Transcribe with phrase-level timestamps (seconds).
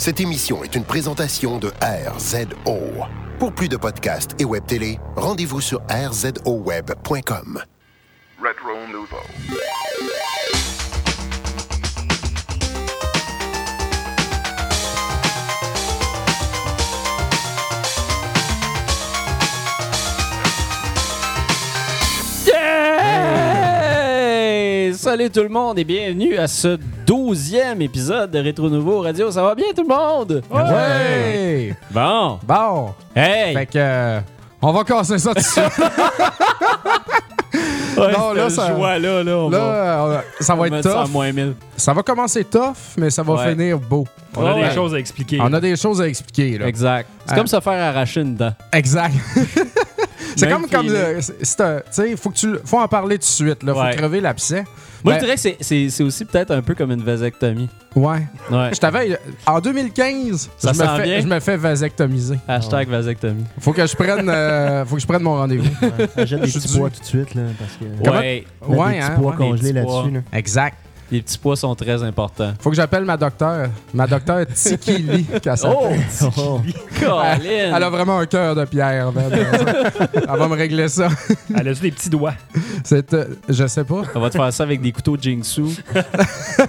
[0.00, 2.78] Cette émission est une présentation de RZO.
[3.38, 7.62] Pour plus de podcasts et web télé, rendez-vous sur rzoweb.com.
[8.42, 9.18] Retro Nouveau.
[22.46, 23.00] Yeah!
[24.94, 26.78] Salut tout le monde et bienvenue à ce
[27.14, 29.32] douzième épisode de Rétro Nouveau Radio.
[29.32, 30.42] Ça va bien tout le monde?
[30.48, 31.74] Ouais!
[31.90, 32.38] Bon.
[32.46, 32.90] Bon!
[33.16, 33.52] Hey!
[33.52, 33.72] Fait que.
[33.78, 34.20] euh,
[34.62, 35.64] on va casser ça tout de suite.
[37.98, 41.10] Ouais, non, là, ça- joie-là, là, on Là, va, euh, ça va être tough.
[41.10, 41.54] moins 1000.
[41.76, 43.50] Ça va commencer tough, mais ça va Ouais.
[43.50, 44.06] finir beau.
[44.36, 44.68] On a Ouais.
[44.68, 45.38] des choses à expliquer.
[45.42, 46.66] On a des choses à expliquer, là.
[46.68, 47.08] Exact.
[47.26, 48.52] C'est Euh, comme se faire arracher une dent.
[48.72, 49.12] Exact.
[50.40, 50.92] C'est comme comme tu
[51.42, 53.94] sais, faut que tu faut en parler tout de suite là, faut Ouais.
[53.96, 54.64] crever l'abcès.
[55.02, 57.70] Moi, Ben, je dirais que c'est- c'est c'est aussi peut-être un peu comme une vasectomie.
[57.96, 58.18] Ouais.
[58.50, 58.68] Ouais.
[58.74, 61.20] Je t'avais en 2015, Ça je me s'en fais vient?
[61.20, 62.36] je me fais vasectomiser.
[62.46, 63.44] Hashtag vasectomie.
[63.60, 65.70] Faut que je prenne euh, faut que je prenne mon rendez-vous.
[66.16, 66.78] Achète des Je suis petits dû.
[66.80, 67.84] pois tout de suite, là, parce que...
[68.04, 68.44] Comment- Ouais.
[68.62, 69.36] A Ouais, des petits hein, pois ouais.
[69.38, 70.10] congelés Des petits là-dessus.
[70.10, 70.20] Là.
[70.34, 70.76] Exact.
[71.10, 72.52] Les petits pois sont très importants.
[72.60, 73.68] Faut que j'appelle ma docteure.
[73.92, 76.00] Ma docteure Tikili, qu'elle s'appelle.
[76.36, 76.60] Oh.
[77.00, 77.74] Colin!
[77.76, 79.10] Elle a vraiment un cœur de pierre.
[79.12, 79.24] man.
[79.32, 81.08] Elle va me régler ça.
[81.52, 82.34] Elle a juste des petits doigts.
[82.84, 84.02] C'est, euh, je sais pas.
[84.14, 85.62] On va te faire ça avec des couteaux Jingsu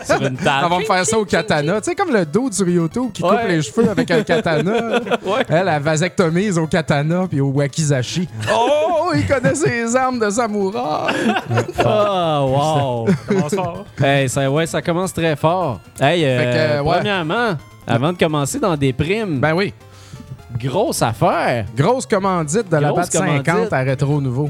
[0.05, 0.69] sur une Elle table.
[0.69, 1.79] va me faire ça au katana.
[1.81, 4.99] Tu sais, comme le dos sur YouTube qui coupe les cheveux avec un katana.
[5.25, 5.45] Ouais.
[5.49, 8.27] Elle, elle vasectomise au katana puis au wakizashi.
[8.51, 11.13] Oh, il connaît ses armes de samouraï.
[11.85, 13.07] Ah, wow!
[14.01, 15.79] Hey, ça, ouais, ça commence très fort.
[15.99, 16.95] Hey, euh, ouais.
[16.97, 19.73] premièrement, avant de commencer dans des primes, Ben oui.
[20.59, 21.65] grosse affaire.
[21.75, 23.73] Grosse commandite de la Grosse batte 50 commandite.
[23.73, 24.49] à Rétro Nouveau.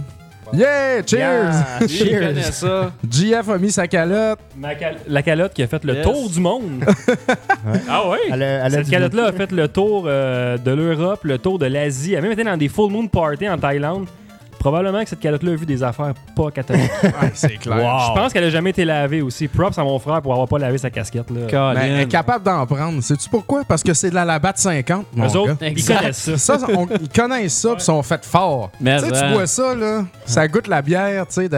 [0.53, 1.01] Yeah!
[1.05, 1.53] Cheers!
[1.79, 1.87] Yeah.
[1.89, 2.91] Il connaît ça.
[3.09, 4.39] JF a mis sa calotte.
[4.57, 6.03] Ma cal- La calotte qui a fait le Yes.
[6.03, 6.83] tour du monde.
[7.89, 8.17] Ah oui?
[8.31, 11.37] Elle a, elle a Cette du calotte-là a fait le tour euh, de l'Europe, le
[11.37, 12.13] tour de l'Asie.
[12.13, 14.07] Elle a même été dans des full moon parties en Thaïlande.
[14.61, 16.91] Probablement que cette calotte-là a vu des affaires pas catholiques.
[17.03, 17.77] Ouais, c'est clair.
[17.77, 19.47] Je pense qu'elle a jamais été lavée aussi.
[19.47, 21.29] Props à mon frère pour avoir pas lavé sa casquette.
[21.31, 21.73] Là.
[21.73, 23.01] Mais elle est capable d'en prendre.
[23.01, 23.63] Sais-tu pourquoi?
[23.67, 25.67] Parce que c'est de la labatte 50, mon Eux autres, gars.
[25.75, 26.57] ils connaissent ça.
[26.57, 28.69] Ça, on- ils connaissent ça puis sont faits forts.
[28.79, 29.27] Mais Tu sais, hein.
[29.27, 31.57] tu bois ça, là, ça goûte la bière, tu sais, de...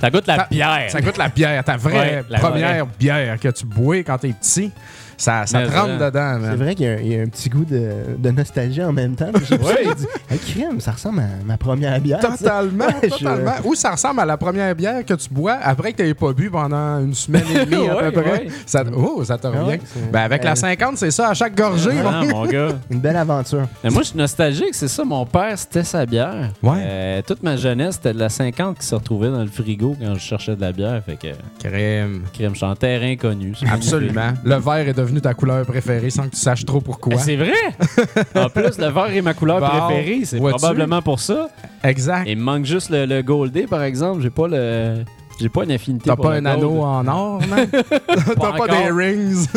[0.00, 0.84] Ça goûte la bière.
[0.90, 4.72] Ça goûte la bière, ta vraie Ouais, première bière que tu bois quand t'es petit.
[5.18, 7.26] Ça, ça te rentre dedans, C'est vrai qu'il y, a un- il y a un
[7.26, 9.30] petit goût de, de nostalgie en même temps.
[9.48, 9.94] J'ai Ouais.
[9.96, 12.20] dit, hey, crime, ça ressemble à ma première bière.
[12.20, 13.52] Totalement, Ouais, je- totalement.
[13.64, 16.48] Ou ça ressemble à la première bière que tu bois après que tu pas bu
[16.50, 18.30] pendant une semaine et demie à peu près.
[18.30, 18.48] ouais.
[18.64, 19.78] Ça, oh, ça te Ah revient.
[20.12, 21.90] Ben, avec la euh, 50, c'est ça, à chaque gorgée.
[22.06, 22.68] Ah, mon- mon gars.
[22.90, 23.66] Une belle aventure.
[23.82, 25.04] Mais moi, je suis nostalgique, c'est ça.
[25.04, 26.52] Mon père, c'était sa bière.
[26.62, 26.78] Ouais.
[26.78, 30.14] Euh, toute ma jeunesse, c'était de la 50 qui se retrouvait dans le frigo quand
[30.14, 31.02] je cherchais de la bière.
[31.04, 31.28] Fait que,
[31.58, 32.22] Crème.
[32.32, 33.54] crème, je suis en terrain connu.
[33.68, 34.32] Absolument.
[34.44, 37.14] Le vert est devenu ta couleur préférée sans que tu saches trop pourquoi.
[37.16, 37.52] Eh, C'est vrai!
[38.34, 40.20] en plus, le vert est ma couleur Bon, préférée.
[40.24, 41.48] C'est probablement pour ça.
[41.82, 42.24] Exact.
[42.28, 44.22] Il me manque juste le, le Goldé, par exemple.
[44.22, 45.04] J'ai pas le.
[45.40, 47.38] J'ai pas une affinité T'as pas un anneau en or, non?
[48.40, 49.46] T'as pas des rings?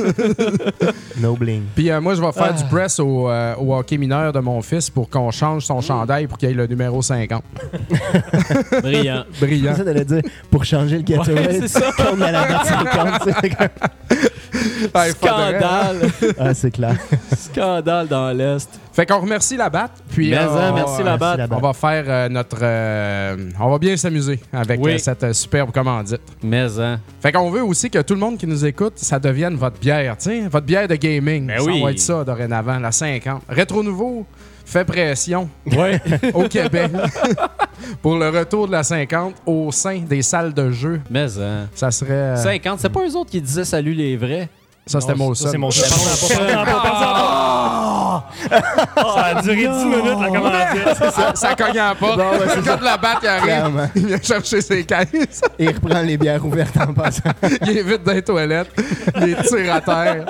[1.19, 1.63] No bling.
[1.75, 2.53] Puis euh, moi, je vais faire Ah.
[2.61, 6.25] du press au, euh, au hockey mineur de mon fils pour qu'on change son chandail
[6.27, 7.43] pour qu'il ait le numéro 50.
[8.81, 9.23] Brillant.
[9.39, 9.75] Brillant.
[9.75, 11.91] Ça, t'allais dire, pour changer le Ouais, Gatorade, c'est ça.
[11.97, 13.21] tourne à la batte 50.
[13.23, 13.69] tu sais.
[14.93, 15.59] Ah, il faudrait, hein?
[15.59, 16.11] Scandale!
[16.39, 16.95] ah, c'est clair.
[17.37, 18.69] Scandale dans l'Est.
[18.93, 20.03] Fait qu'on remercie la batte.
[20.09, 21.37] Puis Mais euh, hein, on- merci la batte.
[21.37, 22.57] la On va faire euh, notre.
[22.61, 24.93] euh, on va bien s'amuser avec Oui.
[24.93, 26.21] euh, cette euh, superbe commandite.
[26.43, 26.99] Mais, hein.
[27.21, 30.17] Fait qu'on veut aussi que tout le monde qui nous écoute, ça devienne votre bière,
[30.17, 31.47] tu sais, votre bière de gaming.
[31.47, 31.81] Ben ça oui.
[31.81, 33.43] va être ça dorénavant, la 50.
[33.47, 34.25] Rétro Nouveau
[34.65, 35.99] fait pression Ouais.
[36.33, 36.91] au Québec
[38.01, 40.99] pour le retour de la 50 au sein des salles de jeu.
[41.09, 41.67] Mais, hein.
[41.75, 42.11] Ça serait.
[42.11, 44.49] euh, 50, c'est pas eux autres qui disaient salut les vrais?
[44.85, 45.69] ça, c'était ça, C'est mon.
[48.49, 50.95] Ça a duré 10 minutes la.
[51.11, 52.17] Ça, ça cogne à la porte.
[52.17, 53.87] Ouais, c'est Quand la batte il arrive, Clairement.
[53.95, 55.41] il vient chercher ses caisses.
[55.59, 57.21] Et il reprend les bières ouvertes en passant.
[57.61, 58.71] il est vite dans les toilettes.
[59.17, 60.25] Il est tiré à terre.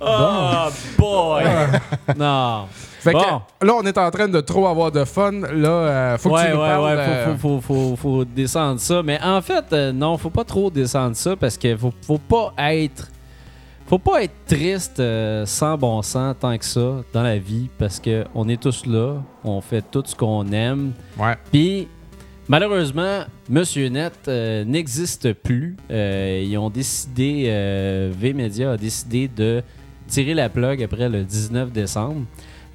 [0.00, 1.44] Oh boy!
[2.16, 2.66] non.
[3.00, 3.20] Fait Bon.
[3.60, 5.30] que là, on est en train de trop avoir de fun.
[5.32, 6.84] Là, euh, faut que ouais, tu nous ouais, parles.
[6.84, 9.02] ouais, euh, faut, faut, faut, faut, faut descendre ça.
[9.02, 12.52] Mais en fait, euh, non, faut pas trop descendre ça parce que faut, faut pas
[12.58, 13.08] être.
[13.86, 18.00] Faut pas être triste euh, sans bon sens tant que ça dans la vie parce
[18.00, 20.92] que on est tous là, on fait tout ce qu'on aime.
[21.18, 21.34] Ouais.
[21.52, 21.86] Puis
[22.48, 25.76] malheureusement, Monsieur Net euh, n'existe plus.
[25.90, 29.62] Euh, ils ont décidé, euh, V-Media a décidé de
[30.08, 32.22] tirer la plug après le 19 décembre.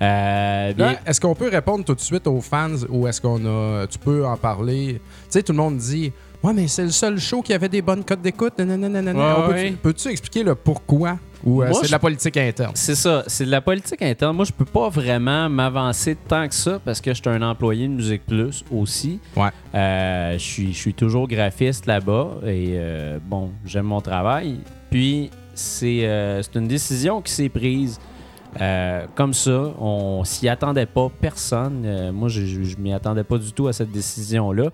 [0.01, 3.88] Euh, bien- est-ce qu'on peut répondre tout de suite aux fans ou est-ce qu'on a.
[3.88, 4.94] Tu peux en parler?
[4.94, 7.81] Tu sais, tout le monde dit Ouais, mais c'est le seul show qui avait des
[7.81, 8.53] bonnes cotes d'écoute.
[8.57, 8.65] Ouais,
[9.50, 9.71] ouais.
[9.81, 11.18] Peux-tu expliquer le pourquoi?
[11.44, 12.71] Ou euh, c'est de la politique interne?
[12.75, 14.36] C'est ça, c'est de la politique interne.
[14.36, 17.88] Moi, je peux pas vraiment m'avancer tant que ça parce que je suis un employé
[17.88, 19.19] de Musique Plus aussi.
[19.38, 19.50] Ouais.
[19.75, 24.57] Euh, je suis- je suis toujours graphiste là-bas et euh, bon, j'aime mon travail.
[24.92, 26.06] Puis, c'est
[26.56, 28.00] une décision qui s'est prise
[29.15, 29.74] comme ça.
[29.80, 32.12] On s'y attendait pas, personne.
[32.12, 34.69] Moi, je, je, je m'y attendais pas du tout à cette décision-là.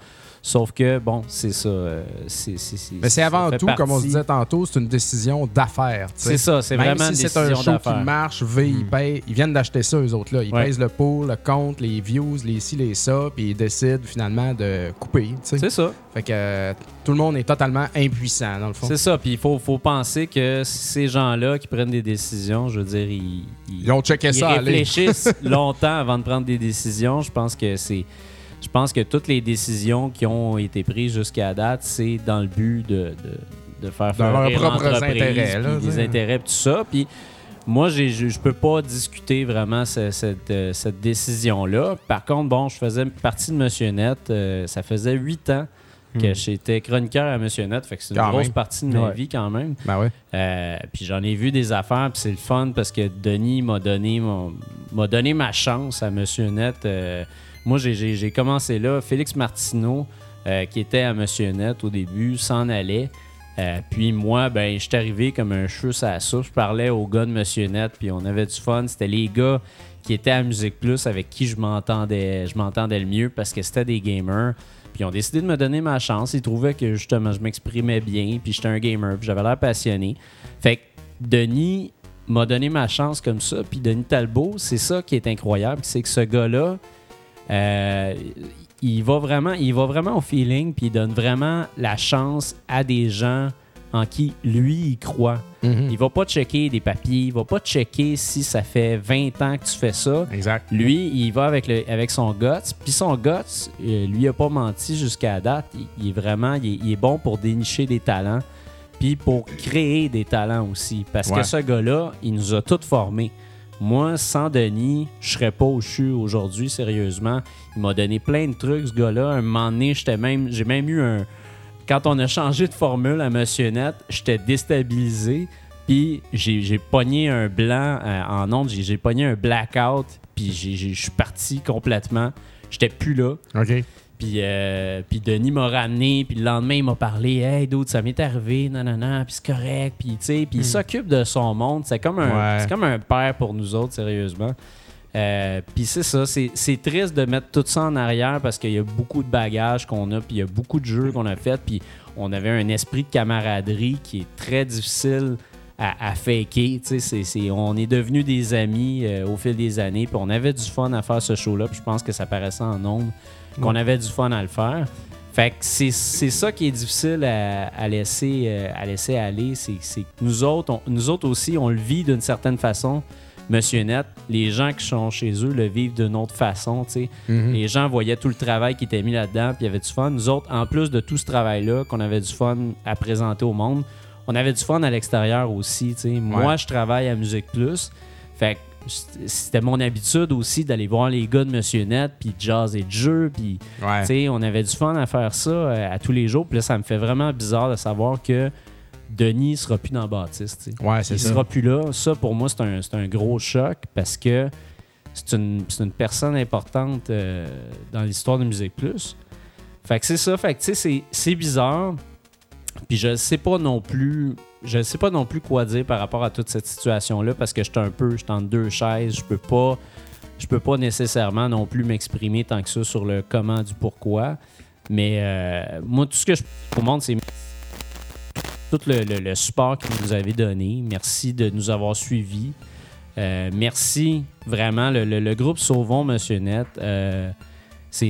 [0.47, 1.69] Sauf que, bon, c'est ça.
[1.69, 2.55] euh, c'est-
[3.01, 6.07] Mais c'est avant tout, comme on se disait tantôt, c'est une décision d'affaires.
[6.13, 9.23] C'est ça, c'est vraiment si une c'est un décision show qui marche, V, ils payent,
[9.27, 10.43] ils viennent d'acheter ça, eux autres là.
[10.43, 10.65] Ils Ouais.
[10.65, 14.53] pèsent le pour, le contre, les views, les ci, les ça, puis ils décident finalement
[14.53, 15.29] de couper.
[15.41, 15.91] C'est ça.
[16.13, 18.85] Fait que euh, tout le monde est totalement impuissant dans le fond.
[18.87, 22.81] C'est ça, puis il faut, faut penser que ces gens-là qui prennent des décisions, je
[22.81, 27.21] veux dire, ils, Ils ont checké ils ça, réfléchissent longtemps avant de prendre des décisions.
[27.21, 28.05] Je pense que c'est.
[28.75, 32.47] Je pense que toutes les décisions qui ont été prises jusqu'à date, c'est dans le
[32.47, 36.83] but de, de, de faire Dans leurs propres intérêts, là, les intérêts, tout ça.
[36.91, 37.07] Puis
[37.65, 41.95] moi, je je peux pas discuter vraiment ce- cette, euh, cette décision-là.
[42.05, 44.17] Par contre, bon, je faisais partie de Monsieur Net.
[44.29, 45.67] euh, ça faisait huit ans
[46.19, 47.85] que j'étais chroniqueur à Monsieur Net.
[47.85, 48.23] Fait que c'est une Hmm.
[48.25, 48.51] Quand grosse même.
[48.51, 49.13] partie de ma Ouais.
[49.13, 49.75] vie quand même.
[49.85, 50.09] Ben ouais.
[50.33, 53.79] Euh, puis j'en ai vu des affaires, puis c'est le fun parce que Denis m'a
[53.79, 54.51] donné mon-
[54.91, 56.75] m'a donné ma chance à Monsieur Net.
[56.83, 57.23] Euh,
[57.65, 59.01] moi, j'ai- commencé là.
[59.01, 60.07] Félix Martineau,
[60.47, 63.09] euh, qui était à Monsieur Net au début, s'en allait.
[63.57, 66.43] Euh, puis moi, ben, je suis arrivé comme un cheveu sur la soupe.
[66.45, 68.85] Je parlais aux gars de Monsieur Net, puis on avait du fun.
[68.87, 69.61] C'était les gars
[70.03, 73.61] qui étaient à Musique Plus avec qui je m'entendais je m'entendais le mieux parce que
[73.61, 74.53] c'était des gamers.
[74.93, 76.33] Puis ils ont décidé de me donner ma chance.
[76.33, 80.15] Ils trouvaient que justement je m'exprimais bien, puis j'étais un gamer, puis j'avais l'air passionné.
[80.61, 80.81] Fait que
[81.21, 81.91] Denis
[82.27, 83.57] m'a donné ma chance comme ça.
[83.69, 86.77] Puis Denis Talbot, c'est ça qui est incroyable, c'est que ce gars-là,
[87.51, 88.13] euh,
[88.81, 92.83] il va vraiment, il va vraiment au feeling, puis il donne vraiment la chance à
[92.83, 93.49] des gens
[93.93, 95.41] en qui lui il croit.
[95.63, 95.87] Mhm.
[95.89, 99.57] Il va pas checker des papiers, il va pas checker si ça fait 20 ans
[99.57, 100.27] que tu fais ça.
[100.33, 100.69] Exact.
[100.71, 102.73] Lui, il va avec, le, avec son guts.
[102.83, 103.29] Puis son guts,
[103.83, 105.65] euh, lui, a pas menti jusqu'à date.
[105.73, 108.39] Il, il est vraiment, il est, il est bon pour dénicher des talents.
[108.99, 111.05] Puis pour créer des talents aussi.
[111.13, 111.37] Parce Ouais.
[111.37, 113.31] que ce gars-là, il nous a tous formés.
[113.81, 117.41] Moi, sans Denis, je serais pas je suis aujourd'hui, sérieusement.
[117.75, 119.29] Il m'a donné plein de trucs, ce gars-là.
[119.29, 121.25] Un moment donné, j'étais même, j'ai même eu un.
[121.87, 125.47] Quand on a changé de formule à Monsieur Net, j'étais déstabilisé.
[125.87, 130.07] Puis j'ai pogné un blanc euh, en ondes, j'ai pogné un blackout.
[130.35, 132.31] Puis je suis parti complètement.
[132.71, 133.35] J'étais plus là.
[133.55, 133.83] OK.
[134.17, 138.01] Puis, euh, puis Denis m'a ramené, puis le lendemain, il m'a parlé Hey, d'autres, ça
[138.01, 141.83] m'est arrivé, nanana, puis c'est correct, puis tu sais, puis il s'occupe de son monde.
[141.85, 142.59] C'est comme, un, Ouais.
[142.61, 144.51] c'est comme un père pour nous autres, sérieusement.
[145.15, 146.51] Euh, puis c'est ça, c'est,
[146.81, 150.11] triste de mettre tout ça en arrière parce qu'il y a beaucoup de bagages qu'on
[150.11, 151.81] a, puis il y a beaucoup de jeux qu'on a fait, puis
[152.17, 155.37] on avait un esprit de camaraderie qui est très difficile
[155.77, 156.45] à, à faker.
[156.53, 160.15] tu sais, C'est, c'est- on est devenus des amis euh, au fil des années, puis
[160.19, 162.77] on avait du fun à faire ce show-là, puis je pense que ça paraissait en
[162.79, 163.11] nombre
[163.61, 164.85] qu'on avait du fun à le faire.
[165.33, 169.53] Fait que c'est, c'est ça qui est difficile à, à laisser, euh, à laisser aller.
[169.55, 173.03] C'est, que nous autres, on- nous autres aussi, on le vit d'une certaine façon.
[173.49, 176.85] Monsieur Net, les gens qui sont chez eux le vivent d'une autre façon.
[177.27, 177.51] Mhm.
[177.53, 179.89] Les gens voyaient tout le travail qui était mis là-dedans, puis il y avait du
[179.89, 180.09] fun.
[180.09, 183.53] Nous autres, en plus de tout ce travail-là, qu'on avait du fun à présenter au
[183.53, 183.83] monde,
[184.27, 185.95] on avait du fun à l'extérieur aussi.
[186.05, 187.91] Moi, je travaille à Musique Plus.
[188.37, 192.39] Fait que c'était mon habitude aussi d'aller voir les gars de Monsieur Net, puis de
[192.39, 194.27] jaser de jeu, puis Ouais.
[194.29, 196.45] on avait du fun à faire ça euh, à tous les jours.
[196.47, 198.51] Puis là, ça me fait vraiment bizarre de savoir que
[199.09, 200.69] Denis sera plus dans Baptiste.
[200.81, 201.29] Ouais, c'est Il ça.
[201.29, 201.91] sera plus là.
[201.91, 204.49] Ça, pour moi, c'est un, un gros choc parce que
[205.13, 207.47] c'est une, une personne importante euh,
[207.93, 209.15] dans l'histoire de Musique Plus.
[209.83, 210.35] Fait que c'est ça.
[210.37, 211.95] Fait que tu sais, c'est- c'est bizarre.
[212.89, 214.35] Puis je sais pas non plus.
[214.65, 217.63] Je sais pas non plus quoi dire par rapport à toute cette situation-là parce que
[217.63, 218.11] je suis un peu.
[218.11, 219.15] Je suis entre deux chaises.
[219.15, 219.77] Je peux pas.
[220.37, 224.37] Je peux pas nécessairement non plus m'exprimer tant que ça sur le comment du pourquoi.
[224.89, 226.43] Mais euh, moi, tout ce que je
[226.77, 227.15] au monde, c'est
[228.69, 230.83] tout le, le- support que vous nous avez donné.
[230.89, 232.51] Merci de nous avoir suivis.
[233.17, 234.91] Euh, merci vraiment.
[234.91, 236.67] Le, groupe Sauvons Monsieur Net.
[236.79, 237.31] euh,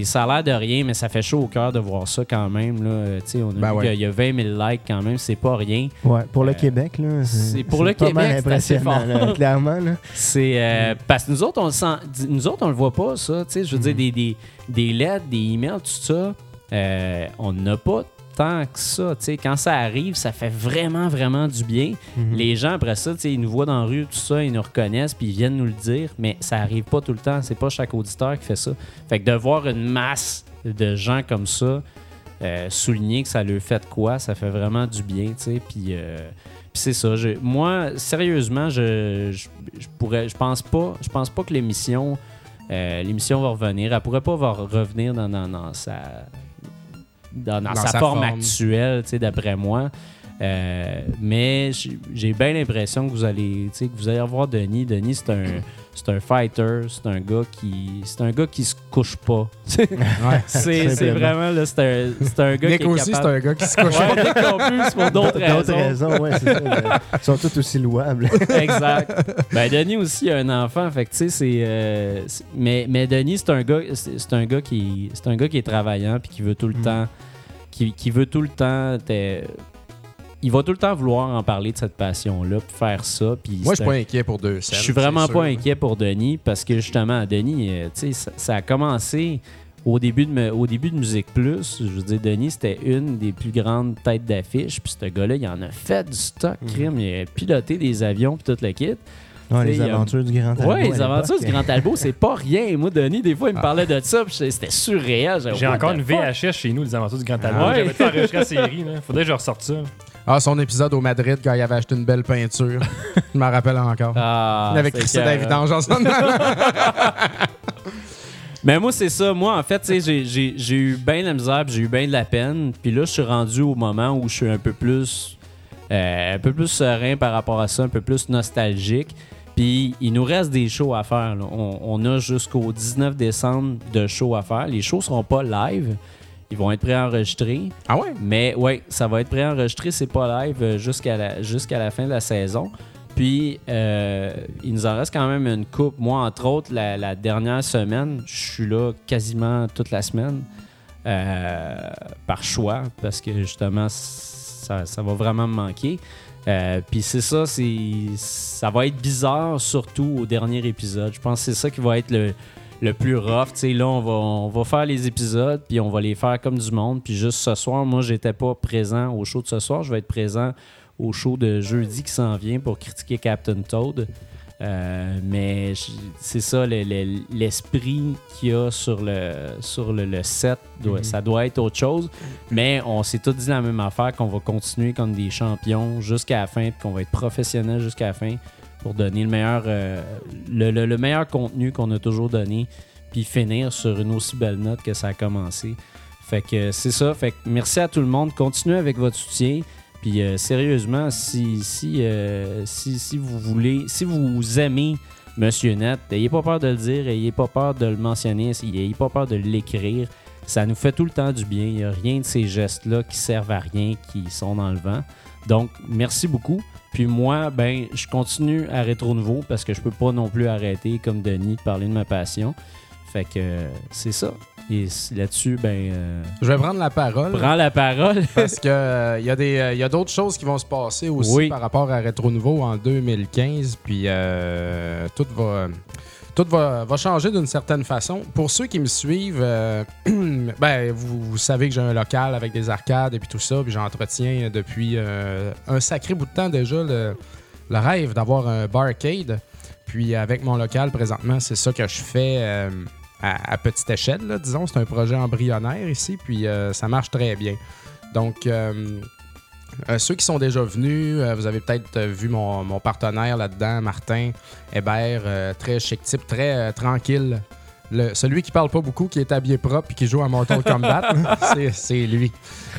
[0.03, 2.49] ça a l'air de rien, mais ça fait chaud au cœur de voir ça quand
[2.49, 2.83] même.
[2.83, 2.89] Là.
[2.89, 3.91] Euh, on a Ben vu ouais.
[3.91, 5.89] qu'il y a 20 000 likes quand même, c'est pas rien.
[6.03, 7.23] Ouais, pour le Euh, Québec, là.
[7.23, 9.27] c'est pour le pas Québec, c'est assez impressionnant, fort.
[9.27, 9.91] là, clairement, là.
[10.13, 11.95] C'est euh, parce que nous autres, on le sent.
[12.27, 13.43] Nous autres, on le voit pas, ça.
[13.53, 14.35] Je veux dire, des, des,
[14.67, 16.33] des lettres, des emails, tout ça,
[16.73, 18.03] euh, on n'a pas
[18.35, 19.15] tant que ça.
[19.17, 21.93] Tu sais, quand ça arrive, ça fait vraiment, vraiment du bien.
[22.33, 24.51] Les gens, après ça, tu sais, ils nous voient dans la rue, tout ça, ils
[24.51, 27.41] nous reconnaissent, puis ils viennent nous le dire, mais ça arrive pas tout le temps.
[27.41, 28.71] C'est pas chaque auditeur qui fait ça.
[29.07, 31.81] Fait que de voir une masse de gens comme ça,
[32.41, 35.61] euh, souligner que ça leur fait de quoi, ça fait vraiment du bien, tu sais.
[35.69, 36.17] Puis, euh,
[36.73, 37.15] c'est ça.
[37.15, 39.47] je- moi, sérieusement, je, je,
[39.79, 42.17] je pourrais, je pense pas, je pense pas que l'émission,
[42.69, 43.93] euh, l'émission va revenir.
[43.93, 46.25] Elle pourrait pas revenir dans, dans, dans sa,
[47.35, 48.37] dans, dans Dans sa, sa forme, forme.
[48.37, 49.89] actuelle, tu sais, d'après moi.
[50.41, 51.71] Euh, mais
[52.13, 54.85] j'ai bien l'impression que vous allez, tu sais, que vous allez revoir Denis.
[54.85, 55.45] Denis, c'est un,
[55.95, 59.49] c'est un fighter, c'est un gars qui, c'est un gars qui se couche pas.
[59.79, 60.41] Ouais.
[60.45, 63.55] c'est vraiment là, c'est un, c'est un gars Nick qui est aussi, c'est un gars
[63.55, 65.75] qui se couche Ouais, Nick non plus, c'est pour d'autres D'autres raisons.
[66.09, 67.01] raisons, ouais, c'est ça.
[67.13, 68.29] Ils sont tous aussi louables.
[68.59, 69.31] exact.
[69.53, 73.07] Ben Denis aussi a un enfant, fait que tu sais c'est euh, c'est- mais mais
[73.07, 76.19] Denis c'est un gars c'est c'est un gars qui c'est un gars qui est travaillant
[76.19, 76.81] puis qui veut tout le Mm.
[76.81, 77.07] temps
[77.71, 79.45] qui, qui veut tout le temps t'es-
[80.41, 83.35] il va tout le temps vouloir en parler de cette passion là, puis faire ça
[83.41, 84.79] puis Moi, je suis pas inquiet pour deux je scènes.
[84.79, 85.41] suis vraiment pas sûr.
[85.41, 89.39] inquiet pour Denis parce que justement, Denis, euh, tu sais, ça, ça a commencé
[89.85, 91.77] au début, de, au début de Musique Plus.
[91.79, 94.79] Je veux dire, Denis, c'était une des plus grandes têtes d'affiche.
[94.81, 96.67] Puis ce gars-là, il en a fait du stock, Mhm.
[96.69, 96.99] crime.
[96.99, 98.95] Il a piloté des avions, puis tout le kit.
[99.51, 100.73] Ouais, les aventures du Grand Talbot.
[100.73, 101.45] Ouais, les aventures du.
[101.45, 102.75] Grand Talbot, c'est pas rien.
[102.77, 103.61] Moi, Denis, des fois, il me Ah.
[103.61, 105.39] parlait de ça, puis c'était surréel.
[105.39, 106.01] J'avais, J'ai encore une?
[106.01, 107.59] VHS chez nous, les aventures du Grand Talbot.
[107.61, 107.75] Ah ouais?
[107.75, 108.83] J'avais tout enregistré la série.
[108.83, 109.01] Là.
[109.01, 109.75] Faudrait que je ressorte ça.
[110.27, 112.81] Ah, son épisode au Madrid quand il avait acheté une belle peinture.
[113.33, 114.13] je m'en rappelle encore.
[114.15, 115.79] Ah, il avait crissé en allant.
[118.63, 119.31] Mais moi, c'est ça.
[119.33, 122.71] Moi, en fait, j'ai- eu bien de la misère, j'ai eu bien de la peine.
[122.81, 125.37] Puis là, je suis rendu au moment où je suis un peu plus,
[125.91, 129.15] euh, un peu plus serein par rapport à ça, un peu plus nostalgique.
[129.55, 131.37] Puis il nous reste des shows à faire.
[131.51, 134.65] On, on a jusqu'au 19 décembre de shows à faire.
[134.65, 135.95] Les shows seront pas live.
[136.51, 137.69] Ils vont être préenregistrés.
[137.87, 138.13] ah ouais?
[138.21, 142.05] Mais ouais, ça va être préenregistré, c'est pas live euh, jusqu'à la, jusqu'à la fin
[142.05, 142.71] de la saison.
[143.15, 144.33] Puis, euh,
[144.63, 145.95] il nous en reste quand même une coupe.
[145.97, 150.43] Moi, entre autres, la, la dernière semaine, je suis là quasiment toute la semaine
[151.05, 151.77] euh,
[152.27, 155.99] par choix parce que justement, ça, ça va vraiment me manquer.
[156.47, 157.77] Euh, Puis c'est ça, c'est
[158.17, 161.13] ça va être bizarre, surtout au dernier épisode.
[161.13, 162.33] Je pense que c'est ça qui va être le,
[162.81, 163.47] le plus rough.
[163.53, 166.39] Tu sais, là, on va, on va faire les épisodes, puis on va les faire
[166.41, 167.01] comme du monde.
[167.03, 169.83] Puis juste ce soir, moi, j'étais pas présent au show de ce soir.
[169.83, 170.53] Je vais être présent
[170.99, 174.07] au show de jeudi qui s'en vient pour critiquer Captain Toad.
[174.61, 175.73] Euh, mais
[176.17, 178.01] c'est ça, le- le- l'esprit
[178.39, 182.09] qu'il y a sur le, sur le, le set, doit- ça doit être autre chose.
[182.51, 186.39] Mais on s'est tous dit la même affaire, qu'on va continuer comme des champions jusqu'à
[186.39, 188.35] la fin, puis qu'on va être professionnels jusqu'à la fin
[188.85, 189.99] pour donner le meilleur, euh,
[190.47, 192.67] le, le- le meilleur contenu qu'on a toujours donné,
[193.11, 195.75] puis finir sur une aussi belle note que ça a commencé.
[196.29, 197.15] Fait que c'est ça.
[197.15, 198.31] Fait merci à tout le monde.
[198.35, 199.61] Continuez avec votre soutien.
[200.03, 204.97] Puis euh, sérieusement, si, si, euh, si, si vous voulez, si vous aimez
[205.35, 208.93] Monsieur Net, n'ayez pas peur de le dire, n'ayez pas peur de le mentionner, n'ayez
[208.93, 210.07] pas peur de l'écrire.
[210.45, 211.65] Ça nous fait tout le temps du bien.
[211.65, 214.77] Il n'y a rien de ces gestes-là qui servent à rien, qui sont dans le
[214.77, 215.03] vent.
[215.47, 216.61] Donc, merci beaucoup.
[216.93, 220.47] Puis moi, ben, je continue à Rétro Nouveau parce que je peux pas non plus
[220.47, 222.55] arrêter, comme Denis, de parler de ma passion.
[223.11, 224.31] Fait que euh, c'est ça.
[224.71, 227.31] Et là-dessus, ben, euh, Je vais prendre la parole.
[227.33, 228.23] prends la parole.
[228.35, 230.57] Parce que euh, il y a des euh, il y a d'autres choses qui vont
[230.57, 231.49] se passer aussi Oui.
[231.49, 235.67] par rapport à Retro Nouveau en 2015 puis euh, tout va
[236.35, 238.21] tout va, changer d'une certaine façon.
[238.33, 239.85] Pour ceux qui me suivent, euh,
[240.59, 243.71] ben, vous, savez que j'ai un local avec des arcades et puis tout ça, puis
[243.71, 247.15] j'entretiens depuis euh, un sacré bout de temps déjà le,
[247.69, 249.39] rêve d'avoir un barcade.
[249.85, 252.69] Puis avec mon local présentement, c'est ça que je fais euh,
[253.21, 254.67] à, petite échelle, disons.
[254.67, 257.55] C'est un projet embryonnaire ici, puis ça marche très bien.
[258.13, 258.47] Donc,
[259.89, 263.35] euh, ceux qui sont déjà venus, euh, vous avez peut-être euh, vu mon, mon partenaire
[263.37, 264.31] là-dedans, Martin
[264.73, 267.41] Hébert, euh, très chic type, très euh, tranquille.
[267.91, 270.63] Le- celui qui parle pas beaucoup, qui est habillé propre et qui joue à Mortal
[270.63, 271.01] Kombat,
[271.53, 272.31] c'est- c'est lui.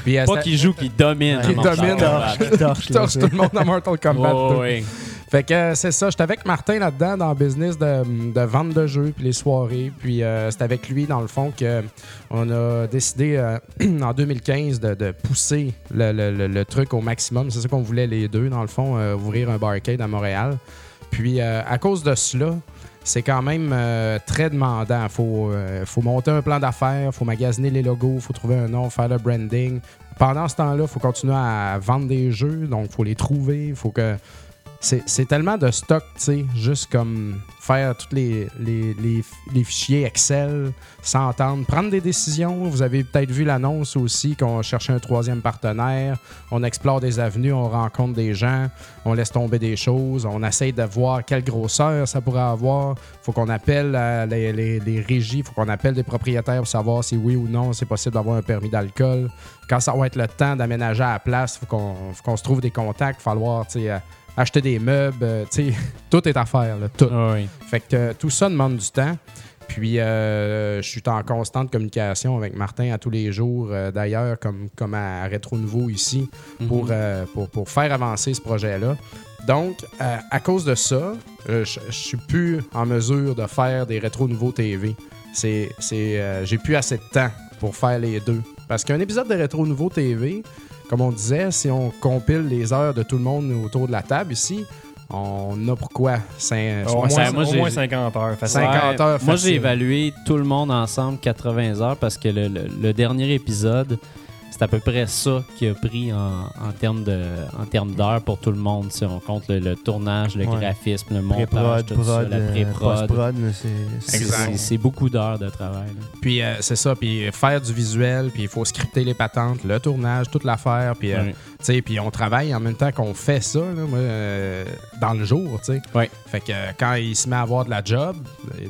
[0.05, 1.41] Puis, Pas qui joue, qui domine.
[1.43, 1.97] Qui domine.
[1.97, 4.33] Torche, torche, torche tout le monde à Mortal Kombat.
[5.29, 8.71] Fait que euh, c'est ça, j'étais avec Martin là-dedans dans le business de, de vente
[8.71, 9.91] de jeux puis les soirées.
[9.99, 11.83] Puis euh, c'est avec lui, dans le fond, que
[12.31, 13.59] on a décidé euh,
[14.03, 17.51] en 2015 de, pousser le, le- le- truc au maximum.
[17.51, 20.59] C'est ça qu'on voulait les deux, dans le fond, ouvrir un barcade à Montréal.
[21.11, 22.55] Puis à cause de cela,
[23.05, 23.75] c'est quand même
[24.27, 25.09] très demandant.
[25.09, 28.91] Faut, euh, faut monter un plan d'affaires, faut magasiner les logos, faut trouver un nom,
[28.91, 29.81] faire le branding.
[30.19, 33.91] Pendant ce temps-là, il faut continuer à vendre des jeux, donc faut les trouver, faut
[33.91, 34.17] que
[34.81, 38.95] c'est tellement de stock, tu sais, juste comme faire tous les, les,
[39.53, 42.65] les- fichiers Excel, s'entendre, prendre des décisions.
[42.69, 46.19] Vous avez peut-être vu l'annonce aussi qu'on cherchait un troisième partenaire.
[46.53, 48.69] On explore des avenues, on rencontre des gens,
[49.05, 52.95] on laisse tomber des choses, on essaye de voir quelle grosseur ça pourrait avoir.
[53.23, 57.03] faut qu'on appelle euh, les, les, les régies, faut qu'on appelle des propriétaires pour savoir
[57.03, 59.29] si oui ou non c'est possible d'avoir un permis d'alcool.
[59.69, 62.45] Quand ça va être le temps d'aménager à la place, faut qu'on faut qu'on se
[62.45, 63.99] trouve des contacts, falloir tu sais, euh,
[64.37, 65.79] acheter des meubles, euh, tu sais,
[66.11, 67.09] tout est à faire, là, tout.
[67.11, 67.49] Ah oui.
[67.69, 69.17] Fait que euh, tout ça demande du temps.
[69.69, 74.39] Puis euh, je suis en constante communication avec Martin à tous les jours, euh, d'ailleurs,
[74.39, 76.29] comme, comme à Rétro Nouveau ici,
[76.69, 78.97] pour, euh, pour, pour faire avancer ce projet-là.
[79.47, 81.13] Donc, à cause de ça,
[81.49, 84.97] je je suis plus en mesure de faire des Rétro Nouveau TV.
[85.33, 88.43] C'est, c'est, j'ai plus assez de temps pour faire les deux.
[88.67, 90.43] Parce qu'un épisode de Rétro Nouveau TV,
[90.89, 94.03] comme on disait, si on compile les heures de tout le monde autour de la
[94.03, 94.65] table ici,
[95.11, 96.17] on a pourquoi?
[96.37, 98.37] Cinq- Au moins, ça, moi, au moins 50 heures.
[98.37, 98.61] facile.
[98.63, 102.69] 50 heures Moi, j'ai évalué tout le monde ensemble 80 heures parce que le, le-
[102.83, 103.99] le dernier épisode,
[104.57, 107.21] c'est à peu près ça qui a pris en, en termes de
[107.59, 108.91] en termes d'heures pour tout le monde.
[108.91, 110.59] Si on compte le, le tournage, le Ouais.
[110.61, 113.07] graphisme, le montage, Pré-prod, tout prod, ça, la euh, pré-prod.
[113.07, 113.49] post-prod, là,
[114.57, 115.89] c'est- beaucoup d'heures de travail.
[115.89, 116.07] là.
[116.21, 119.81] Puis euh, c'est ça, puis faire du visuel, puis il faut scripter les patentes, le
[119.81, 121.35] tournage, toute l'affaire, puis euh, Ouais.
[121.59, 124.65] tu sais, puis on travaille en même temps qu'on fait ça, là, moi, euh,
[125.01, 125.83] dans le jour, tu sais.
[125.95, 126.11] Ouais.
[126.27, 128.17] Fait que quand il se met à avoir de la job,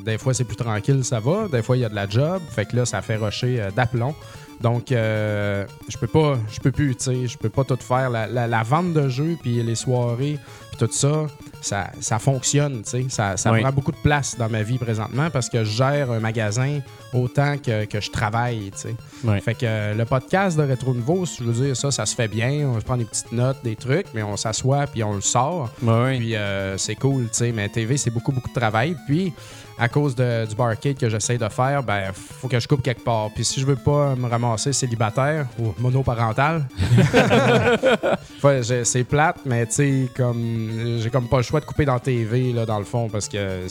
[0.05, 2.41] des fois c'est plus tranquille, ça va, des fois il y a de la job,
[2.51, 4.15] fait que là ça fait rocher euh, d'aplomb.
[4.61, 8.11] Donc euh, je peux pas, je peux plus, tu sais, je peux pas tout faire
[8.11, 10.39] la, la- la vente de jeux puis les soirées
[10.71, 11.27] puis tout ça,
[11.61, 13.61] ça, ça fonctionne, tu sais, ça, ça Oui.
[13.63, 16.81] prend beaucoup de place dans ma vie présentement parce que je gère un magasin
[17.15, 19.41] autant que, que je travaille, tu sais.
[19.41, 22.29] Fait que euh, le podcast de Rétro Nouveau, je veux dire, ça, ça se fait
[22.29, 22.69] bien.
[22.75, 25.71] On prend des petites notes, des trucs, mais on s'assoit puis on le sort.
[25.79, 27.53] Puis euh, c'est cool, tu sais.
[27.53, 28.97] Mais TV, c'est beaucoup, beaucoup de travail.
[29.07, 29.33] Puis
[29.79, 33.05] à cause de- du barcade que j'essaie de faire, ben, faut que je coupe quelque
[33.05, 33.31] part.
[33.35, 36.67] Puis si je veux pas me ramasser célibataire ou monoparental,
[38.85, 42.53] c'est plate, mais tu sais, comme j'ai comme pas le choix de couper dans TV,
[42.53, 43.67] là, dans le fond, parce que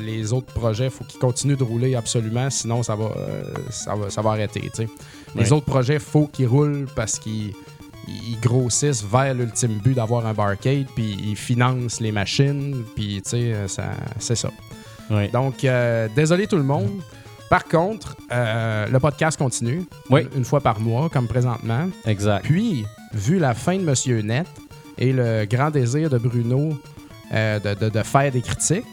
[0.00, 4.10] les autres projets, faut qu'ils continuent de rouler absolument, sinon ça va, euh, ça va,
[4.10, 4.88] ça va arrêter, tu sais.
[5.34, 7.52] Les autres projets, faut qu'ils roulent parce qu'ils
[8.08, 13.30] ils grossissent vers l'ultime but d'avoir un barcade, puis ils financent les machines, puis tu
[13.30, 14.50] sais, ça- c'est ça.
[15.32, 16.90] Donc, euh, désolé tout le monde.
[17.50, 20.22] Par contre, euh, le podcast continue Oui.
[20.36, 21.88] une fois par mois, comme présentement.
[22.06, 22.44] Exact.
[22.44, 24.46] Puis, vu la fin de Monsieur Net
[24.98, 26.70] et le grand désir de Bruno
[27.34, 28.84] euh, de, de- de faire des critiques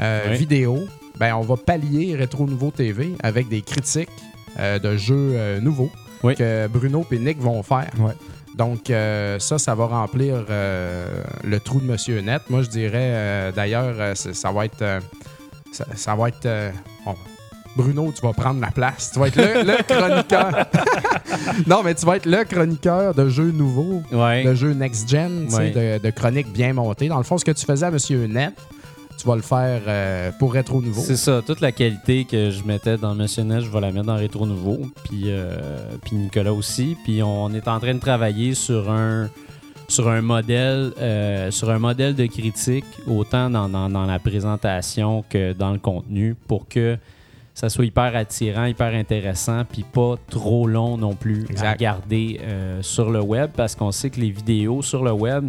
[0.00, 0.36] euh, Oui.
[0.38, 0.78] vidéo,
[1.18, 4.08] ben, on va pallier Rétro Nouveau TV avec des critiques
[4.58, 5.90] euh, de jeux euh, nouveaux
[6.24, 6.34] Oui.
[6.34, 7.90] que Bruno et Nick vont faire.
[8.56, 11.06] Donc, euh, ça, ça va remplir euh,
[11.44, 12.42] le trou de Monsieur Net.
[12.50, 15.00] Moi, je dirais, euh, d'ailleurs, euh, c'est- ça va être.
[15.72, 16.46] Ça, ça va être.
[16.46, 16.70] euh,
[17.76, 19.10] Bruno, tu vas prendre la place.
[19.12, 20.66] Tu vas être le, le chroniqueur.
[21.66, 24.42] non, mais tu vas être le chroniqueur de jeux nouveaux, Ouais.
[24.44, 25.70] de jeux next-gen, Ouais.
[25.70, 27.08] de, de chroniques bien montées.
[27.08, 28.54] Dans le fond, ce que tu faisais à Monsieur Net,
[29.16, 31.00] tu vas le faire euh, pour Rétro Nouveau.
[31.02, 34.06] C'est ça, toute la qualité que je mettais dans Monsieur Net, je vais la mettre
[34.06, 34.80] dans Rétro Nouveau.
[35.04, 35.56] Puis, euh,
[36.02, 36.96] puis Nicolas aussi.
[37.04, 39.28] Puis on est en train de travailler sur un
[39.90, 45.24] sur un modèle euh, sur un modèle de critique, autant dans, dans- dans la présentation
[45.28, 46.96] que dans le contenu, pour que
[47.54, 52.80] ça soit hyper attirant, hyper intéressant, puis pas trop long non plus à regarder euh,
[52.82, 55.48] sur le web, parce qu'on sait que les vidéos sur le web,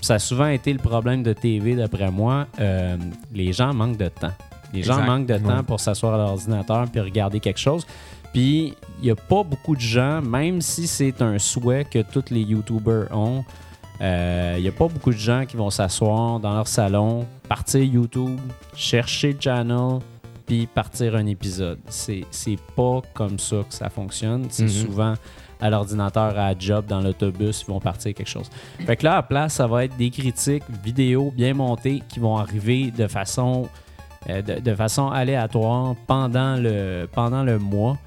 [0.00, 2.96] ça a souvent été le problème de TV d'après moi, euh,
[3.34, 4.34] les gens manquent de temps.
[4.74, 5.06] Les gens Exact.
[5.06, 7.86] manquent de temps pour s'asseoir à l'ordinateur puis regarder quelque chose.
[8.34, 12.26] Puis il n'y a pas beaucoup de gens, même si c'est un souhait que tous
[12.30, 13.42] les YouTubers ont,
[14.00, 17.82] euh, il n'y a pas beaucoup de gens qui vont s'asseoir dans leur salon, partir
[17.82, 18.38] YouTube,
[18.74, 19.98] chercher le channel,
[20.46, 21.78] puis partir un épisode.
[21.88, 22.24] C'est
[22.76, 24.46] pas comme ça que ça fonctionne.
[24.50, 24.68] C'est Mhm.
[24.68, 25.14] souvent
[25.60, 28.48] à l'ordinateur, à la job, dans l'autobus, ils vont partir quelque chose.
[28.86, 32.36] Fait que là, à place, ça va être des critiques vidéo bien montées qui vont
[32.36, 33.68] arriver de façon,
[34.30, 37.98] euh, de, de façon aléatoire pendant le, pendant le mois.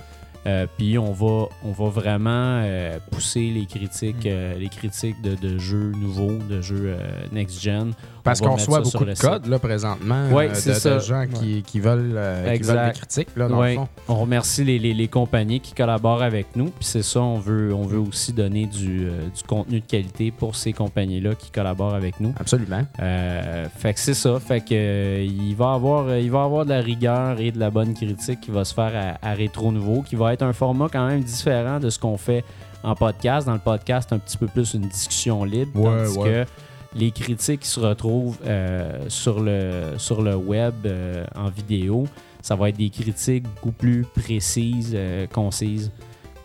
[0.47, 5.36] Euh, puis on va, on va vraiment euh, pousser les critiques, euh, les critiques de,
[5.36, 7.93] de jeux nouveaux, de jeux euh, next-gen.
[8.23, 10.95] Parce qu'on reçoit beaucoup de codes là, présentement Ouais, euh, de, ça.
[10.95, 13.71] de gens qui, qui veulent, euh, qui veulent des critiques là, dans Ouais.
[13.71, 13.88] le fond.
[14.07, 16.65] On remercie les, les- les compagnies qui collaborent avec nous.
[16.65, 20.31] Puis c'est ça, on veut, on veut aussi donner du, euh, du contenu de qualité
[20.31, 22.34] pour ces compagnies-là qui collaborent avec nous.
[22.39, 22.81] Absolument.
[23.01, 24.39] Euh, fait que c'est ça.
[24.39, 27.69] Fait que euh, il va avoir il va avoir de la rigueur et de la
[27.71, 30.88] bonne critique qui va se faire à, à Rétro Nouveau, qui va être un format
[30.91, 32.43] quand même différent de ce qu'on fait
[32.84, 33.45] en podcast.
[33.47, 36.29] Dans le podcast, un petit peu plus une discussion libre, Ouais, tandis ouais.
[36.45, 36.45] que
[36.95, 42.06] les critiques qui se retrouvent euh, sur, le, sur le web euh, en vidéo,
[42.41, 45.91] ça va être des critiques beaucoup plus précises, euh, concises.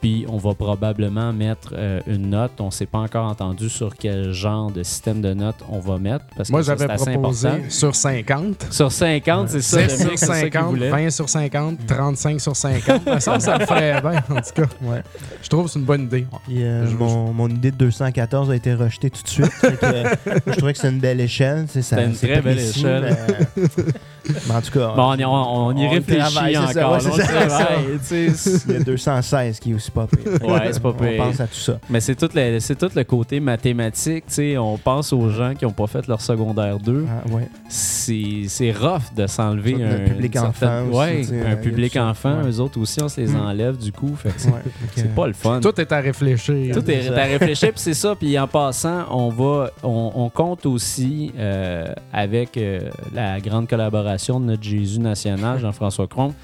[0.01, 2.53] Puis on va probablement mettre euh, une note.
[2.61, 5.99] On ne s'est pas encore entendu sur quel genre de système de notes on va
[5.99, 6.25] mettre.
[6.37, 7.71] Parce Moi, que j'avais c'est proposé important.
[7.71, 8.67] sur 50.
[8.71, 9.89] Sur 50, c'est ça.
[9.89, 10.91] 7 le sur mec, c'est ça qu'il 50, voulait.
[10.91, 13.03] 20 sur 50, 35 sur 50.
[13.07, 14.69] Ça, me semble que ça me ferait bien, en tout cas.
[14.83, 15.03] Ouais.
[15.43, 16.27] Je trouve que c'est une bonne idée.
[16.47, 19.51] Puis, euh, Je- mon, mon idée de 214 a été rejetée tout de suite.
[19.61, 20.05] Que, euh,
[20.47, 21.67] je trouvais que c'est une belle échelle.
[21.69, 23.17] C'était une c'est très belle échelle.
[24.49, 26.89] Mais, en tout cas, Bon, on, y- on- on y On réfléchit travaille, c'est ça,
[26.89, 26.93] encore.
[26.95, 27.77] ouais, ça, travaille,
[28.69, 30.33] il y a 216 qui est aussi pas pire.
[30.33, 31.79] Fait que, Ouais, c'est pas On pense à tout ça.
[31.91, 34.25] Mais c'est tout, le, c'est tout le côté mathématique.
[34.27, 34.59] tu sais.
[34.59, 37.07] On pense aux gens qui n'ont pas fait leur secondaire 2.
[37.09, 37.49] Ah, ouais.
[37.69, 42.43] C'est, c'est rough de s'enlever un public enfant aussi, ouais, un public enfant.
[42.43, 42.51] Ouais.
[42.51, 43.41] Eux autres aussi, on se les Mm.
[43.41, 44.15] enlève du coup.
[44.17, 44.51] Fait c'est,
[44.95, 45.61] c'est pas le fun.
[45.61, 46.75] Tout est à réfléchir.
[46.75, 48.15] Tout est à réfléchir, puis c'est ça.
[48.19, 52.81] Puis en passant, on va, on, on compte aussi euh, avec euh,
[53.15, 56.35] la grande collaboration de notre Jésus national, Jean-François Cron,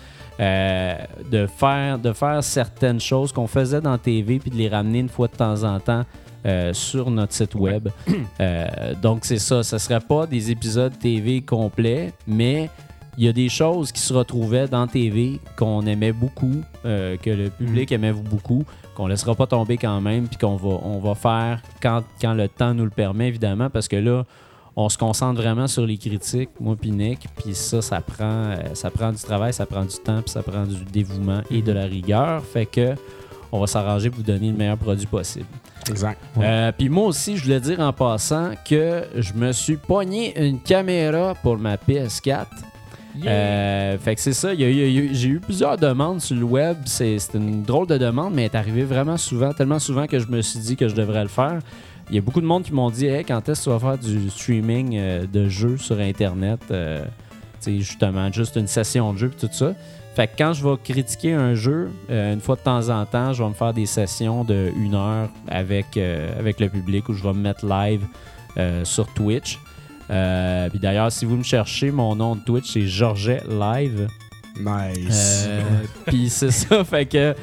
[0.40, 0.94] euh,
[1.30, 5.08] de faire, de faire certaines choses qu'on faisait dans TV, puis de les ramener une
[5.08, 6.04] fois de temps en temps.
[6.44, 7.88] euh, sur notre site web.
[8.40, 9.62] Euh, donc, c'est ça.
[9.62, 12.68] Ce ne serait pas des épisodes TV complets, mais
[13.16, 17.30] il y a des choses qui se retrouvaient dans TV qu'on aimait beaucoup, euh, que
[17.30, 18.64] le public aimait beaucoup,
[18.96, 22.48] qu'on laissera pas tomber quand même, puis qu'on va, on va faire quand, quand le
[22.48, 24.24] temps nous le permet, évidemment, parce que là,
[24.76, 28.56] on se concentre vraiment sur les critiques, moi puis Nick, puis ça, ça prend, euh,
[28.74, 31.72] ça prend du travail, ça prend du temps, puis ça prend du dévouement et de
[31.72, 32.94] la rigueur, fait que
[33.52, 35.44] on va s'arranger pour vous donner le meilleur produit possible.
[35.90, 36.18] Exact.
[36.38, 40.58] Euh, Puis moi aussi, je voulais dire en passant que je me suis pogné une
[40.58, 42.46] caméra pour ma PS4.
[43.26, 46.78] Euh, fait que c'est ça, j'ai eu plusieurs demandes sur le web.
[46.86, 50.28] C'est une drôle de demande, mais elle est arrivée vraiment souvent, tellement souvent que je
[50.28, 51.58] me suis dit que je devrais le faire.
[52.10, 53.78] Il y a beaucoup de monde qui m'ont dit hey, quand est-ce que tu vas
[53.78, 56.60] faire du streaming euh, de jeux sur Internet?
[56.70, 57.04] Euh,
[57.60, 59.74] sais, justement, juste une session de jeu et tout ça.
[60.14, 63.32] Fait que quand je vais critiquer un jeu, euh, une fois de temps en temps,
[63.32, 67.14] je vais me faire des sessions de une heure avec, euh, avec le public où
[67.14, 68.02] je vais me mettre live
[68.84, 69.58] sur Twitch.
[70.08, 74.08] Puis d'ailleurs, si vous me cherchez, mon nom de Twitch, c'est Georget Live.
[74.60, 75.48] Nice.
[76.06, 77.34] Puis c'est ça, fait que,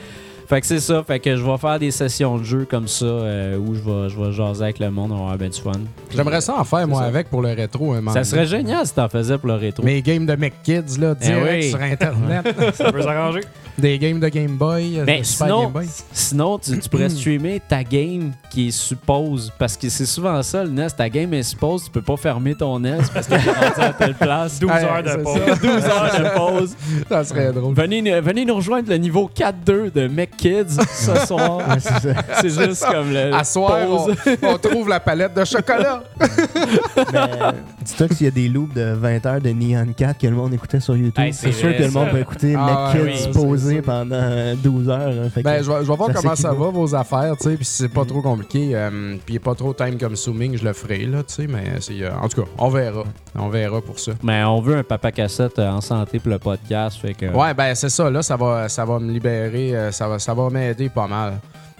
[0.49, 3.05] fait que c'est ça, fait que je vais faire des sessions de jeu comme ça
[3.05, 5.61] euh, où je vais, je vais jaser avec le monde, on va avoir ben du
[5.61, 5.71] fun.
[6.11, 7.05] J'aimerais ça en faire, moi, ça.
[7.07, 7.91] avec pour le rétro.
[7.93, 9.83] Un moment Ça serait génial si t'en faisais pour le rétro.
[9.85, 11.69] Mes games de McKids, là, direct oui.
[11.69, 12.47] sur Internet.
[12.73, 13.41] Ça peut s'arranger.
[13.77, 14.99] Des games de Game Boy.
[14.99, 15.87] euh, Ben, de Super sinon, Game Boy.
[16.11, 19.53] sinon tu, tu pourrais streamer ta game qui est suppose.
[19.57, 20.87] Parce que c'est souvent ça, le NES.
[20.97, 24.15] Ta game est suppose, tu peux pas fermer ton NES parce que rendu à telle
[24.15, 24.59] place.
[24.59, 25.37] 12 Ouais, heures de pause.
[25.45, 25.55] ça.
[25.61, 26.75] 12 heures de pause.
[27.07, 27.73] Ça serait drôle.
[27.75, 31.57] Venez, venez nous rejoindre le niveau 4-2 de McKids ce soir.
[31.57, 32.13] Ouais, c'est ça.
[32.41, 32.91] c'est juste ça.
[32.93, 34.15] comme le À soir, on, pause.
[34.43, 36.03] on trouve la palette de chocolat.
[36.19, 40.17] Mais euh, dis-toi que s'il y a des loops de 20 heures de Neon 4
[40.19, 42.55] que le monde écoutait sur YouTube, Hey, c'est c'est sûr que le monde peut écouter
[42.57, 44.99] Ah, McKids ouais, oui, pendant euh, 12 heures.
[45.25, 47.49] hein, fait Ben, je vais, je vais voir Ça comment ça va, vos affaires, tu
[47.49, 47.55] sais.
[47.55, 51.05] Puis si c'est pas trop compliqué, euh, puis pas trop time consuming, je le ferai,
[51.05, 51.47] là, tu sais.
[51.47, 53.03] Mais c'est, euh, en tout cas, on verra.
[53.35, 54.11] On verra pour ça.
[54.23, 56.99] Mais on veut un papa cassette euh, en santé pour le podcast.
[56.99, 60.07] Fait que, Ouais, ben c'est ça, là, ça va, ça va me libérer, euh, ça
[60.07, 61.39] va, ça va m'aider pas mal.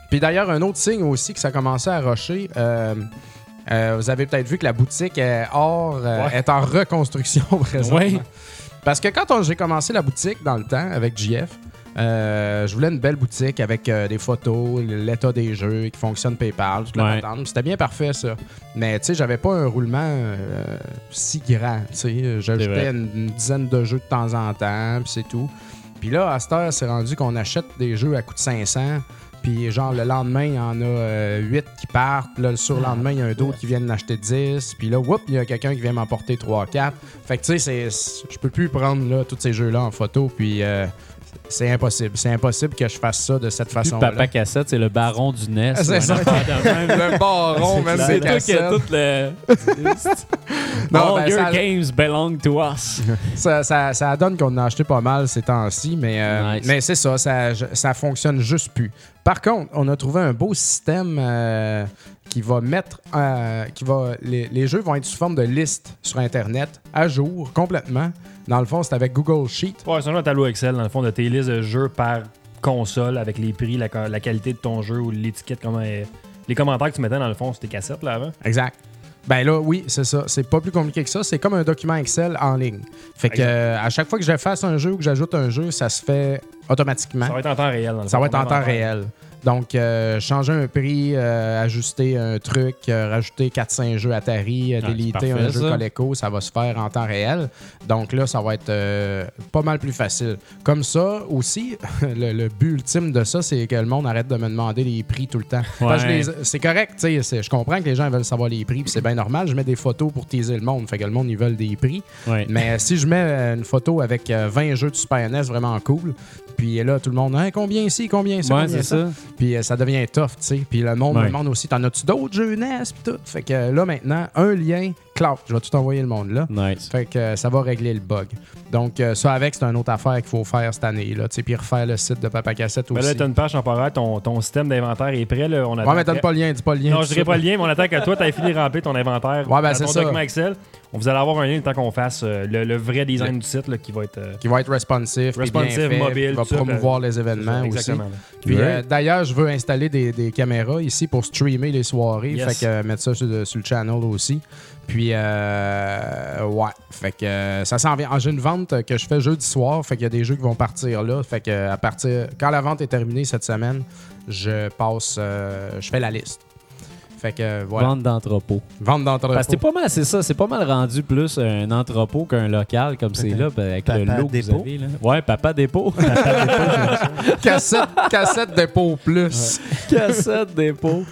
[0.10, 2.96] Puis d'ailleurs, un autre signe aussi que ça commençait à rusher, euh,
[3.72, 6.36] euh, vous avez peut-être vu que la boutique est hors, euh, Ouais.
[6.38, 7.98] est en reconstruction présentement.
[7.98, 8.20] Ouais.
[8.84, 11.50] Parce que quand j'ai commencé la boutique dans le temps avec JF,
[11.98, 16.38] euh, je voulais une belle boutique avec euh, des photos, l'état des jeux, qui fonctionne
[16.38, 17.20] PayPal, Ouais.
[17.22, 17.48] patente.
[17.48, 18.36] C'était bien parfait, ça.
[18.76, 20.78] Mais tu sais, j'avais pas un roulement euh,
[21.12, 21.82] si grand.
[21.92, 25.50] Tu sais, j'ajoutais une, une dizaine de jeux de temps en temps, puis c'est tout.
[26.00, 29.00] Puis là, à cette heure, c'est rendu qu'on achète des jeux à coût de 500.
[29.42, 32.38] Puis genre, le lendemain, il y en a 8 qui partent.
[32.38, 34.76] Là, le surlendemain, il y a un d'autre qui vient en acheter 10.
[34.76, 36.94] Puis là, whoop, il y a quelqu'un qui vient m'emporter 3-4.
[37.26, 40.30] Fait que tu sais, je peux plus prendre tous ces jeux-là en photo.
[40.36, 40.88] Puis euh,
[41.48, 42.12] c'est impossible.
[42.16, 44.10] C'est impossible que je fasse ça de cette façon-là.
[44.12, 45.74] papa cassette, c'est le baron du NES.
[45.78, 46.16] Ah, c'est ça.
[46.18, 48.70] Le baron, même C'est toi qui cassettes.
[48.70, 49.30] tout le.
[50.92, 53.02] Non, All ben, your ça- games belong to us.
[53.36, 56.66] Ça, ça, ça donne qu'on a acheté pas mal ces temps-ci, mais, euh, Nice.
[56.68, 58.92] mais c'est ça, ça, ça fonctionne juste plus.
[59.24, 61.86] Par contre, on a trouvé un beau système euh,
[62.30, 63.02] qui va mettre.
[63.16, 67.08] euh, qui va, les, les jeux vont être sous forme de liste sur Internet, à
[67.08, 68.12] jour, complètement.
[68.48, 69.76] Dans le fond, c'est avec Google Sheet.
[69.86, 72.20] Ouais, c'est un tableau Excel, dans le fond, de tes listes de jeux par
[72.62, 76.08] console avec les prix, la, la qualité de ton jeu ou l'étiquette, comment elle-
[76.48, 78.32] les commentaires que tu mettais dans le fond sur tes cassettes là avant.
[78.44, 78.76] Exact.
[79.28, 80.24] Ben là, oui, c'est ça.
[80.26, 81.22] C'est pas plus compliqué que ça.
[81.24, 82.80] C'est comme un document Excel en ligne.
[83.16, 85.50] Fait que euh, à chaque fois que je fasse un jeu ou que j'ajoute un
[85.52, 87.28] jeu, ça se fait automatiquement.
[87.28, 87.94] Ça va être en temps réel.
[87.96, 89.06] Dans le Ça fond, va être en temps réel.
[89.44, 94.82] Donc, euh, changer un prix, euh, ajuster un truc, euh, rajouter 4-5 jeux Atari, Ah,
[94.88, 95.70] déliter un jeu.
[95.70, 97.50] Coleco, ça va se faire en temps réel.
[97.88, 98.72] Donc là, ça va être
[99.52, 100.38] pas mal plus facile.
[100.64, 104.36] Comme ça, aussi, le, le but ultime de ça, c'est que le monde arrête de
[104.36, 105.62] me demander les prix tout le temps.
[105.82, 106.22] Ouais.
[106.44, 108.92] C'est correct, tu sais, c'est- je comprends que les gens veulent savoir les prix, puis
[108.92, 109.48] c'est bien normal.
[109.48, 111.76] Je mets des photos pour teaser le monde, fait que le monde, ils veulent des
[111.76, 112.04] prix.
[112.28, 112.46] Ouais.
[112.50, 116.14] Mais si je mets une photo avec euh, 20 jeux de Super NES vraiment cool,
[116.58, 119.08] puis là, tout le monde, Hein, combien ici, combien ça, Ouais, combien ça.
[119.40, 120.62] Puis euh, ça devient tough, tu sais.
[120.70, 123.20] Puis le monde me demande aussi, t'en as-tu d'autres jeux NES, puis tout.
[123.24, 126.48] Fait que là, maintenant, un lien, cloud, je vais tout envoyer le monde là.
[126.50, 126.90] Nice.
[126.90, 128.28] Fait que euh, ça va régler le bug.
[128.72, 131.28] Donc, euh, ça avec, c'est une autre affaire qu'il faut faire cette année, là.
[131.28, 133.08] Tu sais, puis refaire le site de Papa Cassette Ben aussi.
[133.08, 135.48] là, t'as une page temporaire, ton, ton système d'inventaire est prêt.
[135.48, 136.92] Là, on ouais, mais donne pas le lien, dis pas le lien.
[136.92, 138.84] Non, je dirais pas le lien, mais on attend que toi, tu fini de remplir
[138.84, 140.02] ton inventaire Ouais, ben, c'est ça.
[140.02, 140.56] document Excel.
[140.92, 143.46] Vous allez avoir un lien le temps qu'on fasse euh, le, le vrai design du
[143.46, 146.36] site là, qui va être euh, Qui va être responsive, bien responsive, fait, mobile, qui
[146.36, 147.78] va ça, promouvoir ben, les événements aussi.
[147.78, 148.10] Exactement.
[148.44, 152.32] Puis euh, d'ailleurs, je veux installer des, des caméras ici pour streamer les soirées.
[152.32, 152.48] Yes.
[152.58, 154.42] Fait que euh, mettre ça sur le channel aussi.
[154.90, 156.72] Puis euh, ouais.
[156.90, 158.10] Fait que euh, ça s'en vient.
[158.12, 159.86] Ah, J'ai une vente que je fais jeudi soir.
[159.86, 161.22] Fait qu'il y a des jeux qui vont partir là.
[161.24, 162.28] Fait que à partir.
[162.40, 163.84] Quand la vente est terminée cette semaine,
[164.28, 165.16] je passe.
[165.20, 166.42] euh, je fais la liste.
[167.20, 167.90] Fait que voilà.
[167.90, 168.62] Vente d'entrepôt.
[168.82, 169.34] Vente d'entrepôt.
[169.34, 172.48] Parce que c'est pas mal, c'est ça, c'est pas mal rendu plus un entrepôt qu'un
[172.48, 174.62] local comme c'est là, ben, avec Papa le lot que vous dépôt.
[174.62, 174.78] avez.
[174.78, 174.88] Là.
[175.04, 175.94] Ouais, papa dépôt.
[177.42, 179.60] cassette, cassette dépôt plus.
[179.90, 181.04] Cassette dépôt.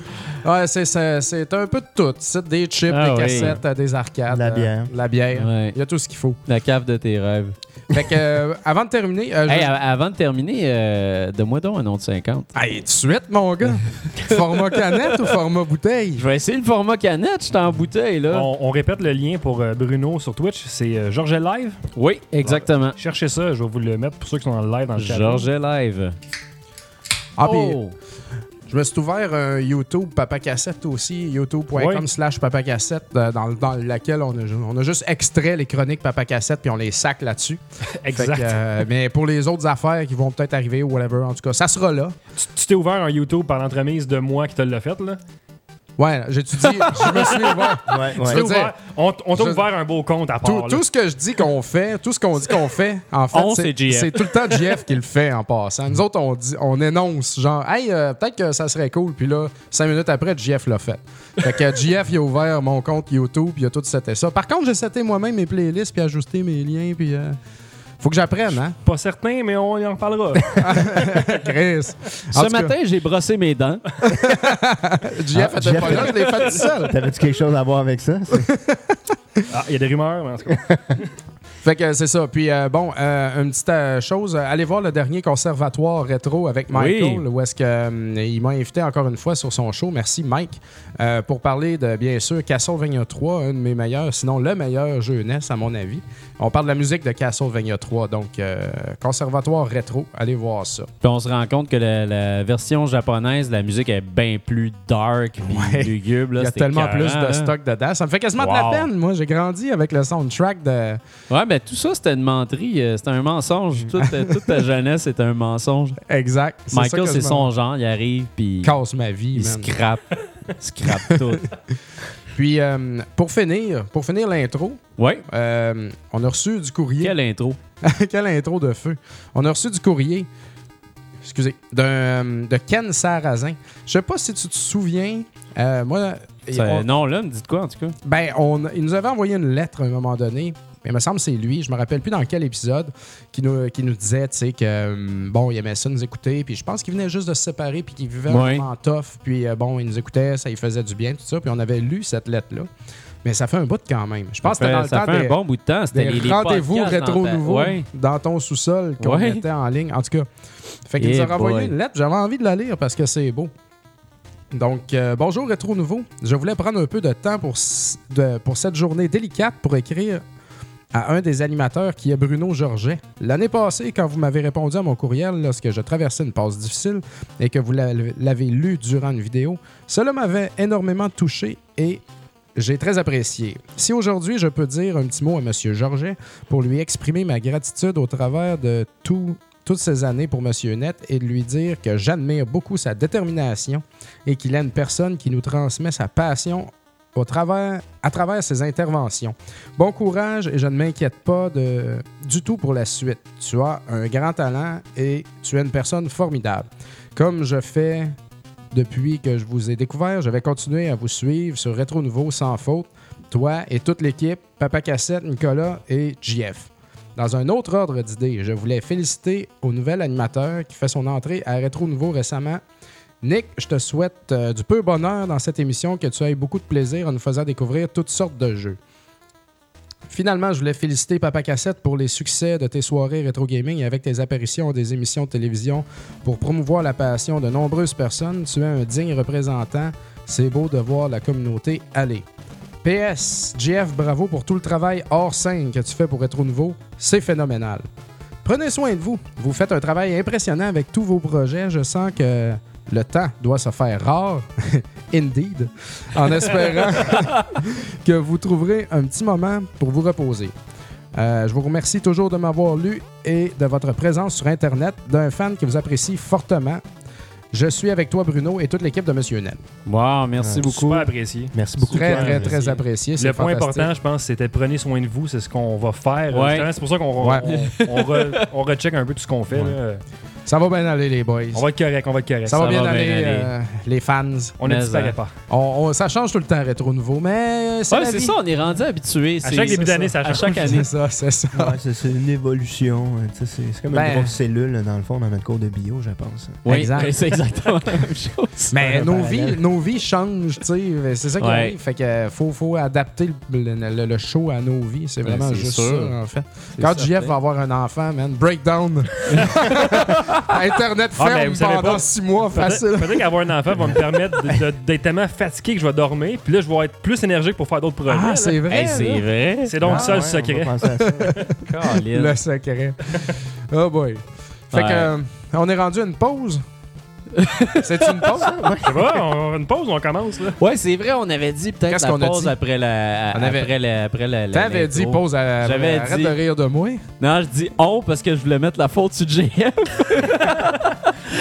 [0.47, 2.13] Ouais, c'est, c'est, c'est un peu de tout.
[2.19, 3.17] C'est des chips, Ah des oui.
[3.17, 4.38] cassettes, euh, des arcades.
[4.39, 4.83] La euh, bière.
[4.95, 5.45] la bière.
[5.45, 5.71] Ouais.
[5.75, 6.33] Il y a tout ce qu'il faut.
[6.47, 7.47] La cave de tes rêves.
[7.91, 11.60] Fait que, euh, avant de terminer, euh, je- Hey, a- avant de terminer, euh, donne-moi
[11.60, 12.45] donc un nom de 50.
[12.55, 13.71] Hey, tout de suite, mon gars.
[14.29, 16.15] format canette ou format bouteille?
[16.17, 18.41] Je vais essayer le format canette, je suis en bouteille là.
[18.41, 20.63] On, on répète le lien pour euh, Bruno sur Twitch.
[20.67, 21.71] C'est euh, Georges Live?
[21.95, 22.91] Oui, exactement.
[22.97, 24.95] Cherchez ça, je vais vous le mettre pour ceux qui sont dans le live dans
[24.95, 25.17] le chat.
[25.17, 26.12] Georges Live.
[27.38, 27.91] Ah, puis oh!
[28.69, 33.49] Je me suis ouvert un YouTube Papa Cassette aussi, youtube.com slash Papa Cassette, euh, dans,
[33.53, 36.91] dans laquelle on a, on a juste extrait les chroniques Papa Cassette puis on les
[36.91, 37.58] sac là-dessus.
[38.03, 38.36] Exact.
[38.38, 41.41] que, euh, mais pour les autres affaires qui vont peut-être arriver ou whatever, en tout
[41.41, 42.10] cas, ça sera là.
[42.36, 45.17] Tu tu t'es ouvert un YouTube par l'entremise de moi qui te l'a fait, là?
[45.97, 47.83] Ouais, j'ai dit, je me suis ouvert.
[48.19, 48.73] Ouais, ouvert-
[49.25, 50.41] on t'a ouvert un beau compte à part.
[50.41, 53.27] Tout, tout ce que je dis qu'on fait, tout ce qu'on dit qu'on fait, en
[53.27, 53.55] fait, On,
[53.93, 55.89] c'est tout le temps JF qui le fait en passant.
[55.89, 59.13] Nous autres, on, dit, on énonce, genre, hey, euh, peut-être que ça serait cool.
[59.13, 60.99] Puis là, cinq minutes après, JF l'a fait.
[61.39, 64.29] Fait que JF, il a ouvert mon compte YouTube, puis il a tout seté ça.
[64.29, 67.15] Par contre, j'ai seté moi-même mes playlists, puis ajusté mes liens, puis.
[67.15, 67.31] euh,
[67.99, 68.73] faut que j'apprenne, hein?
[68.86, 70.33] Pas certain, mais on y en parlera.
[71.45, 71.77] Chris.
[71.79, 73.79] En Ce tout cas, matin, j'ai brossé mes dents.
[75.25, 76.88] JF Ah, était JF pas là, je l'ai fait tout seul.
[76.89, 78.19] T'avais-tu quelque chose à voir avec ça?
[78.23, 78.75] C'est-
[79.53, 80.75] Ah, il y a des rumeurs, mais en tout cas.
[81.63, 82.27] Fait que c'est ça.
[82.27, 86.47] Puis euh, bon, euh, une petite euh, chose, euh, allez voir le dernier conservatoire rétro
[86.47, 87.27] avec Michael, Oui.
[87.27, 89.91] où est-ce que euh, il m'a invité encore une fois sur son show.
[89.91, 90.60] Merci Mike
[91.01, 95.01] euh, pour parler de bien sûr Castlevania 3, un de mes meilleurs, sinon le meilleur
[95.01, 95.99] jeu NES à mon avis.
[96.39, 98.67] On parle de la musique de Castlevania 3, donc euh,
[99.02, 100.84] conservatoire rétro, allez voir ça.
[101.00, 104.71] Puis on se rend compte que la, la version japonaise, la musique est bien plus
[104.88, 105.82] dark, Ouais.
[105.84, 106.36] lugubre.
[106.36, 107.34] là, Il y a tellement plus de hein.
[107.34, 107.95] stock dedans.
[107.95, 108.95] Ça me fait quasiment de la peine.
[108.95, 110.93] Moi, j'ai grandi avec le soundtrack de.
[111.32, 112.82] Ouais, ben tout ça, c'était une menterie.
[112.84, 113.88] euh, C'était un mensonge.
[113.88, 115.91] Toute, euh, toute ta jeunesse, c'était un mensonge.
[116.08, 116.60] Exact.
[116.73, 117.78] Michael, c'est son genre.
[117.78, 119.63] Il arrive, puis casse ma vie, il man.
[119.63, 120.00] scrape.
[120.60, 121.32] scrape tout.
[122.38, 125.21] Puis euh, pour finir, pour finir l'intro, Ouais.
[125.34, 127.04] Euh, on a reçu du courrier.
[127.08, 127.56] Quelle intro.
[128.10, 128.95] Quelle intro de feu.
[129.36, 130.26] On a reçu du courrier,
[131.23, 133.54] excusez, euh, de Ken Sarrazin.
[133.86, 135.23] Je sais pas si tu te souviens.
[135.58, 136.13] euh, moi,
[136.60, 137.88] on- Non, là, me dites quoi, en tout cas?
[138.06, 140.54] ben, on, il nous avait envoyé une lettre à un moment donné.
[140.88, 142.88] Mais il me semble que c'est lui, je me rappelle plus dans quel épisode,
[143.32, 146.63] qui nous, qui nous disait, que, euh, bon, il aimait ça nous écouter, puis je
[146.63, 148.58] pense qu'il venait juste de se séparer, puis qu'il vivait Ouais.
[148.58, 151.39] vraiment tough, puis euh, bon, il nous écoutait, ça lui faisait du bien, tout ça,
[151.41, 152.62] puis on avait lu cette lettre-là.
[153.26, 154.28] Mais ça fait un bout quand même.
[154.32, 155.58] Je pense que ça c'était dans fait, le ça temps fait des, un bon bout
[155.58, 155.86] de temps.
[155.86, 157.84] C'était des les, les rendez-vous rétro dans ta- nouveaux Ouais.
[157.93, 159.34] dans ton sous-sol qu'on Ouais.
[159.34, 159.91] mettait en ligne.
[159.91, 160.23] En tout cas,
[160.88, 161.91] fait qu'il Eh nous a renvoyé une lettre.
[161.95, 163.50] J'avais envie de la lire parce que c'est beau.
[164.54, 166.04] Donc, euh, bonjour Rétro Nouveau.
[166.23, 167.56] Je voulais prendre un peu de temps pour,
[168.15, 170.21] de- pour cette journée délicate pour écrire
[170.93, 173.00] à un des animateurs qui est Bruno Georget.
[173.21, 177.02] L'année passée, quand vous m'avez répondu à mon courriel lorsque je traversais une passe difficile
[177.39, 182.00] et que vous l'avez lu durant une vidéo, cela m'avait énormément touché et
[182.56, 183.58] j'ai très apprécié.
[183.76, 185.52] Si aujourd'hui je peux dire un petit mot à M.
[185.73, 186.17] Georget
[186.50, 190.52] pour lui exprimer ma gratitude au travers de tout- toutes ces années pour M.
[190.80, 193.84] Net et de lui dire que j'admire beaucoup sa détermination
[194.26, 196.67] et qu'il est une personne qui nous transmet sa passion
[197.21, 199.36] à travers ses interventions.
[199.77, 203.19] Bon courage et je ne m'inquiète pas du tout pour la suite.
[203.39, 206.69] Tu as un grand talent et tu es une personne formidable.
[207.15, 208.08] Comme je fais
[208.75, 212.32] depuis que je vous ai découvert, je vais continuer à vous suivre sur Rétro Nouveau
[212.32, 212.88] sans faute,
[213.30, 216.69] toi et toute l'équipe, Papa Cassette, Nicolas et JF.
[217.15, 221.41] Dans un autre ordre d'idées, je voulais féliciter au nouvel animateur qui fait son entrée
[221.47, 222.60] à Rétro Nouveau récemment.
[223.23, 226.60] Nick, je te souhaite euh, du peu bonheur dans cette émission, que tu aies beaucoup
[226.60, 228.77] de plaisir en nous faisant découvrir toutes sortes de jeux.
[230.08, 233.86] Finalement, je voulais féliciter Papa Cassette pour les succès de tes soirées rétro gaming et
[233.86, 235.84] avec tes apparitions des émissions de télévision
[236.23, 238.43] pour promouvoir la passion de nombreuses personnes.
[238.43, 239.91] Tu es un digne représentant.
[240.27, 242.23] C'est beau de voir la communauté aller.
[242.84, 246.73] PS, JF, bravo pour tout le travail hors scène que tu fais pour Rétro Nouveau.
[246.97, 247.82] C'est phénoménal.
[248.43, 249.19] Prenez soin de vous.
[249.38, 251.69] Vous faites un travail impressionnant avec tous vos projets.
[251.69, 252.53] Je sens que
[252.91, 254.41] le temps doit se faire rare.
[255.13, 255.67] Indeed.
[256.15, 256.91] En espérant
[258.06, 260.50] que vous trouverez un petit moment pour vous reposer.
[261.17, 265.32] Euh, je vous remercie toujours de m'avoir lu et de votre présence sur Internet d'un
[265.32, 266.78] fan qui vous apprécie fortement.
[267.54, 269.56] Je suis avec toi, Bruno, et toute l'équipe de Monsieur Nel.
[269.89, 270.80] Wow, merci beaucoup.
[270.91, 271.45] Super apprécié.
[271.56, 271.95] Merci beaucoup.
[271.95, 273.15] Très, très, très apprécié.
[273.15, 275.28] Le point important, je pense, c'était prenez soin de vous.
[275.28, 276.36] C'est ce qu'on va faire.
[276.38, 276.60] Ouais.
[276.73, 277.39] C'est pour ça qu'on Ouais.
[277.88, 279.62] on, on re- on recheck un peu tout ce qu'on fait.
[279.62, 279.71] Ouais.
[279.71, 279.93] là.
[280.47, 281.41] Ça va bien aller, les boys.
[281.55, 282.47] On va être correct, on va être correct.
[282.47, 284.23] Ça, va ça bien va bien aller, euh, les fans.
[284.60, 285.27] On ne disparaît euh, pas.
[285.49, 285.57] On-
[285.89, 288.55] on- ça change tout le temps, rétro nouveau, mais c'est Ouais, c'est ça, on est
[288.55, 289.39] rendu habitué.
[289.43, 290.39] À chaque début d'année, ça À change.
[290.39, 290.69] chaque année.
[290.69, 291.47] C'est ça, c'est ça.
[291.60, 293.05] Ouais, c'est une évolution.
[293.43, 296.12] C'est comme Ben- une grosse cellule, dans le fond, dans notre cours de bio, je
[296.12, 296.49] pense.
[296.63, 297.12] Oui, Exact.
[297.12, 298.71] c'est exactement la même chose.
[298.71, 300.81] Mais nos vies, nos vies changent, tu sais.
[301.15, 301.51] C'est ça qui Ouais.
[301.53, 301.79] arrive.
[301.79, 305.07] Fait que euh, faut, faut adapter le, le- le- le show à nos vies.
[305.10, 305.83] C'est Ouais, vraiment juste sûr.
[306.10, 306.43] ça, en fait.
[306.81, 306.97] Quand.
[306.97, 309.03] JF va avoir un enfant, man, breakdown.
[310.50, 312.95] Internet Ah, mais ferme vous savez pendant pas, six mois, facile.
[313.00, 315.93] peut-être qu'avoir un enfant va me permettre de- de- d'être tellement fatigué que je vais
[315.93, 316.39] dormir.
[316.43, 318.17] Puis là, je vais être plus énergique pour faire d'autres projets.
[318.21, 318.36] Ah, là.
[318.36, 318.82] c'est vrai.
[318.84, 319.19] Hey, c'est là.
[319.21, 319.58] vrai.
[319.67, 320.65] C'est donc Ah, ça le secret.
[322.06, 322.93] Le secret.
[323.73, 324.15] Oh boy.
[324.69, 324.84] Fait Ouais.
[324.84, 325.17] que, euh,
[325.54, 326.60] on est rendu à une pause.
[327.84, 328.39] C'est une pause?
[328.39, 330.50] Ça va, on a une pause ou on commence là?
[330.60, 332.50] Ouais, c'est vrai, on avait dit peut-être la qu'on a pause dit?
[332.50, 333.34] après la.
[333.38, 334.04] On avait- Après la.
[334.06, 336.89] Après la, la- T'avais dit pause à J'avais Arrête dit- de rire de moi.
[337.21, 339.50] Non, je dis on parce que je voulais mettre la faute sur JF.
[339.56, 339.73] Ben,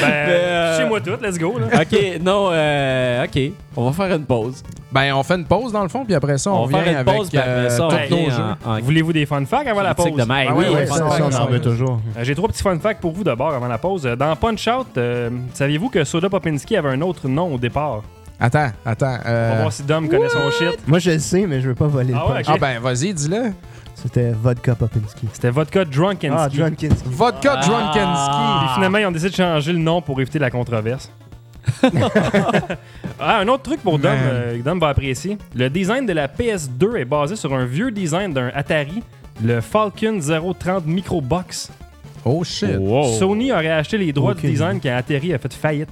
[0.05, 0.56] euh,
[0.97, 1.59] moi tout, let's go.
[1.59, 1.83] Là.
[1.83, 3.53] ok, non, euh, ok.
[3.77, 4.63] On va faire une pause.
[4.91, 6.97] Ben, on fait une pause dans le fond, puis après ça, on, va faire une
[6.97, 8.43] avec pause, puis après euh, ça, on tous nos jeux.
[8.65, 10.13] en- en Voulez-vous des fun facts avant la pause?
[10.13, 10.23] de.
[10.29, 12.01] Ah oui, on on veut toujours.
[12.17, 14.03] Euh, J'ai trois petits fun facts pour vous d'abord avant la pause.
[14.03, 18.03] Dans Punch Out, euh, saviez-vous que Soda Popinski avait un autre nom au départ?
[18.39, 19.19] Attends, attends.
[19.25, 20.79] On va voir si Dom connaît son shit.
[20.87, 22.47] Moi, je le sais, mais je veux pas voler Ah le ouais, punch.
[22.49, 23.53] Ah ben, vas-y, dis-le.
[23.97, 25.27] C'était Vodka Popinski.
[25.33, 26.29] C'était Vodka Drunkenski.
[26.39, 27.03] Ah, Drunkinski.
[27.07, 27.67] Vodka Ah.
[27.67, 28.65] Drunkenski.
[28.67, 31.11] Puis finalement, ils ont décidé de changer le nom pour éviter la controverse.
[33.19, 35.39] ah, un autre truc pour Dom, euh, Dom va apprécier.
[35.55, 39.03] Le design de la PS2 est basé sur un vieux design d'un Atari,
[39.43, 41.71] le Falcon 030 Microbox.
[42.25, 42.77] Oh shit.
[42.79, 43.15] Wow.
[43.19, 45.89] Sony aurait acheté les droits du design quand Atari a fait faillite.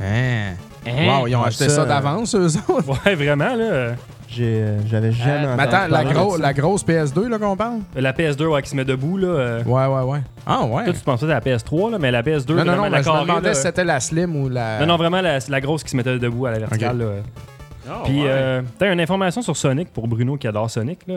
[0.00, 0.54] Hein?
[0.86, 1.06] Hein?
[1.20, 2.88] Wow, ils ont Ah, acheté ça, ça euh, d'avance, eux autres?
[3.04, 3.94] Ouais, vraiment, là.
[4.38, 6.42] Euh, J'avais jamais Euh, entendu Mais attends, la, parler gros- de ça.
[6.46, 7.78] la grosse PS2 là qu'on parle?
[7.96, 9.26] La PS2 ouais, qui se met debout, là.
[9.28, 10.18] euh, Ouais, ouais, ouais.
[10.46, 10.84] Ah ouais.
[10.84, 12.90] Toi, tu pensais à la PS3, là, mais la PS2, non, non, vraiment, non, la
[12.90, 13.54] mais je me carrée, demandais là.
[13.54, 14.78] si c'était la Slim ou la...
[14.80, 16.98] Non, non, vraiment, la, la grosse qui se mettait debout à la verticale.
[16.98, 17.06] Là.
[18.04, 21.00] Puis, euh, t'as une information sur Sonic pour Bruno qui adore Sonic.
[21.08, 21.14] Là.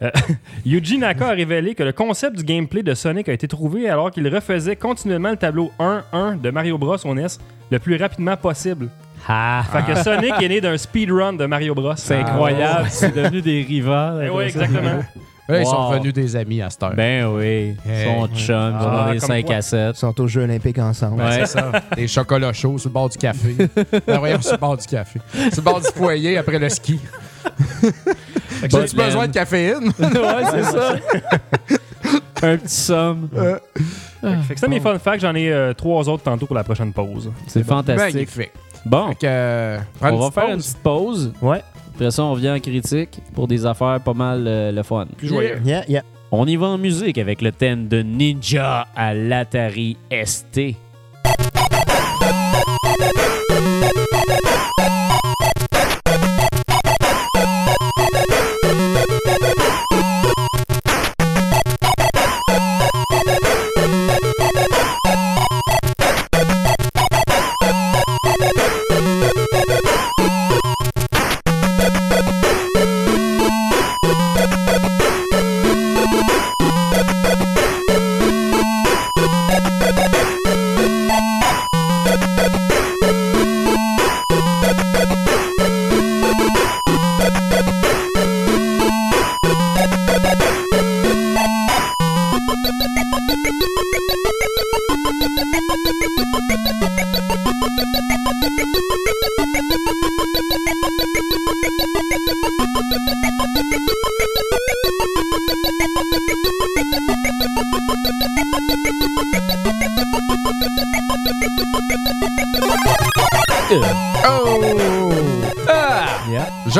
[0.00, 0.10] Yeah!
[0.66, 4.10] Yuji Naka a révélé que le concept du gameplay de Sonic a été trouvé alors
[4.10, 6.96] qu'il refaisait continuellement le tableau 1-1 de Mario Bros.
[7.04, 7.26] au NES
[7.70, 8.88] le plus rapidement possible.
[9.28, 11.92] Ah, Fait que Sonic est né d'un speedrun de Mario Bros.
[11.96, 14.24] c'est Ah, incroyable, c'est devenu des rivales.
[14.26, 15.02] Eh ouais, exactement.
[15.48, 15.94] Là, ils sont Wow.
[15.94, 16.94] devenus des amis à cette heure.
[16.94, 18.04] Ben oui, Hey.
[18.04, 19.54] son chum, ils Ah, ont des comme 5 quoi.
[19.56, 19.90] à 7.
[19.96, 21.20] Ils sont aux Jeux Olympiques ensemble.
[21.22, 21.30] Ouais.
[21.40, 21.72] C'est ça.
[21.96, 23.56] Des chocolats chauds sur le bord du café.
[24.06, 25.20] ben voyons, sur le bord du café.
[25.34, 27.00] Sur le bord du foyer après le ski.
[28.62, 29.86] J'ai-tu besoin de caféine?
[29.98, 30.94] ouais, c'est ça.
[32.42, 33.28] Un petit somme.
[34.46, 36.92] Fait que ça, mes fun facts, j'en ai euh, trois autres tantôt pour la prochaine
[36.92, 37.30] pause.
[37.46, 38.14] C'est fantastique.
[38.14, 38.52] Magnifique.
[38.86, 41.32] Bon, Fait que, euh, on va faire une petite pause.
[41.42, 41.62] Ouais.
[41.94, 45.06] Après ça, on revient en critique pour des affaires pas mal euh, le fun.
[45.18, 45.60] Plus joyeux.
[45.64, 46.02] Yeah, yeah.
[46.32, 50.76] On y va en musique avec le thème de Ninja à l'Atari ST.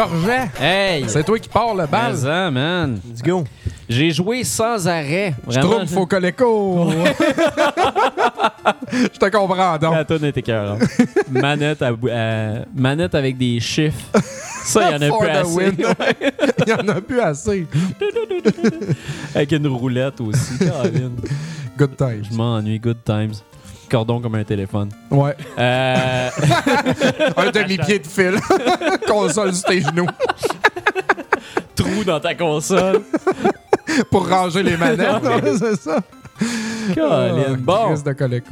[0.00, 1.04] Georget, Hey!
[1.08, 2.16] c'est toi qui pars le bal.
[2.16, 2.98] Ça, man.
[3.06, 3.44] Let's go.
[3.86, 5.34] J'ai joué sans arrêt.
[5.46, 6.90] Je trouve faut coléco.
[8.92, 9.94] Je te comprends donc.
[9.94, 10.78] La tonne était cœur.
[11.30, 13.98] manette, à, à- manette avec des chiffres.
[14.64, 15.72] Ça, il y en a For plus assez.
[16.66, 17.66] Il y en a plus assez.
[19.34, 20.58] avec une roulette aussi.
[20.58, 21.16] Caroline.
[21.76, 22.22] Good times.
[22.30, 22.78] Je m'ennuie.
[22.78, 23.32] Good times.
[23.90, 24.88] Cordon comme un téléphone.
[25.10, 25.36] Ouais.
[25.58, 26.30] Euh,
[27.36, 28.34] Un demi-pied de fil.
[29.06, 30.06] Console sur tes genoux
[31.80, 33.02] trou dans ta console.
[34.10, 35.08] pour ranger les manettes.
[35.22, 36.00] Ouais, c'est ça.
[36.94, 37.44] Caroline.
[37.50, 37.94] Oh, Bon.
[37.94, 38.42] De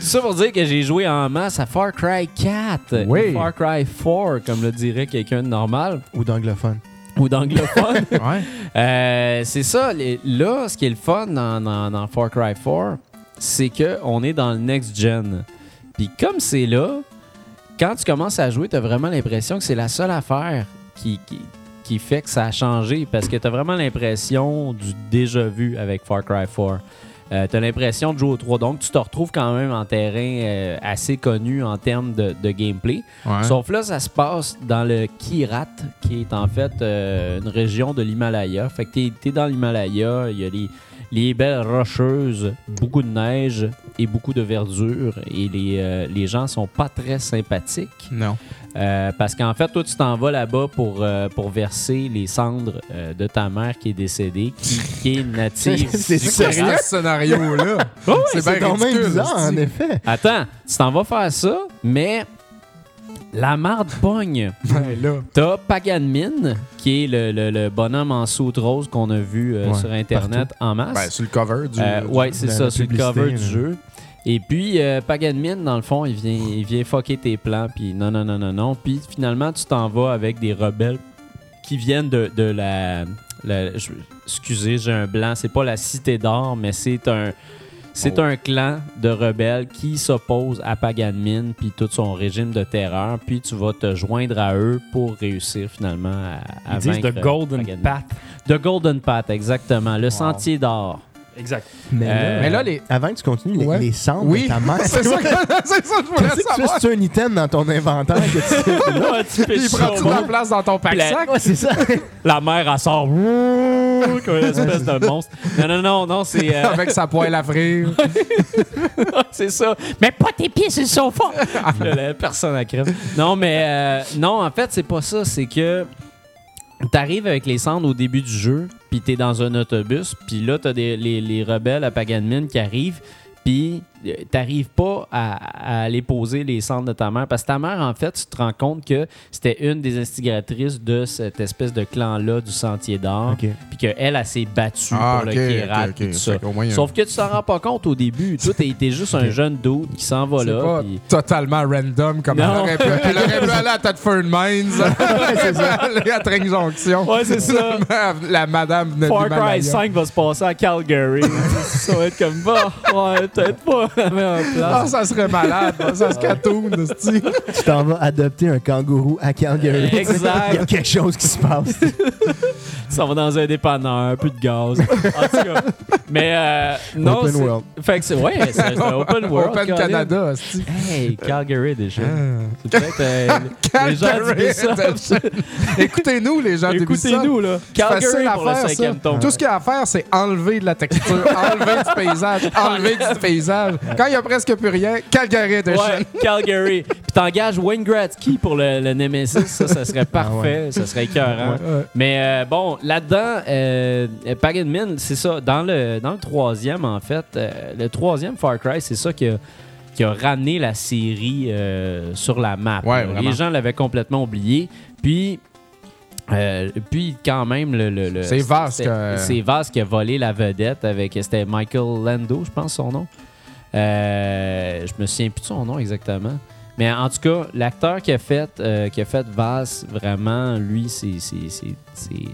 [0.00, 3.04] ça pour dire que j'ai joué en masse à Far Cry 4.
[3.06, 3.32] Oui.
[3.32, 6.00] Far Cry 4, comme le dirait quelqu'un de normal.
[6.12, 6.78] Ou d'anglophone.
[7.18, 8.04] Ou d'anglophone.
[8.10, 8.42] Ouais.
[8.76, 9.92] Euh, c'est ça.
[9.92, 12.98] les- là, ce qui est le fun dans, dans- dans Far Cry 4,
[13.38, 15.44] c'est qu'on est dans le next gen.
[15.96, 17.00] Puis comme c'est là,
[17.78, 21.20] quand tu commences à jouer, tu as vraiment l'impression que c'est la seule affaire qui,
[21.26, 21.40] qui,
[21.84, 23.06] qui fait que ça a changé.
[23.10, 26.80] Parce que tu as vraiment l'impression du déjà vu avec Far Cry 4.
[27.32, 28.58] Euh, tu as l'impression de jouer au 3.
[28.58, 32.50] Donc, tu te retrouves quand même en terrain euh, assez connu en termes de, de
[32.50, 33.02] gameplay.
[33.24, 33.42] Ouais.
[33.44, 35.66] Sauf là, ça se passe dans le Kirat,
[36.02, 38.68] qui est en fait euh, une région de l'Himalaya.
[38.68, 40.68] Fait que t'es es dans l'Himalaya, il y a les,
[41.10, 43.68] les belles rocheuses, beaucoup de neige
[43.98, 45.14] et beaucoup de verdure.
[45.26, 48.08] Et les, euh, les gens sont pas très sympathiques.
[48.10, 48.36] Non.
[48.76, 52.80] Euh, parce qu'en fait, toi, tu t'en vas là-bas pour, euh, pour verser les cendres
[53.16, 55.88] de ta mère qui est décédée, qui, qui est native.
[55.92, 56.76] C'est sérieux?
[56.78, 57.78] ce scénario-là?
[58.32, 60.00] c'est C'est bien bizarre, en effet.
[60.04, 62.24] Attends, tu t'en vas faire ça, mais
[63.34, 64.52] la marde pogne.
[65.02, 65.14] Là.
[65.32, 69.68] T'as Paganmin, qui est le, le- le bonhomme en soute rose qu'on a vu euh,
[69.68, 70.94] Ouais, sur Internet en masse.
[70.94, 71.80] Ben, sur le cover du.
[71.80, 73.76] Euh, ouais, c'est ça, sur le cover du jeu.
[74.26, 77.92] Et puis, euh, Paganmin, dans le fond, il vient, il vient fucker tes plans, puis
[77.92, 78.74] non, non, non, non, non.
[78.74, 80.98] Puis finalement, tu t'en vas avec des rebelles
[81.62, 83.04] qui viennent de, de la...
[83.44, 83.90] la- je-
[84.24, 85.34] excusez, j'ai un blanc.
[85.34, 87.32] C'est pas la Cité d'Or, mais c'est un...
[87.96, 88.22] C'est Oh.
[88.22, 93.18] un clan de rebelles qui s'oppose à Paganmin puis tout son régime de terreur.
[93.24, 97.20] Puis tu vas te joindre à eux pour réussir finalement à, à Ils disent The
[97.20, 97.82] Golden Paganmin.
[97.82, 98.04] Path.
[98.48, 99.96] The Golden Path, exactement.
[99.96, 101.00] Le sentier d'or.
[101.36, 101.66] Exact.
[101.92, 102.82] Mais, Euh, là, Mais là, les.
[102.88, 103.78] avant que tu continues, les, Ouais.
[103.78, 104.44] les cendres Oui.
[104.44, 104.78] de ta mère.
[104.84, 105.24] C'est ça, que-
[105.64, 106.28] c'est ça que je voulais
[106.68, 108.70] que tu un item dans ton inventaire que tu
[109.12, 111.30] Ouais, tu Il prend toute la place dans ton pack La- sac.
[111.32, 111.70] Ouais, c'est ça.
[112.24, 115.30] La mère, elle sort comme une espèce de monstre.
[115.58, 117.88] Non, non, non, non, c'est euh, Avec sa poêle à frire.
[119.30, 119.74] c'est ça.
[120.00, 121.24] Mais pas tes pieds sur le sofa.
[121.80, 122.92] Là, personne à crève.
[123.16, 125.24] Non, mais euh, non, en fait, c'est pas ça.
[125.24, 125.84] C'est que
[126.90, 130.58] t'arrives avec les cendres au début du jeu, puis t'es dans un autobus, puis là,
[130.58, 133.00] t'as des, les, les rebelles à Paganmin qui arrivent,
[133.44, 133.82] puis
[134.30, 137.26] t'arrives pas à, à aller poser les cendres de ta mère.
[137.26, 140.80] Parce que ta mère, en fait, tu te rends compte que c'était une des instigatrices
[140.80, 145.26] de cette espèce de clan-là du Sentier d'Or, puis qu'elle, elle, s'est battue Ah, pour
[145.30, 145.94] le Kérat, ok, ok.
[145.96, 146.32] puis tout ça.
[146.70, 148.36] Sauf que tu t'en rends pas compte au début.
[148.36, 150.60] Toi, t'es juste un jeune dude qui s'en va là.
[150.60, 154.70] pas totalement random comme elle aurait, pu, elle aurait pu aller à Thetford Mines.
[155.36, 155.74] c'est ça.
[155.74, 157.10] Aller à Train Junction.
[157.10, 157.78] Ouais, c'est ça.
[158.28, 159.28] La madame venait Far.
[159.28, 161.22] Cry 5 va se passer à Calgary.
[161.62, 165.74] ça va être comme, bah, ouais, peut-être pas Ah, ça serait malade.
[165.94, 167.22] Ça se catoune, esti.
[167.54, 169.96] Tu t'en vas adopter un kangourou à Calgary.
[169.96, 170.50] Exact.
[170.52, 171.80] Il y a quelque chose qui se passe.
[172.94, 174.80] Ça va dans un dépanneur, un peu de gaz.
[174.80, 175.62] En tout cas.
[176.10, 177.22] Mais euh, non.
[177.22, 177.64] Open world.
[177.82, 179.50] Fait que c'est, ouais, c'est un open world.
[179.50, 179.76] Open Colin.
[179.76, 180.64] Canada, esti.
[180.88, 182.02] Hey, Calgary déjà.
[182.04, 182.42] Ah.
[182.62, 185.18] C'est peut-être euh, les gens.
[185.78, 187.14] Écoutez-nous, les gens d'Ubisoft.
[187.14, 187.58] Écoutez-nous, là.
[187.74, 189.18] Calgary pour le cinquième ton.
[189.18, 192.42] Tout ce qu'il y a à faire, c'est enlever de la texture, enlever du paysage,
[192.56, 193.74] enlever du paysage.
[193.96, 195.82] Quand il y a presque plus rien, Calgary Edition.
[195.82, 196.82] Ouais, Calgary.
[196.82, 199.46] Puis t'engages Wayne Gretzky pour le, le Nemesis.
[199.46, 200.68] Ça, ça serait parfait.
[200.70, 201.52] Ça serait écœurant.
[201.54, 201.86] Ouais.
[201.94, 204.06] Mais euh, bon, là-dedans, euh,
[204.40, 205.40] Paganmin, c'est ça.
[205.40, 209.26] Dans le, dans le troisième, en fait, euh, le troisième Far Cry, c'est ça qui
[209.28, 209.38] a,
[209.94, 212.80] qui a ramené la série euh, sur la map.
[212.84, 213.06] Ouais.
[213.22, 214.68] Les gens l'avaient complètement oublié.
[215.02, 215.38] Puis.
[216.32, 219.84] euh, puis quand même le, le- le- C'est Vast c'était- que- c'est Vast qui a
[219.84, 223.06] volé la vedette avec c'était Michael Lando je pense son nom
[223.74, 226.38] Euh, je me souviens plus de son nom exactement
[226.76, 230.88] Mais en tout cas, l'acteur qui a fait euh, fait Vaz, vraiment, lui,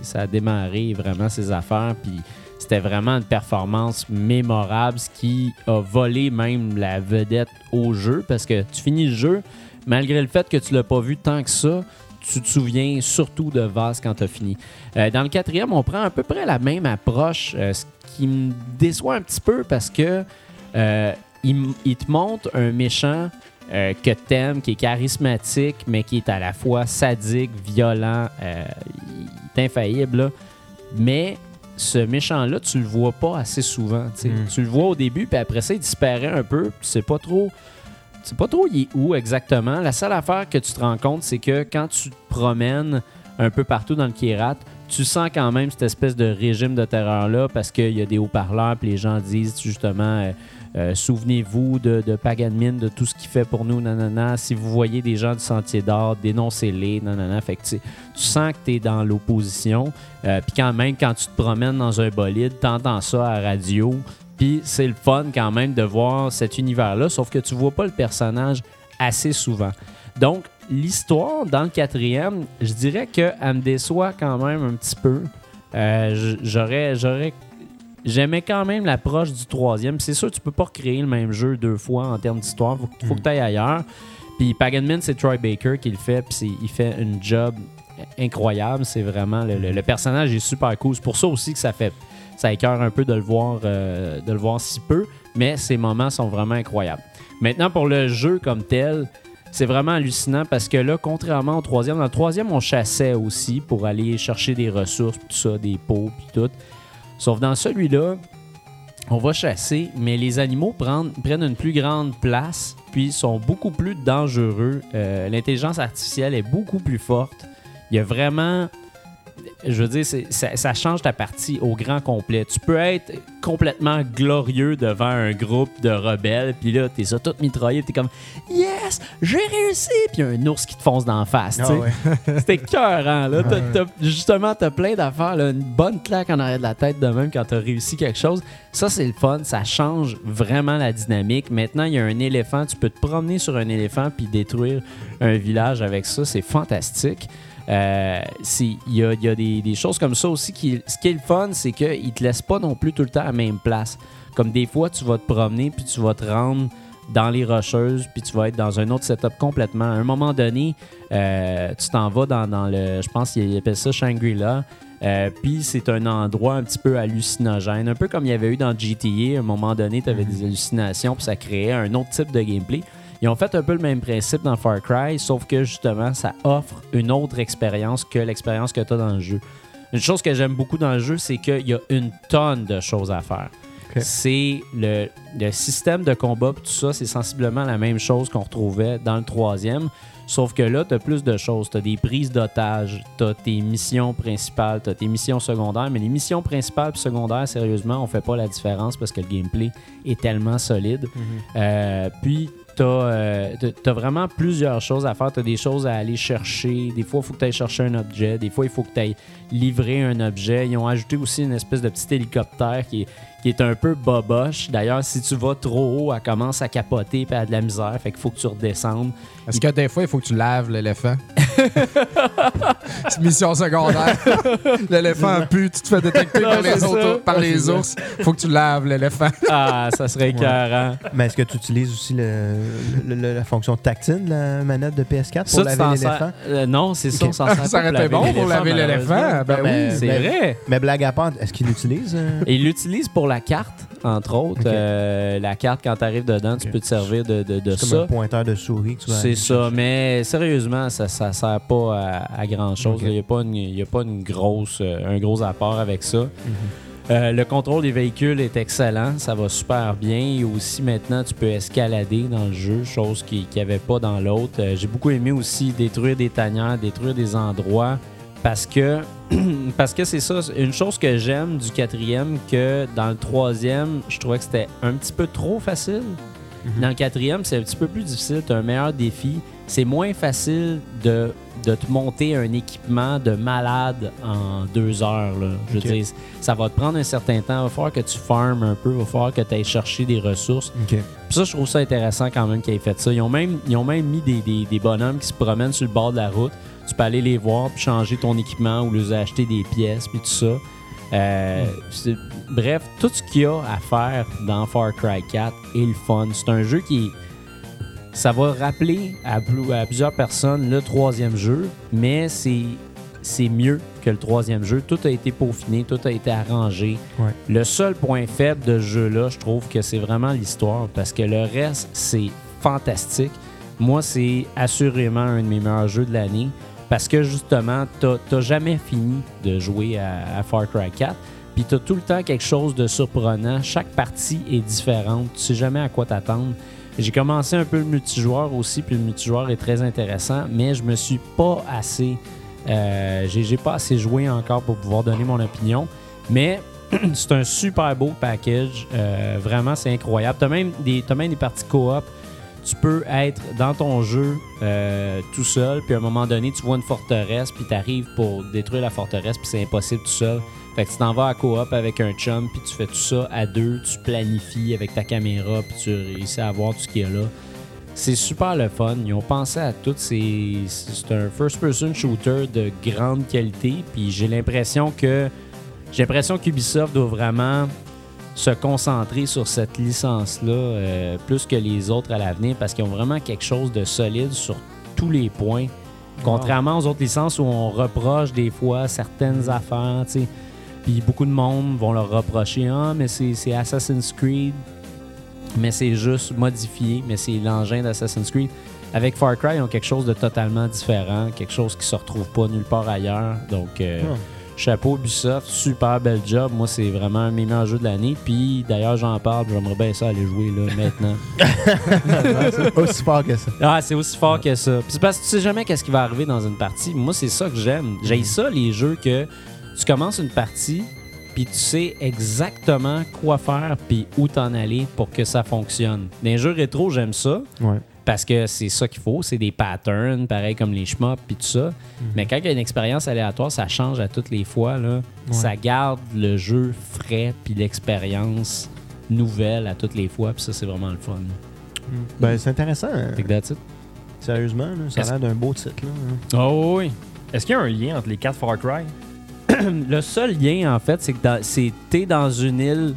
[0.03, 1.95] ça a démarré vraiment ses affaires.
[2.03, 2.21] Puis
[2.59, 8.25] c'était vraiment une performance mémorable, ce qui a volé même la vedette au jeu.
[8.27, 9.43] Parce que tu finis le jeu,
[9.87, 11.83] malgré le fait que tu l'as pas vu tant que ça,
[12.21, 14.57] tu te souviens surtout de Vaz quand tu as fini.
[14.97, 17.85] Euh, dans le quatrième, on prend à peu près la même approche, euh, ce
[18.17, 20.25] qui me déçoit un petit peu parce que
[20.75, 21.13] euh,
[21.43, 23.31] il te montre un méchant
[23.73, 28.65] euh, que t'aimes, qui est charismatique, mais qui est à la fois sadique, violent, euh,
[29.09, 30.17] il est infaillible.
[30.17, 30.31] là.
[30.97, 31.37] Mais
[31.77, 34.07] ce méchant-là, tu le vois pas assez souvent.
[34.15, 34.29] tu sais.
[34.29, 34.47] Mm.
[34.53, 36.71] Tu le vois au début, puis après ça, il disparaît un peu.
[36.81, 37.51] C'est pas trop.
[38.23, 39.81] C'est pas trop il est où exactement?
[39.81, 43.03] La seule affaire que tu te rends compte, c'est que quand tu te promènes
[43.39, 44.57] un peu partout dans le Kirat,
[44.89, 48.19] tu sens quand même cette espèce de régime de terreur-là parce qu'il y a des
[48.19, 50.33] haut-parleurs, puis les gens disent justement euh,
[50.77, 54.37] euh, souvenez-vous de, de Paganmin, de tout ce qu'il fait pour nous, nanana.
[54.37, 57.41] Si vous voyez des gens du Sentier d'Or, dénoncez-les, nanana.
[57.41, 57.81] Fait que tu
[58.15, 59.93] sens que tu es dans l'opposition.
[60.25, 63.49] Euh, puis quand même, quand tu te promènes dans un bolide, t'entends ça à la
[63.51, 63.95] radio.
[64.37, 67.85] Puis c'est le fun quand même de voir cet univers-là, sauf que tu vois pas
[67.85, 68.63] le personnage
[68.99, 69.73] assez souvent.
[70.19, 75.23] Donc, l'histoire dans le quatrième, je dirais qu'elle me déçoit quand même un petit peu.
[75.75, 77.33] Euh, j'aurais, j'aurais,
[78.05, 80.01] j'aimais quand même l'approche du troisième.
[80.01, 82.77] C'est sûr, tu peux pas recréer le même jeu deux fois en termes d'histoire.
[82.79, 83.83] Faut, faut que tu ailles ailleurs.
[84.39, 86.23] Puis Paganman, c'est Troy Baker qui le fait.
[86.23, 87.55] Puis il fait une job
[88.19, 88.85] incroyable.
[88.85, 90.95] C'est vraiment le, le- le personnage est super cool.
[90.95, 91.93] C'est pour ça aussi que ça fait
[92.37, 95.05] ça écœure un peu de le voir euh, de le voir si peu,
[95.37, 97.03] mais ces moments sont vraiment incroyables.
[97.43, 99.09] Maintenant pour le jeu comme tel,
[99.53, 103.61] c'est vraiment hallucinant parce que là, contrairement au troisième, dans le troisième, on chassait aussi
[103.61, 106.51] pour aller chercher des ressources, tout ça, des pots, puis tout.
[107.21, 108.17] Sauf dans celui-là,
[109.11, 111.13] on va chasser, mais les animaux prennent,
[111.43, 114.81] une plus grande place, puis sont beaucoup plus dangereux.
[114.95, 117.45] Euh, L'intelligence artificielle est beaucoup plus forte.
[117.91, 118.69] Il y a vraiment.
[119.67, 122.45] Je veux dire, ça, ça change ta partie au grand complet.
[122.45, 123.13] Tu peux être
[123.43, 128.09] complètement glorieux devant un groupe de rebelles, puis là, t'es ça tout mitraillé, t'es comme
[128.51, 129.89] Yes, j'ai réussi!
[130.13, 131.57] Puis il y a un ours qui te fonce d'en face.
[131.57, 131.73] tu Ah sais.
[131.75, 132.39] ouais.
[132.39, 133.43] C'était cœurant, là.
[134.01, 135.39] Justement, t'as plein d'affaires.
[135.39, 138.43] Une bonne claque en arrière de la tête de même quand t'as réussi quelque chose.
[138.73, 139.41] Ça, c'est le fun.
[139.43, 141.51] Ça change vraiment la dynamique.
[141.51, 142.67] Maintenant, il y a un éléphant.
[142.67, 144.83] Tu peux te promener sur un éléphant puis détruire
[145.21, 146.25] un village avec ça.
[146.25, 147.29] C'est fantastique.
[147.71, 148.21] Euh,
[148.61, 150.53] Il y a, il y a des, des choses comme ça aussi.
[150.53, 153.03] Qui, ce qui est le fun, c'est qu'ils ne te laissent pas non plus tout
[153.03, 153.99] le temps à la même place.
[154.35, 156.69] Comme des fois, tu vas te promener puis tu vas te rendre
[157.13, 159.87] dans les rocheuses, puis tu vas être dans un autre setup complètement.
[159.87, 160.75] À un moment donné,
[161.13, 163.03] euh, tu t'en vas dans, dans le.
[163.03, 164.65] Je pense qu'il appelle ça Shangri-La.
[165.03, 168.49] Euh, puis c'est un endroit un petit peu hallucinogène, un peu comme il y avait
[168.49, 169.37] eu dans GTA.
[169.37, 172.43] À un moment donné, tu avais des hallucinations, puis ça créait un autre type de
[172.43, 172.83] gameplay.
[173.23, 176.33] Ils ont fait un peu le même principe dans Far Cry, sauf que justement, ça
[176.45, 179.41] offre une autre expérience que l'expérience que tu as dans le jeu.
[179.93, 182.81] Une chose que j'aime beaucoup dans le jeu, c'est qu'il y a une tonne de
[182.81, 183.51] choses à faire.
[183.97, 185.09] C'est le,
[185.39, 189.25] le système de combat, tout ça, c'est sensiblement la même chose qu'on retrouvait dans le
[189.25, 189.91] troisième.
[190.31, 191.69] Sauf que là, tu as plus de choses.
[191.71, 195.91] Tu as des prises d'otages, tu as tes missions principales, tu as tes missions secondaires.
[195.91, 199.27] Mais les missions principales et secondaires, sérieusement, on fait pas la différence parce que le
[199.27, 199.73] gameplay
[200.07, 201.05] est tellement solide.
[201.57, 202.49] Euh, puis,
[202.83, 205.33] tu as, vraiment plusieurs choses à faire.
[205.33, 206.91] Tu as des choses à aller chercher.
[206.95, 208.39] Des fois, il faut que tu ailles chercher un objet.
[208.39, 209.17] Des fois, il faut que tu ailles
[209.51, 210.67] livrer un objet.
[210.69, 213.07] Ils ont ajouté aussi une espèce de petit hélicoptère qui est,
[213.43, 214.71] qui est un peu boboche.
[214.71, 217.97] D'ailleurs, si tu vas trop haut, elle commence à capoter et à de la misère.
[218.03, 219.13] Fait qu'il faut que tu redescendes.
[219.49, 221.17] Est-ce que des fois, il faut que tu laves l'éléphant?
[223.09, 224.17] C'est mission secondaire.
[224.91, 227.95] l'éléphant pue, tu te fais détecter par les, autres- par les ours.
[228.23, 229.29] faut que tu laves l'éléphant.
[229.53, 230.97] Ah, ça serait écœurant.
[231.13, 232.55] Mais est-ce que tu utilises aussi le,
[233.07, 236.33] le- le- la fonction tactile de la manette de PS4 pour Ça, laver l'éléphant?
[236.47, 239.43] euh, non, c'est ça, on s'en sert Ça aurait été bon pour laver l'éléphant.
[239.45, 239.59] Ben Ben,
[239.91, 239.97] oui.
[239.99, 240.59] C'est ben, vrai.
[240.69, 242.15] Mais blague à part, est-ce qu'il l'utilise?
[242.17, 242.43] euh?
[242.47, 244.61] Il l'utilise pour la carte, entre autres.
[244.67, 247.81] Euh, la carte, quand tu arrives dedans, tu peux te servir de, de, de C'est
[247.81, 248.03] comme ça.
[248.03, 249.75] un pointeur de souris que tu vas C'est ça, chercher.
[249.75, 252.97] mais sérieusement, ça ne sert pas à, grand chose.
[252.97, 253.03] Ok.
[253.05, 256.03] Il n'y a pas, une, y a pas une grosse, euh, un gros apport avec
[256.03, 256.19] ça.
[256.19, 256.29] Mhm.
[257.11, 260.19] Euh, le contrôle des véhicules est excellent, ça va super bien.
[260.39, 264.21] Et aussi maintenant, tu peux escalader dans le jeu, chose qu'il n'y avait pas dans
[264.21, 264.61] l'autre.
[264.61, 267.99] Euh, J'ai beaucoup aimé aussi détruire des tanières, détruire des endroits,
[268.43, 269.01] parce que
[269.77, 274.19] parce que c'est ça, une chose que j'aime du quatrième, que dans le troisième, je
[274.19, 276.03] trouvais que c'était un petit peu trop facile.
[276.79, 278.43] Dans le quatrième, c'est un petit peu plus difficile.
[278.47, 279.41] Tu as un meilleur défi.
[279.67, 281.33] C'est moins facile de,
[281.65, 285.39] de te monter un équipement de malade en deux heures.
[285.39, 285.53] là.
[285.69, 285.87] Je veux Ok.
[285.91, 286.05] dire,
[286.43, 287.61] ça va te prendre un certain temps.
[287.61, 288.91] Il va falloir que tu farmes un peu.
[288.93, 290.71] Il va falloir que tu ailles chercher des ressources.
[290.87, 290.99] Puis
[291.31, 293.11] ça, je trouve ça intéressant quand même qu'ils aient fait ça.
[293.11, 295.87] Ils ont même, ils ont même mis des, des- des bonhommes qui se promènent sur
[295.87, 296.53] le bord de la route.
[296.91, 300.19] Tu peux aller les voir, puis changer ton équipement ou les acheter des pièces, puis
[300.19, 300.59] tout ça.
[301.13, 302.17] Euh, c'est-
[302.51, 306.29] bref, tout ce qu'il y a à faire dans Far Cry 4 est le fun.
[306.33, 307.11] C'est un jeu qui
[308.13, 312.65] Ça va rappeler à, plu- à plusieurs personnes le troisième jeu, mais c'est
[313.23, 314.83] c'est mieux que le troisième jeu.
[314.85, 316.99] Tout a été peaufiné, tout a été arrangé.
[317.21, 317.31] Ouais.
[317.49, 321.23] Le seul point faible de ce jeu-là, je trouve que c'est vraiment l'histoire, parce que
[321.23, 322.31] le reste, c'est
[322.61, 323.31] fantastique.
[323.79, 326.49] Moi, c'est assurément un de mes meilleurs jeux de l'année,
[326.91, 331.15] parce que justement, t'as t'as jamais fini de jouer à, Far Cry 4.
[331.55, 333.63] Puis t'as tout le temps quelque chose de surprenant.
[333.63, 335.29] Chaque partie est différente.
[335.35, 336.53] Tu sais jamais à quoi t'attendre.
[336.99, 340.83] J'ai commencé un peu le multijoueur aussi, puis le multijoueur est très intéressant, mais je
[340.83, 342.19] me suis pas assez.
[342.69, 345.87] euh, j'ai pas assez joué encore pour pouvoir donner mon opinion.
[346.29, 346.61] Mais
[347.15, 348.89] c'est un super beau package.
[348.93, 350.39] Euh, vraiment, c'est incroyable.
[350.39, 350.73] Tu as même
[351.07, 352.05] t'as même des parties coop.
[352.65, 356.63] Tu peux être dans ton jeu euh, tout seul, puis à un moment donné, tu
[356.63, 360.41] vois une forteresse, puis tu arrives pour détruire la forteresse, puis c'est impossible tout seul.
[360.77, 363.29] Fait que tu t'en vas à coop avec un chum, puis tu fais tout ça
[363.33, 367.03] à deux, tu planifies avec ta caméra, puis tu réussis à voir tout ce qu'il
[367.03, 367.27] y a là.
[367.95, 368.97] C'est super le fun.
[369.05, 369.95] Ils ont pensé à tout.
[369.97, 370.65] C'est
[371.11, 373.85] un first-person shooter de grande qualité.
[373.93, 375.29] Puis j'ai l'impression que
[375.93, 377.69] j'ai l'impression qu'Ubisoft doit vraiment
[378.41, 382.89] se concentrer sur cette licence-là euh, plus que les autres à l'avenir parce qu'ils ont
[382.89, 384.57] vraiment quelque chose de solide sur
[384.97, 385.67] tous les points.
[386.25, 390.29] Contrairement aux autres licences où on reproche des fois certaines affaires, tu sais.
[390.85, 394.55] Puis beaucoup de monde vont leur reprocher Ah, mais c'est c'est Assassin's Creed
[395.59, 398.51] mais c'est juste modifié, mais c'est l'engin d'Assassin's Creed.
[398.95, 402.29] Avec Far Cry, ils ont quelque chose de totalement différent, quelque chose qui se retrouve
[402.31, 403.37] pas nulle part ailleurs.
[403.51, 404.17] Donc, euh, Ah.
[404.61, 406.53] Chapeau Ubisoft, super bel job.
[406.55, 408.15] Moi, c'est vraiment un meilleurs jeux de l'année.
[408.25, 411.17] Puis, d'ailleurs, j'en parle, j'aimerais bien ça aller jouer là maintenant.
[412.53, 413.51] C'est aussi fort que ça.
[413.61, 414.79] Ah, c'est aussi fort que ça.
[414.83, 416.93] Puis c'est parce que tu sais jamais qu'est-ce qui va arriver dans une partie.
[416.95, 417.97] Moi, c'est ça que j'aime.
[418.05, 419.27] J'aime ça, les jeux que
[419.79, 420.83] tu commences une partie,
[421.35, 426.09] puis tu sais exactement quoi faire, puis où t'en aller pour que ça fonctionne.
[426.23, 427.43] Dans les jeux rétro, j'aime ça.
[427.63, 427.81] Ouais.
[428.05, 431.43] Parce que c'est ça qu'il faut, c'est des patterns, pareil comme les shmups puis tout
[431.47, 431.73] ça.
[432.17, 434.79] Mais quand il y a une expérience aléatoire, ça change à toutes les fois.
[434.79, 435.03] Là.
[435.31, 438.69] Ça garde le jeu frais puis l'expérience
[439.11, 440.33] nouvelle à toutes les fois.
[440.33, 441.19] Puis ça, c'est vraiment le fun.
[442.21, 442.89] Ben, c'est intéressant.
[442.93, 443.13] hein.
[443.17, 443.59] Fait que that's it.
[444.21, 445.75] Sérieusement, là, ça a l'air d'un beau titre.
[445.83, 445.89] Là.
[445.91, 446.39] hein.
[446.39, 446.91] Oh oui.
[447.33, 448.85] Est-ce qu'il y a un lien entre les quatre Far Cry?
[449.89, 451.41] Le seul lien, en fait, c'est que dans-
[451.91, 452.95] t'es dans une île.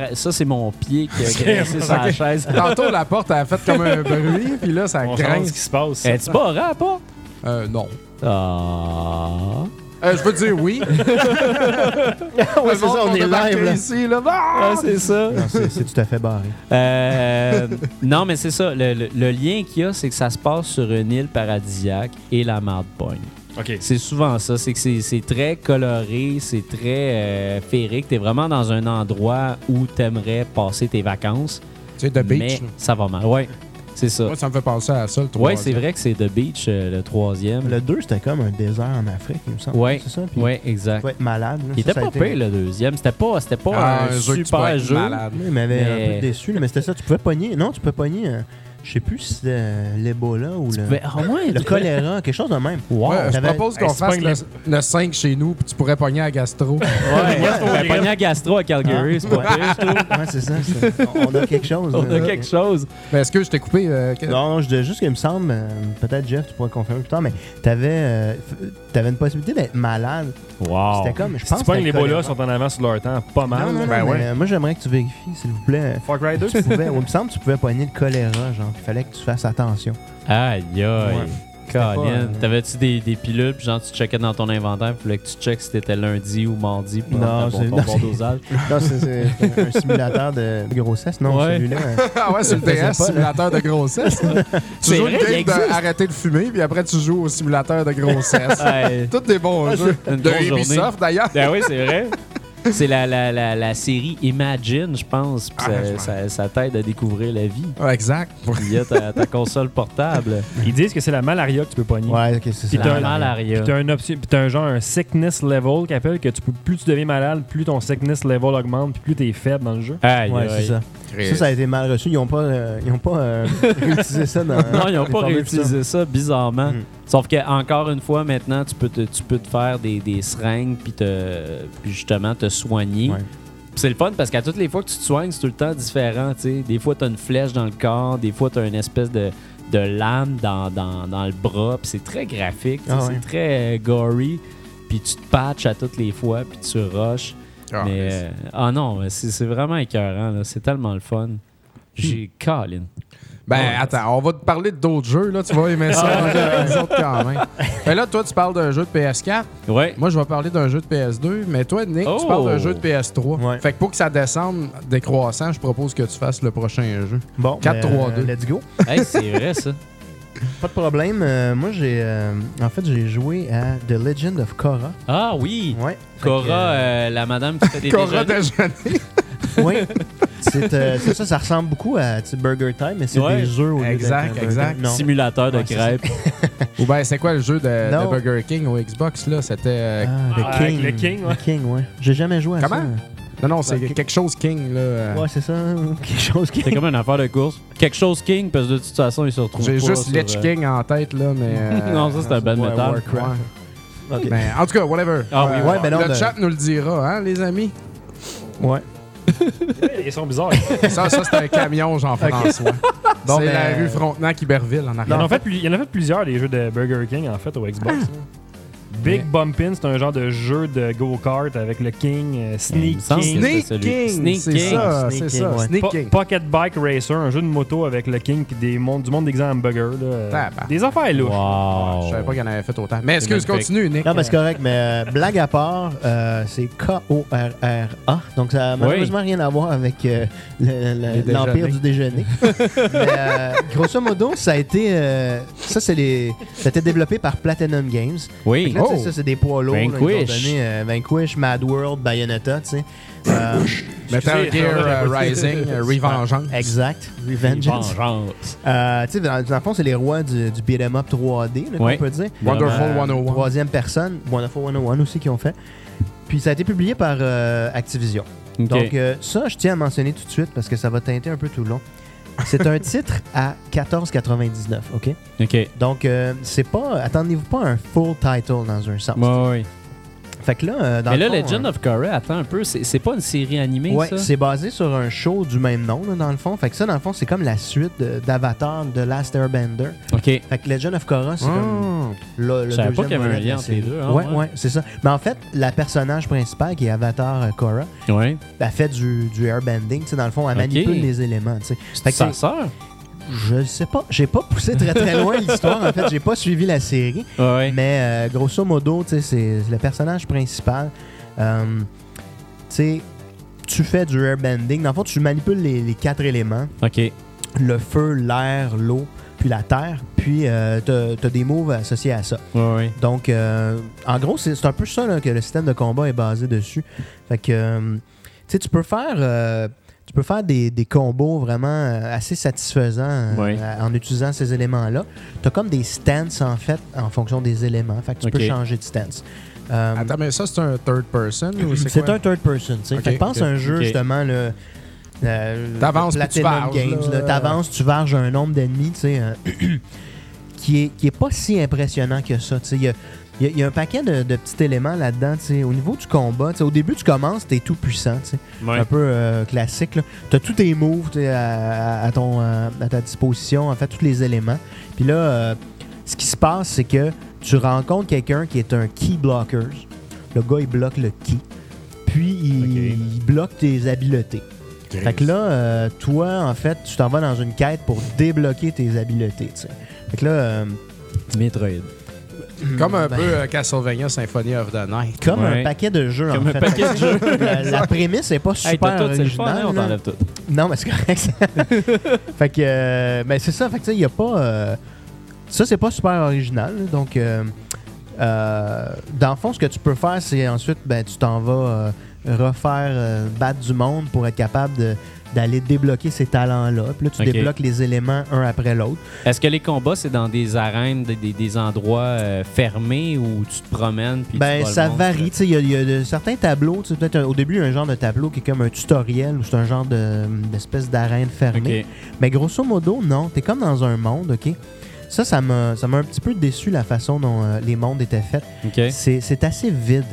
[0.00, 2.48] Par- Ça, c'est mon pied qui a grincé sur la chaise.
[2.54, 5.32] Tantôt, la porte a fait comme un bruit, puis là, ça On sent ce qui
[5.40, 5.54] grince.
[5.54, 6.06] se passe.
[6.06, 7.02] Es-tu barré à la porte?
[7.44, 7.88] Euh, non.
[8.24, 9.64] Ah.
[10.04, 10.80] Euh, je veux dire oui.
[10.88, 13.64] ouais, c'est ça, on est live.
[13.64, 13.72] Là.
[13.72, 14.20] ici, là.
[14.26, 14.60] Ah!
[14.60, 15.30] Ah, c'est ça.
[15.48, 16.48] C'est c'est tout à fait barré.
[16.72, 17.68] Euh,
[18.02, 18.74] non, mais c'est ça.
[18.74, 21.28] Le, le- le lien qu'il y a, c'est que ça se passe sur une île
[21.28, 23.18] paradisiaque et la marde pogne.
[23.80, 24.56] C'est souvent ça.
[24.56, 28.08] C'est que c'est- c'est très coloré, c'est très euh, féerique.
[28.08, 31.60] T'es vraiment dans un endroit où t'aimerais passer tes vacances.
[31.98, 32.38] Tu sais, The Beach.
[32.40, 32.66] mais là.
[32.76, 33.24] ça va mal.
[33.26, 33.48] Ouais,
[33.94, 34.24] c'est ça.
[34.24, 35.62] Moi, ça me fait penser à ça, le Ouais, troisième.
[35.62, 37.68] c'est vrai que c'est The Beach, euh, le troisième.
[37.68, 39.76] Le 2, c'était comme un désert en Afrique, il me semble.
[39.76, 40.00] Ouais.
[40.02, 40.22] C'est ça?
[40.32, 41.00] Puis, Ouais, exact.
[41.00, 41.60] Tu vas être malade.
[41.60, 41.74] là.
[41.76, 42.96] Il Ça, était ça a pas été- pire, le deuxième.
[42.96, 44.94] C'était pas, c'était pas Ah, un, jeu tu super jeu.
[44.94, 45.32] malade.
[45.36, 46.94] Oui, il m'avait Mais- un peu déçu, mais c'était ça.
[46.94, 47.54] Tu pouvais pogner.
[47.54, 48.26] Non, tu pouvais pogner.
[48.28, 48.40] euh,
[48.84, 52.34] je sais plus si c'était l'Ebola ou le, Ben, ah ouais, le tu- choléra, quelque
[52.34, 52.80] chose de même.
[52.90, 53.10] Wow.
[53.10, 55.74] Ouais, je T'avais- propose qu'on Hey, c'est fasse le, le 5 chez nous, puis tu
[55.74, 56.78] pourrais pogner à gastro.
[56.78, 56.80] Ouais,
[57.82, 59.94] ouais, pogné à gastro à Calgary, c'est pas pire, je trouve.
[59.94, 60.54] Ouais, c'est ça.
[60.62, 61.94] c'est- On a quelque chose.
[61.94, 62.16] On là.
[62.16, 62.86] a quelque chose.
[63.12, 63.86] Mais est-ce que je t'ai coupé?
[63.88, 65.68] euh, que- Non, non, je disais juste qu'il me semble, euh,
[66.00, 69.74] peut-être Jeff, tu pourrais confirmer plus tard, mais t'avais euh, f- t'avais une possibilité d'être
[69.74, 70.32] malade.
[70.60, 71.02] Wow.
[71.04, 71.58] C'était comme, je Si pense.
[71.60, 73.60] tu pognes que les bolas sont en avance sur leur temps, pas mal.
[73.66, 74.18] Non, non, non, ben mais, ouais.
[74.22, 75.96] euh, moi j'aimerais que tu vérifies, s'il vous plaît.
[76.06, 76.46] Far Cry 2?
[76.48, 79.04] Tu pouvais, ouais, il me semble que tu pouvais pogner le choléra, genre, il fallait
[79.04, 79.92] que tu fasses attention.
[80.28, 80.82] Aïe, aïe.
[80.84, 81.12] Ouais.
[81.72, 82.06] Colin.
[82.06, 85.34] euh, T'avais-tu des, des pilules, puis genre tu checkais dans ton inventaire, puis que tu
[85.40, 88.38] checkes si t'étais lundi ou mardi pour Non, ton non, bon c'est- dosage?
[88.70, 91.56] Non, c'est un simulateur de grossesse, non, Ouais.
[91.56, 91.76] celui-là.
[91.76, 92.92] euh, Ah ouais, c'est le là.
[92.92, 94.20] simulateur de grossesse.
[94.82, 98.60] tu joues il game d'arrêter de fumer, puis après tu joues au simulateur de grossesse.
[98.62, 99.08] Ouais.
[99.10, 99.96] Tous des bons Ah, jeux.
[100.04, 100.30] c'est une De.
[100.52, 101.28] Ubisoft, d'ailleurs.
[101.34, 102.06] Ben oui, c'est vrai.
[102.70, 105.50] C'est la, la, la, la série Imagine, je pense.
[105.50, 107.64] puis Ah, ça- t'aide à découvrir la vie.
[107.80, 108.32] Ouais, exact.
[108.62, 110.42] Il y a ta, ta console portable.
[110.64, 112.08] Ils disent que c'est la malaria que tu peux pogner.
[112.12, 112.76] Ouais, ok, c'est ça.
[112.82, 113.60] t'as La un- malaria.
[113.62, 113.96] Puis t'as un,
[114.28, 117.42] t'as un genre un sickness level qui appelle que tu peux, plus tu deviens malade,
[117.48, 119.98] plus ton sickness level augmente, puis plus t'es faible dans le jeu.
[120.02, 120.80] Aïe, Ouais, c'est ça.
[121.30, 122.08] Ça, ça a été mal reçu.
[122.08, 123.46] Ils n'ont pas, euh, ils ont pas euh,
[123.80, 124.56] réutilisé ça dans.
[124.56, 126.70] Non, ils n'ont pas réutilisé ça, bizarrement.
[126.72, 126.82] Mm.
[127.12, 130.22] Sauf que encore une fois, maintenant, tu peux te, tu peux te faire des, des
[130.22, 133.10] seringues puis, te, puis justement te soigner.
[133.10, 133.18] Ouais.
[133.74, 135.52] C'est le fun parce qu'à toutes les fois que tu te soignes, c'est tout le
[135.52, 136.32] temps différent.
[136.32, 136.64] tu sais.
[136.66, 139.10] Des fois, tu as une flèche dans le corps, des fois, tu as une espèce
[139.10, 139.28] de,
[139.70, 141.78] de lame dans, dans, dans le bras.
[141.82, 143.02] C'est très graphique, Ah ouais.
[143.12, 144.40] c'est très euh, gory.
[144.88, 147.34] Puis tu te patches à toutes les fois, puis tu rushes.
[147.74, 150.40] Ah, mais euh, ah non, c'est vraiment écœurant.
[150.44, 151.28] C'est tellement le fun.
[151.94, 152.84] J'ai Colin.
[153.46, 153.74] Ben, Ouais.
[153.80, 155.42] attends, on va te parler d'autres jeux, là.
[155.42, 156.08] Tu vas aimer ça.
[156.64, 157.40] les autres, quand même.
[157.84, 159.44] Ben là, toi, tu parles d'un jeu de PS4.
[159.68, 159.94] Ouais.
[159.98, 161.44] Moi, je vais parler d'un jeu de PS2.
[161.48, 162.18] Mais toi, Nick, Oh!
[162.20, 163.40] tu parles d'un jeu de PS3.
[163.40, 163.58] Ouais.
[163.58, 167.18] Fait que pour que ça descende décroissant, je propose que tu fasses le prochain jeu.
[167.36, 168.32] Bon, 4, ben, 3, euh, 2.
[168.32, 168.60] Let's go.
[168.86, 169.72] Hey, c'est vrai ça.
[170.60, 171.20] Pas de problème.
[171.22, 172.00] Euh, moi, j'ai.
[172.02, 172.32] euh,
[172.62, 174.92] en fait, j'ai joué à The Legend of Korra.
[175.06, 175.76] Ah oui.
[175.80, 175.96] Ouais.
[176.20, 178.70] Que, euh, euh, la madame qui fait des Cora déjeuners.
[178.84, 179.00] déjeuner.
[179.58, 179.74] oui.
[180.52, 183.42] C'est euh, c'est ça, ça ressemble beaucoup à tu sais, Burger Time, mais c'est Ouais.
[183.42, 184.44] des œufs au lieu Exact, d'être un burger.
[184.46, 184.80] exact.
[184.82, 184.90] Non.
[184.90, 186.06] Simulateur de Ouais, c'est crêpes.
[186.78, 188.10] Ou ben, c'est quoi le jeu de, Non.
[188.10, 189.40] Burger King au Xbox, là?
[189.42, 189.60] C'était...
[189.68, 190.78] euh, Ah, The Ah, King.
[190.78, 191.34] avec le King, ouais.
[191.34, 191.82] The King, ouais.
[192.00, 192.76] J'ai jamais joué à Comment?
[192.76, 192.82] ça.
[193.42, 194.80] Non, non, c'est quelque chose King, là.
[194.80, 195.16] euh.
[195.16, 195.52] Ouais, c'est ça.
[196.02, 196.62] Quelque chose qui.
[196.62, 197.60] C'est comme une affaire de course.
[197.76, 200.12] Quelque chose King, parce que de toute façon, il se retrouve J'ai pas juste sur,
[200.14, 201.56] Lich euh, King en tête, là, mais...
[201.58, 202.90] euh, non, ça, c'est un band Ouais, metal.
[202.92, 203.40] Warcraft.
[204.12, 204.28] Ok.
[204.28, 205.22] Ben, en tout cas, whatever.
[205.32, 207.70] Ah oui, ouais, ben non, le de- chat nous le dira, hein, les amis?
[208.60, 208.80] Ouais.
[210.04, 210.52] Ils sont bizarres.
[210.88, 212.72] Ça, ça c'est un camion, Jean-François.
[213.26, 215.40] Bon, c'est ben, la rue Frontenac-Iberville, en Il y, en arrière.
[215.46, 217.94] il y en a fait plusieurs des jeux de Burger King en fait au Xbox.
[219.04, 223.40] Big Bumpin, c'est un genre de jeu de go-kart avec le King, euh, Sneak King,
[223.40, 224.70] Sneak King, Sneak c'est King.
[224.70, 225.58] ça, c'est ça.
[225.66, 226.08] Sneak King.
[226.08, 229.24] Pocket Bike Racer, un jeu de moto avec le King puis des mondes, du monde
[229.24, 229.96] des hamburgers.
[230.30, 231.30] Là, des affaires louches.
[231.30, 232.06] Wow.
[232.06, 233.00] Je savais pas qu'il en avait fait autant.
[233.02, 234.04] Mais excuse, continue, Nick.
[234.04, 238.20] Non, mais c'est correct, mais euh, blague à part, euh, c'est K-O-R-R-A.
[238.36, 240.26] Donc, ça n'a malheureusement rien à voir avec euh,
[240.60, 242.24] le- le- Les l'Empire du déjeuner.
[242.42, 244.88] mais, euh, grosso modo, ça a été.
[244.90, 246.32] euh, ça, c'est les.
[246.54, 248.18] Ça a été développé par Platinum Games.
[248.44, 248.72] Oui.
[248.72, 249.74] Là, sais, ça, c'est des poids lourds.
[249.76, 250.28] là, Vanquish.
[250.44, 252.84] donné, euh, Vanquish, Mad World, Bayonetta, tu sais.
[253.28, 253.64] Euh,
[254.10, 256.44] Metal Gear euh, Rising, Revengeance.
[256.52, 257.10] exact.
[257.28, 257.94] Revengeance.
[257.94, 258.58] Vengeance.
[258.66, 261.72] Euh, tu sais, dans, dans le fond, c'est les rois du, du beat'em up 3D,
[261.72, 261.96] là, Ouais.
[261.96, 262.30] qu'on peut dire.
[262.42, 263.06] Wonderful Vraiment.
[263.06, 263.32] 101.
[263.32, 265.54] Troisième personne, Wonderful 101 aussi qui ont fait.
[266.28, 268.24] Puis ça a été publié par euh, Activision.
[268.58, 271.30] Donc euh, ça, je tiens à mentionner tout de suite parce que ça va teinter
[271.30, 271.80] un peu tout le long.
[272.46, 275.10] C'est un titre à 14,99, OK?
[275.40, 275.68] ok.
[275.78, 277.00] Donc, euh, c'est pas...
[277.00, 279.16] Attendez-vous pas un full title dans un sens.
[279.16, 279.62] Ouais, ouais.
[280.42, 282.44] Fait que là, euh, dans Mais le là, fond, Legend euh, of Korra, attends un
[282.44, 284.18] peu, c'est pas une série animée, Ouais, ça?
[284.18, 286.56] c'est basé sur un show du même nom, là, dans le fond.
[286.56, 289.90] Fait que ça, dans le fond, c'est comme la suite d'Avatar de Last Airbender.
[290.12, 290.24] Ok.
[290.24, 292.14] Fait que Legend of Korra, c'est comme Oh.
[292.36, 294.24] le, le Je savais pas qu'il y avait un lien entre les deux, hein, ouais,
[294.26, 294.34] ouais.
[294.34, 294.82] ouais, c'est ça.
[295.04, 298.36] Mais en fait, la personnage principale, qui est Avatar euh, Korra, Ouais.
[298.58, 300.02] elle fait du, du airbending.
[300.02, 301.58] Tu sais, dans le fond, elle manipule les éléments.
[301.66, 302.66] tu C'est sa sœur?
[303.32, 304.04] Je sais pas.
[304.10, 305.82] J'ai pas poussé très très loin l'histoire.
[305.84, 307.24] En fait, j'ai pas suivi la série.
[307.38, 307.72] Ouais.
[307.72, 310.90] Mais euh, grosso modo, tu sais, c'est le personnage principal.
[311.38, 311.84] Euh, tu
[312.68, 313.00] sais,
[313.66, 314.82] tu fais du airbending.
[314.82, 317.00] Dans le fond, tu manipules les, les quatre éléments Ok.
[317.60, 319.06] le feu, l'air, l'eau,
[319.38, 320.00] puis la terre.
[320.16, 322.38] Puis, euh, t'as as des moves associés à ça.
[322.54, 322.92] Ouais.
[323.00, 326.12] Donc, euh, en gros, c'est un peu ça là, que le système de combat est
[326.12, 326.84] basé dessus.
[327.28, 328.00] Fait que, euh, tu
[328.48, 329.16] sais, tu peux faire.
[330.06, 335.04] Tu peux faire des, des combos vraiment euh, assez satisfaisants euh, en utilisant ces éléments-là.
[335.42, 338.00] Tu as comme des stances, en fait, en fonction des éléments.
[338.02, 339.24] Fait que tu peux changer de stance.
[339.70, 342.78] Euh, Attends, mais ça, c'est un third person ou c'est c'est un third person.
[342.82, 342.94] tu sais.
[342.96, 344.50] Ok, Fait que pense à un jeu, justement, là,
[345.24, 347.00] euh, T'avances tu Platinum varges, Games.
[347.12, 347.18] là.
[347.20, 347.24] là.
[347.24, 349.34] T'avances, tu varges un nombre d'ennemis, tu sais, euh,
[350.56, 352.58] qui, est, qui est pas si impressionnant que ça.
[352.60, 352.94] tu sais.
[353.42, 355.34] Il y a, y un paquet de, de petits éléments là-dedans.
[355.50, 358.20] Au niveau du combat, au début, tu commences, t'es tout puissant.
[358.62, 358.78] Ouais.
[358.78, 359.98] Un peu euh, classique.
[360.30, 364.22] Tu as tous tes moves à, ton, euh, à ta disposition, en fait, tous les
[364.22, 364.58] éléments.
[364.94, 365.54] Puis là, euh,
[366.04, 369.66] ce qui se passe, c'est que tu rencontres quelqu'un qui est un key blocker.
[370.36, 371.38] Le gars, il bloque le key.
[372.06, 374.42] Puis, il, bloque tes habiletés.
[374.90, 378.70] Fait que là, euh, toi, en fait, tu t'en vas dans une quête pour débloquer
[378.70, 379.48] tes habiletés.
[380.10, 380.64] Fait que là, euh,
[381.36, 381.82] Metroid.
[382.78, 385.22] Comme un ben, peu euh, Castlevania Symphony of the Night.
[385.24, 385.60] Comme Ouais.
[385.60, 386.60] un paquet de jeux, Comme en un fait.
[386.60, 387.18] paquet de jeux.
[387.40, 389.64] la, la prémisse n'est pas Hey, super fun, hein, originale.
[389.66, 390.12] on t'enlève tout.
[390.48, 391.30] Non, mais c'est correct.
[392.38, 393.68] fait que, euh, ben c'est ça.
[393.68, 394.38] Fait que, il n'y a pas.
[394.38, 394.76] euh,
[395.48, 396.72] ça, c'est pas super original.
[396.76, 396.84] là.
[396.90, 397.44] Donc, euh,
[398.20, 398.86] euh,
[399.18, 401.90] dans le fond, ce que tu peux faire, c'est ensuite, ben, tu t'en vas euh,
[402.26, 404.94] refaire euh, battre du monde pour être capable de-
[405.34, 406.84] d'aller débloquer ces talents-là.
[406.98, 408.98] Puis là, tu débloques les éléments un après l'autre.
[409.24, 413.44] Est-ce que les combats, c'est dans des arènes, des, des- des endroits euh, fermés où
[413.48, 415.30] tu te promènes puis tu Ben, ça varie.
[415.30, 416.82] Tu sais, Il y a, il y a de- certains tableaux.
[416.82, 418.62] tu sais, Peut-être au début, il y a un genre de tableau qui est comme
[418.62, 421.84] un tutoriel ou c'est un genre de- d'espèce d'arène fermée.
[422.20, 423.28] Mais grosso modo, non.
[423.28, 424.54] T'es comme dans un monde, OK?
[425.08, 428.00] Ça, ça m'a ça m'a un petit peu déçu la façon dont euh, les mondes
[428.00, 428.42] étaient faits.
[428.64, 428.80] OK.
[428.90, 430.04] C'est c'est assez vide.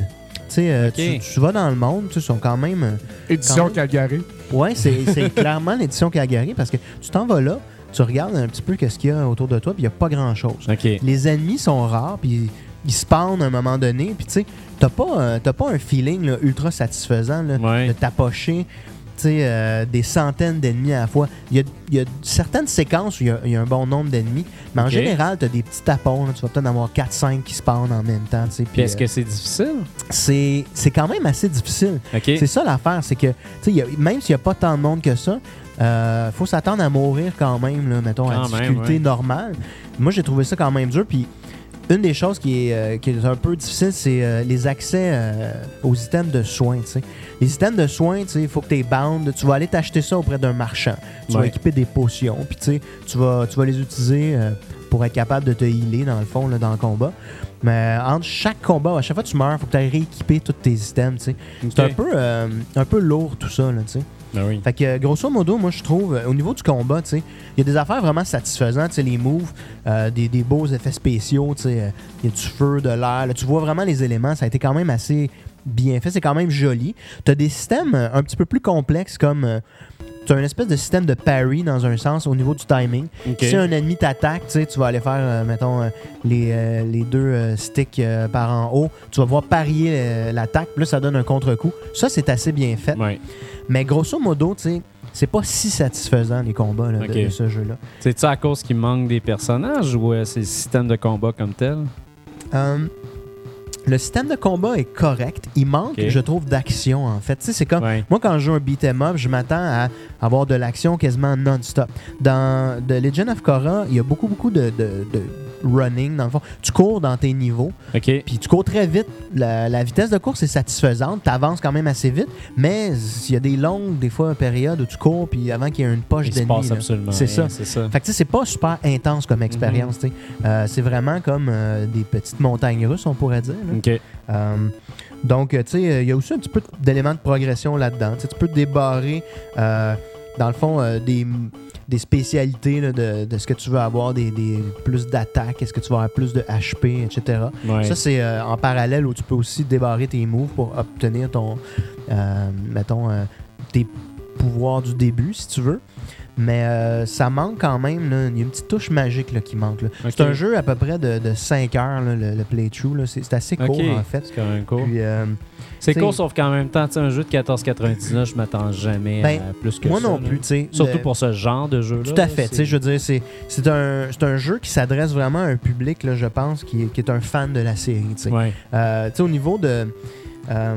[0.52, 2.82] Sais, euh, tu, tu vas dans le monde, tu sais, ils sont quand même...
[2.82, 4.22] euh, Édition Quand Calgary.
[4.52, 7.58] Ouais, c'est c'est clairement l'édition Calgary parce que tu t'en vas là,
[7.92, 9.88] tu regardes un petit peu qu'est-ce qu'il y a autour de toi, puis il n'y
[9.88, 10.66] a pas grand-chose.
[11.02, 12.48] Les ennemis sont rares, puis
[12.84, 14.46] ils spawnent à un moment donné, puis tu sais,
[14.78, 17.88] t'as pas, euh, t'as pas un feeling là, ultra satisfaisant là, Ouais.
[17.88, 18.66] de t'approcher
[19.28, 21.28] euh, des centaines d'ennemis à la fois.
[21.50, 23.60] Il y a, il y a certaines séquences où il y a, il y a
[23.60, 24.44] un bon nombre d'ennemis,
[24.74, 26.26] mais en général, tu as des petits tapons.
[26.26, 26.32] là.
[26.34, 28.44] tu vas peut-être en avoir 4-5 qui spawnent en même temps.
[28.72, 29.74] Puis est-ce euh, que c'est difficile?
[30.10, 32.00] c'est c'est quand même assez difficile.
[32.24, 34.54] C'est ça l'affaire, c'est que tu sais, il y a- même s'il n'y a pas
[34.54, 35.38] tant de monde que ça,
[35.80, 38.98] euh, faut s'attendre à mourir quand même, là, mettons, à Quand même, difficulté ouais.
[38.98, 39.52] normale.
[39.98, 41.04] Moi, j'ai trouvé ça quand même dur.
[41.08, 41.26] Puis
[41.90, 45.10] une des choses qui est, euh, qui est un peu difficile, c'est euh, les accès
[45.12, 46.80] euh, aux items de soins.
[46.80, 47.02] tu sais.
[47.40, 49.32] Les items de soins, il faut que tu es bound.
[49.34, 50.96] Tu vas aller t'acheter ça auprès d'un marchand.
[51.28, 52.36] Tu vas équiper des potions.
[52.48, 54.36] Puis tu vas, tu vas les utiliser
[54.90, 57.12] pour être capable de te healer, dans le fond, là, dans le combat.
[57.62, 59.88] Mais entre chaque combat, à chaque fois que tu meurs, il faut que tu ailles
[59.88, 61.30] rééquiper tous tes items.
[61.62, 64.00] C'est un peu, un peu lourd tout ça, là, tu
[64.32, 64.60] Ben oui.
[64.62, 67.22] Fait que, euh, grosso modo, moi, je trouve, euh, au niveau du combat, tu sais,
[67.56, 69.52] il y a des affaires vraiment satisfaisantes, tu sais, les moves,
[69.86, 71.90] euh, des, des beaux effets spéciaux, tu sais, euh,
[72.22, 74.58] il y a du feu, de l'air, tu vois vraiment les éléments, ça a été
[74.58, 75.30] quand même assez
[75.66, 76.94] bien fait, c'est quand même joli.
[77.24, 79.60] Tu as des systèmes euh, un petit peu plus complexes comme...
[80.26, 83.08] tu as une espèce de système de parry dans un sens au niveau du timing.
[83.40, 85.88] Si un ennemi t'attaque, tu vas aller faire, euh, mettons, euh,
[86.24, 88.00] les, euh, les deux sticks
[88.32, 88.90] par en haut.
[89.10, 90.68] Tu vas pouvoir parier l'attaque.
[90.76, 91.72] Là, ça donne un contre-coup.
[91.94, 92.96] Ça, c'est assez bien fait.
[92.96, 93.20] Ouais.
[93.70, 97.76] Mais grosso modo, tu sais, c'est pas si satisfaisant les combats là, de- ce jeu-là.
[98.00, 101.54] C'est-tu à cause qu'il manque des personnages ou euh, c'est le système de combat comme
[101.54, 101.78] tel?
[102.52, 102.78] Euh,
[103.86, 105.46] le système de combat est correct.
[105.56, 107.36] Il manque, je trouve, d'action en fait.
[107.36, 107.82] Tu sais, c'est comme.
[107.82, 108.04] Ouais.
[108.10, 109.88] Moi, quand je joue un beat'em up, je m'attends à
[110.20, 111.88] avoir de l'action quasiment non-stop.
[112.20, 115.22] Dans The Legend of Korra, il y a beaucoup, beaucoup de, de- de
[115.64, 116.40] running, dans le fond.
[116.62, 118.02] Tu cours dans tes niveaux, OK.
[118.02, 119.06] puis tu cours très vite.
[119.34, 121.22] La, la vitesse de course est satisfaisante.
[121.24, 122.92] Tu avances quand même assez vite, mais
[123.28, 125.88] il y a des longues, des fois, périodes où tu cours, puis avant qu'il y
[125.88, 126.48] ait une poche d'ennemis.
[126.48, 126.76] passe là.
[126.76, 127.48] absolument C'est ça.
[127.48, 127.88] C'est ça.
[127.88, 129.98] Fait que tu sais, c'est pas super intense comme expérience.
[129.98, 130.12] tu sais.
[130.44, 133.54] Euh, c'est vraiment comme euh, des petites montagnes russes, on pourrait dire.
[134.30, 134.56] Euh,
[135.24, 138.14] donc, tu sais, il y a aussi un petit peu d'éléments de progression là-dedans.
[138.18, 139.22] Tu peux te débarrer,
[140.40, 141.26] dans le fond, euh, des,
[141.86, 145.72] des spécialités là, de, de ce que tu veux avoir, des, des- plus d'attaque, est-ce
[145.72, 147.38] que tu vas avoir plus de HP, etc.
[147.68, 147.84] Ouais.
[147.84, 151.58] Ça, c'est euh, en parallèle où tu peux aussi débarrer tes moves pour obtenir ton,
[152.10, 153.08] euh, mettons,
[153.72, 153.86] tes
[154.38, 155.80] pouvoirs du début, si tu veux.
[156.38, 158.30] Mais ça manque quand même.
[158.32, 159.80] Il y a une petite touche magique là, qui manque.
[160.08, 163.04] C'est un jeu à peu près de, de 5 heures, là, le, le playthrough.
[163.04, 164.24] C'est assez court, en fait.
[164.26, 164.64] C'est quand même.
[164.64, 165.26] Puis, euh,
[165.80, 169.40] C'est t'sais- cool, sauf qu'en même temps, un jeu de 14,99, je m'attends jamais Ben,
[169.40, 170.06] à plus que moi ça.
[170.08, 170.28] non là.
[170.28, 170.68] plus, tu sais.
[170.70, 172.02] Surtout Le- pour ce genre de jeu-là.
[172.12, 172.48] Tout à fait.
[172.48, 175.46] tu sais, Je veux dire, c'est c'est un, c'est un jeu qui s'adresse vraiment à
[175.46, 178.04] un public, là, je pense, qui est, qui est un fan de la série.
[178.16, 178.30] tu sais.
[178.30, 178.52] Ouais.
[178.74, 179.88] Euh, tu sais, au niveau de.
[180.50, 180.74] euh,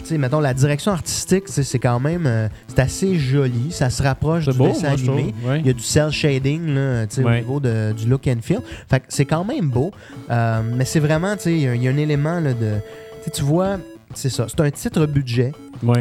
[0.00, 2.24] tu sais, mettons, la direction artistique, c'est quand même.
[2.26, 3.70] euh, c'est assez joli.
[3.70, 5.34] Ça se rapproche du beau, dessin moi, animé.
[5.44, 5.60] Ouais.
[5.60, 7.40] Il y a du cell shading là, tu sais, au Ouais.
[7.40, 8.60] niveau de- du look and feel.
[8.88, 9.90] Fait c'est quand même beau.
[10.30, 12.72] Euh, mais c'est vraiment, tu sais, il y y, a un élément là, de.
[13.32, 13.78] Tu vois,
[14.14, 14.46] c'est ça.
[14.48, 15.52] C'est un titre budget.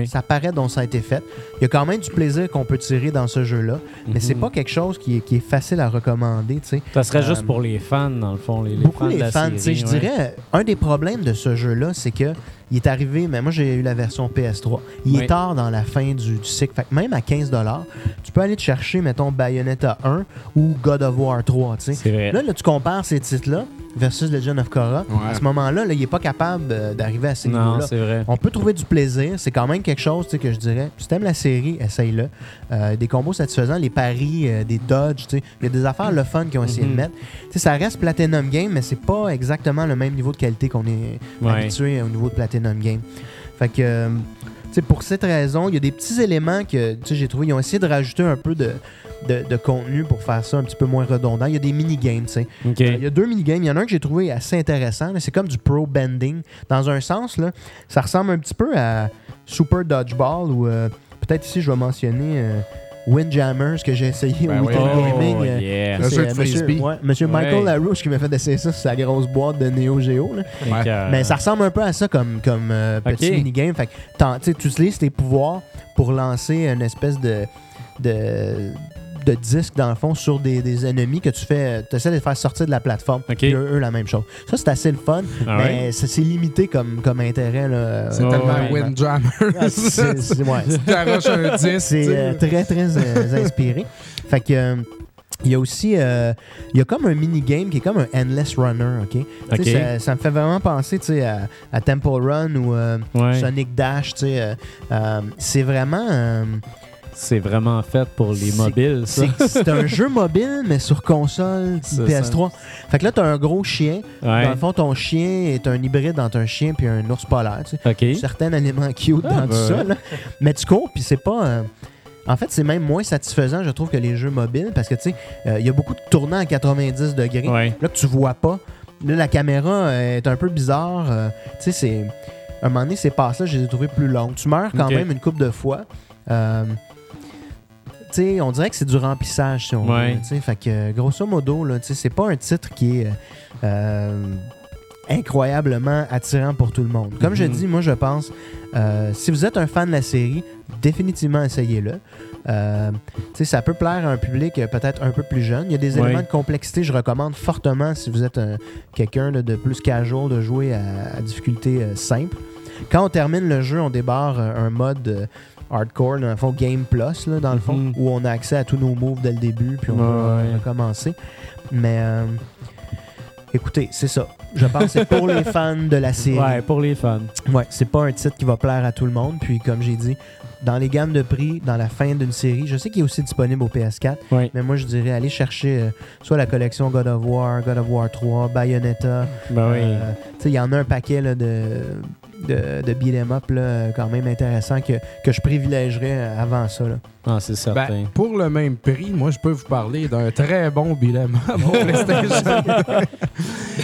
[0.06, 1.22] Ça paraît dont ça a été fait.
[1.60, 3.80] Il y a quand même du plaisir qu'on peut tirer dans ce jeu-là.
[4.08, 4.40] Mais c'est Mhm.
[4.40, 6.82] pas quelque chose qui est, qui est facile à recommander, tu sais.
[6.94, 8.64] Ça serait juste Euh, pour les fans, dans le fond.
[8.64, 11.34] Les, les Beaucoup fans les de la fans, série, je dirais, un des problèmes de
[11.34, 12.32] ce jeu-là, c'est que
[12.72, 14.80] il est arrivé, mais moi j'ai eu la version PS3.
[15.06, 16.74] Il est tard dans la fin du, du cycle.
[16.74, 17.80] Fait que même à 15$,
[18.24, 21.94] tu peux aller te chercher, mettons, Bayonetta 1 ou God of War 3, tu sais.
[21.94, 22.32] C'est vrai.
[22.32, 23.66] Là, là, tu compares ces titres-là
[23.98, 25.06] versus Legend of Korra.
[25.10, 25.30] Ouais.
[25.32, 27.88] À ce moment-là, là, il est pas capable euh, d'arriver à ces non, niveaux-là.
[27.88, 28.24] c'est vrai.
[28.28, 29.34] On peut trouver du plaisir.
[29.38, 30.90] C'est quand même quelque chose tu sais, que je dirais.
[30.98, 32.28] Si t'aimes la série, essaye-le.
[32.74, 35.28] Euh, des combos satisfaisants, les paris, euh, des dodges.
[35.28, 35.44] tu sais.
[35.62, 36.92] Il y a des affaires le fun qu'ils ont essayé Mhm.
[36.92, 37.14] de mettre.
[37.14, 40.68] Tu sais, ça reste Platinum Game, mais c'est pas exactement le même niveau de qualité
[40.68, 41.52] qu'on est Ouais.
[41.52, 43.02] habitué au niveau de Platinum Game.
[43.58, 44.10] Fait que, euh,
[44.66, 47.48] tu sais, pour cette raison, il y a des petits éléments que j'ai trouvé.
[47.48, 48.72] Ils ont essayé de rajouter un peu de,
[49.28, 51.46] de, de contenu pour faire ça un petit peu moins redondant.
[51.46, 52.48] Il y a des mini-games, tu sais.
[52.66, 52.82] OK.
[52.82, 53.64] Euh, Il y a deux minigames.
[53.64, 55.14] Il y en a un que j'ai trouvé assez intéressant.
[55.20, 56.42] C'est comme du pro bending.
[56.70, 57.52] Dans un sens, là,
[57.88, 59.10] ça ressemble un petit peu à
[59.46, 60.90] Super Dodgeball ou euh,
[61.22, 62.60] peut-être ici je vais mentionner euh,
[63.08, 64.74] Windjammers que j'ai essayé Ben au oui.
[64.74, 65.38] Weekend Oh, Gaming.
[65.48, 65.98] euh, yeah.
[66.10, 66.80] C'est, euh, monsieur, frisbee.
[66.80, 67.64] ouais, monsieur Michael Ouais.
[67.66, 70.34] Larouche qui m'a fait essayer ça sur sa grosse boîte de Neo Geo.
[70.36, 70.44] là.
[70.66, 70.88] Ouais.
[70.90, 73.76] Euh, Mais ça ressemble un peu à ça comme, comme euh, petit minigame.
[73.76, 75.62] Fait que tu utilises tes pouvoirs
[75.96, 77.46] pour lancer une espèce de,
[78.00, 78.72] de,
[79.26, 81.84] de disque, dans le fond, sur des, des ennemis que tu fais.
[81.90, 83.22] Tu essaies de les faire sortir de la plateforme.
[83.30, 83.36] Ok.
[83.38, 84.24] Puis eux, eux, la même chose.
[84.50, 85.92] Ça, c'est assez le fun, Ah mais ouais?
[85.92, 87.68] c'est limité comme, comme intérêt.
[87.68, 88.12] là.
[88.12, 88.82] C'est Ouais, tellement ouais.
[88.82, 89.26] Windjammer.
[89.60, 91.80] Ah, c'est- c'est- ouais, tu t'arraches un disque.
[91.80, 92.18] c'est tu sais.
[92.18, 93.86] euh, très, très euh, inspiré.
[94.30, 94.54] Fait que.
[94.54, 94.76] euh,
[95.44, 96.34] il y a aussi, euh,
[96.74, 99.10] il y a comme un mini-game qui est comme un Endless Runner, OK?
[99.12, 99.82] Tu sais, Ok.
[99.82, 103.38] Ça, ça me fait vraiment penser, tu sais, à, à Temple Run ou euh, Ouais.
[103.40, 104.42] Sonic Dash, tu sais.
[104.42, 104.56] euh,
[104.94, 106.46] euh, c'est vraiment...
[107.18, 109.24] C'est vraiment fait pour les mobiles, ça.
[109.48, 112.52] c'est un jeu mobile, mais sur console C'est PS3.
[112.90, 114.02] Fait que là, t'as un gros chien.
[114.22, 114.44] Ouais.
[114.44, 117.62] Dans le fond, ton chien est un hybride entre un chien et un ours polaire,
[117.66, 117.90] tu sais.
[118.14, 118.18] OK.
[118.20, 119.96] Certains éléments cute Ah, dans ben tout ça, là.
[120.42, 121.46] Mais tu cours, puis c'est pas...
[121.46, 121.62] euh,
[122.28, 125.12] En fait, c'est même moins satisfaisant, je trouve, que les jeux mobiles, parce que, tu
[125.12, 125.16] sais,
[125.48, 127.48] euh, il y a beaucoup de tournants à 90 degrés.
[127.48, 127.74] Ouais.
[127.82, 128.60] Là, que tu vois pas.
[129.06, 131.08] Là, la caméra euh, est un peu bizarre.
[131.10, 132.06] euh, tu sais, c'est.
[132.62, 134.36] À un moment donné, ces passes-là, je les ai trouvées plus longues.
[134.36, 135.82] Tu meurs quand même une coupe de fois.
[138.16, 140.18] Sais, on dirait que c'est du remplissage, si on Ouais.
[140.32, 140.40] veut.
[140.40, 143.08] Fait que, grosso modo, là, c'est pas un titre qui est.
[143.64, 144.26] euh,
[145.10, 147.14] incroyablement attirant pour tout le monde.
[147.22, 147.52] Comme je Mhm.
[147.52, 148.32] dis, moi je pense,
[148.76, 150.44] euh, si vous êtes un fan de la série,
[150.82, 152.00] définitivement essayez-le.
[152.50, 152.92] Euh,
[153.44, 155.66] ça peut plaire à un public euh, peut-être un peu plus jeune.
[155.68, 158.58] Il y a des éléments de complexité, je recommande fortement si vous êtes un-
[158.94, 162.36] quelqu'un de plus casual de jouer à, à difficulté euh, simple.
[162.92, 165.30] Quand on termine le jeu, on débarre un mode
[165.72, 167.94] hardcore, dans le fond Game Plus, là, dans le fond, Mhm.
[167.98, 171.14] où on a accès à tous nos moves dès le début, puis on Ouais, recommencer.
[171.72, 172.26] Mais euh,
[173.54, 174.28] écoutez, c'est ça.
[174.56, 176.40] Je pense que c'est pour les fans de la série.
[176.40, 177.20] Ouais, pour les fans.
[177.52, 179.36] Ouais, c'est pas un titre qui va plaire à tout le monde.
[179.42, 180.16] Puis, comme j'ai dit,
[180.64, 183.22] dans les gammes de prix, dans la fin d'une série, je sais qu'il est aussi
[183.22, 184.50] disponible au PS4, Ouais.
[184.54, 185.90] mais moi, je dirais aller chercher euh,
[186.24, 189.28] soit la collection God of War, God of War 3, Bayonetta.
[189.50, 189.78] Ben oui.
[189.82, 191.82] Euh, tu sais, il y en a un paquet là, de,
[192.48, 196.86] de, de beat'em up là, quand même intéressant que, que je privilégierais avant ça.
[196.88, 196.96] Là.
[197.28, 197.88] Ah, c'est certain.
[197.88, 201.26] Ben, pour le même prix, moi, je peux vous parler d'un très bon bilan
[201.60, 202.52] pour PlayStation.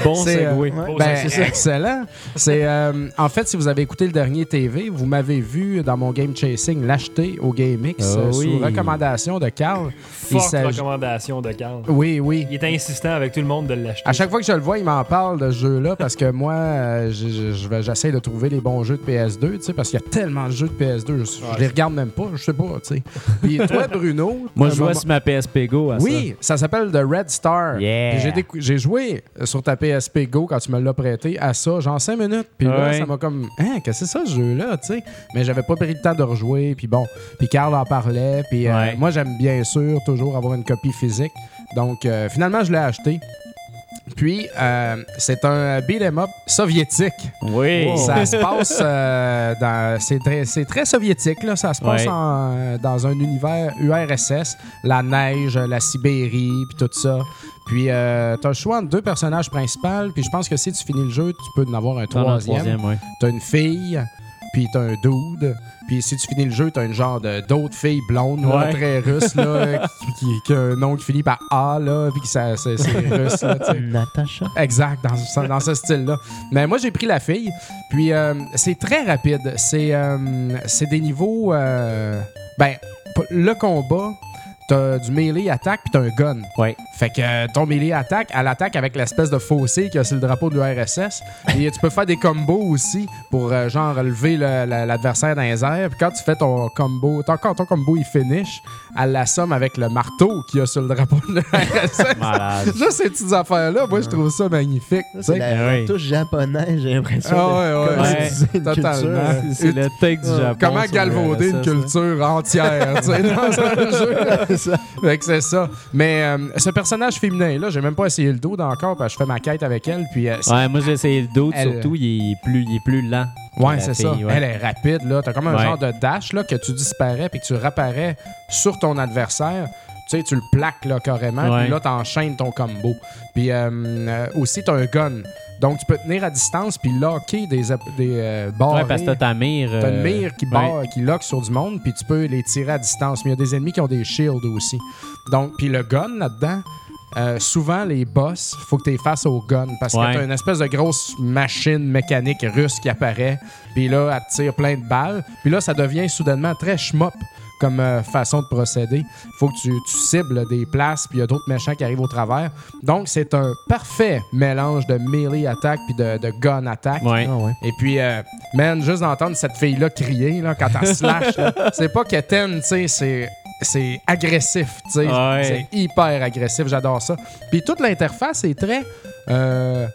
[0.04, 0.70] bon c'est, euh.
[1.00, 2.04] Ben, excellent.
[2.36, 5.98] C'est, euh, en fait, si vous avez écouté le dernier TV, vous m'avez vu dans
[5.98, 8.58] mon Game Chasing l'acheter au GameX Ah euh, oui.
[8.60, 9.92] sous recommandation de Carl.
[10.30, 11.82] Il Forte recommandation de Carl.
[11.88, 12.46] Oui, oui.
[12.52, 14.08] Il est insistant avec tout le monde de l'acheter.
[14.08, 16.30] À chaque fois que je le vois, il m'en parle de ce jeu-là parce que
[16.30, 20.10] moi, j'essaie de trouver les bons jeux de PS2, tu sais, parce qu'il y a
[20.10, 21.24] tellement de jeux de PS2, je,
[21.56, 23.04] je les regarde même pas, je sais pas, tu sais.
[23.42, 27.04] Puis toi, Bruno, Moi, je jouais sur ma PSP Go à Oui, ça s'appelle The
[27.08, 27.80] Red Star.
[27.80, 28.34] Yeah.
[28.56, 32.18] J'ai, joué sur ta PSP Go quand tu me l'as prêté à ça, genre 5
[32.18, 32.48] minutes.
[32.58, 32.98] Puis là, Ouais.
[33.00, 35.04] ça m'a comme, hein, qu'est-ce que c'est ça ce jeu-là, tu sais?
[35.36, 36.76] Mais j'avais pas pris le temps de rejouer.
[36.76, 37.06] Puis bon,
[37.38, 38.44] puis Carl en parlait.
[38.50, 38.96] Puis euh, Ouais.
[38.98, 41.32] moi, j'aime bien sûr toujours avoir une copie physique.
[41.76, 43.20] Donc euh, finalement, je l'ai acheté.
[44.16, 47.14] Puis, euh, c'est un beat'em up soviétique.
[47.44, 47.88] Oui.
[47.98, 50.00] Ça se passe euh, dans.
[50.00, 51.56] C'est très, très soviétique, là.
[51.56, 52.08] Ça se passe Ouais.
[52.10, 57.20] en- dans un univers URSS, la neige, la Sibérie, puis tout ça.
[57.68, 60.84] Puis, euh, t'as le choix entre deux personnages principaux, puis je pense que si tu
[60.84, 62.58] finis le jeu, tu peux en avoir un troisième.
[62.58, 62.98] troisième, ouais.
[63.20, 64.02] T'as une fille,
[64.54, 65.56] puis t'as un dude.
[65.92, 69.00] Puis si tu finis le jeu, t'as une genre de- d'autres filles blondes, là, très
[69.00, 72.40] russes, là, qui, qui, qui a un nom qui finit par A, là, puis c'est
[73.12, 73.58] russe, là.
[73.78, 74.46] Natacha.
[74.56, 76.16] Exact, dans, ce- dans ce style-là.
[76.54, 77.52] Mais moi, j'ai pris la fille,
[77.90, 79.42] puis euh, c'est très rapide.
[79.58, 80.18] C'est euh,
[80.66, 81.54] c'est des niveaux...
[81.54, 82.22] euh,
[82.58, 82.76] ben,
[83.30, 84.12] le combat,
[84.72, 86.38] t'as du melee attaque, puis t'as un gun.
[86.58, 86.78] Ouais.
[86.98, 90.04] Fait que euh, ton melee attaque, elle attaque avec l'espèce de fossé qu'il y a
[90.06, 91.22] sur le drapeau de l'URSS.
[91.58, 95.42] Et tu peux faire des combos aussi pour euh, genre lever le- la- l'adversaire dans
[95.42, 95.90] les airs.
[95.90, 98.62] Puis quand tu fais ton combo, ton, quand ton combo il finish,
[98.98, 102.04] elle l'assomme avec le marteau qu'il y a sur le drapeau de l'URSS.
[102.20, 102.66] Malade.
[102.76, 105.06] Juste ces petites affaires-là, moi je trouve ça magnifique.
[105.22, 105.86] C'est la Ouais.
[105.86, 107.36] touche japonaise, j'ai l'impression.
[107.38, 107.48] Ah
[107.88, 108.94] ouais, ouais, une totalement.
[108.94, 109.54] culture.
[109.54, 110.38] C'est- le take du Ouais.
[110.38, 110.58] Japon.
[110.62, 111.62] Comment galvauder une là.
[111.64, 114.58] culture entière, tu sais, dans un jeu.
[114.62, 114.78] C'est ça.
[115.02, 115.70] Fait que c'est ça.
[115.94, 119.26] Mais euh, ce personnage féminin-là, j'ai même pas essayé le dos encore, parce que je
[119.26, 120.06] fais ma quête avec elle.
[120.12, 122.84] Puis, euh, Ouais, moi j'ai essayé le dos, Elle- surtout, il est plus, il est
[122.84, 123.26] plus lent.
[123.58, 124.12] Ouais, c'est ça.
[124.14, 124.24] ouais.
[124.30, 125.22] Elle est rapide, là.
[125.24, 125.64] T'as comme un Ouais.
[125.64, 128.16] genre de dash, là, que tu disparais puis que tu réapparais
[128.50, 129.68] sur ton adversaire.
[130.12, 131.60] Tu sais, tu le plaques, là, carrément.
[131.60, 132.94] Puis là, t'enchaînes ton combo.
[133.34, 135.22] Puis euh, euh, aussi, t'as un gun.
[135.62, 137.62] Donc, tu peux tenir à distance puis locker des,
[137.98, 138.74] des euh, barres.
[138.74, 139.70] Ouais, parce que t'as ta mire.
[139.72, 140.52] T'as euh, une mire qui, ouais.
[140.52, 143.24] barre, qui lock sur du monde, puis tu peux les tirer à distance.
[143.24, 144.78] Mais il y a des ennemis qui ont des shields aussi.
[145.32, 146.62] Donc, puis le gun là-dedans,
[147.18, 150.08] euh, souvent les boss, faut que tu fasses au gun parce Ouais.
[150.12, 153.40] que t'as une espèce de grosse machine mécanique russe qui apparaît.
[153.76, 155.24] Puis là, elle te tire plein de balles.
[155.42, 157.14] Puis là, ça devient soudainement très schmop
[157.62, 158.98] comme euh, façon de procéder.
[158.98, 161.84] Il faut que tu, tu cibles des places, puis il y a d'autres méchants qui
[161.84, 162.50] arrivent au travers.
[162.82, 167.04] Donc, c'est un parfait mélange de melee attack puis de, de gun attack.
[167.04, 167.28] Ouais.
[167.30, 167.54] Ah ouais.
[167.64, 168.24] Et puis, euh,
[168.56, 171.36] man, juste d'entendre cette fille-là crier là, quand elle slash,
[171.74, 173.30] c'est pas quétaine, tu sais, c'est.
[173.64, 175.06] C'est agressif, tu sais.
[175.08, 175.42] Ouais.
[175.44, 177.16] C'est hyper agressif, j'adore ça.
[177.52, 178.84] Puis toute l'interface est très
[179.30, 179.86] euh,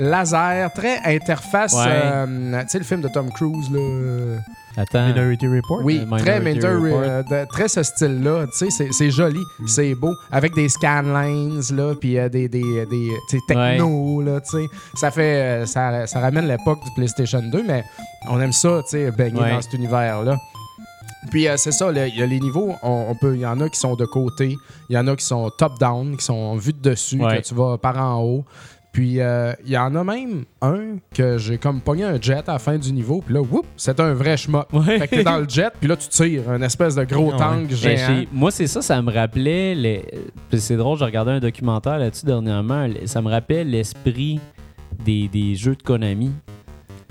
[0.00, 1.74] laser, très interface.
[1.74, 1.86] Ouais.
[1.86, 4.40] euh, tu sais, le film de Tom Cruise, là.
[4.76, 5.08] Attends.
[5.08, 5.80] Minority Report.
[5.84, 7.02] Oui, Minority très Minority, Report.
[7.02, 8.46] euh, de- très ce style-là.
[8.56, 13.10] Tu sais, c'est- joli, c'est beau, avec des scanlines là, puis euh, des, des, des
[13.28, 14.66] tu sais, techno là, tu sais.
[14.94, 17.82] Ça fait, euh, ça, ça ramène l'époque du PlayStation 2, mais
[18.28, 19.50] on aime ça, tu sais, baigner Ouais.
[19.50, 20.36] dans cet univers-là.
[21.30, 23.60] Puis euh, c'est ça, il y a les niveaux, on, on peut, il y en
[23.60, 24.56] a qui sont de côté,
[24.88, 27.38] il y en a qui sont top-down, qui sont vus de dessus, Ouais.
[27.42, 28.44] que tu vas par en haut.
[28.92, 32.54] Puis euh, il y en a même un que j'ai comme pogné un jet à
[32.54, 34.72] la fin du niveau, puis là, whoop, c'est un vrai schmuck.
[34.72, 34.98] Ouais.
[34.98, 37.50] Fait que t'es dans le jet, puis là, tu tires un espèce de gros Ah
[37.50, 37.66] ouais.
[37.66, 38.24] tank Ben, géant.
[38.32, 39.74] moi, c'est ça, ça me rappelait.
[39.74, 40.04] Les...
[40.50, 42.88] puis C'est drôle, j'ai regardé un documentaire là-dessus dernièrement.
[43.04, 44.40] Ça me rappelle l'esprit
[45.04, 46.32] des, des jeux de Konami.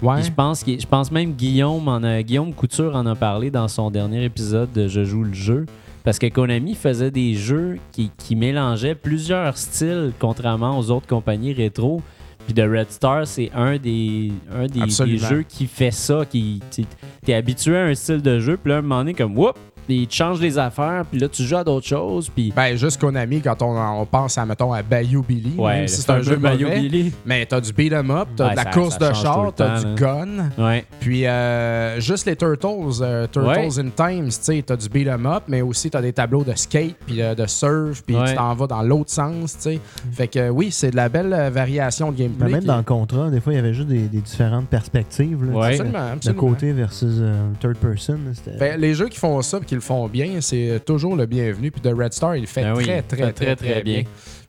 [0.01, 0.21] Ouais.
[0.35, 4.23] Pense, je pense même Guillaume, en a, Guillaume Couture en a parlé dans son dernier
[4.25, 5.65] épisode de Je joue le jeu.
[6.07, 11.51] Parce que Konami faisait des jeux qui, qui mélangeaient plusieurs styles, contrairement aux autres compagnies
[11.51, 12.01] rétro.
[12.45, 15.19] Puis The Red Star, c'est un des, un des, Absolument.
[15.19, 16.23] des jeux qui fait ça.
[16.25, 16.85] qui tu-
[17.25, 19.57] T'es habitué à un style de jeu, puis là, à un moment donné, comme, whoop,
[19.87, 22.29] puis il te change les affaires, puis là, tu joues à d'autres choses.
[22.29, 26.01] Puis, Ben, juste Konami, quand on, on pense à, mettons, à Bayou Billy, même si
[26.01, 27.13] c'est un, jeu mauvais, Billy.
[27.25, 29.83] mais t'as du beat'em up, t'as Ouais, de la ça- course ça de char, t'as
[29.83, 30.27] du gun,
[30.57, 30.85] Ouais.
[30.99, 32.67] puis euh, juste les Turtles,
[33.01, 33.79] euh, Turtles Ouais.
[33.79, 36.95] in Times, tu sais, t'as du beat'em up, mais aussi t'as des tableaux de skate,
[37.05, 38.29] puis euh, de surf, puis Ouais.
[38.29, 39.79] tu t'en vas dans l'autre sens, tu sais.
[40.11, 42.45] Fait que euh, oui, c'est de la belle euh, variation de gameplay.
[42.45, 44.67] Mais même qui- dans le contrat, des fois, il y avait juste des, des différentes
[44.67, 45.43] perspectives.
[45.45, 45.79] Là, Ouais.
[45.79, 48.17] Absolument, côté versus euh, third person.
[48.59, 51.71] Ben, les jeux qui font ça qui le font bien, c'est toujours le bienvenu.
[51.71, 54.03] Puis The Red Star, il fait Ben oui, très, très, fait très, très, bien.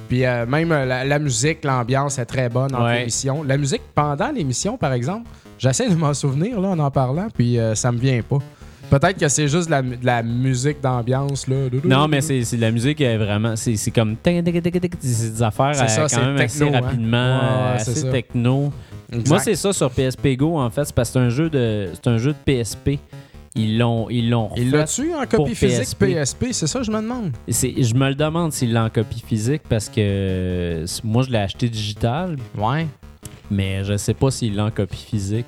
[0.08, 3.42] Puis euh, même euh, la, musique, l'ambiance est très bonne en l'émission.
[3.42, 7.58] La musique pendant l'émission, par exemple, j'essaie de m'en souvenir là, en en parlant, puis
[7.58, 8.38] euh, ça me vient pas.
[8.90, 11.46] Peut-être que c'est juste de la, de la musique d'ambiance.
[11.46, 11.56] là.
[11.84, 13.54] Non, mais c'est la musique est vraiment.
[13.54, 14.16] C'est c'est comme.
[14.24, 16.80] C'est des affaires euh, ça, quand même assez techno, hein.
[16.80, 18.72] rapidement, ouais, c'est assez techno.
[19.12, 19.28] Exact.
[19.28, 20.84] Moi, c'est ça sur PSP Go, en fait.
[20.86, 22.98] C'est parce que c'est un jeu de, c'est un jeu de PSP.
[23.58, 26.04] Ils l'ont ils l'ont Il l'a-tu en copie physique PSP?
[26.14, 26.46] PSP?
[26.52, 27.32] C'est ça, je me demande.
[27.48, 31.38] C'est- Je me le demande s'il l'a en copie physique parce que moi, je l'ai
[31.38, 32.86] acheté digital, Ouais.
[33.50, 35.46] mais je sais pas s'il l'a en copie physique.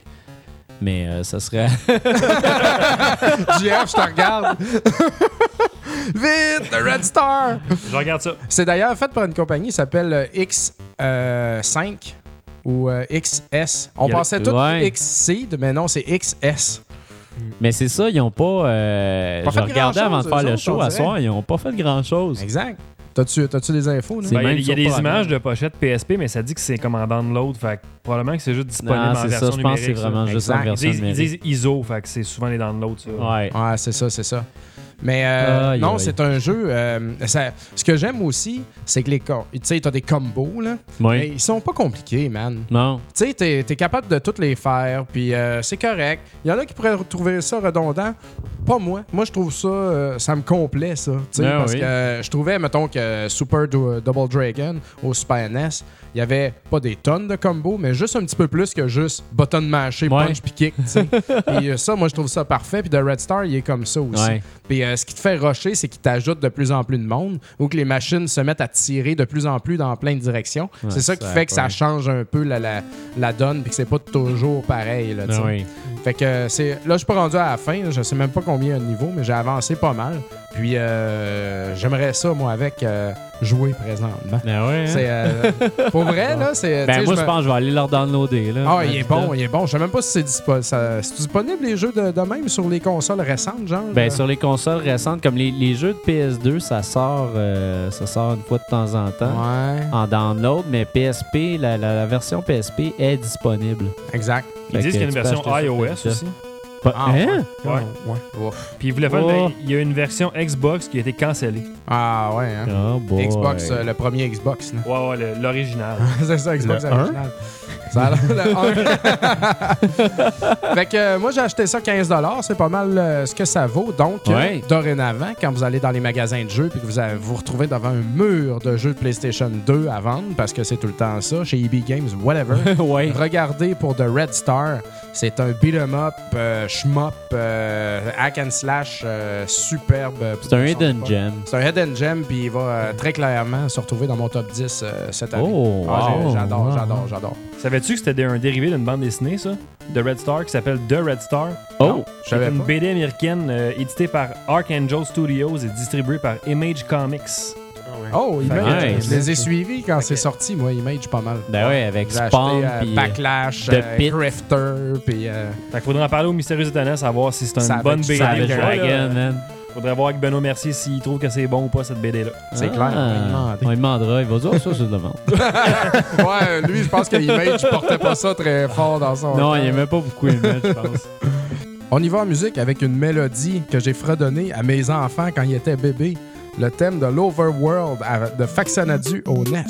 [0.83, 1.69] Mais euh, ça serait.
[3.61, 4.57] JF, je te regarde.
[6.15, 7.59] Vite, The Red Star!
[7.91, 8.33] Je regarde ça.
[8.49, 10.27] C'est d'ailleurs fait par une compagnie qui s'appelle euh,
[11.63, 12.15] X5
[12.65, 13.91] ou euh, XS.
[13.97, 14.91] On pensait tout Ouais.
[14.91, 16.83] XSeed, mais non, c'est XS.
[17.61, 18.45] Mais c'est ça, ils ont pas.
[18.67, 21.59] euh, Pas je regardais avant de grand-chose, faire le show à soir, ils ont pas
[21.59, 22.43] fait grand chose.
[22.43, 22.79] Exact.
[23.13, 24.21] T'as-tu, t'as-tu des infos?
[24.23, 26.43] Ben, il y a- même il y a, des images de pochette PSP, mais ça
[26.45, 27.57] dit que c'est comme en download.
[27.57, 29.81] Fait que probablement que c'est juste disponible Non, en c'est version ça, je pense que
[29.81, 30.09] c'est numérique, ça.
[30.11, 30.63] vraiment juste en Exact.
[30.65, 31.43] Ils version disent, ils numérique.
[31.43, 32.97] disent ISO, fait que c'est souvent les downloads.
[32.99, 33.11] Ça.
[33.11, 33.51] Ouais.
[33.53, 34.45] Ouais, c'est ça, c'est ça.
[35.03, 36.01] Mais euh, Aïe, non, aïe.
[36.01, 36.65] c'est un jeu.
[36.67, 39.21] euh, ça- ce que j'aime aussi, c'est que les.
[39.21, 40.77] co- Tu sais, t'as des combos, là.
[41.01, 42.65] Mais ils sont pas compliqués, man.
[42.71, 43.01] Non.
[43.15, 46.23] Tu sais, t'es es capable de toutes les faire, puis euh, c'est correct.
[46.45, 48.15] Il y en a qui pourraient trouver ça redondant.
[48.67, 49.03] Pas moi.
[49.13, 51.13] Moi, je trouve ça, euh, ça me complaît, ça.
[51.13, 51.81] tu sais, Ah parce oui.
[51.81, 55.69] que euh, je trouvais, mettons, que Super Du- Double Dragon au Super NES,
[56.15, 58.87] il y avait pas des tonnes de combos, mais juste un petit peu plus que
[58.87, 60.27] juste button mashé, Ouais.
[60.27, 60.75] punch puis kick.
[60.77, 61.07] tu sais.
[61.49, 62.81] Euh, ça, moi, je trouve ça parfait.
[62.83, 64.23] Puis The Red Star, il est comme ça aussi.
[64.29, 64.43] Ouais.
[64.69, 67.07] Puis euh, ce qui te fait rusher, c'est qu'il t'ajoute de plus en plus de
[67.07, 70.15] monde ou que les machines se mettent à tirer de plus en plus dans plein
[70.15, 70.69] de directions.
[70.83, 72.83] Ouais, c'est ça qui ça, fait que ça change un peu la, la,
[73.19, 75.15] la donne puis que c'est pas toujours pareil.
[75.15, 75.25] Là.
[75.29, 75.65] Ah oui.
[76.05, 77.83] Fait que euh, c'est là, je suis pas rendu à la fin.
[77.83, 77.91] là.
[77.91, 80.15] je sais même pas combien il y a de niveau, mais j'ai avancé pas mal.
[80.55, 84.41] Puis euh, j'aimerais ça, moi, avec euh, jouer présentement.
[84.45, 84.75] Ben ouais.
[84.81, 84.85] hein.
[84.89, 85.53] C'est euh,
[85.93, 86.87] pour vrai, là, c'est.
[86.87, 88.53] Ben moi, je pense que je vais aller leur downloader.
[88.53, 88.61] Là.
[88.67, 89.67] Ah, il est bon, il est bon.
[89.67, 92.49] Je sais même pas si c'est dispo- ça- c'est disponible les jeux de, de même
[92.49, 93.85] sur les consoles récentes, genre?
[93.95, 98.07] Ben, sur les consoles récentes, comme les, les jeux de PS2, ça sort, euh, ça
[98.07, 102.07] sort une fois de temps en temps Ouais, en download, mais PSP, la, la- la
[102.07, 103.85] version PSP est disponible.
[104.13, 104.47] exact.
[104.71, 106.11] Ils Fait disent qu'il y a une version iOS ça.
[106.83, 107.45] Pas- Ah, hein?
[107.65, 107.83] Ouais.
[108.07, 108.19] ouais.
[108.47, 108.75] Ouf.
[108.79, 109.23] Puis ils voulaient faire.
[109.25, 109.51] Oh.
[109.63, 111.63] il y a une version Xbox qui a été cancellée.
[111.87, 112.67] Ah ouais, hein.
[112.95, 113.27] Oh boy.
[113.29, 114.73] Xbox, euh, le premier Xbox.
[114.73, 114.81] là.
[114.91, 115.97] Ouais, ouais, le- l'original.
[116.27, 117.31] c'est ça, Xbox Le original.
[117.93, 118.75] Ça a l'air le un.
[120.75, 122.13] fait que euh, moi, j'ai acheté ça 15
[122.43, 123.93] C'est pas mal euh, ce que ça vaut.
[123.97, 124.63] Donc, euh, Ouais.
[124.69, 127.89] dorénavant, quand vous allez dans les magasins de jeux puis que vous vous retrouvez devant
[127.89, 131.21] un mur de jeux de PlayStation 2 à vendre, parce que c'est tout le temps
[131.21, 133.13] ça, chez EB Games, whatever, ouais.
[133.15, 134.79] regardez pour The Red Star.
[135.13, 140.15] C'est un beat'em up euh, shmup, euh, hack and slash, euh, superbe.
[140.43, 141.33] C'est un hidden gem.
[141.45, 144.51] C'est un hidden gem, puis il va euh, très clairement se retrouver dans mon top
[144.53, 145.43] 10 euh, cette année.
[145.47, 146.33] Oh, Ah, wow.
[146.33, 146.73] J'adore, Wow.
[146.79, 147.37] j'adore, j'adore.
[147.59, 149.51] Savais-tu que c'était un dérivé d'une bande dessinée, ça?
[149.91, 151.49] De Red Star, qui s'appelle The Red Star
[151.81, 152.05] Oh!
[152.23, 152.65] Je C'est savais une pas.
[152.65, 157.21] BD américaine euh, éditée par Archangel Studios et distribuée par Image Comics.
[158.13, 159.09] Oh, Image, Nice.
[159.09, 161.39] je les ai suivis quand c'est sorti, moi, Image, pas mal.
[161.49, 162.95] Ben ouais, avec Spawn, euh, puis...
[162.95, 164.11] Backlash, The euh, Pit.
[164.13, 165.29] Grifter, puis...
[165.29, 168.19] euh, Fait qu'il faudrait en parler au Mystérieux Étonnant, savoir si c'est une bonne BD.
[168.19, 169.41] Dragon, man.
[169.73, 172.33] Faudrait voir avec Benoît Mercier s'il trouve que c'est bon ou pas cette BD-là.
[172.55, 172.91] C'est Ah, clair,
[173.29, 173.59] demander.
[173.65, 174.21] On lui demandera.
[174.23, 175.17] Il va dire, Ah, ça, c'est de la merde.
[176.19, 179.37] ouais, lui, je pense que Image portait pas ça très fort dans son...
[179.37, 181.07] Non, il aimait pas beaucoup Image, je pense.
[181.93, 185.43] On y va en musique avec une mélodie que j'ai fredonnée à mes enfants quand
[185.43, 186.17] ils étaient bébés.
[186.61, 188.01] Le thème de l'Overworld
[188.39, 189.65] de Faxanadu au NES.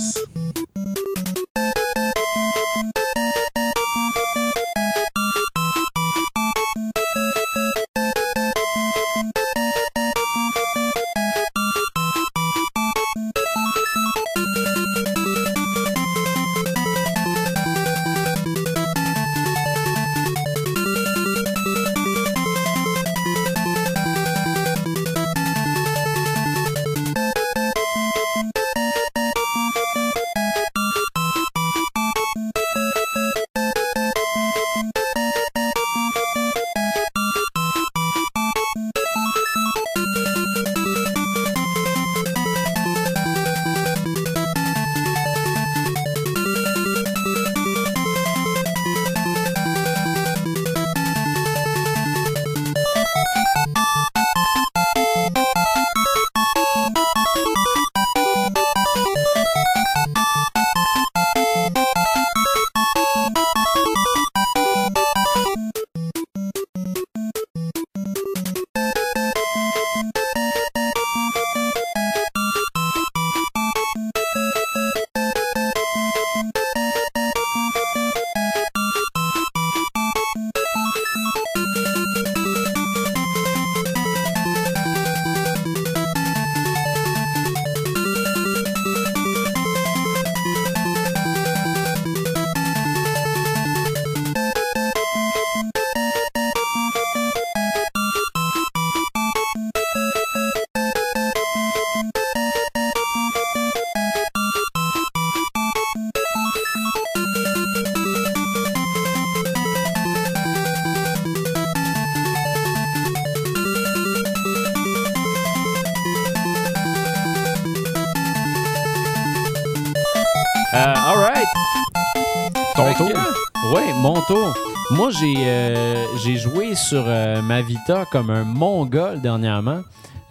[127.60, 129.82] Ma Vita comme un mongol dernièrement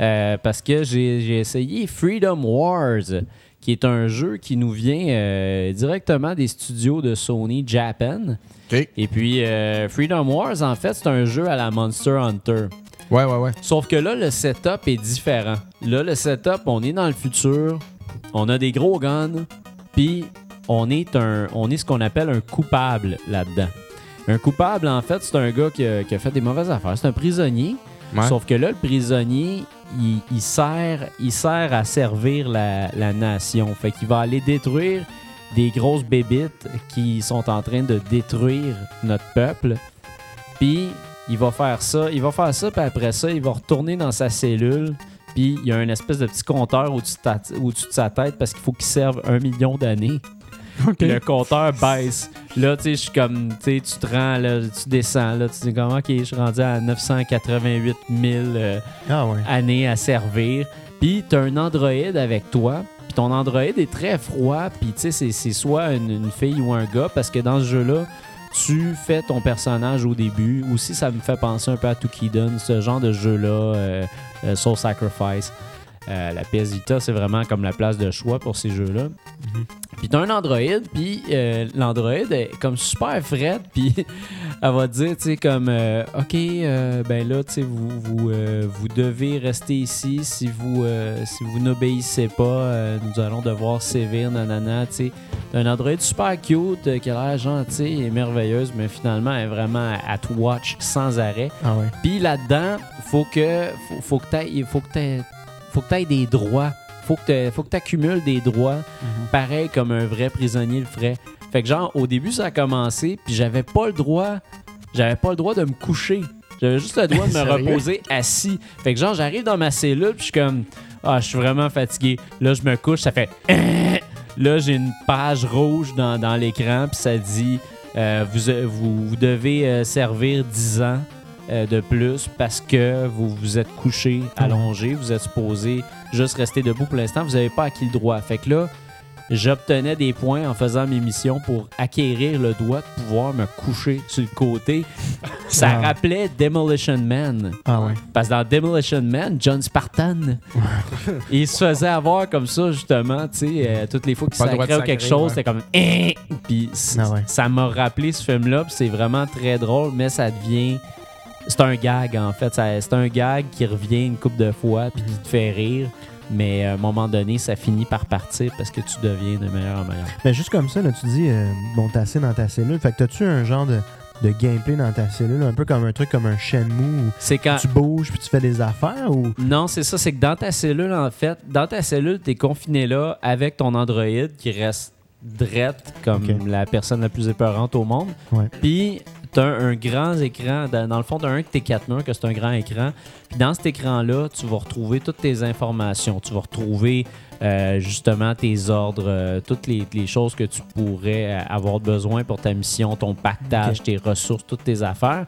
[0.01, 3.03] euh, parce que j'ai essayé Freedom Wars,
[3.61, 8.37] qui est un jeu qui nous vient euh, directement des studios de Sony Japan.
[8.71, 12.67] Et puis, euh, Freedom Wars, en fait, c'est un jeu à la Monster Hunter.
[13.11, 13.51] Ouais, ouais, ouais.
[13.61, 15.57] Sauf que là, le setup est différent.
[15.85, 17.79] Là, le setup, on est dans le futur,
[18.33, 19.45] on a des gros guns,
[19.91, 20.25] puis
[20.67, 23.67] on est un, on est ce qu'on appelle un coupable là-dedans.
[24.29, 26.97] Un coupable, en fait, c'est un gars qui a, qui a fait des mauvaises affaires.
[26.97, 27.75] C'est un prisonnier.
[28.15, 28.27] Ouais.
[28.27, 29.63] Sauf que là, le prisonnier,
[29.99, 33.67] il, il sert, il sert à servir la, la nation.
[33.75, 35.03] Fait qu'il va aller détruire
[35.55, 39.75] des grosses bébites qui sont en train de détruire notre peuple.
[40.59, 40.89] Puis
[41.27, 44.11] il va faire ça, il va faire ça, puis après ça, il va retourner dans
[44.11, 44.95] sa cellule.
[45.35, 48.09] Puis il y a une espèce de petit compteur au-dessus de, ta- au-dessus de sa
[48.09, 50.19] tête parce qu'il faut qu'il serve un million d'années.
[50.99, 52.29] Le compteur baisse.
[52.55, 55.47] Là, tu sais, je suis comme, tu sais, tu te rends, là, tu descends, là,
[55.49, 58.79] tu dis comme, ok, je suis rendu à 988 000 euh,
[59.09, 59.39] Ah ouais.
[59.47, 60.65] années à servir.
[60.99, 62.83] Puis tu as un androïde avec toi.
[63.07, 64.69] Puis ton androïde est très froid.
[64.69, 67.07] Puis tu sais, c'est- soit une, une fille ou un gars.
[67.13, 68.05] Parce que dans ce jeu-là,
[68.65, 70.65] tu fais ton personnage au début.
[70.73, 74.05] Aussi, ça me fait penser un peu à Tukiden, ce genre de jeu-là, euh,
[74.43, 75.53] euh, Soul Sacrifice.
[76.07, 79.03] Euh, la PS Vita, c'est vraiment comme la place de choix pour ces jeux-là.
[79.99, 83.93] Puis t'as un androïde, puis euh, l'androïde est comme super frette, puis
[84.61, 87.89] elle va te dire, tu sais, comme, euh, OK, euh, ben là, tu sais, vous,
[87.99, 90.21] vous, euh, vous devez rester ici.
[90.23, 95.11] Si vous, euh, si vous n'obéissez pas, nous allons devoir sévir, nanana, tu sais.
[95.51, 99.47] T'as un androïde super cute, qui a l'air gentil et merveilleuse, mais finalement, elle est
[99.47, 101.49] vraiment at watch sans arrêt.
[101.63, 101.87] Ah ouais.
[102.03, 102.77] Puis là-dedans,
[103.11, 105.19] faut que faut, faut que t'ailles- faut que
[105.71, 106.71] faut que t'aies des droits.
[107.17, 108.77] Faut que tu accumules des droits,
[109.31, 111.15] pareil comme un vrai prisonnier le ferait.
[111.51, 114.37] Fait que genre au début ça a commencé, puis j'avais pas le droit,
[114.93, 116.21] j'avais pas le droit de me coucher.
[116.61, 118.59] J'avais juste le droit de me reposer assis.
[118.83, 120.65] Fait que genre, j'arrive dans ma cellule, puis je suis comme,
[121.03, 122.17] ah, je suis vraiment fatigué.
[122.41, 123.29] Là, je me couche, ça fait.
[124.37, 127.59] Là, j'ai une page rouge dans, dans l'écran, puis ça dit
[127.95, 130.99] euh, vous, vous, vous devez euh, servir 10 ans
[131.49, 135.83] euh, de plus parce que vous vous êtes couché, allongé, vous êtes supposé
[136.13, 138.19] juste rester debout pour l'instant, vous n'avez pas acquis le droit.
[138.21, 138.67] Fait que là,
[139.31, 144.01] j'obtenais des points en faisant mes missions pour acquérir le droit de pouvoir me coucher
[144.07, 144.83] sur le côté.
[145.47, 145.87] Ça Ah.
[145.89, 147.51] rappelait Demolition Man.
[147.65, 147.93] Ah ouais.
[148.11, 150.17] Parce que dans Demolition Man, John Spartan,
[151.31, 154.75] il se faisait avoir comme ça, justement, tu sais, euh, toutes les fois qu'il sacrait
[154.77, 155.29] ou quelque chose, ouais.
[155.29, 156.09] c'était comme Hein
[156.43, 157.23] Puis Ah ouais.
[157.27, 160.79] ça m'a rappelé ce film-là, puis c'est vraiment très drôle, mais ça devient.
[161.49, 162.53] C'est un gag, en fait.
[162.53, 165.89] C'est un gag qui revient une couple de fois, puis qui te fait rire.
[166.31, 169.79] Mais à un moment donné, ça finit par partir parce que tu deviens de meilleur
[169.79, 170.05] en meilleur.
[170.23, 172.79] Mais juste comme ça, là, tu dis, euh, bon, t'es assis dans ta cellule.
[172.79, 173.79] Fait que t'as-tu un genre de,
[174.21, 177.39] de gameplay dans ta cellule, un peu comme un truc comme un Shenmue où C'est
[177.39, 177.57] quand.
[177.59, 179.33] tu bouges puis tu fais des affaires ou?
[179.39, 179.97] Non, c'est ça.
[179.97, 183.57] C'est que dans ta cellule, en fait, dans ta cellule, tu es confiné là avec
[183.57, 184.93] ton Android qui reste
[185.23, 188.09] drette comme la personne la plus épeurante au monde.
[188.61, 189.01] Puis,
[189.31, 190.67] tu as un grand écran.
[190.71, 192.91] Dans, le fond, tu as un que t'es 4 murs, que c'est un grand écran.
[193.29, 196.19] Puis, dans cet écran-là, tu vas retrouver toutes tes informations.
[196.19, 197.05] Tu vas retrouver
[197.41, 202.23] euh, justement tes ordres, euh, toutes les, les choses que tu pourrais euh, avoir besoin
[202.23, 205.25] pour ta mission, ton pactage, tes ressources, toutes tes affaires.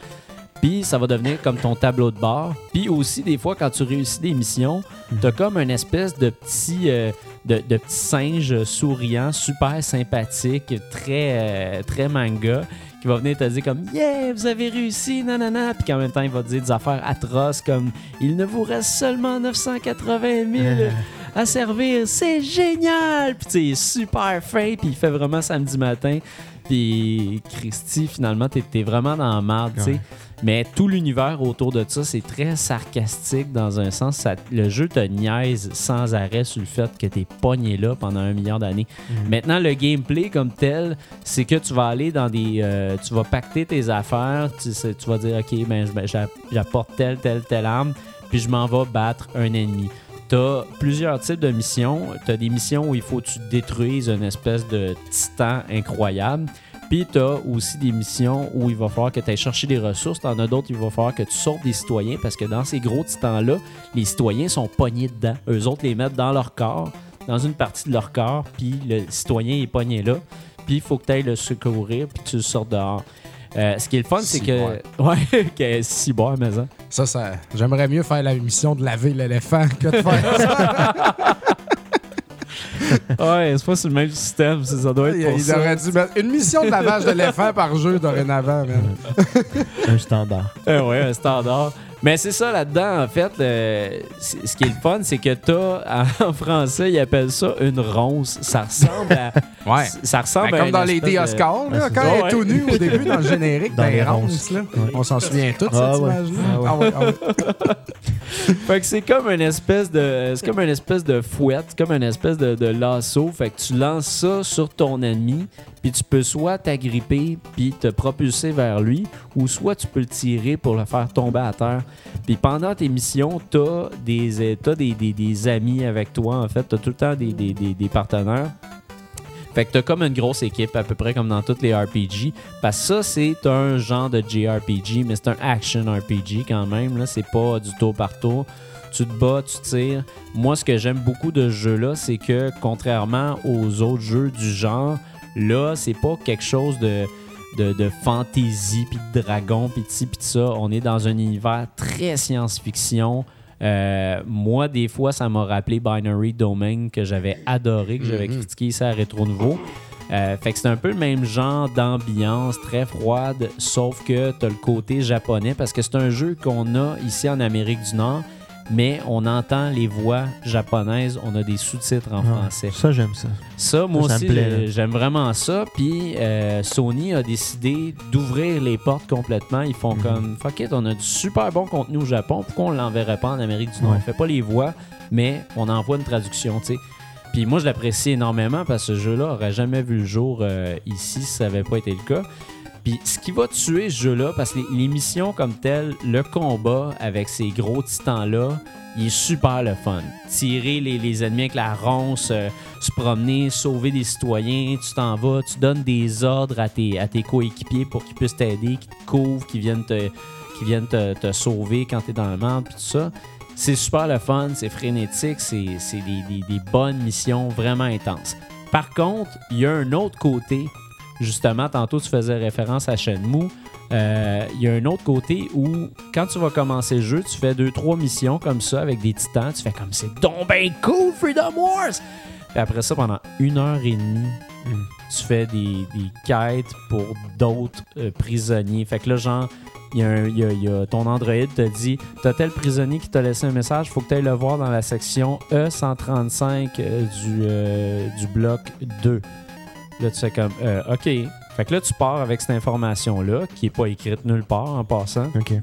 [0.62, 2.54] Puis ça va devenir comme ton tableau de bord.
[2.72, 4.84] Puis aussi, des fois, quand tu réussis des missions,
[5.20, 7.12] t'as comme une espèce de petit, euh,
[7.46, 12.62] de, de petit singe souriant, super sympathique, très, euh, très manga,
[13.02, 15.74] qui va venir te dire comme Yeah, vous avez réussi, nanana.
[15.74, 18.64] Puis qu'en même temps, il va te dire des affaires atroces comme Il ne vous
[18.64, 20.20] reste seulement 980
[20.54, 20.92] 000
[21.36, 23.36] à servir, c'est génial!
[23.36, 26.20] Puis tu sais, super fin, puis il fait vraiment samedi matin.
[26.66, 29.92] Puis Christy, finalement, t'es t'es vraiment dans la merde, tu sais.
[29.92, 30.00] Ouais.
[30.44, 34.18] Mais tout l'univers autour de ça, c'est très sarcastique dans un sens.
[34.18, 38.20] Ça- le jeu te niaise sans arrêt sur le fait que t'es pogné là pendant
[38.22, 38.88] un million d'années.
[39.30, 42.60] Maintenant, le gameplay comme tel, c'est que tu vas aller dans des...
[42.62, 46.96] euh, tu vas pacter tes affaires, tu, tu vas dire, OK, ben, ben, j'a- j'apporte
[46.96, 47.94] telle, telle, telle arme,
[48.30, 49.90] puis je m'en vais battre un ennemi.
[50.30, 52.00] Tu as plusieurs types de missions.
[52.26, 56.46] Tu as des missions où il faut que tu détruises une espèce de titan incroyable.
[56.92, 59.78] Puis tu as aussi des missions où il va falloir que tu ailles chercher des
[59.78, 60.20] ressources.
[60.20, 62.66] Tu en as d'autres, il va falloir que tu sortes des citoyens parce que dans
[62.66, 63.60] ces gros titans-là,
[63.96, 65.36] les citoyens sont pognés dedans.
[65.48, 66.92] Eux autres les mettent dans leur corps,
[67.30, 70.18] dans une partie de leur corps, puis le citoyen est pogné là.
[70.66, 73.06] Puis il faut que tu ailles le secourir, puis tu le sortes dehors.
[73.56, 74.82] Euh, ce qui est le fun, c'est que.
[75.00, 76.68] Ouais, que si boire, mais ça.
[76.90, 81.38] Ça, ça j'aimerais mieux faire la mission de laver l'éléphant que de faire ça.
[83.20, 85.58] Ouais, c'est pas sur le même système, ça ça doit être pour il ça.
[85.58, 88.66] aurait dû mettre une mission de lavage d'éléphant par jeu dorénavant.
[88.66, 88.96] man.
[89.88, 90.54] Un standard.
[90.68, 91.74] Euh, ouais, un standard.
[92.04, 93.32] Mais c'est ça là-dedans, en fait.
[93.38, 98.40] ce qui est le fun, c'est que t'as, en français, ils appellent ça une ronce.
[98.42, 99.32] Ça ressemble à.
[99.64, 99.86] Ouais.
[100.02, 102.30] Ça ressemble Ben, à comme une dans les de- Oscars, là, c'est quand elle est
[102.32, 104.50] tout nue au début dans le générique, Dans dans les ronces.
[104.50, 104.62] là.
[104.62, 104.90] Ouais.
[104.96, 106.10] On s'en souvient tous, Ah, cette ouais.
[106.14, 106.40] image-là.
[106.52, 106.68] Ah, ouais.
[106.68, 107.06] Ah ouais, ah
[107.70, 107.76] ouais.
[108.66, 110.34] Fait que c'est comme une espèce de.
[110.36, 113.30] C'est comme une espèce de fouette, comme une espèce de, de lasso.
[113.38, 115.46] Fait que tu lances ça sur ton ennemi,
[115.82, 120.06] puis tu peux soit t'agripper puis te propulser vers lui, ou soit tu peux le
[120.06, 121.84] tirer pour le faire tomber à terre.
[122.26, 126.64] Puis pendant tes missions, t'as des, t'as des, des, des amis avec toi, en fait.
[126.64, 128.52] T'as tout le temps des, des partenaires.
[129.54, 132.34] Fait que t'as comme une grosse équipe, à peu près comme dans toutes les RPG.
[132.62, 136.98] Parce que ça, c'est un genre de JRPG, mais c'est un action RPG quand même.
[136.98, 138.46] Là, c'est pas du tour par tour.
[138.94, 140.04] Tu te bats, tu tires.
[140.34, 144.52] Moi, ce que j'aime beaucoup de ce jeu-là, c'est que contrairement aux autres jeux du
[144.54, 144.98] genre,
[145.36, 147.06] là, c'est pas quelque chose de,
[147.58, 150.54] de, de fantasy, puis de dragon, puis de ci, puis de ça.
[150.58, 153.26] On est dans un univers très science-fiction.
[153.62, 158.66] Euh, moi, des fois, ça m'a rappelé Binary Domain que j'avais adoré, que j'avais critiqué
[158.68, 159.60] ici à Rétro Nouveau.
[160.12, 164.46] Euh, fait que c'est un peu le même genre d'ambiance, très froide, sauf que tu
[164.46, 167.96] as le côté japonais parce que c'est un jeu qu'on a ici en Amérique du
[167.96, 168.24] Nord,
[168.70, 172.70] mais on entend les voix japonaises, on a des sous-titres en Ah, français.
[172.72, 173.28] Ça, j'aime ça.
[173.58, 174.28] Ça, moi ça aussi,
[174.68, 175.66] j'aime vraiment ça.
[175.76, 179.62] Puis euh, Sony a décidé d'ouvrir les portes complètement.
[179.62, 180.02] Ils font Mhm.
[180.04, 182.44] comme, fuck it, on a du super bon contenu au Japon.
[182.46, 183.92] Pourquoi on l'enverrait pas en Amérique du Nord?
[183.94, 183.98] Ouais.
[183.98, 184.74] On fait pas les voix,
[185.12, 186.76] mais on envoie une traduction, tu sais.
[187.34, 190.76] Puis moi, je l'apprécie énormément parce que ce jeu-là aurait jamais vu le jour euh,
[190.86, 192.24] ici si ça n'avait pas été le cas.
[192.84, 196.96] Puis ce qui va tuer ce jeu-là, parce que les, missions comme telles, le combat
[197.00, 198.60] avec ces gros titans-là,
[198.98, 200.02] il est super le fun.
[200.28, 202.50] Tirer les, ennemis avec la ronce, euh,
[202.82, 207.86] se promener, sauver des citoyens, tu t'en vas, tu donnes des ordres à tes, coéquipiers
[207.86, 212.38] pour qu'ils puissent t'aider, qu'ils te couvrent, qu'ils viennent te, sauver quand t'es dans le
[212.38, 213.12] monde, puis tout ça.
[213.56, 218.36] C'est super le fun, c'est frénétique, c'est des- des bonnes missions vraiment intenses.
[218.72, 220.66] Par contre, il y a un autre côté,
[221.22, 223.48] justement, tantôt tu faisais référence à Shenmue.
[223.94, 225.68] Euh, Il y a un autre côté où,
[226.14, 229.14] quand tu vas commencer le jeu, tu fais deux, trois missions comme ça avec des
[229.14, 229.52] titans.
[229.54, 231.94] Tu fais comme c'est donc ben cool, Freedom Wars!
[232.50, 234.28] Puis après ça, pendant une heure et demie,
[235.16, 237.06] tu fais des, des quêtes pour
[237.38, 238.86] d'autres euh, prisonniers.
[238.86, 239.48] Fait que là, genre,
[239.94, 242.34] il y, a un- il y a- il y a ton androïde te dit T'as
[242.34, 244.82] tel prisonnier qui t'a laissé un message, faut que tu ailles le voir dans la
[244.82, 248.60] section E135 euh, du, euh, du bloc
[249.04, 249.22] 2.
[250.02, 251.10] Là, tu fais comme euh, OK.
[251.56, 254.84] Fait que là, tu pars avec cette information-là, qui est pas écrite nulle part en
[254.84, 255.28] passant.
[255.36, 255.50] OK.
[255.50, 255.62] Tu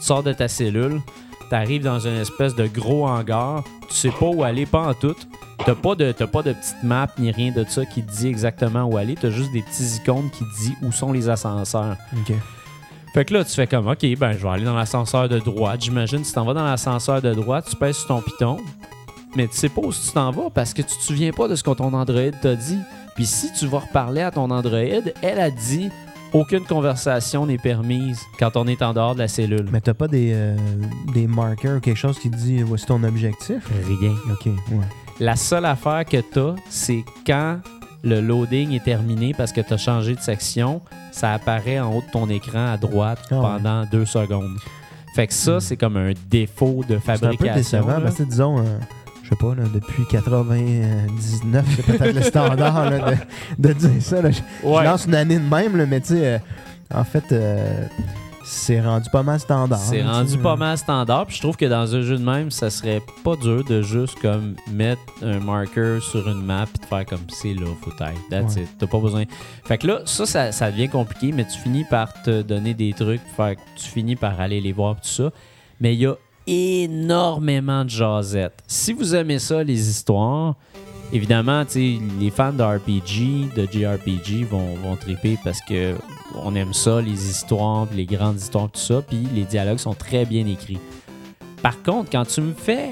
[0.00, 1.00] sors de ta cellule,
[1.48, 4.94] tu arrives dans une espèce de gros hangar, tu sais pas où aller, pas en
[4.94, 5.16] tout.
[5.64, 8.28] T'as pas de t'as pas de petite map ni rien de ça qui te dit
[8.28, 11.96] exactement où aller, t'as juste des petits icônes qui te disent où sont les ascenseurs.
[12.16, 12.34] OK.
[13.12, 15.82] Fait que là, tu fais comme, OK, ben, je vais aller dans l'ascenseur de droite.
[15.82, 18.58] J'imagine, tu t'en vas dans l'ascenseur de droite, tu pèses sur ton piton,
[19.34, 21.54] mais tu sais pas où tu t'en vas parce que tu te souviens pas de
[21.54, 22.78] ce que ton Android t'a dit.
[23.18, 24.78] Puis si tu vas reparler à ton Android,
[25.22, 25.90] elle a dit
[26.32, 29.66] aucune conversation n'est permise quand on est en dehors de la cellule.
[29.72, 30.54] Mais t'as pas des, euh,
[31.12, 33.68] des marqueurs ou quelque chose qui dit voici ton objectif?
[33.88, 34.12] Rien.
[34.30, 34.84] OK, ouais.
[35.18, 37.58] La seule affaire que t'as, c'est quand
[38.04, 40.80] le loading est terminé parce que tu as changé de section,
[41.10, 43.40] ça apparaît en haut de ton écran à droite Ah ouais.
[43.42, 44.56] pendant deux secondes.
[45.16, 45.60] Fait que ça, Hmm.
[45.60, 47.54] c'est comme un défaut de C'est un peu fabrication.
[47.80, 48.00] décevant là.
[48.02, 48.62] parce que, disons, euh,
[49.28, 52.98] je sais pas, là, depuis 99, c'est peut-être le standard là,
[53.58, 54.22] de, de dire ça.
[54.22, 54.30] là.
[54.30, 56.38] Je, lance une année de même, là, mais tu sais, euh,
[56.94, 57.84] en fait, euh,
[58.42, 59.78] c'est rendu pas mal standard.
[59.78, 60.38] C'est rendu sais.
[60.38, 61.26] pas mal standard.
[61.26, 64.18] Puis je trouve que dans un jeu de même, ça serait pas dur de juste
[64.22, 67.90] comme mettre un marker sur une map et de faire comme c'est là, faut.
[68.30, 68.62] That's Ouais.
[68.62, 68.68] it.
[68.78, 69.24] T'as pas besoin.
[69.64, 72.94] Fait que là, ça, ça, ça devient compliqué, mais tu finis par te donner des
[72.94, 73.20] trucs.
[73.36, 75.30] Fait que tu finis par aller les voir, tout ça.
[75.80, 76.14] Mais il y a
[76.48, 78.62] énormément de jasettes.
[78.66, 80.54] Si vous aimez ça, les histoires,
[81.12, 85.94] évidemment, les fans de RPG, de JRPG vont, vont triper parce que
[86.34, 90.24] on aime ça, les histoires, les grandes histoires, tout ça, puis les dialogues sont très
[90.24, 90.78] bien écrits.
[91.62, 92.90] Par contre, quand tu me fais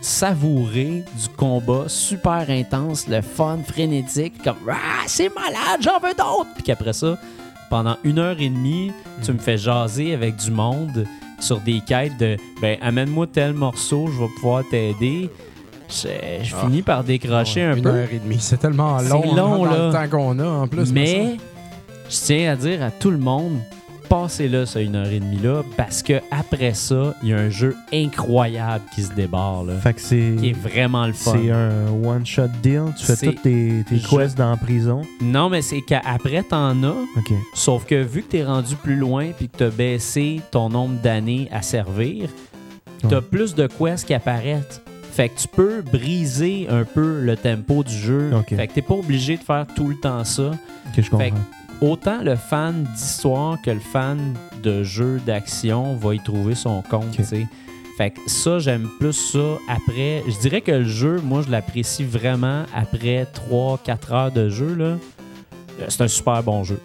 [0.00, 6.50] savourer du combat super intense, le fun, frénétique, comme ah, c'est malade, j'en veux d'autres,
[6.54, 7.18] puis qu'après ça,
[7.70, 8.92] pendant une heure et demie,
[9.22, 11.06] tu me fais jaser avec du monde
[11.40, 15.30] sur des quêtes de ben amène-moi tel morceau, je vais pouvoir t'aider.
[15.88, 16.08] Je,
[16.42, 17.90] je finis par décrocher un Une peu.
[17.90, 18.38] heure et demie.
[18.40, 19.86] C'est tellement long, long, hein, dans là.
[19.86, 20.90] le temps qu'on a en plus.
[20.92, 21.36] Mais
[22.08, 23.58] je tiens à dire à tout le monde,
[24.08, 27.48] passez-là ce une heure et demie là, parce que après ça, il y a un
[27.50, 30.34] jeu incroyable qui se débarre là, Fait que c'est.
[30.38, 31.32] qui est vraiment le fun.
[31.34, 32.84] C'est un one-shot deal.
[32.98, 35.02] Tu fais toutes tes, tes Je- quests dans la prison.
[35.20, 37.32] Non, mais c'est qu'après t'en as, OK.
[37.54, 41.48] sauf que vu que t'es rendu plus loin puis que t'as baissé ton nombre d'années
[41.52, 42.28] à servir,
[43.08, 43.20] t'as Ouais.
[43.22, 44.80] plus de quests qui apparaissent.
[45.12, 48.30] Fait que tu peux briser un peu le tempo du jeu.
[48.34, 48.56] Ok.
[48.56, 50.50] Fait que t'es pas obligé de faire tout le temps ça.
[50.50, 50.54] OK,
[50.96, 51.18] je comprends.
[51.18, 51.36] Fait que
[51.84, 57.20] autant le fan d'histoire que le fan de jeux d'action va y trouver son compte,
[57.22, 57.46] sais.
[57.96, 60.24] Fait que ça, j'aime plus ça après.
[60.26, 64.84] Je dirais que le jeu, moi, je l'apprécie vraiment après 3-4 heures de jeu, là.
[64.84, 66.80] Euh, C'est un super bon jeu.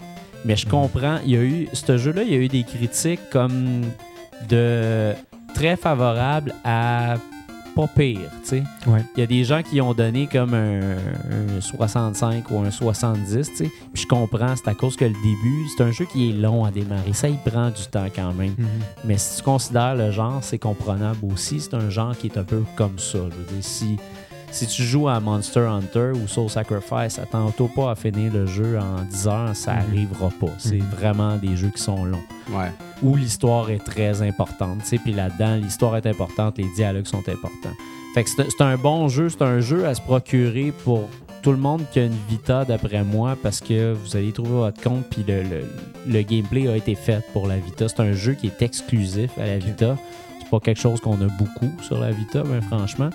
[0.45, 3.21] Mais je comprends, il y a eu, ce jeu-là, il y a eu des critiques
[3.31, 3.81] comme
[4.47, 5.13] de
[5.55, 7.15] très favorables à
[7.75, 8.63] pas pire, tu sais.
[8.87, 9.03] Ouais.
[9.15, 13.49] Il y a des gens qui ont donné comme un, un 65 ou un 70,
[13.49, 13.71] tu sais.
[13.93, 16.65] Puis je comprends, c'est à cause que le début, c'est un jeu qui est long
[16.65, 17.13] à démarrer.
[17.13, 18.55] Ça, il prend du temps quand même.
[18.57, 18.67] Mhm.
[19.05, 21.59] Mais si tu considères le genre, c'est comprenable aussi.
[21.59, 23.19] C'est un genre qui est un peu comme ça.
[23.19, 23.97] Je veux dire, si,
[24.51, 28.77] si tu joues à Monster Hunter ou Soul Sacrifice, attends-toi pas à finir le jeu
[28.79, 29.79] en 10 heures, ça Mhm.
[29.79, 30.51] arrivera pas.
[30.57, 30.89] C'est Mhm.
[30.89, 32.71] vraiment des jeux qui sont longs Ouais.
[33.03, 34.79] où l'histoire est très importante.
[34.81, 37.75] tu sais, Puis là-dedans, l'histoire est importante, les dialogues sont importants.
[38.15, 41.07] Fait que c'est un bon jeu, c'est un jeu à se procurer pour
[41.43, 44.81] tout le monde qui a une Vita, d'après moi, parce que vous allez trouver votre
[44.81, 45.65] compte, puis le, le-
[46.07, 47.87] le gameplay a été fait pour la Vita.
[47.87, 49.95] C'est un jeu qui est exclusif à la Vita.
[50.41, 53.09] C'est pas quelque chose qu'on a beaucoup sur la Vita, ben, franchement.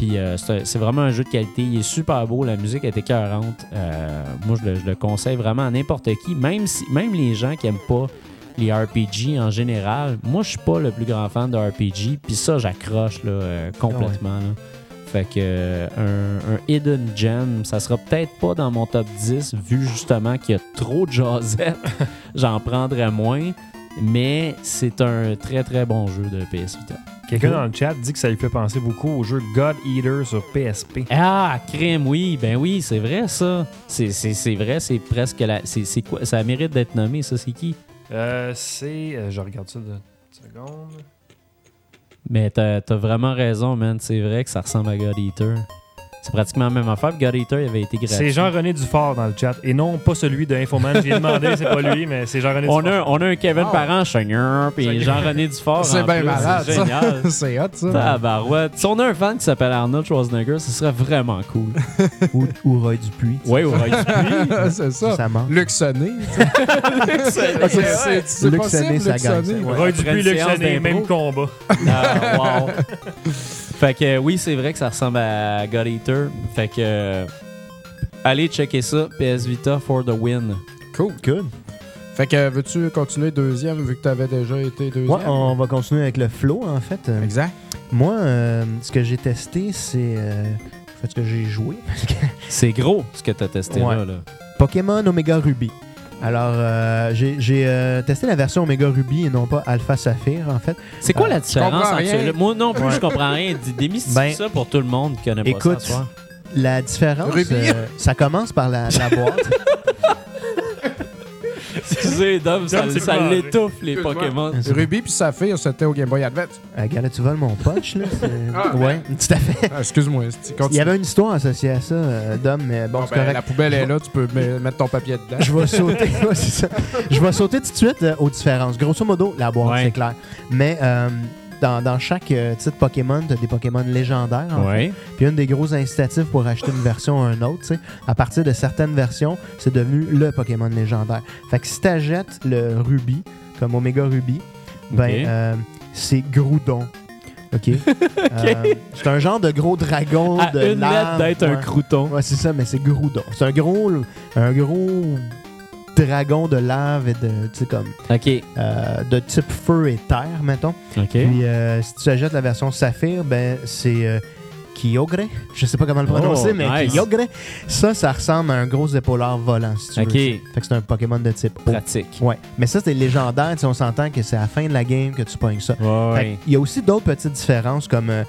[0.00, 1.60] Puis euh, c'est vraiment un jeu de qualité.
[1.60, 3.66] Il est super beau, la musique est écœurante.
[3.74, 7.34] Euh, moi, je le, je le conseille vraiment à n'importe qui, même, si, même les
[7.34, 8.06] gens qui aiment pas
[8.56, 10.16] les RPG en général.
[10.22, 14.38] Moi, je suis pas le plus grand fan de RPG, puis ça, j'accroche euh, complètement.
[14.38, 14.54] là.
[15.04, 19.86] Fait que un, un Hidden Gem, ça sera peut-être pas dans mon top 10, vu
[19.86, 21.76] justement qu'il y a trop de jasettes.
[22.34, 23.50] J'en prendrais moins,
[24.00, 27.19] mais c'est un très très bon jeu de PS Vita.
[27.30, 30.26] Quelqu'un dans le chat dit que ça lui fait penser beaucoup au jeu God Eater
[30.26, 31.04] sur PSP.
[31.10, 33.68] Ah, crème, oui, ben oui, c'est vrai ça.
[33.86, 35.60] C'est, vrai, c'est presque la.
[35.62, 37.76] C'est, quoi Ça mérite d'être nommé, ça, c'est qui?
[38.10, 39.14] Euh, c'est.
[39.14, 39.94] euh, je regarde ça de
[40.32, 40.90] seconde.
[42.28, 43.98] Mais t'as as vraiment raison, man.
[44.00, 45.54] C'est vrai que ça ressemble à God Eater.
[46.22, 47.12] C'est pratiquement la même affaire.
[47.18, 48.14] God Eater, il avait été gratuit.
[48.16, 49.54] C'est Jean-René Dufort dans le chat.
[49.62, 51.00] Et non, pas celui de Infoman.
[51.02, 52.94] J'ai demandé, c'est pas lui, mais c'est Jean-René On Dufort.
[53.08, 53.72] a, on a un Kevin Ah.
[53.72, 55.00] Parent, Seigneur, puis.
[55.02, 55.84] Jean-René Dufort.
[55.86, 56.84] C'est en bien malade, C'est ça.
[56.84, 57.22] génial.
[57.30, 57.92] c'est hot, ça.
[57.92, 58.72] Tabarouette.
[58.76, 61.70] Si on a un fan qui s'appelle Arnold Schwarzenegger, ce serait vraiment cool.
[62.34, 63.38] ou, ou Roy Dupuis.
[63.46, 65.16] Oui, ouais, du c'est ça.
[65.16, 65.48] Ça manque.
[65.48, 66.10] Luc Sonné.
[67.30, 67.52] C'est
[68.50, 69.60] Luc possible, Sonné, ça Luc gagne, Sonné.
[69.62, 69.66] ça.
[69.70, 69.76] ouais.
[69.78, 70.82] Roy Dupuis, Luc séance Sonné, d'impro.
[70.98, 71.50] même combat.
[71.88, 72.70] Ah, wow.
[73.80, 76.28] Fait que oui, c'est vrai que ça ressemble à God Eater.
[76.54, 77.26] Fait que
[78.24, 79.08] allez checker ça.
[79.18, 80.54] PS Vita for the win.
[80.96, 81.12] Cool.
[81.24, 81.46] Good.
[82.14, 85.10] Fait que veux-tu continuer deuxième vu que t'avais déjà été deuxième?
[85.10, 87.10] Ouais, on va continuer avec le flow, en fait.
[87.22, 87.52] Exact.
[87.92, 90.14] Moi, euh, ce que j'ai testé, c'est.
[90.18, 91.76] euh, en fait, ce que j'ai joué.
[92.48, 93.96] C'est gros ce que t'as testé Ouais.
[93.96, 94.14] là, là.
[94.58, 95.70] Pokémon Omega Ruby.
[96.22, 100.58] Alors, euh, j'ai euh, testé la version Omega Ruby et non pas Alpha Saphir, en
[100.58, 100.76] fait.
[101.00, 102.34] C'est quoi Euh, la différence entre?
[102.36, 102.90] Moi non plus, Ouais.
[102.92, 103.54] je comprends rien.
[103.54, 105.86] Dé- Démystifie Ben, ça pour tout le monde qui connaît pas écoute, ça.
[105.88, 106.06] soir.
[106.54, 109.40] La différence, euh, ça commence par la, la boîte.
[111.76, 114.14] Excusez, Dom, ça, Dom, c'est ça quoi, l'étouffe les Excuse-moi.
[114.14, 114.52] Pokémon.
[114.74, 116.60] Ruby puis Saphir, c'était au Game Boy Advance.
[116.78, 118.04] Euh, là, tu voles mon punch, là.
[118.20, 119.70] c'est- Ah, ouais, tout à fait.
[119.74, 120.78] Ah, Excuse-moi, c'est- Il continue.
[120.78, 123.34] y avait une histoire associée à ça, euh, Dom, mais bon, Bon, c'est ben, correct.
[123.34, 125.40] la poubelle est là, tu peux me- mettre ton papier dedans.
[125.42, 126.04] Je vais sauter.
[126.28, 126.68] ouais, c'est ça.
[127.10, 128.76] Je vais sauter tout de suite euh, aux différences.
[128.78, 129.84] Grosso modo, la boîte, Ouais.
[129.84, 130.14] c'est clair.
[130.50, 131.08] Mais euh,
[131.60, 134.46] dans, dans chaque euh, titre Pokémon, tu as des Pokémon légendaires.
[134.52, 134.68] en fait.
[134.68, 134.92] Ouais.
[135.16, 138.14] Puis un des gros incitatifs pour acheter une version à un autre, tu sais, à
[138.14, 141.22] partir de certaines versions, c'est devenu le Pokémon légendaire.
[141.50, 143.22] Fait que si t'achètes le Ruby,
[143.58, 144.40] comme Omega Ruby,
[144.90, 145.54] ben euh,
[145.92, 146.86] c'est Groudon.
[147.54, 147.70] OK?
[148.32, 152.06] Euh, c'est un genre de gros dragon À de une lettre d'être un crouton.
[152.08, 153.22] Ouais, c'est ça, mais c'est Groudon.
[153.36, 153.90] C'est un gros,
[154.36, 155.18] un gros
[155.96, 158.28] dragon de lave et de, tu sais, comme, Ok.
[158.58, 160.74] euh, de type feu et terre, mettons.
[160.92, 164.18] Puis, euh, si tu achètes la version Saphir, ben, c'est euh,
[164.74, 165.24] Kyogre.
[165.54, 166.92] Je sais pas comment le Oh, prononcer, mais nice.
[166.92, 167.26] Kyogre.
[167.66, 170.06] Ça, ça ressemble à un gros épaulard volant, si tu Ok.
[170.08, 170.12] veux.
[170.54, 171.70] Fait que c'est un Pokémon de type eau.
[171.70, 172.18] Pratique.
[172.20, 172.38] Ouais.
[172.58, 173.50] Mais ça, c'est légendaire.
[173.52, 175.60] Tu sais, on s'entend que c'est à la fin de la game que tu pognes
[175.60, 175.74] ça.
[176.46, 178.24] Il y a aussi d'autres petites différences comme euh,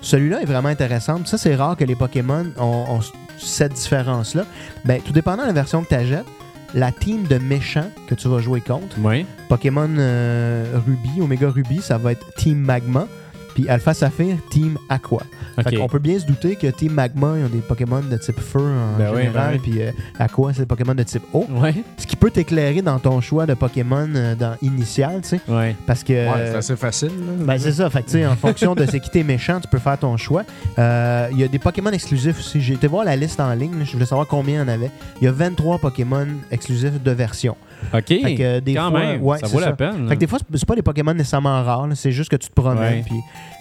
[0.00, 1.20] celui-là est vraiment intéressant.
[1.24, 3.00] Ça, c'est rare que les Pokémon ont, ont
[3.38, 4.44] cette différence-là.
[4.84, 6.24] Ben, tout dépendant de la version que tu achètes,
[6.74, 9.26] la team de méchants que tu vas jouer contre, Ouais.
[9.48, 13.06] Pokémon euh, Ruby, Omega Ruby, ça va être Team Magma.
[13.54, 15.22] Puis Alpha Saphir, Team Aqua.
[15.58, 15.64] Ok.
[15.68, 18.40] Fait qu'on peut bien se douter que Team Magma, ils ont des Pokémon de type
[18.40, 19.54] feu en Ben oui, général.
[19.54, 19.70] ben oui.
[19.70, 21.46] Puis euh, Aqua, c'est des Pokémon de type eau.
[21.50, 21.74] Ouais.
[21.98, 25.40] Ce qui peut t'éclairer dans ton choix de Pokémon euh, dans initial, tu sais.
[25.48, 25.76] Ouais.
[25.86, 26.12] Parce que.
[26.12, 27.08] Ouais, c'est assez facile.
[27.08, 27.44] là.
[27.44, 27.90] Ben, c'est ça.
[27.90, 30.16] Fait que, tu sais, en fonction de c'est qui t'es méchant, tu peux faire ton
[30.16, 30.44] choix.
[30.78, 32.60] Euh, Il y a des Pokémon exclusifs aussi.
[32.60, 33.78] J'ai été voir la liste en ligne.
[33.78, 33.84] là.
[33.84, 34.90] Je voulais savoir combien il y en avait.
[35.20, 37.56] Il y a 23 Pokémon exclusifs de version.
[37.92, 38.06] Ok.
[38.08, 40.08] Fait que, des Quand fois, même, ouais, ça vaut la peine.
[40.08, 41.88] Fait que des fois, c'est pas des Pokémon nécessairement rares.
[41.94, 42.98] C'est juste que tu te promènes.
[42.98, 43.02] Ouais.
[43.04, 43.16] Puis,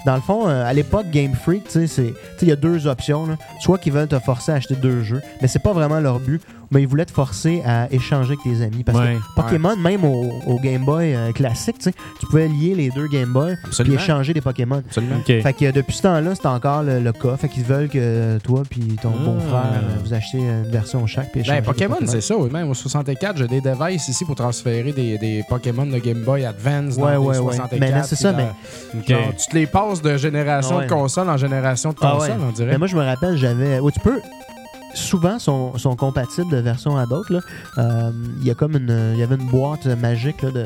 [0.05, 1.63] dans le fond, euh, à l'époque, Game Freak,
[2.41, 3.37] il y a deux options.
[3.59, 6.41] Soit qu'ils veulent te forcer à acheter deux jeux, mais c'est pas vraiment leur but.
[6.71, 8.83] Mais ils voulaient te forcer à échanger avec tes amis.
[8.83, 9.15] Parce Ouais.
[9.35, 11.91] que Pokémon, même au, au Game Boy euh, classique, tu
[12.27, 13.95] pouvais lier les deux Game Boy puis Absolument.
[13.97, 14.81] échanger des Pokémon.
[14.89, 17.35] Fait que euh, depuis ce temps-là, c'est encore le, le cas.
[17.37, 19.25] Fait qu'ils veulent que toi puis ton Ah.
[19.25, 21.31] bon frère, euh, vous achetez une version chaque.
[21.31, 22.37] Puis échanger Ben, Pokémon, c'est ça.
[22.37, 22.49] oui.
[22.51, 26.45] Même au 64, j'ai des devices ici pour transférer des, des Pokémon de Game Boy
[26.45, 27.53] Advance Ouais, dans ouais, des ouais.
[27.55, 27.79] 64.
[27.81, 28.47] Mais là, c'est ça, mais-
[29.07, 30.85] genre, tu te les passes de génération Ah ouais.
[30.85, 32.37] de console en génération de Ah console, ouais.
[32.47, 32.71] on dirait.
[32.71, 33.79] Mais moi, je me rappelle, j'avais.
[33.79, 34.21] Ouais, tu peux.
[34.93, 37.41] Souvent, sont, compatibles de version à d'autres.
[37.77, 40.65] Euh, Il y a comme une, y avait une boîte magique là, de,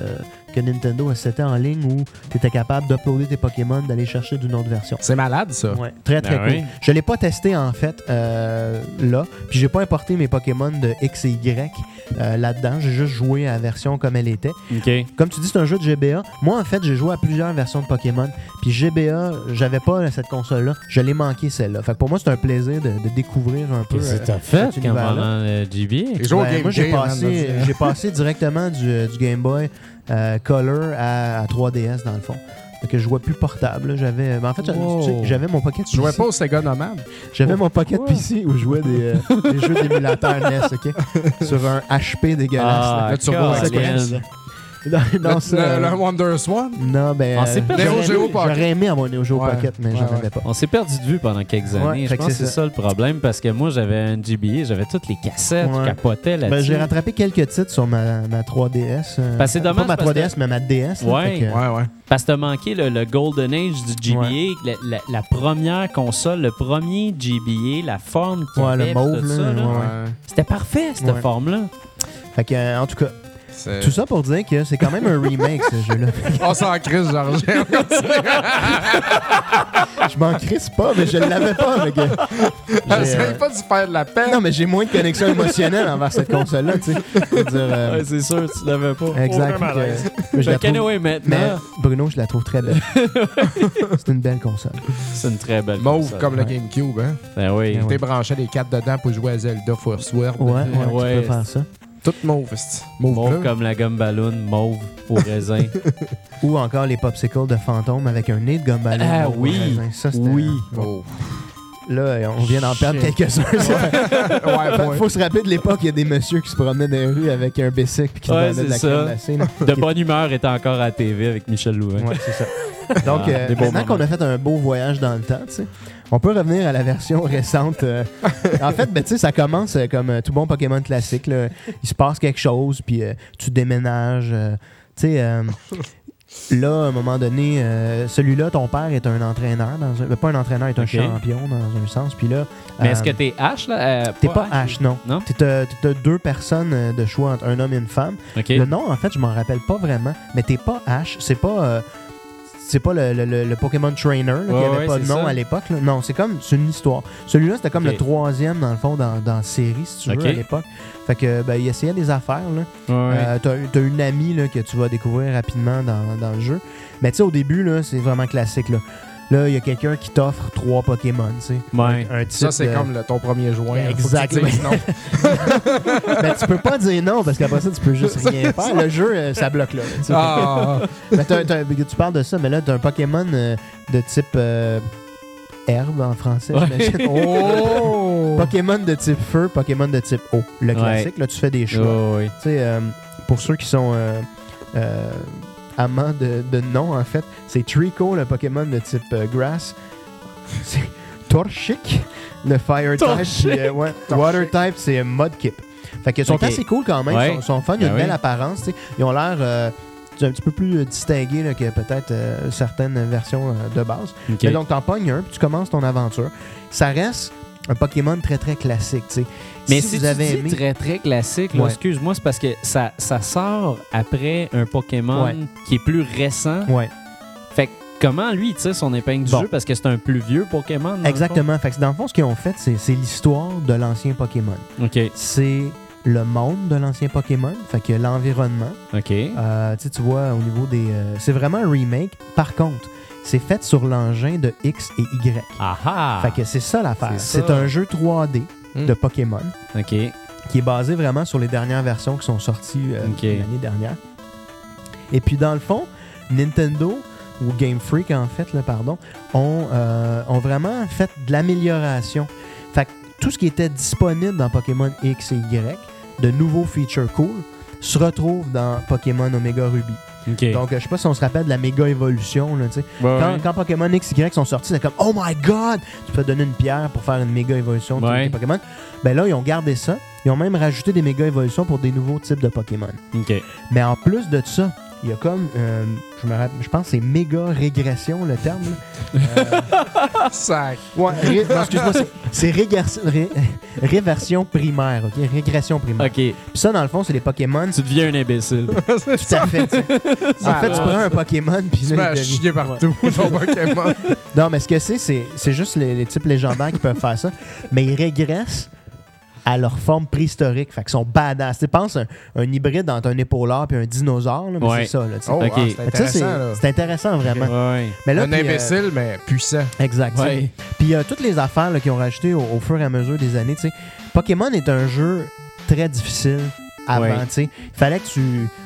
[0.55, 4.37] que Nintendo a setée en ligne où tu étais capable d'uploader tes Pokémon, d'aller chercher
[4.37, 4.97] d'une autre version.
[5.01, 5.73] C'est malade, ça.
[5.73, 6.53] Ouais, très très Ben cool.
[6.59, 6.63] oui.
[6.81, 10.93] Je l'ai pas testé en fait euh, là, puis j'ai pas importé mes Pokémon de
[11.01, 11.71] X et Y
[12.19, 12.79] euh, là-dedans.
[12.79, 14.51] J'ai juste joué à la version comme elle était.
[14.71, 14.89] Ok.
[15.17, 16.23] Comme tu dis, c'est un jeu de GBA.
[16.41, 18.29] Moi, en fait, j'ai joué à plusieurs versions de Pokémon.
[18.61, 20.73] Puis GBA, j'avais pas cette console-là.
[20.87, 21.81] Je l'ai manqué celle-là.
[21.81, 23.97] Fait que pour moi, c'est un plaisir de, de découvrir un peu.
[23.97, 26.35] Qu'est-ce euh, que t'as fait pendant le GBA?
[26.35, 29.69] Ouais, moi, j'ai man, passé, passé directement du, du Game Boy
[30.11, 32.35] euh, Color à, à 3DS dans le fond.
[32.81, 33.89] Fait que je jouais plus portable.
[33.89, 33.95] là.
[33.95, 35.23] J'avais, ben, en fait, Wow.
[35.23, 36.17] j'avais mon Pocket Tu jouais PC.
[36.17, 36.99] pas au Sega Nomad?
[37.33, 37.99] J'avais mon Pocket.
[38.05, 40.93] PC où je jouais des, euh, des jeux d'émulateur NES, ok?
[41.41, 42.67] Sur un HP dégueulasse.
[42.69, 43.53] Ah, le Turbo.
[44.91, 46.71] Non, non, le, le- euh, le Wonder Swan?
[46.79, 47.39] non, ben.
[47.39, 47.83] On s'est perdu.
[47.83, 48.49] j'aurais Neo Geo aimé- Pocket.
[48.55, 49.49] J'aurais aimé avoir Neo Geo Ouais.
[49.51, 50.17] Pocket, mais Ouais, j'en ouais.
[50.19, 50.41] avais pas.
[50.45, 51.85] On s'est perdu de vue pendant quelques années.
[51.85, 52.51] Ouais, je fait que pense que c'est ça.
[52.51, 55.79] ça le problème parce que moi, j'avais un GBA, j'avais toutes les cassettes, Ouais.
[55.81, 56.63] je capotais Ben, là-dessus.
[56.67, 59.15] j'ai rattrapé quelques titres sur ma, ma 3DS.
[59.19, 61.03] euh, Ben, c'est dommage Pas ma parce 3DS, mais ma DS.
[61.03, 61.39] là, Ouais.
[61.39, 61.83] que- Ouais, ouais.
[62.07, 64.47] Parce que t'as manqué le, le Golden Age du GBA, Ouais.
[64.65, 69.19] la, la- la première console, le premier GBA, la forme qu'il Ouais, le avait, mauve,
[69.21, 69.61] tout là, ça, là.
[69.61, 69.67] ouais.
[69.67, 70.11] Ouais.
[70.27, 71.21] C'était parfait, cette Ouais.
[71.21, 71.61] forme-là.
[72.35, 73.07] Fait que, en tout cas,
[73.83, 76.07] Tout ça pour dire que c'est quand même un remake, ce jeu-là.
[76.41, 77.41] On s'en crise, Georges.
[80.11, 81.85] Je m'en crisse pas, mais je l'avais pas.
[81.85, 82.01] fait que
[82.69, 84.31] j'ai, Essaye euh, pas de se faire de la peine.
[84.31, 86.99] Non, mais j'ai moins de connexion émotionnelle envers cette console-là, tu sais.
[87.53, 89.05] Euh, Ouais, c'est sûr, tu l'avais pas.
[89.23, 89.55] exact.
[89.57, 89.73] Aucun
[90.33, 91.49] mais je la trouve- maintenant, mais
[91.81, 92.81] Bruno, je la trouve très belle.
[93.97, 94.71] c'est une belle console.
[95.13, 96.19] c'est une très belle Mauve console.
[96.19, 96.43] comme le.
[96.43, 97.15] GameCube, hein?
[97.35, 97.77] Ben oui.
[97.77, 100.35] Ben T'es branché les quatre dedans pour jouer à Zelda Force Word.
[100.39, 101.15] Ouais, ouais, Ouais.
[101.15, 101.61] tu peux faire ça.
[102.05, 103.39] Tout mauve, c'est Mauve, Mauve bleu.
[103.41, 104.77] comme la gomme ballon, mauve
[105.09, 105.63] au raisin.
[106.43, 109.05] Ou encore les popsicles de fantôme avec un nez de gomme ballon.
[109.11, 109.77] Ah oui.
[109.91, 110.47] Ça, Oui.
[110.77, 111.03] Oh.
[111.89, 113.43] Là, on vient d'en perdre quelques-uns.
[113.53, 114.39] ouais,
[114.77, 114.97] Faut- ouais.
[114.97, 117.05] Faut se rappeler de l'époque, il y a des messieurs qui se promenaient dans les
[117.07, 119.03] rues avec un bicycle et qui Ouais, de la crème ça.
[119.05, 119.37] glacée.
[119.37, 119.45] là.
[119.67, 122.03] De bonne humeur était encore à la TV avec Michel Louvain.
[122.03, 122.45] Ouais, c'est ça.
[123.05, 125.67] Donc, Ah, euh, maintenant qu'on a fait un beau voyage dans le temps, tu sais,
[126.15, 127.83] on peut revenir à la version récente.
[127.83, 128.03] euh.
[128.61, 131.27] en fait, ben, tu sais, ça commence euh, comme euh, tout bon Pokémon classique.
[131.27, 131.47] là.
[131.83, 134.29] Il se passe quelque chose, puis euh, tu déménages.
[134.31, 134.55] euh,
[134.95, 135.43] tu sais, euh,
[136.51, 139.77] là, à un moment donné, euh, celui-là, ton père est un entraîneur.
[139.79, 140.89] Dans un, ben, pas un entraîneur, il est un Ok.
[140.89, 142.13] champion dans un sens.
[142.15, 142.45] Puis là.
[142.79, 143.79] Mais est-ce que t'es H, là?
[144.07, 144.97] Euh, T'es pas H, non.
[145.07, 145.19] Non?
[145.21, 148.15] T'es, euh, t'as deux personnes euh, de choix entre un homme et une femme.
[148.37, 148.49] OK.
[148.49, 151.63] Le nom, en fait, je m'en rappelle pas vraiment, mais t'es pas Ash, c'est pas.
[151.63, 151.81] euh,
[152.67, 155.29] c'est pas le, le- le- Pokémon Trainer là, qui avait ouais, pas de nom ça.
[155.29, 155.63] à l'époque.
[155.69, 157.03] Non, c'est comme c'est une histoire.
[157.27, 160.25] Celui-là, c'était comme le troisième, dans le fond, dans, dans la série, si tu veux,
[160.25, 160.65] à l'époque.
[161.07, 162.41] Fait que, ben, il essayait des affaires.
[162.55, 162.61] Là.
[162.89, 163.17] Ouais.
[163.17, 166.59] Euh, t'as, t'as une amie là, que tu vas découvrir rapidement dans, dans le jeu.
[167.01, 168.69] Mais tu sais, au début, là, c'est vraiment classique.
[168.69, 168.79] Là,
[169.31, 171.29] là il y a quelqu'un qui t'offre trois Pokémon.
[171.39, 171.55] tu sais.
[171.73, 172.07] Ouais.
[172.11, 173.79] Un type Ça, c'est de- comme le- ton premier joint.
[173.85, 174.47] Tu Exactement.
[176.21, 178.75] Ben, tu peux pas dire non parce qu'après ça, tu peux juste rien faire.
[178.75, 179.81] Le jeu, euh, ça bloque là.
[179.97, 180.13] tu sais.
[180.15, 180.79] Ah,
[181.11, 183.55] Mais t'as- t'as- tu parles de ça, mais là, t'as un Pokémon euh,
[183.91, 184.79] de type euh,
[185.67, 186.61] herbe en français, Ouais.
[186.65, 187.07] j'imagine.
[187.25, 188.35] oh!
[188.37, 190.43] Pokémon de type feu, Pokémon de type eau.
[190.61, 191.85] Le classique, là, tu fais des choix.
[192.11, 192.25] Ouais, ouais.
[192.41, 192.79] Tu sais, euh,
[193.27, 193.93] pour ceux qui sont
[195.77, 199.25] euh, euh, amants de, de nom, en fait, c'est Trico, le Pokémon de type euh,
[199.25, 199.75] grass.
[200.63, 200.89] C'est
[201.27, 202.01] Torchic,
[202.45, 203.07] le fire type.
[203.49, 205.55] Puis, euh, ouais, water type, c'est Mudkip.
[206.03, 207.31] Fait qu'ils sont assez cool quand même, Ouais.
[207.33, 208.13] ils sont, sont fun, ils ont Ben une belle oui.
[208.13, 208.69] apparence.
[208.97, 209.69] Ils ont l'air euh,
[210.21, 214.13] un petit peu plus euh, distingués là, que peut-être euh, certaines versions euh, de base.
[214.43, 216.29] Mais donc, t'en pognes un, puis tu commences ton aventure.
[216.69, 217.33] Ça reste
[217.69, 219.03] un Pokémon très très classique.
[219.07, 219.25] tu sais.
[219.69, 220.49] Mais si, si, vous tu avez dis aimé.
[220.51, 221.65] très très classique, Ouais.
[221.65, 225.35] excuse-moi, c'est parce que ça, ça sort après un Pokémon Ouais.
[225.67, 226.61] qui est plus récent.
[226.69, 226.89] Ouais.
[227.55, 227.71] Fait que
[228.01, 229.41] comment lui tire son épingle du Bon.
[229.41, 229.47] jeu?
[229.47, 230.97] Parce que c'est un plus vieux Pokémon?
[231.03, 231.57] Exactement.
[231.57, 234.57] Fait que dans le fond, ce qu'ils ont fait, c'est l'histoire de l'ancien Pokémon.
[234.81, 234.99] OK.
[235.15, 235.63] C'est
[236.03, 238.69] le monde de l'ancien Pokémon, fait que l'environnement.
[238.93, 239.09] OK.
[239.11, 240.85] Euh, tu vois, au niveau des.
[240.91, 242.11] euh, c'est vraiment un remake.
[242.35, 242.87] Par contre,
[243.25, 245.43] c'est fait sur l'engin de X et Y.
[245.59, 246.19] Ah ah!
[246.21, 247.13] Fait que c'est ça l'affaire.
[247.17, 248.43] C'est un jeu 3D
[248.75, 248.87] Hmm.
[248.87, 249.39] de Pokémon
[249.73, 249.85] OK.
[250.49, 253.95] qui est basé vraiment sur les dernières versions qui sont sorties euh, l'année dernière.
[255.13, 255.85] Et puis, dans le fond,
[256.29, 256.99] Nintendo
[257.41, 258.97] ou Game Freak, en fait, là, pardon,
[259.33, 262.27] ont, euh, ont vraiment fait de l'amélioration.
[262.73, 262.91] Fait que
[263.21, 265.77] tout ce qui était disponible dans Pokémon X et Y,
[266.21, 267.29] de nouveaux features cool,
[267.79, 269.93] se retrouve dans Pokémon Omega Ruby.
[270.27, 272.55] Donc, euh, je sais pas si on se rappelle de la méga évolution.
[272.55, 272.79] Là, tu sais.
[273.01, 273.39] Ouais, quand, ouais.
[273.43, 275.79] quand Pokémon X y sont sortis, c'est comme Oh my god!
[276.05, 278.29] Tu peux donner une pierre pour faire une méga évolution de Ouais.
[278.29, 278.59] Pokémon.
[279.03, 279.97] Ben là, ils ont gardé ça.
[280.25, 282.87] Ils ont même rajouté des méga évolutions pour des nouveaux types de Pokémon.
[283.13, 283.33] OK.
[283.71, 284.71] Mais en plus de ça,
[285.05, 285.85] il y a comme, euh,
[286.21, 288.61] je, me rappelle, je pense que c'est méga régression le terme.
[289.15, 289.19] Euh,
[290.31, 290.77] Sac.
[290.97, 293.29] ouais, ré- non, excuse-moi, c'est- c'est régression- ré-
[293.81, 295.29] réversion primaire, ok?
[295.31, 296.07] Régression primaire.
[296.07, 296.13] OK.
[296.13, 297.67] Puis ça, dans le fond, c'est les Pokémon.
[297.73, 298.67] Tu deviens un imbécile.
[298.87, 299.67] Tout à fait.
[299.67, 300.47] tu sais.
[300.49, 303.29] En fait, tu prends un Pokémon, puis Tu là, m'as il devient- chier partout, ton
[303.29, 303.93] Pokémon.
[304.35, 307.17] Non, mais ce que c'est, c'est, c'est juste les, les types légendaires qui peuvent faire
[307.17, 307.31] ça.
[307.71, 308.69] Mais ils régressent
[309.45, 310.73] à leur forme préhistorique.
[310.73, 311.57] Fait qu'ils sont badass.
[311.57, 312.05] Tu sais, pense un,
[312.35, 314.49] un hybride entre un épaulard et un dinosaure.
[314.51, 314.85] là, mais Ouais.
[314.85, 314.99] c'est ça.
[314.99, 315.17] Là.
[315.29, 316.53] Oh, ah, c'est intéressant, là.
[316.59, 317.45] c'est intéressant, vraiment.
[317.73, 317.87] Ouais.
[318.07, 319.63] Mais là, Un euh, imbécile, mais puissant.
[319.79, 320.17] exact.
[320.79, 323.35] Puis euh, toutes les affaires qu'ils ont rajoutées au, au fur et à mesure des
[323.37, 323.55] années.
[323.55, 323.71] tu sais.
[324.13, 325.25] Pokémon est un jeu
[325.67, 326.39] très difficile
[326.87, 327.03] avant.
[327.05, 327.25] Ouais.
[327.27, 327.43] tu sais.
[327.43, 328.21] Il fallait que tu,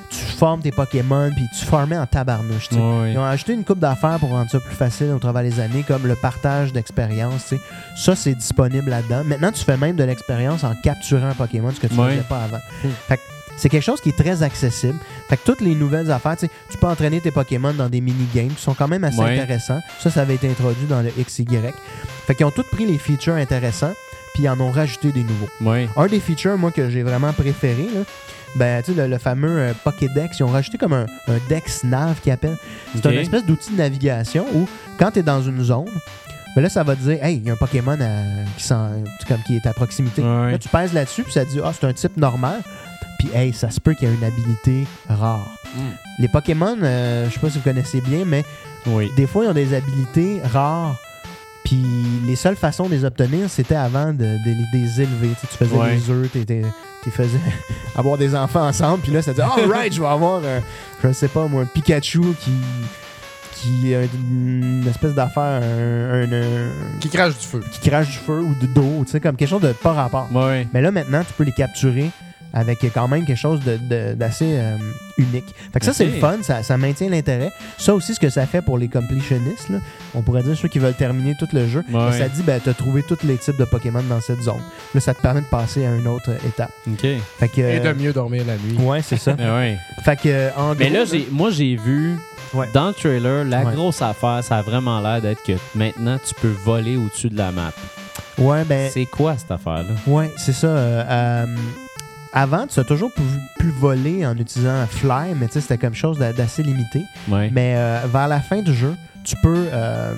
[0.10, 2.70] tu formes tes Pokémon puis tu formais en tabarnouche.
[3.12, 5.84] Ils ont ajouté une coupe d'affaires pour rendre ça plus facile au travers des années,
[5.88, 7.44] comme le partage d'expérience.
[7.50, 7.62] tu sais.
[7.96, 9.24] Ça, c'est disponible là-dedans.
[9.24, 12.28] Maintenant, tu fais même de l'expérience en capturant un Pokémon, ce que tu ne faisais
[12.28, 12.60] pas avant.
[13.08, 13.22] Fait que
[13.58, 14.98] c'est quelque chose qui est très accessible.
[15.28, 16.48] Fait que toutes les nouvelles affaires, tu
[16.80, 19.82] peux entraîner tes Pokémon dans des mini-games qui sont quand même assez intéressants.
[20.00, 21.46] Ça, ça avait été introduit dans le XY.
[22.26, 23.92] Fait qu'ils ont tous pris les features intéressants,
[24.34, 25.50] puis ils en ont rajouté des nouveaux.
[25.98, 27.88] Un des features, moi, que j'ai vraiment préféré,
[28.56, 31.84] ben, tu sais, le, le fameux euh, Pokédex, ils ont rajouté comme un, un Dex
[31.84, 32.58] Nav qui appelle.
[32.96, 33.14] C'est Ok.
[33.14, 34.68] une espèce d'outil de navigation où,
[34.98, 35.86] quand tu es dans une zone,
[36.56, 38.90] ben là, ça va te dire, hey, il y a un Pokémon à- qui, s'en-
[39.28, 40.22] comme, qui est à proximité.
[40.24, 40.52] Ouais.
[40.54, 42.62] Là, tu pèses là-dessus, puis ça te dit, ah, c'est un type normal.
[43.20, 45.46] puis hey, ça se peut qu'il y ait une habilité rare.
[45.76, 45.80] Mm.
[46.20, 48.44] Les Pokémon, euh, je sais pas si vous connaissez bien, mais
[48.88, 49.10] Oui.
[49.18, 50.96] des fois, ils ont des habilités rares.
[51.70, 51.78] Puis
[52.26, 55.30] les seules façons de les obtenir, c'était avant de, de les élever.
[55.40, 55.96] Tu, sais, tu faisais Ouais.
[55.98, 56.30] des œufs,
[57.04, 57.40] tu faisais
[57.96, 59.04] avoir des enfants ensemble.
[59.04, 60.62] Puis là, ça dit, alright, je vais avoir, un,
[61.04, 62.52] je sais pas moi, un Pikachu qui
[63.62, 67.62] qui a une espèce d'affaire, un, un- un- Qui crache du feu.
[67.74, 70.30] qui crache du feu ou de d'eau, tu sais, comme quelque chose de pas rapport.
[70.34, 70.66] Ouais.
[70.74, 72.10] Mais là, maintenant, tu peux les capturer
[72.54, 74.78] avec quand même quelque chose de- de- d'assez euh,
[75.18, 75.46] unique.
[75.74, 77.52] Fait que ça, c'est le fun, ça, ça maintient l'intérêt.
[77.78, 79.78] Ça aussi, ce que ça fait pour les completionnistes, là,
[80.16, 82.12] on pourrait dire ceux qui veulent terminer tout le jeu, Ouais.
[82.18, 84.62] ça dit, ben, t'as trouvé tous les types de Pokémon dans cette zone.
[84.96, 86.72] Là, ça te permet de passer à une autre étape.
[86.88, 87.06] OK.
[87.40, 88.78] Fait que, Et de euh, mieux dormir la nuit.
[88.84, 89.34] ouais, c'est ça.
[89.34, 89.78] Ben ouais.
[90.04, 92.18] fait que, euh, en Mais gros, là, j'ai, moi, j'ai vu
[92.54, 92.68] Ouais.
[92.74, 93.74] dans le trailer, la Ouais.
[93.76, 97.52] grosse affaire, ça a vraiment l'air d'être que maintenant, tu peux voler au-dessus de la
[97.52, 97.72] map.
[98.40, 99.94] ouais, ben, C'est quoi cette affaire-là?
[100.08, 100.68] Ouais, c'est ça.
[100.68, 101.46] euh, euh,
[102.34, 103.22] avant, tu as toujours pu,
[103.60, 107.02] pu voler en utilisant Fly, mais tu sais, c'était comme chose d'a- d'assez limité.
[107.28, 107.50] Ouais.
[107.52, 108.94] Mais euh, vers la fin du jeu,
[109.24, 110.14] tu peux euh,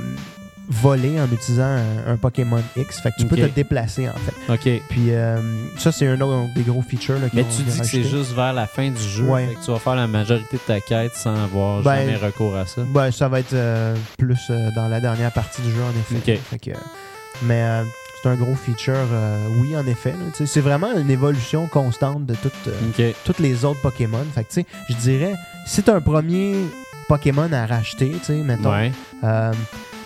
[0.67, 1.63] voler en utilisant
[2.07, 2.99] un, un Pokémon X.
[3.01, 4.53] Fait que tu peux te déplacer, en fait.
[4.53, 4.81] OK.
[4.89, 5.38] Puis euh,
[5.77, 7.15] ça, c'est un autre des gros features.
[7.19, 9.23] Là, Mais tu dis que c'est juste vers la fin du jeu.
[9.25, 9.47] Ouais.
[9.47, 12.55] Fait que tu vas faire la majorité de ta quête sans avoir Ben, jamais recours
[12.55, 12.81] à ça.
[12.93, 16.33] Ben, ça va être euh, plus euh, dans la dernière partie du jeu, en effet.
[16.35, 16.39] Ok.
[16.49, 16.77] Fait que,
[17.43, 17.83] mais euh,
[18.22, 20.11] c'est un gros feature, euh, oui, en effet.
[20.11, 20.45] là.
[20.45, 23.15] C'est vraiment une évolution constante de toute, euh, OK.
[23.26, 24.23] toutes les autres Pokémon.
[24.35, 25.34] Fait que, tu sais, je dirais,
[25.65, 26.56] si t'as un premier
[27.07, 28.91] Pokémon à racheter, tu sais, mettons, Ouais.
[29.23, 29.52] euh,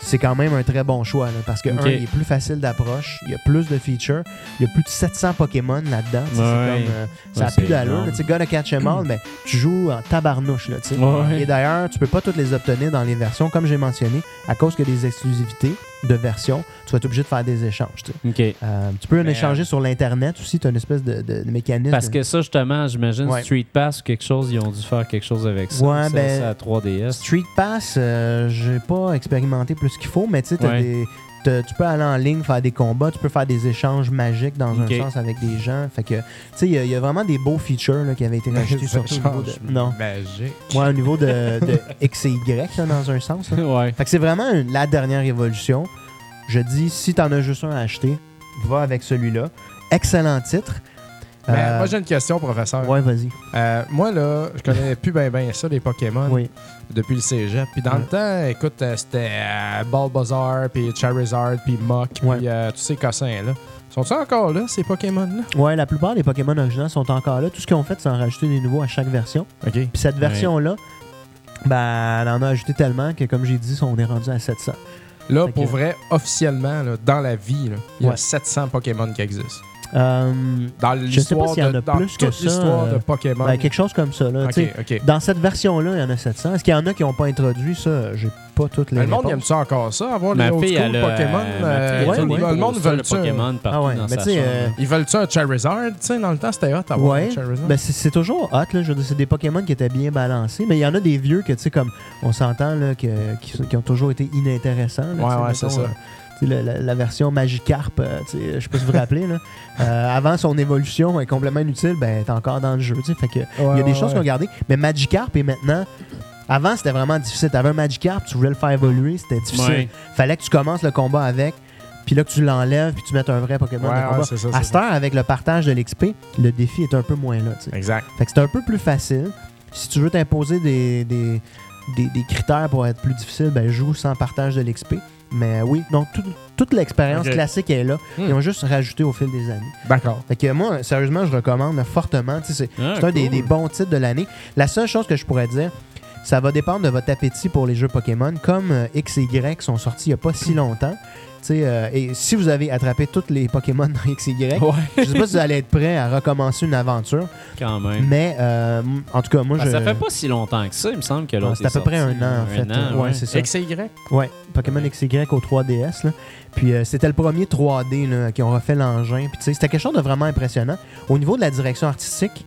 [0.02, 1.86] c'est quand même un très bon choix, là, parce que, Ok.
[1.86, 4.24] un, il est plus facile d'approche, il y a plus de features,
[4.60, 6.20] il y a plus de 700 Pokémon là-dedans.
[6.22, 6.28] Ouais.
[6.32, 6.40] c'est
[6.86, 8.06] comme, euh, ça a plus d'allure.
[8.16, 10.96] Tu Gotta Catch 'em All, mais tu joues en tabarnouche, là, tu sais.
[10.98, 11.42] Ouais.
[11.42, 14.56] Et d'ailleurs, tu peux pas toutes les obtenir dans les versions, comme j'ai mentionné, à
[14.56, 15.74] cause a des exclusivités
[16.08, 16.64] de versions.
[16.86, 18.12] Tu vas être obligé de faire des échanges, tu.
[18.64, 21.52] Euh, tu peux en échanger sur l'Internet aussi, tu as une espèce de, de- de
[21.52, 21.92] mécanisme.
[21.92, 23.44] Parce que ça, justement, j'imagine Ouais.
[23.44, 25.86] Street Pass ou quelque chose, ils ont dû faire quelque chose avec ça.
[25.86, 27.12] Ouais, Ça, ben, c'est à 3DS.
[27.14, 30.82] Street Pass, euh, j'ai pas expérimenté plus qu'il faut, mais tu sais, t'as Ouais.
[30.82, 31.06] des-
[31.50, 34.80] tu peux aller en ligne, faire des combats, tu peux faire des échanges magiques dans
[34.80, 35.88] un sens avec des gens.
[35.94, 36.22] Fait que, tu
[36.56, 38.52] sais, il y, a- il y a vraiment des beaux features là, qui avaient été
[38.56, 39.72] rajoutés surtout au niveau de.
[39.72, 39.94] Non.
[39.98, 40.54] Magique.
[40.74, 43.50] Ouais, au niveau de, de X et Y, là, dans un sens.
[43.52, 43.92] ouais.
[43.94, 45.86] Fait que c'est vraiment une- la dernière évolution.
[46.50, 48.18] Je dis, si t'en as juste un à acheter,
[48.68, 49.50] va avec celui-là.
[49.92, 50.76] Excellent titre.
[51.48, 52.90] Mais Euh, moi, j'ai une question, professeur.
[52.90, 53.30] Ouais, vas-y.
[53.54, 56.50] Euh, moi, là, je connais plus bien ben ça, les Pokémon, Oui.
[56.94, 57.68] Depuis le cégep.
[57.74, 57.98] Puis dans Ouais.
[58.00, 62.38] le temps, écoute, euh, c'était euh, Bulbasaur, puis Charizard, puis Ouais.
[62.38, 63.54] puis euh, tous ces cossins-là.
[63.90, 65.44] Sont-ils encore là, ces Pokémon-là?
[65.62, 67.50] Ouais, la plupart des Pokémon originaux sont encore là.
[67.50, 69.46] Tout ce qu'ils ont fait, c'est en rajouter des nouveaux à chaque version.
[69.66, 69.72] OK.
[69.72, 70.76] Puis cette version-là,
[71.66, 74.74] ben, elle en a ajouté tellement que, comme j'ai dit, on est rendu à 700.
[75.30, 78.18] Là, Fait pour que- vrai, officiellement, là, dans la vie, là, il y a Ouais.
[78.18, 79.64] 700 Pokémon qui existent.
[79.94, 80.32] Euh,
[80.82, 82.60] Dans sais pas l'histoire s'il y en de a dans plus que ça, de
[82.96, 83.46] euh, Pokémon.
[83.46, 84.30] ben, quelque chose comme ça.
[84.30, 84.48] Là.
[85.06, 86.56] Dans cette version-là, il y en a 700.
[86.56, 88.16] Est-ce qu'il y en a qui n'ont pas introduit ça?
[88.16, 91.02] J'ai pas toutes les le monde aime ça encore ça, avoir Ma les old school
[91.02, 91.40] Pokémon?
[91.62, 92.52] euh, euh, ouais, ouais.
[92.52, 93.18] Le monde veut de ça.
[93.18, 94.48] Pokémon partout Ah ouais, dans mais sa tu sais, chambre.
[94.48, 95.78] euh, Ils veulent-tu un Charizard?
[95.88, 97.68] Tu sais, dans le temps, c'était hot avoir Ouais, un Charizard.
[97.68, 98.82] Ben, c'est toujours hot, là.
[99.04, 101.52] C'est des Pokémon qui étaient bien balancés, mais il y en a des vieux que,
[101.54, 101.92] tu sais, comme
[102.24, 105.04] on s'entend, là, que- qui, ont toujours été inintéressants.
[105.18, 105.82] là, Ouais, c'est ça.
[106.42, 109.38] La, la- la version Magikarp, euh, je sais pas si vous vous rappelez, là.
[109.82, 112.96] Euh, avant son évolution est complètement inutile, ben, t'es encore dans le jeu.
[113.20, 114.48] Fait que, il y a des choses qu'on a gardées.
[114.70, 115.86] Mais Magikarp est maintenant.
[116.48, 117.50] Avant, c'était vraiment difficile.
[117.50, 119.70] T'avais un Magikarp, tu voulais le faire évoluer, c'était difficile.
[119.74, 119.90] Ouais.
[120.16, 121.56] Fallait que tu commences le combat avec,
[122.06, 124.24] puis là que tu l'enlèves, puis tu mettes un vrai Pokémon Ouais, de ouais, combat.
[124.24, 126.06] ça, à cette heure, avec le partage de l'XP,
[126.40, 127.52] le défi est un peu moins là.
[127.74, 128.06] Exact.
[128.18, 129.30] Fait que c'est un peu plus facile.
[129.74, 131.42] Si tu veux t'imposer des, des,
[131.98, 134.96] des- des critères pour être plus difficile, ben joue sans partage de l'XP.
[135.36, 136.24] Mais oui, donc tout-
[136.56, 137.96] toute l'expérience classique est là.
[138.18, 138.24] Hmm.
[138.30, 139.72] Ils ont juste rajouté au fil des années.
[139.90, 140.22] D'accord.
[140.28, 142.40] Fait que moi, sérieusement, je recommande fortement.
[142.44, 144.28] C'est Ah, c'est un des bons titres de l'année.
[144.56, 145.72] La seule chose que je pourrais dire,
[146.26, 148.34] ça va dépendre de votre appétit pour les jeux Pokémon.
[148.44, 150.96] Comme euh, X et Y sont sortis il n'y a pas si longtemps.
[151.42, 154.60] Tu sais, euh, et si vous avez attrapé tous les Pokémon dans X et Y,
[154.64, 157.28] Ouais, je sais pas si vous allez être prêt à recommencer une aventure.
[157.60, 158.08] quand même.
[158.08, 158.82] Mais euh,
[159.14, 159.70] en tout cas, moi, Ben, je.
[159.70, 161.82] Ça fait pas si longtemps que ça, il me semble que l'autre c'est à peu
[161.82, 162.62] près un an, en fait.
[162.64, 163.38] an, ouais, c'est ça.
[163.38, 163.92] X et Y?
[164.10, 166.06] Ouais, Pokémon XY au 3DS.
[166.08, 166.12] Là.
[166.56, 169.28] Puis euh, c'était le premier 3D là, qui ont refait l'engin.
[169.28, 170.78] Puis tu sais, c'était quelque chose de vraiment impressionnant.
[171.10, 172.44] Au niveau de la direction artistique,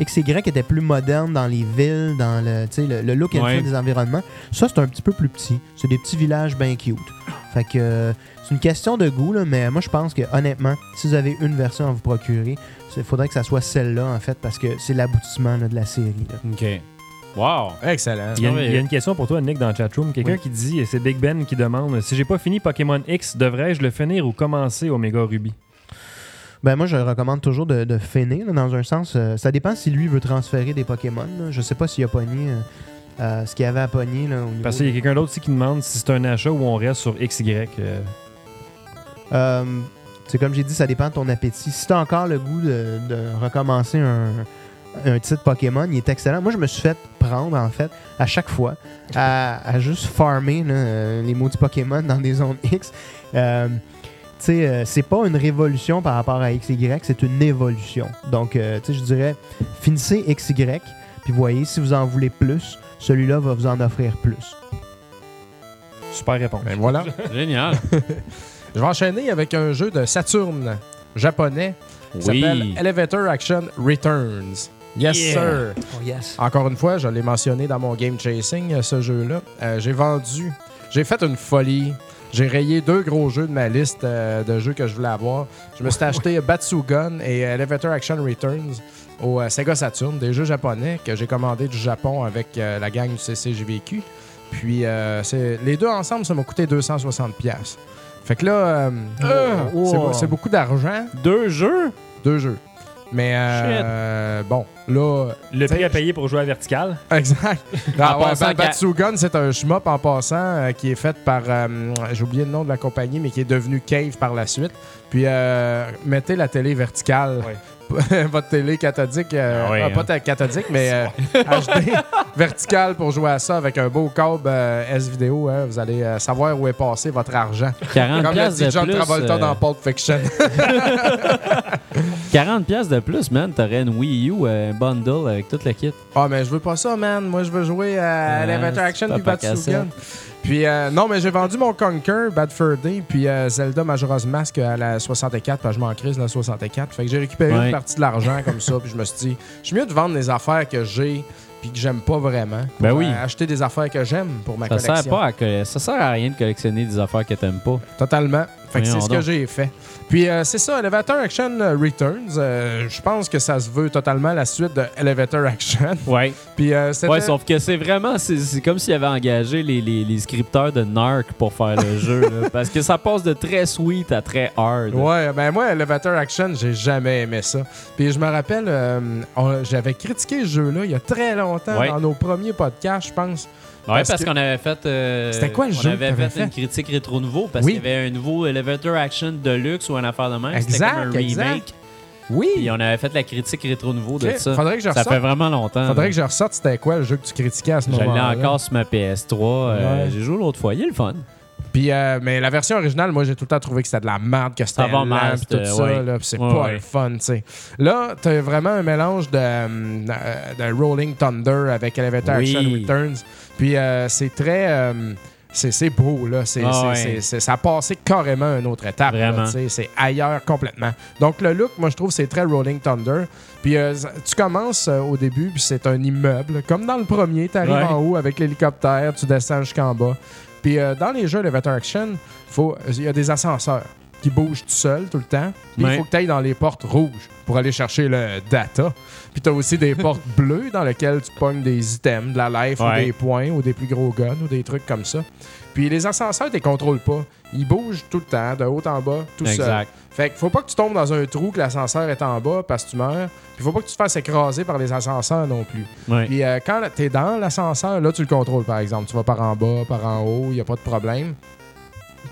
[0.00, 3.42] XY était plus moderne dans les villes, dans le, tu sais, le, le look and
[3.44, 3.56] Ouais.
[3.56, 4.22] feel des environnements.
[4.52, 5.58] Ça, c'est un petit peu plus petit.
[5.76, 6.96] C'est des petits villages bien cute.
[7.54, 8.12] Fait que euh,
[8.44, 11.36] c'est une question de goût, là, mais moi je pense que honnêtement, si vous avez
[11.40, 12.56] une version à vous procurer,
[12.96, 16.14] il faudrait que ça soit celle-là en fait, parce que c'est l'aboutissement de la série.
[16.30, 16.36] là.
[16.52, 16.80] OK.
[17.36, 17.72] Wow.
[17.82, 18.34] Excellent.
[18.36, 18.66] Il y, a une, Ouais.
[18.66, 20.12] il y a une question pour toi, Nick, dans le chatroom.
[20.12, 20.38] Quelqu'un Oui.
[20.42, 23.80] qui dit, et c'est Big Ben qui demande, si j'ai pas fini Pokémon X, devrais-je
[23.82, 25.52] le finir ou commencer Omega Ruby?
[26.64, 27.98] Ben moi, je recommande toujours de, de
[28.46, 29.12] là, dans un sens.
[29.16, 31.26] euh, ça dépend si lui veut transférer des Pokémon.
[31.38, 31.50] là.
[31.50, 32.60] Je sais pas s'il a pogné euh,
[33.20, 34.26] euh, ce qu'il y avait à pogner.
[34.26, 36.24] Là, au niveau Parce qu'il y a quelqu'un d'autre aussi qui demande si c'est un
[36.24, 37.54] achat ou on reste sur XY.
[39.32, 39.64] euh.
[40.26, 41.70] C'est comme j'ai dit, ça dépend de ton appétit.
[41.70, 44.32] Si tu as encore le goût de, de recommencer un,
[45.06, 46.42] un titre Pokémon, il est excellent.
[46.42, 48.74] Moi, je me suis fait prendre, en fait, à chaque fois,
[49.14, 52.92] à, à juste farmer là, les maudits Pokémon dans des zones X.
[53.34, 53.68] Euh,
[54.44, 58.06] sais, euh, c'est pas une révolution par rapport à XY, c'est une évolution.
[58.30, 59.36] Donc, euh, tu sais, je dirais,
[59.80, 60.80] finissez XY,
[61.24, 64.36] puis voyez, si vous en voulez plus, celui-là va vous en offrir plus.
[66.12, 66.62] Super réponse.
[66.64, 67.04] Ben voilà.
[67.32, 67.74] Génial.
[68.74, 70.76] Je vais enchaîner avec un jeu de Saturn
[71.16, 71.74] japonais
[72.12, 72.40] qui Oui.
[72.40, 74.68] s'appelle Elevator Action Returns.
[74.96, 75.32] Yes, Yeah.
[75.32, 75.74] sir.
[75.96, 76.34] Oh yes.
[76.38, 79.42] Encore une fois, je l'ai mentionné dans mon game chasing, ce jeu-là.
[79.62, 80.50] Euh, j'ai vendu,
[80.90, 81.92] j'ai fait une folie.
[82.32, 85.46] J'ai rayé deux gros jeux de ma liste euh, de jeux que je voulais avoir.
[85.78, 88.74] Je me suis acheté Batsugun et Elevator Action Returns
[89.22, 92.90] au euh, Sega Saturn, des jeux japonais que j'ai commandés du Japon avec euh, la
[92.90, 94.02] gang du CCJVQ.
[94.50, 95.22] Puis euh,
[95.64, 97.32] les deux ensemble, ça m'a coûté 260$.
[97.32, 97.78] pièces.
[98.24, 98.90] Fait que là, euh,
[99.74, 99.92] Oh.
[99.94, 101.92] beau- c'est beaucoup d'argent, Deux jeux?
[102.24, 102.58] deux jeux.
[103.10, 106.96] Mais euh, bon, là, Le prix à payer pour jouer à vertical.
[107.10, 107.62] Exact.
[107.88, 111.42] Ouais, passant Ba- qu'à- Batsugun, c'est un shmup en passant euh, qui est fait par.
[111.48, 111.66] euh,
[112.12, 114.72] J'ai oublié le nom de la compagnie, mais qui est devenu Cave par la suite.
[115.10, 117.42] Puis euh, mettez la télé verticale.
[118.30, 120.04] Votre télé cathodique, euh, Ah ouais, ah, pas hein.
[120.04, 121.06] ta- cathodique, mais euh,
[121.42, 121.90] HD
[122.36, 125.48] verticale pour jouer à ça avec un beau câble euh, S-Vidéo.
[125.48, 125.64] hein.
[125.66, 127.72] vous allez euh, savoir où est passé votre argent.
[127.94, 128.94] 40 Comme l'a dit John plus.
[128.94, 130.18] Travolta euh, dans Pulp Fiction.
[132.32, 133.52] 40 piastres de plus, man.
[133.52, 135.92] T'aurais une Wii U, euh, un bundle avec toute la kit.
[136.14, 137.24] Ah, mais je veux pas ça, man.
[137.26, 139.86] Moi, je veux jouer à Elevator c'est Action puis cassette.
[140.42, 144.24] Puis, euh, non, mais j'ai vendu mon Conquer, Bad Fur Day, puis euh, Zelda Majora's
[144.24, 146.94] Mask à la 64, parce que je m'en crise la 64.
[146.94, 147.64] Fait que j'ai récupéré Ouais.
[147.66, 149.92] une partie de l'argent comme ça, puis je me suis dit, je suis mieux de
[149.92, 151.24] vendre des affaires que j'ai
[151.60, 152.60] puis que j'aime pas vraiment.
[152.78, 153.06] Ben oui.
[153.06, 154.94] euh, acheter des affaires que j'aime pour ma Ça collection.
[155.02, 157.80] sert, pas à ça sert à rien de collectionner des affaires que t'aimes pas.
[157.98, 158.44] Totalement.
[158.70, 159.70] Fait que c'est ce que j'ai fait.
[160.08, 162.38] Puis euh, c'est ça, Elevator Action Returns.
[162.38, 165.90] euh, je pense que ça se veut totalement la suite de Elevator Action.
[166.06, 166.32] Ouais.
[166.56, 170.18] Puis euh, Ouais, sauf que c'est vraiment, c'est comme s'il avait engagé les, les, les
[170.18, 172.20] scripteurs de Narc pour faire le jeu.
[172.22, 172.48] là.
[172.50, 174.94] parce que ça passe de très sweet à très hard.
[174.94, 177.60] Ouais, ben moi, Elevator Action, j'ai jamais aimé ça.
[177.96, 178.70] Puis je me rappelle,
[179.64, 181.88] j'avais critiqué ce jeu-là il y a très longtemps Ouais.
[181.88, 183.48] dans nos premiers podcasts, je pense.
[183.88, 184.78] Ouais, Parce qu'on avait fait.
[184.86, 187.64] euh, C'était quoi le on jeu avait que t'avais fait, une critique rétro nouveau parce
[187.64, 187.74] Oui.
[187.74, 190.52] qu'il y avait un nouveau Elevator Action Deluxe ou une affaire de même.
[190.60, 191.44] C'était Exact, comme un exact.
[191.48, 191.74] remake.
[192.30, 192.48] Oui.
[192.56, 194.54] Puis on avait fait la critique rétro nouveau de ça.
[194.54, 195.08] Faudrait que je Ça ressorte.
[195.08, 195.86] fait vraiment longtemps.
[195.86, 196.10] Faudrait là.
[196.10, 198.36] que je ressorte c'était quoi le jeu que tu critiquais à ce Je l'ai moment-là?
[198.36, 199.34] encore sur ma PS3.
[199.40, 200.10] euh, Ouais.
[200.12, 200.74] J'ai joué l'autre fois.
[200.74, 201.14] Il est le fun.
[201.72, 204.06] Puis, euh, mais la version originale, moi, j'ai tout le temps trouvé que c'était de
[204.06, 206.02] la merde, que c'était Ça va lent, mal, tout ça, ouais.
[206.02, 206.72] là, c'est Ouais, pas ouais.
[206.72, 207.44] le fun, tu sais.
[207.78, 212.56] Là, t'as vraiment un mélange de, de Rolling Thunder avec Elevator Oui.
[212.56, 213.16] Action Returns.
[213.58, 214.68] Puis euh, c'est très...
[214.68, 215.12] euh,
[215.50, 216.44] c'est beau, là.
[216.44, 217.20] C'est, Ah ouais.
[217.20, 219.14] ça a passé carrément à une autre étape.
[219.68, 220.92] c'est ailleurs complètement.
[221.20, 223.24] Donc, le look, moi, je trouve, c'est très Rolling Thunder.
[223.62, 223.94] Puis, euh,
[224.24, 226.62] tu commences euh, au début, puis c'est un immeuble.
[226.68, 227.82] Comme dans le premier, tu arrives Ouais.
[227.82, 230.16] en haut avec l'hélicoptère, tu descends jusqu'en bas.
[230.62, 232.08] Puis, euh, dans les jeux Elevator Action,
[232.88, 233.84] il y a des ascenseurs
[234.20, 235.52] qui bougent tout seuls tout le temps.
[235.76, 235.94] Puis, Ouais.
[235.94, 238.92] il faut que tu ailles dans les portes rouges pour aller chercher le data.
[239.38, 242.50] Puis, tu as aussi des portes bleues dans lesquelles tu pognes des items, de la
[242.50, 245.20] life ou des points ou des plus gros guns ou des trucs comme ça.
[245.74, 247.24] Puis, les ascenseurs, tu les contrôles pas.
[247.52, 249.54] Ils bougent tout le temps, de haut en bas, tout seul.
[249.54, 249.90] Exact.
[250.10, 252.64] Fait qu'il faut pas que tu tombes dans un trou que l'ascenseur est en bas
[252.66, 253.28] parce que tu meurs.
[253.54, 255.86] Puis faut pas que tu te fasses écraser par les ascenseurs non plus.
[256.08, 256.26] Ouais.
[256.26, 259.08] Puis euh, quand tu es dans l'ascenseur, là tu le contrôles par exemple.
[259.08, 261.34] Tu vas par en bas, par en haut, il n'y a pas de problème.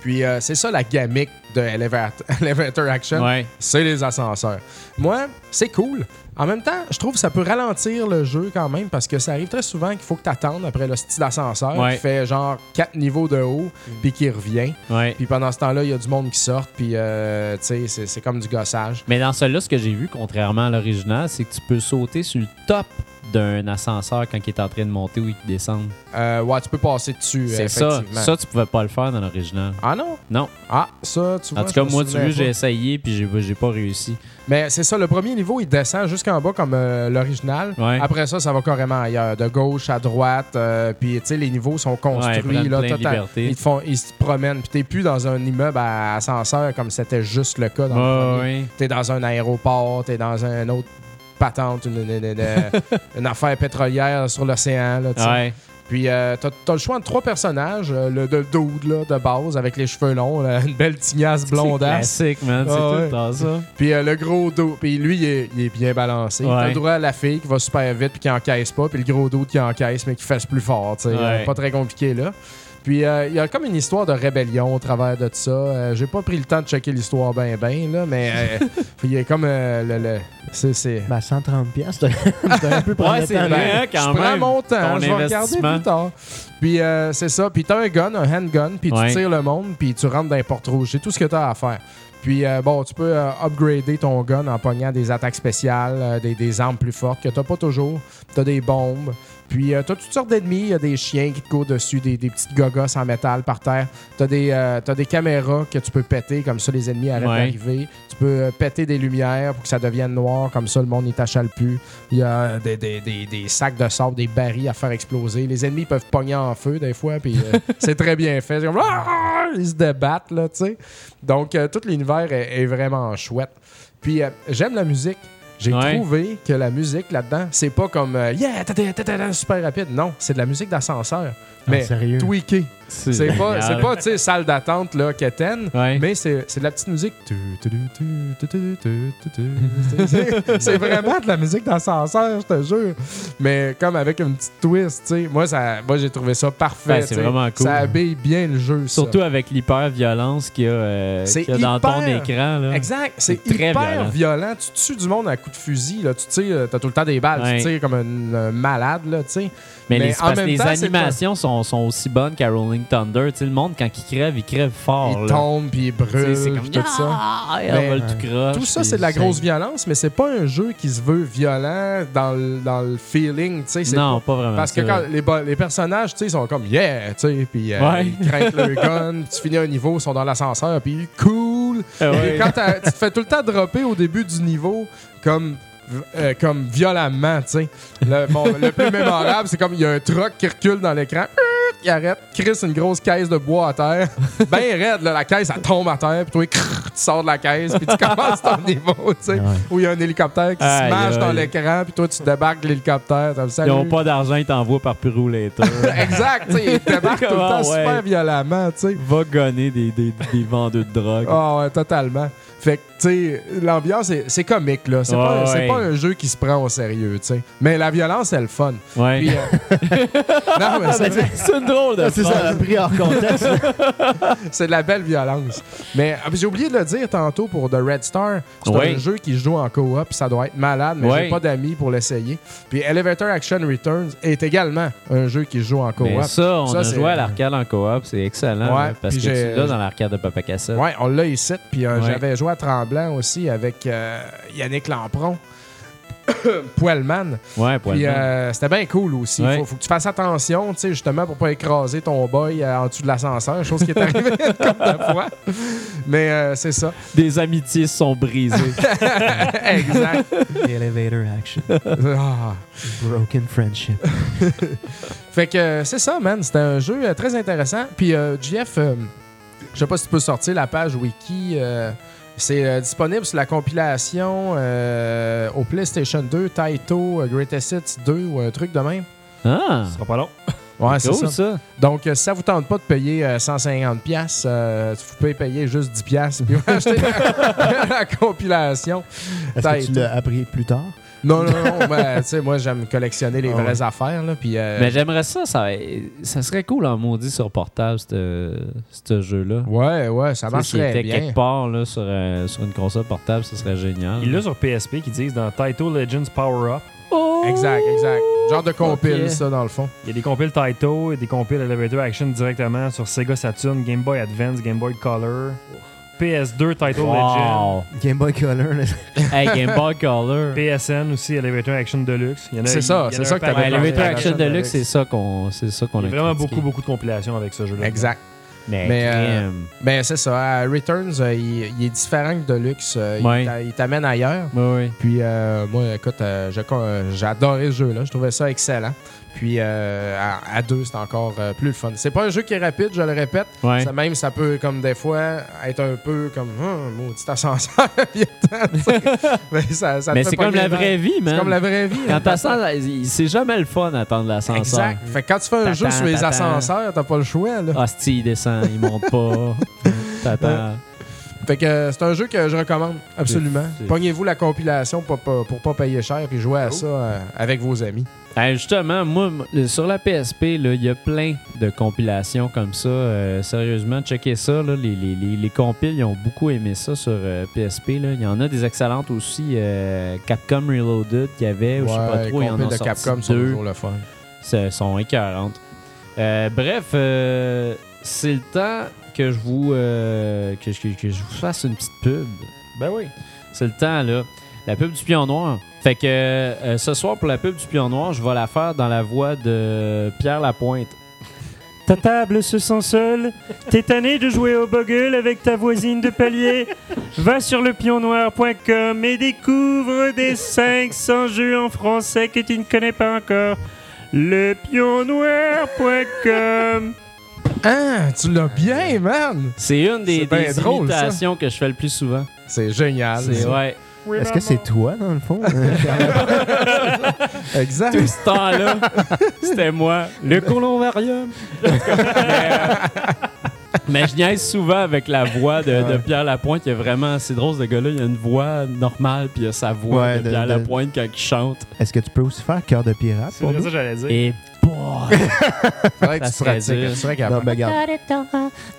[0.01, 3.47] Puis euh, c'est ça la gamique de Elevator, Elevator Action, Ouais.
[3.61, 4.59] c'est les ascenseurs.
[4.99, 6.05] Moi, c'est cool.
[6.39, 9.19] En même temps, je trouve que ça peut ralentir le jeu quand même parce que
[9.19, 11.95] ça arrive très souvent qu'il faut que tu attendes après le style d'ascenseur Ouais.
[11.95, 13.71] qui fait genre 4 niveaux de haut
[14.03, 14.75] puis qui revient.
[14.91, 15.15] Ouais.
[15.17, 17.89] Puis pendant ce temps-là, il y a du monde qui sort, puis euh, tu sais,
[17.89, 19.03] c'est- c'est comme du gossage.
[19.09, 22.23] Mais dans celui-là, ce que j'ai vu, contrairement à l'original, c'est que tu peux sauter
[22.23, 22.87] sur le top
[23.37, 25.83] d'un ascenseur quand il est en train de monter ou il descend.
[26.15, 28.03] Euh, ouais, tu peux passer dessus, C'est ça.
[28.13, 29.73] Ça, tu pouvais pas le faire dans l'original.
[29.83, 30.17] Ah non?
[30.31, 30.49] Non.
[30.71, 31.63] Ah, ça, tu vois.
[31.63, 34.17] En tout cas, moi, souvenais veux, j'ai essayé puis j'ai j'ai pas réussi.
[34.49, 37.75] Mais c'est ça, le premier niveau, il descend jusqu'en bas comme euh, l'original.
[37.77, 37.99] Ouais.
[38.01, 40.55] Après ça, ça va carrément ailleurs, de gauche à droite.
[40.55, 42.69] euh, puis, tu sais, les niveaux sont construits.
[42.69, 43.25] là, total-.
[43.37, 44.61] Ils, te font, ils se promènent.
[44.61, 48.01] Puis, t'es plus dans un immeuble à ascenseur comme c'était juste le cas dans le
[48.01, 48.59] Ouais, premier.
[48.61, 48.65] ouais.
[48.79, 50.89] T'es dans un aéroport, t'es dans un autre
[51.39, 52.71] patente, une, une- une- une-
[53.19, 55.03] une affaire pétrolière sur l'océan.
[55.19, 55.53] Ouais.
[55.89, 57.93] Puis euh, t'as as le choix de trois personnages.
[57.93, 61.43] euh, le de dude là, de base avec les cheveux longs, là, une belle tignasse
[61.43, 62.17] C'est blondasse.
[62.19, 62.67] classique, man.
[62.69, 63.61] C'est Ah tout le temps ça.
[63.77, 66.45] Puis euh, le gros dos, puis lui, il est, il est bien balancé.
[66.45, 66.51] Ouais.
[66.51, 68.99] T'as le droit à la fille qui va super vite puis qui encaisse pas, puis
[69.07, 70.97] le gros dos qui encaisse mais qui fesse plus fort.
[71.05, 71.13] Ouais.
[71.15, 72.33] Euh, Pas très compliqué là.
[72.87, 75.51] Puis euh, il y a comme une histoire de rébellion au travers de ça.
[75.51, 78.65] Euh, J'ai pas pris le temps de checker l'histoire ben ben là, mais euh,
[79.03, 80.21] il y a comme euh, le, le-
[80.53, 81.03] c'est c'est.
[81.09, 85.01] Ben, 130 pièces, un peu prendre Ouais, c'est vrai, hein, quand je prends mon temps,
[85.01, 86.11] je vais regarder plus tard.
[86.61, 89.09] Puis euh, c'est ça, puis t'as un gun, un handgun, puis Ouais.
[89.09, 90.91] tu tires le monde, puis tu rentres dans les portes rouges.
[90.93, 91.81] C'est tout ce que t'as à faire.
[92.23, 96.21] Puis euh, bon, tu peux euh, upgrader ton gun en pognant des attaques spéciales, euh,
[96.21, 98.01] des, des armes plus fortes que t'as pas toujours.
[98.35, 99.13] T'as des bombes.
[99.49, 100.61] Puis euh, t'as toutes sortes d'ennemis.
[100.61, 103.43] Il y a des chiens qui te courent dessus, des, des petites gogos en métal
[103.43, 103.87] par terre.
[104.17, 107.29] T'as des, euh, t'as des caméras que tu peux péter, comme ça les ennemis arrêtent
[107.29, 107.37] Ouais.
[107.39, 107.89] d'arriver.
[108.09, 111.05] Tu peux euh, péter des lumières pour que ça devienne noir, comme ça le monde
[111.05, 111.79] n'y t'achale plus.
[112.11, 115.47] Il y a des, des- des- des sacs de sable, des barils à faire exploser.
[115.47, 118.61] Les ennemis peuvent pogner en feu des fois, puis euh, c'est très bien fait.
[118.61, 119.47] C'est comme, Ah!
[119.57, 120.77] Ils se débattent, là, tu sais.
[121.23, 123.51] Donc, euh, tout l'univers est, est vraiment chouette.
[124.01, 125.19] Puis, euh, j'aime la musique.
[125.59, 125.97] J'ai Ouais.
[125.97, 129.33] trouvé que la musique là-dedans, c'est pas comme euh, Yeah, ta- ta- ta- ta- ta-
[129.33, 129.87] super rapide.
[129.91, 131.33] Non, c'est de la musique d'ascenseur.
[131.67, 132.19] Mais sérieux?
[132.19, 132.65] tweaké.
[132.89, 135.69] C'est pas, c'est pas tu sais, salle d'attente, là, quétaine.
[135.75, 135.99] Ouais.
[135.99, 137.15] Mais c'est c'est de la petite musique.
[140.59, 142.95] C'est- vraiment de la musique d'ascenseur, je te jure.
[143.41, 145.29] Mais comme avec une petite twist, tu sais.
[145.33, 146.93] Moi, ça- moi j'ai trouvé ça parfait.
[146.95, 147.67] Ouais, c'est vraiment cool.
[147.67, 148.83] Ça habille bien le jeu.
[148.87, 148.95] ça.
[148.95, 152.59] Surtout avec l'hyper-violence qu'il y a, euh, C'est qu'il y a dans ton écran.
[152.59, 152.73] Là.
[152.75, 153.15] Exact.
[153.19, 154.09] C'est hyper violent.
[154.09, 154.53] violent.
[154.59, 156.03] Tu tues du monde à coups de fusil.
[156.03, 156.15] Là.
[156.15, 157.43] Tu tires, t'as tout le temps des balles.
[157.43, 157.57] Ouais.
[157.59, 159.03] Tu tires comme un, malade.
[159.09, 159.51] Là, tu sais.
[159.89, 163.29] Mais, Mais les, en même les temps, animations sont, sont aussi bonnes qu'à Rolling Thunder.
[163.33, 165.17] Tu sais, le monde, quand il crève, il crève fort.
[165.17, 165.29] il là.
[165.29, 166.37] tombe puis il brûle.
[166.37, 167.09] C'est comme puis tout ça.
[167.11, 168.57] Ah, le euh, tout croche.
[168.57, 171.23] Tout ça, c'est de la grosse violence, mais c'est pas un jeu qui se veut
[171.23, 173.65] violent dans le, dans le feeling.
[173.65, 174.57] tu sais, Non, pas vraiment.
[174.57, 177.81] Parce que quand les, personnages, tu sais, ils sont comme yeah, tu sais, puis euh,
[177.81, 178.07] Ouais.
[178.21, 181.83] ils craquent leur gun, tu finis un niveau, ils sont dans l'ascenseur, puis cool.
[182.01, 182.37] Ah ouais.
[182.37, 184.87] Et quand tu te fais tout le temps dropper au début du niveau
[185.23, 185.57] comme
[186.17, 187.69] euh, comme violemment, tu sais.
[188.05, 190.93] Le, bon, le plus mémorable, c'est comme il y a un truck qui recule dans
[190.93, 191.27] l'écran,
[191.85, 194.09] il arrête, crisse une grosse caisse de bois à terre,
[194.51, 197.27] ben raide, là, la caisse, elle tombe à terre, puis toi, crrr, tu sors de
[197.27, 199.35] la caisse, puis tu commences ton niveau, tu sais.
[199.35, 199.41] Ouais.
[199.71, 202.23] Où il y a un hélicoptère qui se Aïe, smash dans l'écran, puis toi, tu
[202.23, 205.65] débarques de l'hélicoptère, Ils n'ont pas d'argent, ils t'envoient par Piruleta.
[205.99, 207.65] exact, tu sais, ils débarquent tout le temps Ah, ouais.
[207.65, 208.97] super violemment, tu sais.
[209.09, 211.27] Va gonner des, des, des vendeurs de drogue.
[211.31, 212.29] Ah ouais, totalement.
[212.59, 215.05] Fait que, tu sais, l'ambiance, c'est- c'est comique, là.
[215.05, 215.67] C'est Ouais, pas, c'est ouais.
[215.69, 217.41] pas un jeu qui se prend au sérieux, tu sais.
[217.61, 218.75] Mais la violence, c'est le fun.
[218.97, 219.19] Ouais.
[219.21, 219.87] Puis, euh,
[220.61, 223.47] non, mais c'est, c'est une drôle de C'est ça, pris hors contexte.
[224.51, 225.63] c'est de la belle violence.
[225.95, 228.41] Mais ah, j'ai oublié de le dire tantôt pour The Red Star.
[228.65, 228.95] C'est Ouais.
[228.95, 231.23] un jeu qui se joue en coop, ça doit être malade, mais Ouais.
[231.25, 232.39] j'ai pas d'amis pour l'essayer.
[232.69, 236.09] Puis Elevator Action Returns est également un jeu qui se joue en coop.
[236.09, 238.75] Mais ça, on Ça, a joué à l'arcade en coop, c'est excellent.
[238.77, 240.77] Ouais, là, parce que tu l'as dans l'arcade de Papa Cassette.
[240.79, 241.55] Ouais, on l'a ici.
[241.71, 242.07] Puis euh, Ouais.
[242.07, 244.23] j'avais joué Tremblant aussi avec euh,
[244.55, 245.39] Yannick Lampron.
[246.77, 247.39] Poilman.
[247.57, 249.43] Ouais, le euh, c'était bien cool aussi.
[249.43, 249.59] Ouais.
[249.59, 252.81] Faut, faut que tu fasses attention, tu sais, justement, pour pas écraser ton boy euh,
[252.81, 255.27] en dessous de l'ascenseur, chose qui est arrivée une couple de fois.
[256.07, 256.93] Mais euh, c'est ça.
[257.15, 258.57] Des amitiés sont brisées.
[259.65, 260.31] exact.
[260.31, 261.63] The elevator action.
[262.19, 262.55] Ah.
[263.03, 263.97] Broken friendship.
[265.33, 266.43] Fait que c'est ça, man.
[266.43, 267.85] C'était un jeu très intéressant.
[267.97, 268.95] Puis, euh, Jeff, euh,
[269.75, 271.59] je sais pas si tu peux sortir la page wiki.
[272.37, 278.13] C'est euh, disponible sur la compilation euh, au PlayStation 2, Taito, euh, Greatest Hits 2
[278.27, 279.05] ou un truc de même.
[279.45, 280.29] ah, Ce sera pas long.
[280.79, 281.31] Ouais, c'est cool ça.
[281.31, 281.59] ça.
[281.81, 285.33] Donc, euh, si ça vous tente pas de payer euh, 150$, piastres, euh, vous pouvez
[285.33, 289.03] payer juste 10$ piastres, puis acheter la, la compilation.
[289.55, 290.85] Est-ce que tu l'as appris plus tard?
[291.27, 291.87] Non, non, non.
[291.89, 293.83] ben, tu sais, moi, j'aime collectionner les Ah vraies ouais.
[293.83, 294.23] affaires.
[294.23, 295.67] Là, puis, euh, Mais j'aimerais ça, ça,
[296.23, 298.53] ça serait cool en maudit sur portable, ce
[298.91, 299.63] ce jeu-là.
[299.67, 301.15] Ouais, ouais, ça marche S'il très était bien.
[301.21, 304.21] quelque part là, sur, euh, sur une console portable, ce serait génial.
[304.23, 306.83] Il l'a sur PSP qui disent dans Taito Legends Power Up.
[307.49, 308.21] Exact, exact.
[308.51, 309.31] Genre de compile, Ok.
[309.31, 309.89] ça, dans le fond.
[310.05, 313.85] Il y a des compiles Taito et des compiles Elevator Action directement sur Sega Saturn,
[313.85, 315.53] Game Boy Advance, Game Boy Color,
[316.21, 317.85] PS2 Title Legend, Wow.
[318.03, 318.75] Game Boy Color.
[319.33, 320.55] hey, Game Boy Color.
[320.55, 322.49] PSN aussi, Elevator Action Deluxe.
[322.53, 323.67] A- C'est ça, c'est a ça que t'avais.
[323.69, 326.35] Elevator Action Action Deluxe, c'est ça qu'on c'est ça qu'on Il y a a vraiment
[326.35, 326.55] critiqué.
[326.57, 327.87] beaucoup, beaucoup de compilations avec ce jeu-là.
[327.87, 328.19] Exact.
[328.69, 329.51] Mais, Mais, euh.
[329.81, 330.63] Ben, c'est ça.
[330.63, 332.95] Returns, euh, il, il est différent que Deluxe.
[332.97, 333.45] euh, il Ouais.
[333.45, 334.49] t'a- il t'amène ailleurs.
[334.55, 334.91] Ouais, ouais.
[334.99, 336.17] Puis, euh, moi, écoute,
[336.51, 338.05] j'ai adoré ce jeu-là.
[338.05, 338.93] Je trouvais ça excellent.
[339.37, 341.91] Puis, euh, à, à deux, c'est encore euh, plus le fun.
[341.95, 343.47] C'est pas un jeu qui est rapide, je le répète.
[343.63, 343.85] Ouais.
[343.85, 347.87] Ça, même, ça peut, comme des fois, être un peu comme, hum, maudit ascenseur.
[349.53, 351.35] Mais ça, ça c'est comme la vraie vie, man.
[351.35, 352.01] C'est comme la vraie vie.
[352.09, 352.57] Quand t'ascends,
[353.05, 354.57] c'est jamais le fun d'attendre l'ascenseur.
[354.57, 355.07] Exact.
[355.07, 357.61] Fait que quand tu fais un jeu sur les ascenseurs, t'as pas le choix.
[357.63, 357.73] Là.
[357.77, 359.57] Hostie, il descend, il monte pas.
[360.23, 360.77] T'attends.
[361.47, 363.63] Fait que euh, c'est un jeu que je recommande, absolument.
[363.87, 367.61] Pognez-vous la compilation pour, pas- pour pas payer cher puis jouez à ça euh, avec
[367.61, 368.05] vos amis.
[368.53, 369.31] Justement, moi,
[369.67, 372.89] sur la PSP, il y a plein de compilations comme ça.
[372.89, 374.63] Euh, sérieusement, checkez ça.
[374.63, 377.89] là, les, les, les, les compiles, ils ont beaucoup aimé ça sur euh, PSP.
[378.01, 378.13] là.
[378.13, 379.53] Il y en a des excellentes aussi.
[379.55, 382.59] euh, Capcom Reloaded, qu'il y avait, ou je sais pas Ouais, trop, il y en
[382.59, 383.93] compiles de Capcom sont toujours le fun.
[384.43, 385.59] Ça- sont écœurantes.
[386.19, 388.83] Euh, bref, euh, c'est le temps
[389.15, 392.27] que je vous euh, que, que je vous fasse une petite pub.
[392.81, 393.05] Ben oui.
[393.55, 394.23] C'est le temps, là.
[394.67, 395.59] La pub du pion noir.
[395.87, 398.75] Fait que euh, ce soir, pour la pub du pion noir, je vais la faire
[398.75, 400.89] dans la voix de Pierre Lapointe.
[401.87, 403.33] Ta table se sent seule.
[403.71, 406.67] T'es tanné de jouer au bogle avec ta voisine de palier.
[407.19, 412.91] Va sur le pionnoir.com et découvre des 500 jeux en français que tu ne connais
[412.91, 413.57] pas encore.
[414.13, 416.95] Le pionnoir.com
[417.63, 419.53] Ah, tu l'as bien, man!
[419.57, 420.97] C'est une des, des drôle, ça.
[420.97, 422.27] imitations que je fais le plus souvent.
[422.49, 423.23] C'est génial.
[423.23, 423.77] C'est ouais.
[424.15, 425.41] Est-ce que c'est toi, dans le fond?
[427.55, 427.93] Exact.
[427.99, 428.77] Tout ce temps-là,
[429.43, 430.05] c'était moi.
[430.25, 431.29] Le colombarium.
[431.63, 432.75] mais, euh,
[433.89, 435.97] mais je niaise souvent avec la voix de.
[435.99, 436.63] Pierre Lapointe.
[436.67, 437.91] Il y a vraiment, c'est drôle, ce gars-là.
[437.91, 440.49] Il a une voix normale, puis il a sa voix Ouais, de, de- Pierre de-
[440.49, 441.59] Lapointe quand il chante.
[441.81, 444.11] Est-ce que tu peux aussi faire cœur de pirate C'est ça que j'allais dire.
[444.11, 444.35] Et
[445.99, 447.17] Faudrait que Ça tu pratiques.
[447.17, 447.31] dur.
[447.31, 447.91] Non, ben, regarde,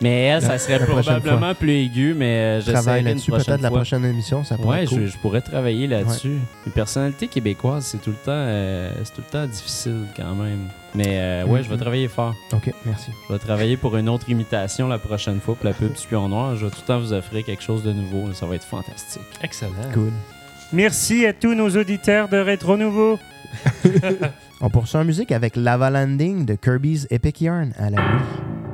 [0.01, 3.31] Mais elle, ça serait La probablement plus aigu, mais euh, travaille j'essaierai une là-dessus.
[3.31, 3.77] Peut-être la fois.
[3.79, 5.01] prochaine émission, ça pourrait Ouais, être cool.
[5.01, 6.37] je, je pourrais travailler là-dessus.
[6.65, 10.67] Les personnalités québécoises, c'est tout le temps, euh, c'est tout le temps difficile quand même.
[10.95, 11.81] Mais euh, ouais, je vais Mhm.
[11.81, 12.33] travailler fort.
[12.53, 13.11] Ok, merci.
[13.27, 16.27] Je vais travailler pour une autre imitation la prochaine fois pour la pub du Pion
[16.29, 16.55] Noir.
[16.55, 18.31] Je vais tout le temps vous offrir quelque chose de nouveau.
[18.33, 19.21] Ça va être fantastique.
[19.43, 19.71] Excellent.
[19.93, 20.11] Cool.
[20.73, 23.19] Merci à tous nos auditeurs de Rétro Nouveau.
[24.61, 28.66] On poursuit en musique avec Lava Landing de Kirby's Epic Yarn à la Wii.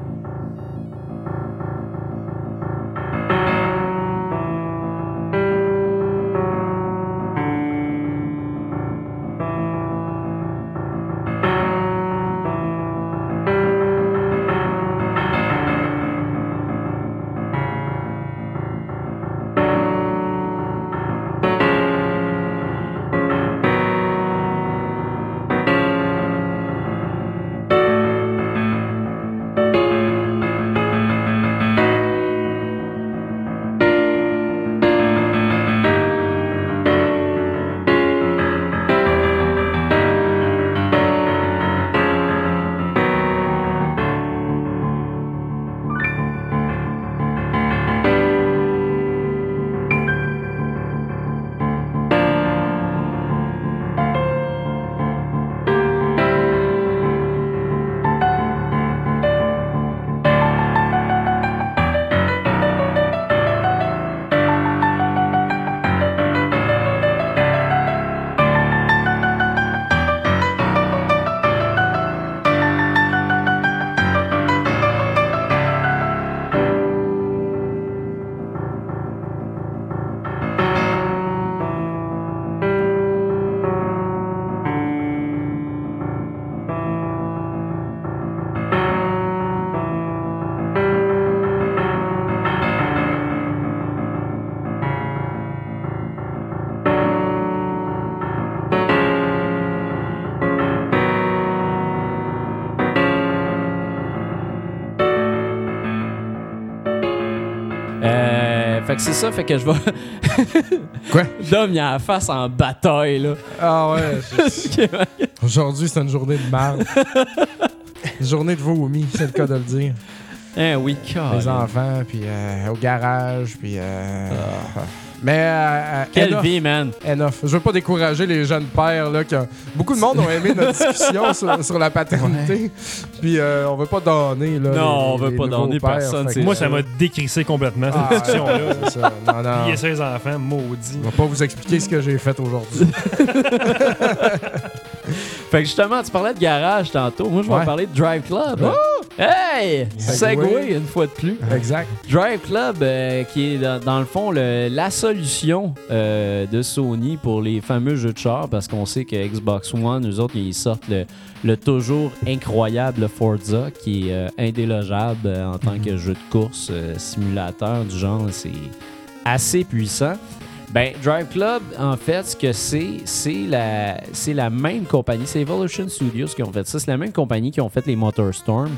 [109.24, 109.72] Ça, fait que je vais.
[111.12, 111.24] Quoi?
[111.50, 113.36] Dom, il a la face en bataille, là.
[113.58, 114.20] Ah ouais.
[115.44, 116.84] Aujourd'hui, c'est une journée de merde.
[118.20, 119.94] une journée de vomi, c'est le cas de le dire.
[120.58, 120.98] Hein, oui,
[121.34, 123.76] Les enfants, puis euh, au garage, puis...
[123.78, 124.30] euh,
[125.24, 125.38] Mais...
[125.40, 126.92] euh, euh, Quelle enough, vie, man.
[127.08, 127.34] enough.
[127.44, 130.72] Je veux pas décourager les jeunes pères, là, ont- Beaucoup de monde ont aimé notre
[130.72, 132.70] discussion sur, sur la paternité.
[133.22, 134.80] Puis euh, on veut pas donner, là, Non, les-
[135.14, 135.98] on veut pas donner pères.
[135.98, 138.60] personne, que- Moi, ça m'a décrissé complètement, cette Ah, discussion-là.
[138.84, 139.14] c'est ça.
[139.28, 139.64] Non, non.
[139.64, 141.00] Plier ses enfants, maudit.
[141.02, 142.88] On va pas vous expliquer ce que j'ai fait aujourd'hui.
[145.52, 147.30] Fait que justement, tu parlais de garage tantôt.
[147.30, 147.66] Moi, je vais Ouais.
[147.66, 148.72] parler de Drive Club.
[149.18, 149.88] Hey!
[150.00, 150.74] Segway.
[150.74, 151.38] Une fois de plus.
[151.56, 151.88] Exact.
[152.10, 157.18] Drive Club, euh, qui est dans, dans le fond le- la solution euh, de Sony
[157.18, 160.54] pour les fameux jeux de char, parce qu'on sait que Xbox One, nous autres, ils
[160.56, 161.06] sortent le,
[161.44, 166.72] le toujours incroyable Forza, qui est euh, indélogeable euh, en tant que jeu de course,
[166.98, 168.50] simulateur du genre, c'est
[169.26, 170.14] assez puissant.
[170.72, 175.42] Ben, Drive Club, en fait, ce que c'est, c'est la, c'est la même compagnie, c'est
[175.42, 178.72] Evolution Studios qui ont fait ça, c'est la même compagnie qui ont fait les MotorStorm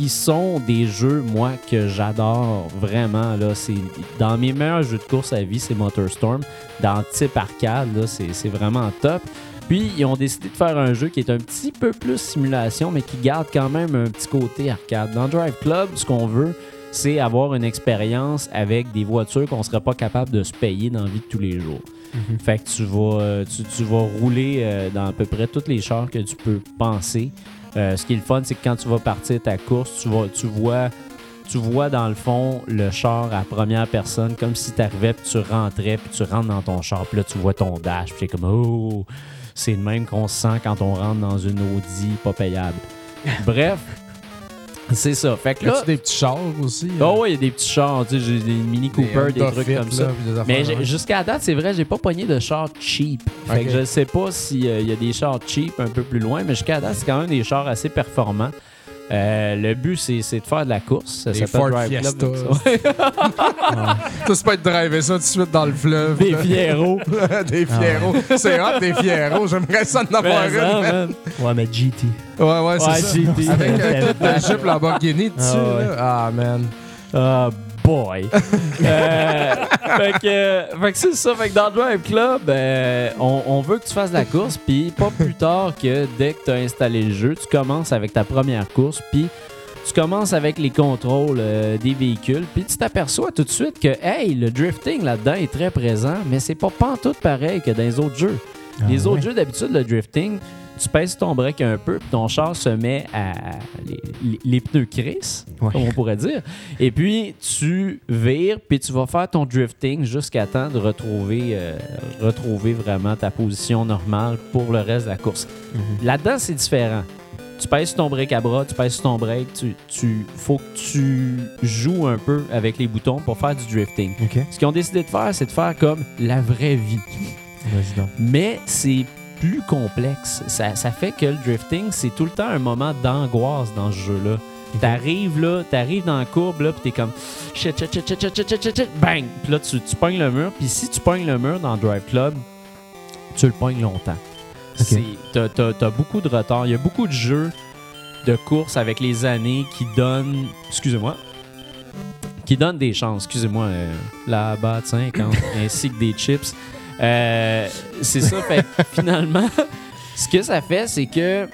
[0.00, 3.36] qui sont des jeux, moi, que j'adore vraiment.
[3.36, 3.74] Là, c'est
[4.18, 6.40] dans mes meilleurs jeux de course à vie, c'est MotorStorm.
[6.82, 9.20] Dans type arcade, là, c'est, c'est vraiment top.
[9.68, 12.90] Puis, ils ont décidé de faire un jeu qui est un petit peu plus simulation,
[12.90, 15.12] mais qui garde quand même un petit côté arcade.
[15.12, 16.54] Dans Drive Club, ce qu'on veut,
[16.92, 21.04] c'est avoir une expérience avec des voitures qu'on serait pas capable de se payer dans
[21.04, 21.82] la vie de tous les jours.
[22.42, 25.68] Fait que tu vas, euh, tu, tu vas rouler euh, dans à peu près tous
[25.68, 27.32] les chars que tu peux penser.
[27.76, 30.08] Euh, ce qui est le fun, c'est que quand tu vas partir ta course, tu,
[30.08, 30.90] vas, vois,
[31.48, 35.28] tu vois dans le fond le char à première personne, comme si tu arrivais, puis
[35.28, 38.16] tu rentrais, puis tu rentres dans ton char, puis là tu vois ton dash, puis
[38.20, 39.04] c'est comme oh,
[39.54, 42.78] c'est le même qu'on se sent quand on rentre dans une Audi pas payable.
[43.46, 43.78] Bref,
[44.92, 45.36] c'est ça.
[45.36, 46.88] Fait que là, des petits chars aussi?
[47.00, 49.40] oh ouais, il y a des petits chars, tu sais, j'ai des Mini Cooper, des,
[49.40, 50.04] trucs Fit, comme ça.
[50.34, 53.22] là, Mais j'ai- jusqu'à date, c'est vrai, j'ai pas pogné de chars cheap.
[53.46, 53.64] Fait Ok.
[53.66, 56.54] que je sais pas s'il y a des chars cheap un peu plus loin, mais
[56.54, 58.50] jusqu'à date, c'est quand même des chars assez performants.
[59.12, 61.22] Euh, le but, c'est c'est de faire de la course.
[61.24, 62.12] Ça Des s'appelle Ford Drive Fiesta.
[62.18, 62.36] Club.
[63.70, 63.76] Ouais.
[64.26, 66.18] Toi, c'est pas de driver ça tout de suite dans le fleuve.
[66.18, 66.38] Des là.
[66.38, 67.00] fierros.
[67.48, 68.14] des fierros.
[68.36, 69.46] C'est hot, des fierros.
[69.46, 70.82] J'aimerais ça en avoir ça, une.
[70.82, 71.12] man.
[71.38, 72.06] Ouais, mais GT.
[72.38, 73.14] Ouais, ouais, c'est Ouais, ça.
[73.14, 73.48] GT.
[73.50, 75.56] Avec euh, toute la Jeep Lamborghini dessus.
[75.56, 75.86] Ah, ouais.
[75.86, 75.96] là.
[75.98, 76.66] Ah, man.
[77.14, 77.50] Ah,
[77.90, 78.26] boy.
[78.82, 79.54] Euh,
[79.98, 81.34] fait que, fait que c'est ça.
[81.34, 84.90] Fait que dans Drive Club, euh, on, on veut que tu fasses la course, puis
[84.96, 88.24] pas plus tard que dès que tu as installé le jeu, tu commences avec ta
[88.24, 89.26] première course, puis
[89.86, 93.88] tu commences avec les contrôles euh, des véhicules, puis tu t'aperçois tout de suite que,
[94.02, 97.98] hey, le drifting là-dedans est très présent, mais c'est pas pantoute pareil que dans les
[97.98, 98.38] autres jeux.
[98.88, 99.22] les Ah, autres ouais.
[99.22, 100.38] jeux, d'habitude, le drifting,
[100.80, 103.32] tu pèses ton break un peu, puis ton char se met à.
[103.86, 105.70] Les, les- les pneus crissent, Ouais.
[105.72, 106.42] comme on pourrait dire.
[106.78, 111.78] Et puis, tu vires, puis tu vas faire ton drifting jusqu'à temps de retrouver, euh,
[112.20, 115.46] retrouver vraiment ta position normale pour le reste de la course.
[115.74, 115.80] Mhm.
[116.06, 117.02] Là-dedans, c'est différent.
[117.60, 121.36] Tu pèses ton break à bras, tu pèses ton break, tu, tu faut que tu
[121.62, 124.12] joues un peu avec les boutons pour faire du drifting.
[124.50, 126.98] Ce qu'ils ont décidé de faire, c'est de faire comme la vraie vie.
[128.18, 129.04] Mais c'est
[129.40, 130.42] plus complexe.
[130.46, 133.96] Ça, ça fait que le drifting, c'est tout le temps un moment d'angoisse dans ce
[133.98, 134.36] jeu-là.
[134.80, 137.10] T'arrives là, t'arrives dans la courbe là, puis t'es comme
[137.54, 139.24] shit, shit, shit, shit, shit, shit, shit, shit, shit, bang!
[139.42, 142.02] Puis là, tu, tu pognes le mur, puis si tu pognes le mur dans Drive
[142.08, 142.34] Club,
[143.36, 144.16] tu le pognes longtemps.
[145.32, 146.66] T'as, t'as- t'as beaucoup de retard.
[146.66, 147.50] Il y a beaucoup de jeux
[148.26, 150.46] de course avec les années qui donnent.
[150.68, 151.16] Excusez-moi.
[152.46, 153.24] Qui donnent des chances.
[153.24, 153.64] Excusez-moi.
[153.64, 153.92] euh,
[154.84, 156.54] 50 ainsi que des chips.
[157.00, 157.68] Euh,
[158.02, 158.40] c'est ça.
[158.42, 159.48] Fait finalement,
[160.16, 161.48] ce que ça fait, c'est que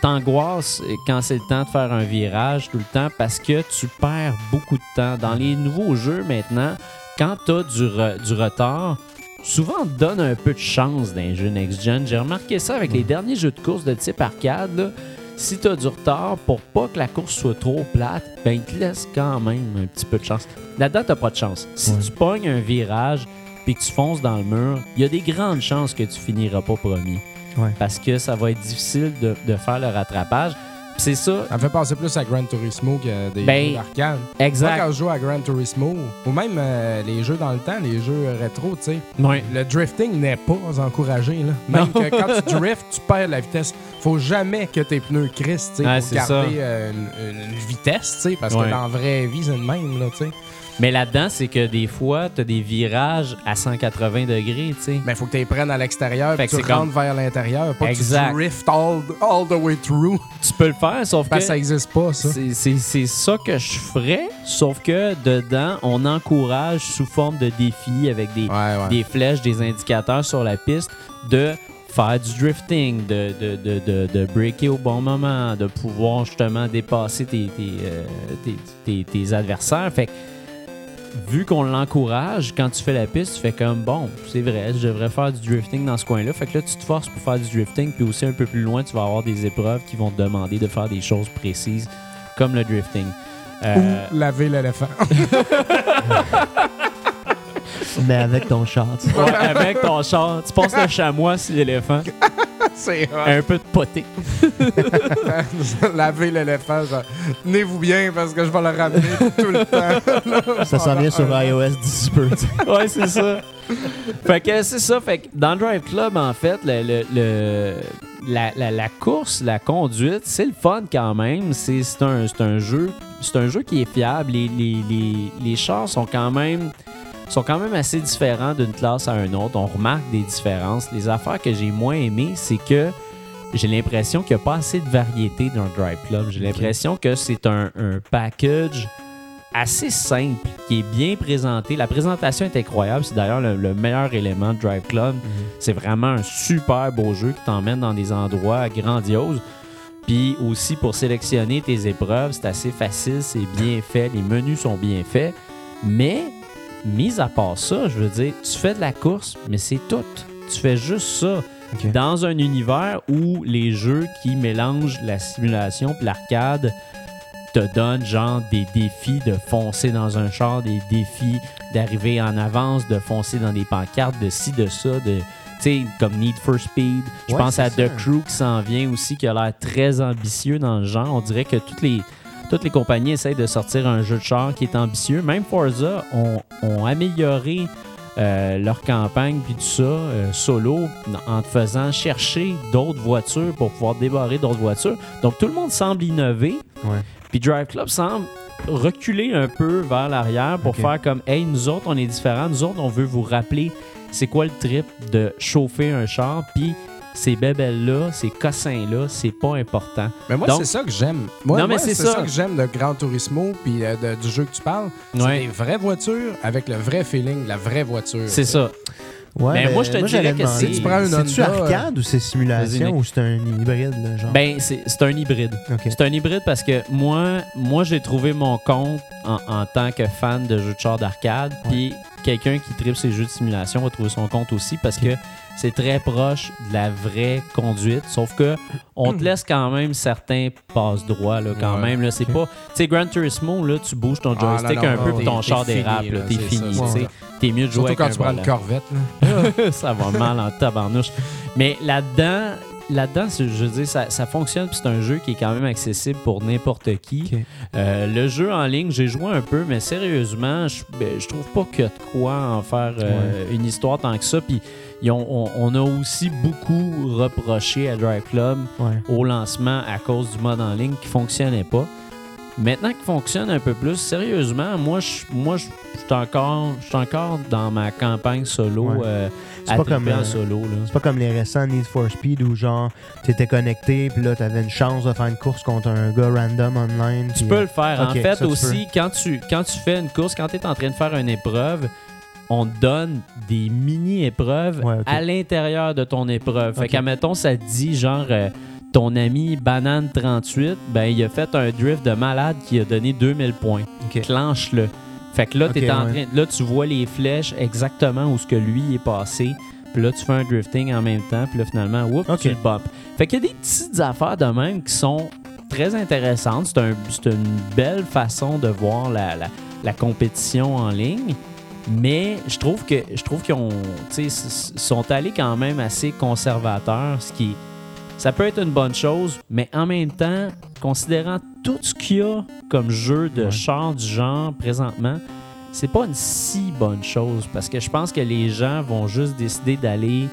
[0.00, 3.86] t'angoisses quand c'est le temps de faire un virage tout le temps parce que tu
[4.00, 5.16] perds beaucoup de temps.
[5.18, 6.74] Dans les nouveaux jeux maintenant,
[7.18, 8.96] quand t'as du, re- du retard,
[9.42, 12.06] souvent on te donne un peu de chance dans les jeux next-gen.
[12.06, 14.76] J'ai remarqué ça avec les derniers jeux de course de type arcade.
[14.76, 14.90] là.
[15.36, 18.62] Si tu as du retard, pour pas que la course soit trop plate, ben il
[18.62, 20.48] te laisse quand même un petit peu de chance.
[20.78, 21.68] Là-dedans, t'as pas de chance.
[21.76, 21.98] Si Ouais.
[22.04, 23.24] tu pognes un virage
[23.68, 26.18] puis que tu fonces dans le mur, il y a des grandes chances que tu
[26.18, 27.18] finiras pas premier.
[27.58, 27.68] Ouais.
[27.78, 30.52] Parce que ça va être difficile de, de faire le rattrapage.
[30.96, 34.18] C'est ça, Ça me fait penser plus à Gran Turismo que des Ben, jeux d'arcade.
[34.38, 34.78] Moi, exact.
[34.78, 38.00] quand je joue à Gran Turismo, ou même euh, les jeux dans le temps, les
[38.00, 41.34] jeux rétro, tu sais, le drifting n'est pas encouragé.
[41.34, 41.52] Là.
[41.68, 42.00] Même Non.
[42.00, 43.74] que quand tu drifts, tu perds la vitesse.
[44.00, 48.30] Faut jamais que tes pneus crissent tu sais, Ouais, pour garder euh, une, vitesse, tu
[48.30, 50.00] sais, parce que dans la vraie vie, c'est le même.
[50.00, 50.30] Là, tu sais.
[50.80, 55.00] Mais là-dedans, c'est que des fois, tu as des virages à 180 degrés, tu sais.
[55.04, 57.74] Mais faut que tu les prennes à l'extérieur puis que tu rentres vers l'intérieur.
[57.74, 58.26] Pas Exact.
[58.26, 60.18] que tu drifts all, all the way through.
[60.40, 62.28] Tu peux le faire, sauf que Parce que ça existe pas, ça.
[62.32, 68.32] c'est- ça que je ferais, sauf que dedans, on encourage sous forme de défi avec
[68.34, 68.48] des, Ouais,
[68.82, 68.88] ouais.
[68.90, 70.90] des flèches, des indicateurs sur la piste,
[71.30, 71.54] de
[71.88, 76.68] faire du drifting, de, de, de, de, de breaker au bon moment, de pouvoir justement
[76.68, 78.04] dépasser tes, tes, euh,
[78.44, 79.90] tes, tes- tes adversaires.
[79.92, 80.12] Fait que,
[81.28, 84.88] vu qu'on l'encourage, quand tu fais la piste, tu fais comme bon, c'est vrai, je
[84.88, 86.32] devrais faire du drifting dans ce coin-là.
[86.32, 88.62] Fait que là, tu te forces pour faire du drifting, puis aussi un peu plus
[88.62, 91.88] loin, tu vas avoir des épreuves qui vont te demander de faire des choses précises,
[92.36, 93.06] comme le drifting.
[93.64, 94.88] Euh, Ou laver l'éléphant.
[98.06, 102.02] Mais avec ton char, tu ouais, avec ton char, tu passes le chamois sur l'éléphant.
[102.80, 104.04] C'est un peu de poté.
[105.94, 107.02] Laver l'éléphant, genre,
[107.44, 109.02] tenez-vous bien parce que je vais le ramener
[109.36, 110.64] tout le temps.
[110.64, 112.28] Ça s'en vient sur iOS d'ici peu.
[112.70, 113.40] ouais, c'est ça.
[114.24, 115.00] fait que c'est ça.
[115.00, 117.74] Fait que dans Drive Club, en fait, le, le- le-
[118.28, 121.52] la, la- la course, la conduite, c'est le fun quand même.
[121.52, 122.90] C'est c'est un, c'est un jeu.
[123.20, 124.32] C'est un jeu qui est fiable.
[124.32, 126.70] Les, les, les, les chars sont quand même
[127.28, 129.56] sont quand même assez différents d'une classe à une autre.
[129.56, 130.90] On remarque des différences.
[130.92, 132.90] Les affaires que j'ai moins aimées, c'est que
[133.54, 136.30] j'ai l'impression qu'il n'y a pas assez de variété dans le Drive Club.
[136.30, 138.88] J'ai l'impression que c'est un, un package
[139.54, 141.74] assez simple, qui est bien présenté.
[141.74, 143.04] La présentation est incroyable.
[143.04, 145.14] C'est d'ailleurs le, le meilleur élément de Drive Club.
[145.58, 149.40] C'est vraiment un super beau jeu qui t'emmène dans des endroits grandioses.
[150.06, 154.76] Puis aussi pour sélectionner tes épreuves, c'est assez facile, c'est bien fait, les menus sont
[154.76, 155.34] bien faits.
[155.84, 156.24] Mais,
[156.88, 160.04] mis à part ça, je veux dire, tu fais de la course, mais c'est tout.
[160.52, 161.42] Tu fais juste ça.
[161.92, 166.72] Dans un univers où les jeux qui mélangent la simulation et l'arcade
[167.52, 171.38] te donnent genre des défis de foncer dans un char, des défis
[171.74, 175.18] d'arriver en avance, de foncer dans des pancartes, de ci, de ça, de
[175.98, 177.02] comme Need for Speed.
[177.28, 177.68] Je Ouais, pense à.
[177.68, 181.12] The Crew qui s'en vient aussi, qui a l'air très ambitieux dans le genre.
[181.12, 182.00] On dirait que toutes les,
[182.50, 185.22] toutes les compagnies essayent de sortir un jeu de char qui est ambitieux.
[185.22, 187.66] Même Forza ont, ont amélioré
[188.18, 190.88] euh, leur campagne puis tout ça euh, solo
[191.28, 194.96] en te faisant chercher d'autres voitures pour pouvoir débarrer d'autres voitures.
[195.22, 196.56] Donc tout le monde semble innover.
[196.84, 196.98] Ouais.
[197.30, 198.24] Puis Drive Club semble
[198.66, 202.48] reculer un peu vers l'arrière pour faire comme Hey, nous autres, on est différents.
[202.48, 203.70] Nous autres, on veut vous rappeler
[204.10, 206.42] c'est quoi le trip de chauffer un char.
[206.54, 206.74] Puis
[207.18, 210.10] ces bébelles-là, ces cossins-là, c'est pas important.
[210.30, 211.26] Mais moi, Donc- c'est ça que j'aime.
[211.44, 212.12] Moi, Non, mais moi, c'est c'est ça.
[212.14, 212.22] ça.
[212.22, 214.90] que j'aime de Gran Turismo puis euh, de- du jeu que tu parles.
[215.14, 215.20] Ouais.
[215.20, 218.22] C'est des vraies voitures avec le vrai feeling de la vraie voiture.
[218.28, 218.70] C'est ça.
[219.38, 222.02] Ouais, Ben, moi, je te dirais que c'est- Tu prends une C'est-tu Honda, arcade ou
[222.02, 224.32] c'est simulation ou c'est un hybride, là, genre?
[224.32, 225.54] Ben, c'est c'est un hybride.
[225.84, 230.06] C'est un hybride parce que moi, moi j'ai trouvé mon compte en, en tant que
[230.06, 231.52] fan de jeux de char d'arcade.
[231.68, 235.10] Puis quelqu'un qui tripe ses jeux de simulation va trouver son compte aussi parce que
[235.60, 238.04] c'est très proche de la vraie conduite.
[238.08, 238.56] Sauf que
[238.96, 241.82] on te laisse quand même certains passe droits là, quand Ouais.
[241.82, 242.02] même.
[242.02, 242.46] Là, c'est pas.
[242.46, 245.64] Tu sais, Gran Turismo, là, tu bouges ton Ah, joystick un peu puis ton char
[245.64, 246.04] dérape.
[246.28, 246.76] T'es fini.
[246.94, 247.06] tu.
[247.40, 248.44] T'es mieux de jouer Surtout avec quand un tu prends le volant.
[248.44, 249.72] Corvette.
[249.74, 251.10] ça va mal en tabarnouche.
[251.56, 252.54] Mais là-dedans,
[252.90, 254.66] là-dedans, je veux dire, ça, ça fonctionne.
[254.68, 257.30] puis C'est un jeu qui est quand même accessible pour n'importe qui.
[257.76, 261.46] Euh, le jeu en ligne, j'ai joué un peu, mais sérieusement, je, ben, je trouve
[261.54, 264.40] pas qu'il y a de quoi en faire euh, une histoire tant que ça.
[264.40, 264.60] Puis
[265.02, 268.98] ils ont- on, on a aussi beaucoup reproché à Drive Club Ouais.
[269.08, 271.86] au lancement à cause du mode en ligne qui fonctionnait pas.
[272.60, 275.70] Maintenant qu'il fonctionne un peu plus, sérieusement, moi, je moi, suis
[276.10, 278.82] encore, encore dans ma campagne solo.
[278.86, 278.96] Ouais.
[279.04, 279.28] euh,
[279.68, 280.62] à pas comme, euh, solo.
[280.86, 282.90] C'est pas comme les récents Need for Speed où genre
[283.22, 286.76] t'étais connecté puis là t'avais une chance de faire une course contre un gars random
[286.78, 287.30] online.
[287.36, 288.08] Tu peux euh, le faire.
[288.10, 290.88] en fait, aussi, quand tu, quand tu fais une course, quand tu es en train
[290.88, 291.86] de faire une épreuve,
[292.50, 296.74] on te donne des mini-épreuves Ouais, à l'intérieur de ton épreuve.
[296.74, 296.88] Fait Ok.
[296.88, 298.26] qu'admettons, ça te dit genre.
[298.30, 298.48] euh,
[298.90, 303.52] ton ami Banane38, ben, il a fait un drift de malade qui a donné 2000
[303.52, 303.82] points.
[304.06, 304.22] Ok.
[304.22, 304.88] Clenche-le.
[305.34, 306.24] Fait que là, Ok, t'es en ouais.
[306.24, 309.52] train, là, tu vois les flèches exactement où ce que lui est passé.
[309.92, 311.44] Puis là, tu fais un drifting en même temps.
[311.50, 312.40] Puis là, finalement, whoop, Ok.
[312.40, 312.82] tu le bump.
[313.18, 315.28] Fait qu'il y a des petites affaires de même qui sont
[315.68, 316.66] très intéressantes.
[316.68, 317.44] C'est un- c'est une
[317.76, 319.48] belle façon de voir la, la-
[319.84, 321.34] la compétition en ligne.
[321.90, 323.70] Mais je trouve que je trouve qu'ils ont,
[324.30, 327.54] sont allés quand même assez conservateurs, ce qui
[328.18, 330.48] ça peut être une bonne chose, mais en même temps,
[330.80, 333.50] considérant tout ce qu'il y a comme jeu de Ouais.
[333.50, 335.18] char du genre présentement,
[335.70, 339.36] c'est pas une si bonne chose parce que je pense que les gens vont juste
[339.36, 340.26] décider d'aller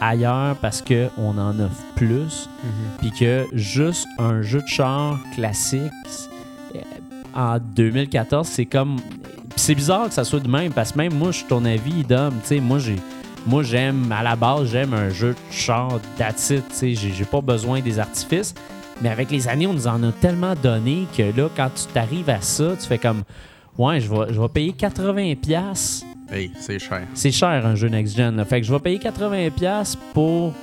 [0.00, 2.70] ailleurs parce que on en offre plus, Mhm.
[2.98, 5.92] puis que juste un jeu de char classique
[6.74, 6.78] euh,
[7.34, 8.96] en 2014, c'est comme
[9.56, 12.04] c'est bizarre que ça soit de même parce que même moi, je suis ton avis,
[12.04, 12.96] Dom, tu sais, moi j'ai
[13.46, 16.00] moi j'aime à la base, j'aime un jeu de char
[16.36, 16.62] sais,
[16.94, 18.54] j'ai pas besoin des artifices.
[19.02, 22.30] Mais avec les années, on nous en a tellement donné que là, quand tu t'arrives
[22.30, 23.22] à ça, tu fais comme
[23.78, 25.36] Ouais, je vais, je vais payer 80$.
[25.36, 27.02] pièces Hey, c'est cher.
[27.14, 28.42] C'est cher un jeu next-gen.
[28.46, 30.54] Fait que je vais payer 80$ piastres pour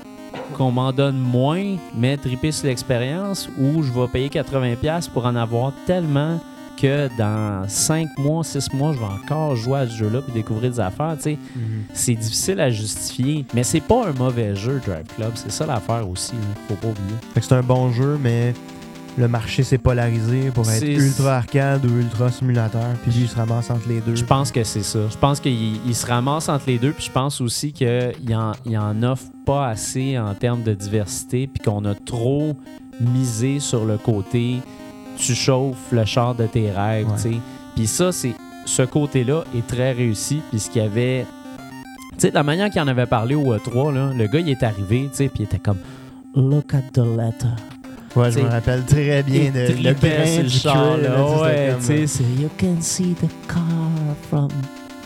[0.57, 5.26] qu'on m'en donne moins, mais triper sur l'expérience, ou je vais payer 80$ piastres pour
[5.26, 6.40] en avoir tellement
[6.80, 10.72] que dans 5 mois, 6 mois, je vais encore jouer à ce jeu-là puis découvrir
[10.72, 11.16] des affaires.
[11.26, 11.38] Mhm.
[11.94, 15.32] C'est difficile à justifier, mais c'est pas un mauvais jeu, Drive Club.
[15.36, 16.62] C'est ça l'affaire aussi, là.
[16.68, 17.16] faut pas oublier.
[17.41, 18.54] C'est un bon jeu, mais
[19.18, 23.36] le marché s'est polarisé pour être ultra arcade ou ultra simulateur, puis lui, il se
[23.36, 24.16] ramasse entre les deux.
[24.16, 25.00] Je pense que c'est ça.
[25.10, 28.54] Je pense qu'il il se ramasse entre les deux, puis je pense aussi qu'il en,
[28.66, 32.56] il en offre pas assez en termes de diversité, puis qu'on a trop
[33.00, 34.58] misé sur le côté
[35.18, 37.15] tu chauffes le char de tes rêves, Ouais.
[37.15, 37.38] tu sais.
[37.76, 38.34] Puis ça, c'est
[38.65, 41.26] ce côté-là est très réussi, puis ce qu'il y avait.
[42.14, 44.64] Tu sais, la manière qu'il en avait parlé au E3, là, le gars, il est
[44.64, 45.80] arrivé, tu sais, puis il était comme
[46.35, 47.48] Look at the letter.
[48.15, 51.41] Ouais, je me rappelle très bien de le grain du char, là.
[51.41, 53.64] Ouais, tu sais, c'est You can see the car
[54.30, 54.49] from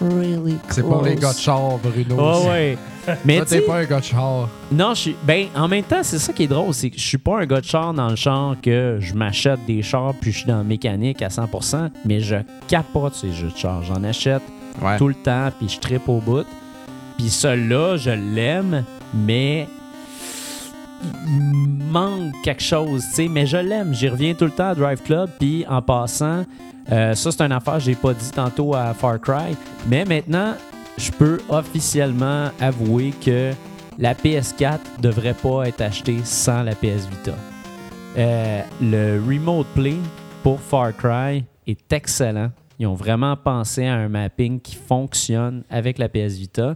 [0.02, 0.62] really close.
[0.70, 2.16] C'est pour les gars de char, Bruno.
[2.16, 2.78] Ouais, ouais.
[3.26, 4.50] Mais Toi, t'es pas un gars de char.
[4.72, 5.16] non, je suis.
[5.24, 7.46] Ben, en même temps, c'est ça qui est drôle, c'est que je suis pas un
[7.46, 10.58] gars de char dans le char que je m'achète des chars puis je suis dans
[10.58, 12.36] la mécanique à 100%, mais je
[12.68, 13.82] capote ces jeux de char.
[13.84, 14.42] J'en achète
[14.82, 14.98] Ouais.
[14.98, 16.46] tout le temps puis je tripe au bout.
[17.18, 18.84] Puis celui-là, je l'aime,
[19.14, 19.68] mais
[21.04, 23.30] il manque quelque chose, tu.
[23.30, 23.94] Mais je l'aime.
[23.94, 25.30] J'y reviens tout le temps à Drive Club.
[25.40, 26.46] Puis en passant,
[26.92, 29.56] euh, ça, c'est une affaire que j'ai pas dit tantôt à Far Cry.
[29.88, 30.54] Mais maintenant,
[30.98, 33.52] je peux officiellement avouer que
[34.00, 37.36] la PS4 devrait pas être achetée sans la PS Vita.
[38.18, 39.98] Euh, le Remote Play
[40.44, 42.52] pour Far Cry est excellent.
[42.80, 46.76] Ils ont vraiment pensé à un mapping qui fonctionne avec la PS Vita.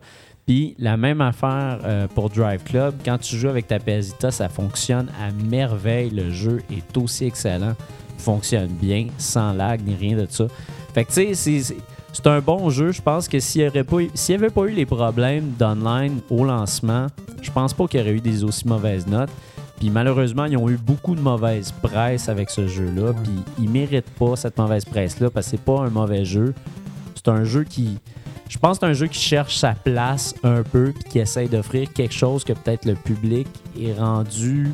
[0.51, 2.95] Puis la même affaire euh, pour Drive Club.
[3.05, 6.09] Quand tu joues avec ta PS Vita, ça fonctionne à merveille.
[6.09, 7.71] Le jeu est aussi excellent.
[8.17, 10.47] Il fonctionne bien, sans lag ni rien de ça.
[10.93, 12.91] Fait que tu sais, c'est- un bon jeu.
[12.91, 15.51] Je pense que s'il n'y avait, pas eu- s'il y avait pas eu les problèmes
[15.57, 17.07] d'online au lancement,
[17.41, 19.29] je pense pas qu'il y aurait eu des aussi mauvaises notes.
[19.79, 23.13] Puis malheureusement, ils ont eu beaucoup de mauvaise presse avec ce jeu-là.
[23.23, 26.53] Puis ils méritent pas cette mauvaise presse-là parce que c'est pas un mauvais jeu.
[27.15, 27.99] C'est un jeu qui.
[28.51, 31.47] Je pense que c'est un jeu qui cherche sa place un peu puis qui essaye
[31.47, 33.47] d'offrir quelque chose que peut-être le public
[33.79, 34.73] est rendu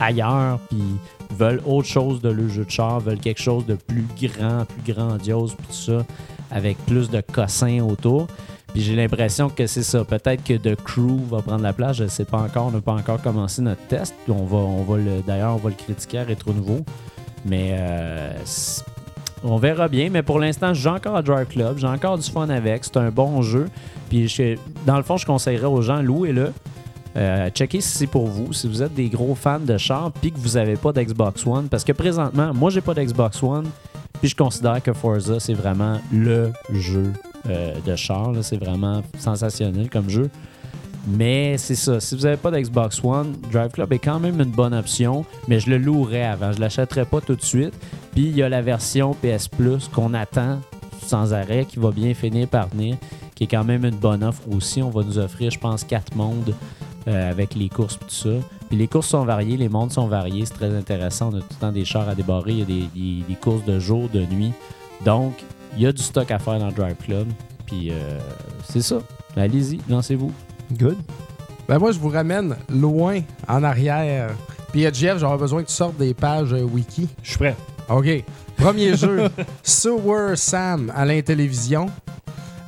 [0.00, 0.82] ailleurs puis
[1.30, 4.92] veulent autre chose de le jeu de char, veulent quelque chose de plus grand, plus
[4.92, 6.04] grandiose puis tout ça
[6.50, 8.26] avec plus de cossins autour.
[8.72, 10.04] Puis j'ai l'impression que c'est ça.
[10.04, 11.98] Peut-être que The Crew va prendre la place.
[11.98, 12.66] Je ne sais pas encore.
[12.66, 14.14] On n'a pas encore commencé notre test.
[14.28, 16.84] On va, on va le, d'ailleurs, on va le critiquer à Rétro Nouveau.
[17.44, 18.32] Mais euh,
[19.44, 20.08] on verra bien.
[20.10, 21.78] Mais pour l'instant, j'ai encore Drive Club.
[21.78, 22.84] J'ai encore du fun avec.
[22.84, 23.68] C'est un bon jeu.
[24.08, 24.30] Puis
[24.86, 26.52] dans le fond, je conseillerais aux gens, louez-le.
[27.16, 28.52] Euh, checkez si c'est pour vous.
[28.52, 31.68] Si vous êtes des gros fans de char puis que vous n'avez pas d'Xbox One.
[31.68, 33.68] Parce que présentement, moi, j'ai pas d'Xbox One.
[34.20, 37.12] Puis je considère que Forza, c'est vraiment le jeu
[37.48, 38.32] euh, de char.
[38.42, 40.30] C'est vraiment sensationnel comme jeu.
[41.06, 42.00] Mais c'est ça.
[42.00, 45.24] Si vous n'avez pas d'Xbox One, Drive Club est quand même une bonne option.
[45.46, 46.52] Mais je le louerais avant.
[46.52, 47.74] Je l'achèterais pas tout de suite.
[48.12, 50.60] Puis il y a la version PS Plus qu'on attend
[51.00, 52.96] sans arrêt, qui va bien finir par venir,
[53.34, 54.82] qui est quand même une bonne offre aussi.
[54.82, 56.54] On va nous offrir, je pense, quatre mondes
[57.06, 58.46] euh, avec les courses et tout ça.
[58.68, 61.30] Puis les courses sont variées, les mondes sont variés, c'est très intéressant.
[61.32, 63.78] On a tout le temps des chars à débarrer, il y a des, courses de
[63.78, 64.52] jour, de nuit.
[65.04, 65.34] Donc,
[65.76, 67.28] il y a du stock à faire dans Drive Club.
[67.66, 68.18] Puis euh,
[68.64, 68.98] c'est ça.
[69.36, 70.32] Allez-y, lancez-vous.
[70.72, 70.96] Good.
[71.68, 74.30] Ben moi, je vous ramène loin en arrière.
[74.72, 77.08] Puis euh, Jeff, j'aurais besoin que tu sortes des pages euh, wiki.
[77.22, 77.56] Je suis prêt.
[77.88, 78.24] OK.
[78.56, 79.28] Premier jeu,
[79.62, 81.86] Sewer Sam à l'Intellivision.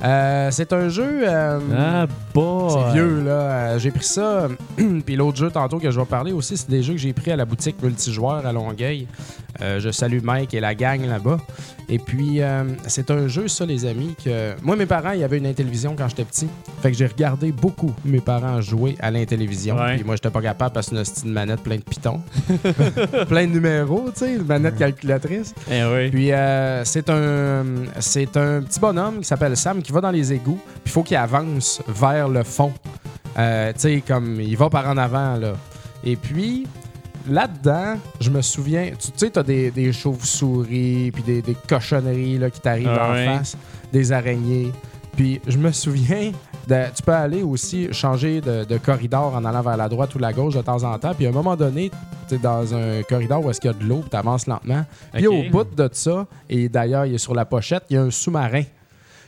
[0.01, 1.21] Euh, c'est un jeu.
[1.27, 2.71] euh, Ah, boy!
[2.71, 3.31] c'est vieux, là.
[3.31, 4.47] Euh, j'ai pris ça.
[5.05, 7.31] Puis l'autre jeu, tantôt, que je vais parler aussi, c'est des jeux que j'ai pris
[7.31, 9.07] à la boutique multijoueur à Longueuil.
[9.61, 11.39] Euh, je salue Mike et la gang là-bas.
[11.89, 14.53] Et puis, euh, c'est un jeu, ça, les amis, que...
[14.61, 16.47] Moi, mes parents, il y avait une Intellivision quand j'étais petit.
[16.81, 19.75] Fait que j'ai regardé beaucoup mes parents jouer à l'Intellivision.
[19.75, 19.95] Ouais.
[19.95, 22.21] Puis moi, j'étais pas capable parce que une manette pleine de pitons.
[23.27, 25.53] plein de numéros, tu sais, une manette calculatrice.
[25.69, 26.09] Eh oui.
[26.09, 27.63] Puis euh, c'est un
[27.99, 30.59] c'est un petit bonhomme qui s'appelle Sam qui va dans les égouts.
[30.83, 32.71] Puis il faut qu'il avance vers le fond.
[33.37, 35.53] Euh, tu sais comme il va par en avant là.
[36.03, 36.67] Et puis
[37.29, 42.49] là-dedans, je me souviens, tu sais t'as des, des chauves-souris puis des, des cochonneries là,
[42.49, 43.57] qui t'arrivent Ah en face,
[43.91, 44.71] des araignées.
[45.15, 46.31] Puis je me souviens
[46.67, 50.19] de- tu peux aller aussi changer de, de corridor en allant vers la droite ou
[50.19, 51.13] la gauche de temps en temps.
[51.13, 51.91] Puis à un moment donné,
[52.27, 54.85] tu es dans un corridor où est-ce qu'il y a de l'eau, tu avances lentement.
[55.13, 58.03] Puis au bout de ça, et d'ailleurs, il est sur la pochette, il y a
[58.03, 58.63] un sous-marin.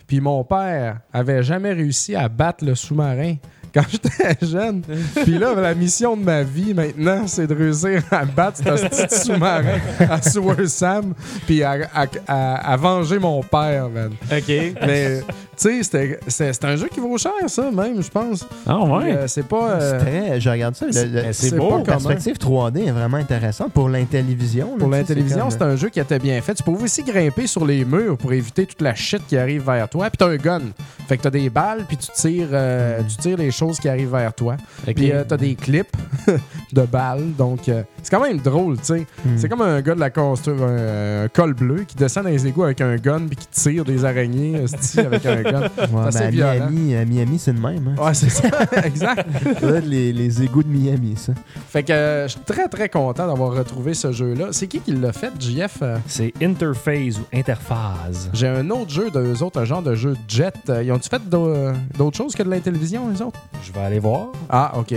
[0.08, 3.36] Puis mon père avait jamais réussi à battre le sous-marin
[3.74, 4.82] quand j'étais jeune.
[5.24, 9.16] Puis là, la mission de ma vie maintenant, c'est de réussir à battre ce petit
[9.26, 11.14] sous-marin à Sewer Sam,
[11.46, 14.12] puis à, à- à- à venger mon père, man.
[14.32, 14.48] OK.
[14.86, 15.22] Mais,
[15.62, 18.46] tu sais, c'était- c'est un jeu qui vaut cher, ça, même, je pense.
[18.66, 19.14] Ah ouais.
[19.14, 19.72] euh, c'est pas.
[19.72, 20.86] euh, C'est très- je regarde ça.
[20.92, 21.70] c'est- beau.
[21.70, 21.98] pas La commun.
[21.98, 24.78] perspective 3D est vraiment intéressante pour l'intellivision.
[24.80, 26.56] Pour l'intellivision, c'est un jeu qui était bien fait.
[26.56, 29.88] Tu pouvais aussi grimper sur les murs pour éviter toute la shit qui arrive vers
[29.90, 30.10] toi.
[30.10, 30.62] Puis t'as un gun.
[31.08, 34.12] Fait que t'as des balles, puis tu tires, euh, tu tires les choses qui arrivent
[34.12, 34.56] vers toi.
[34.96, 35.96] Puis euh, t'as des clips
[36.74, 37.34] de balles.
[37.38, 39.06] Donc euh, c'est quand même drôle, tu sais.
[39.26, 39.38] Hmm.
[39.38, 42.48] C'est comme un gars de la construire un, un col bleu qui descend dans les
[42.48, 44.56] égouts avec un gun puis qui tire des araignées
[44.98, 45.51] avec un gun.
[45.60, 46.70] Ouais, c'est ben, à violent.
[46.72, 47.96] Miami, à Miami c'est le même.
[47.98, 48.04] Hein.
[48.04, 48.48] Ouais, c'est ça,
[48.86, 49.28] exact.
[49.60, 51.34] Ça doit être les, les égouts de Miami, ça.
[51.70, 54.48] Fait que euh, je suis très très content d'avoir retrouvé ce jeu-là.
[54.52, 58.30] C'est qui qui l'a fait, JF Euh, C'est Interphase ou Interphase.
[58.34, 60.54] J'ai un autre jeu d'eux autres, un genre de jeu jet.
[60.70, 61.54] Euh, Ils ont-tu fait d'au-
[61.98, 63.40] d'autres choses que de la télévision, les autres?
[63.64, 64.28] Je vais aller voir.
[64.50, 64.94] Ah, OK.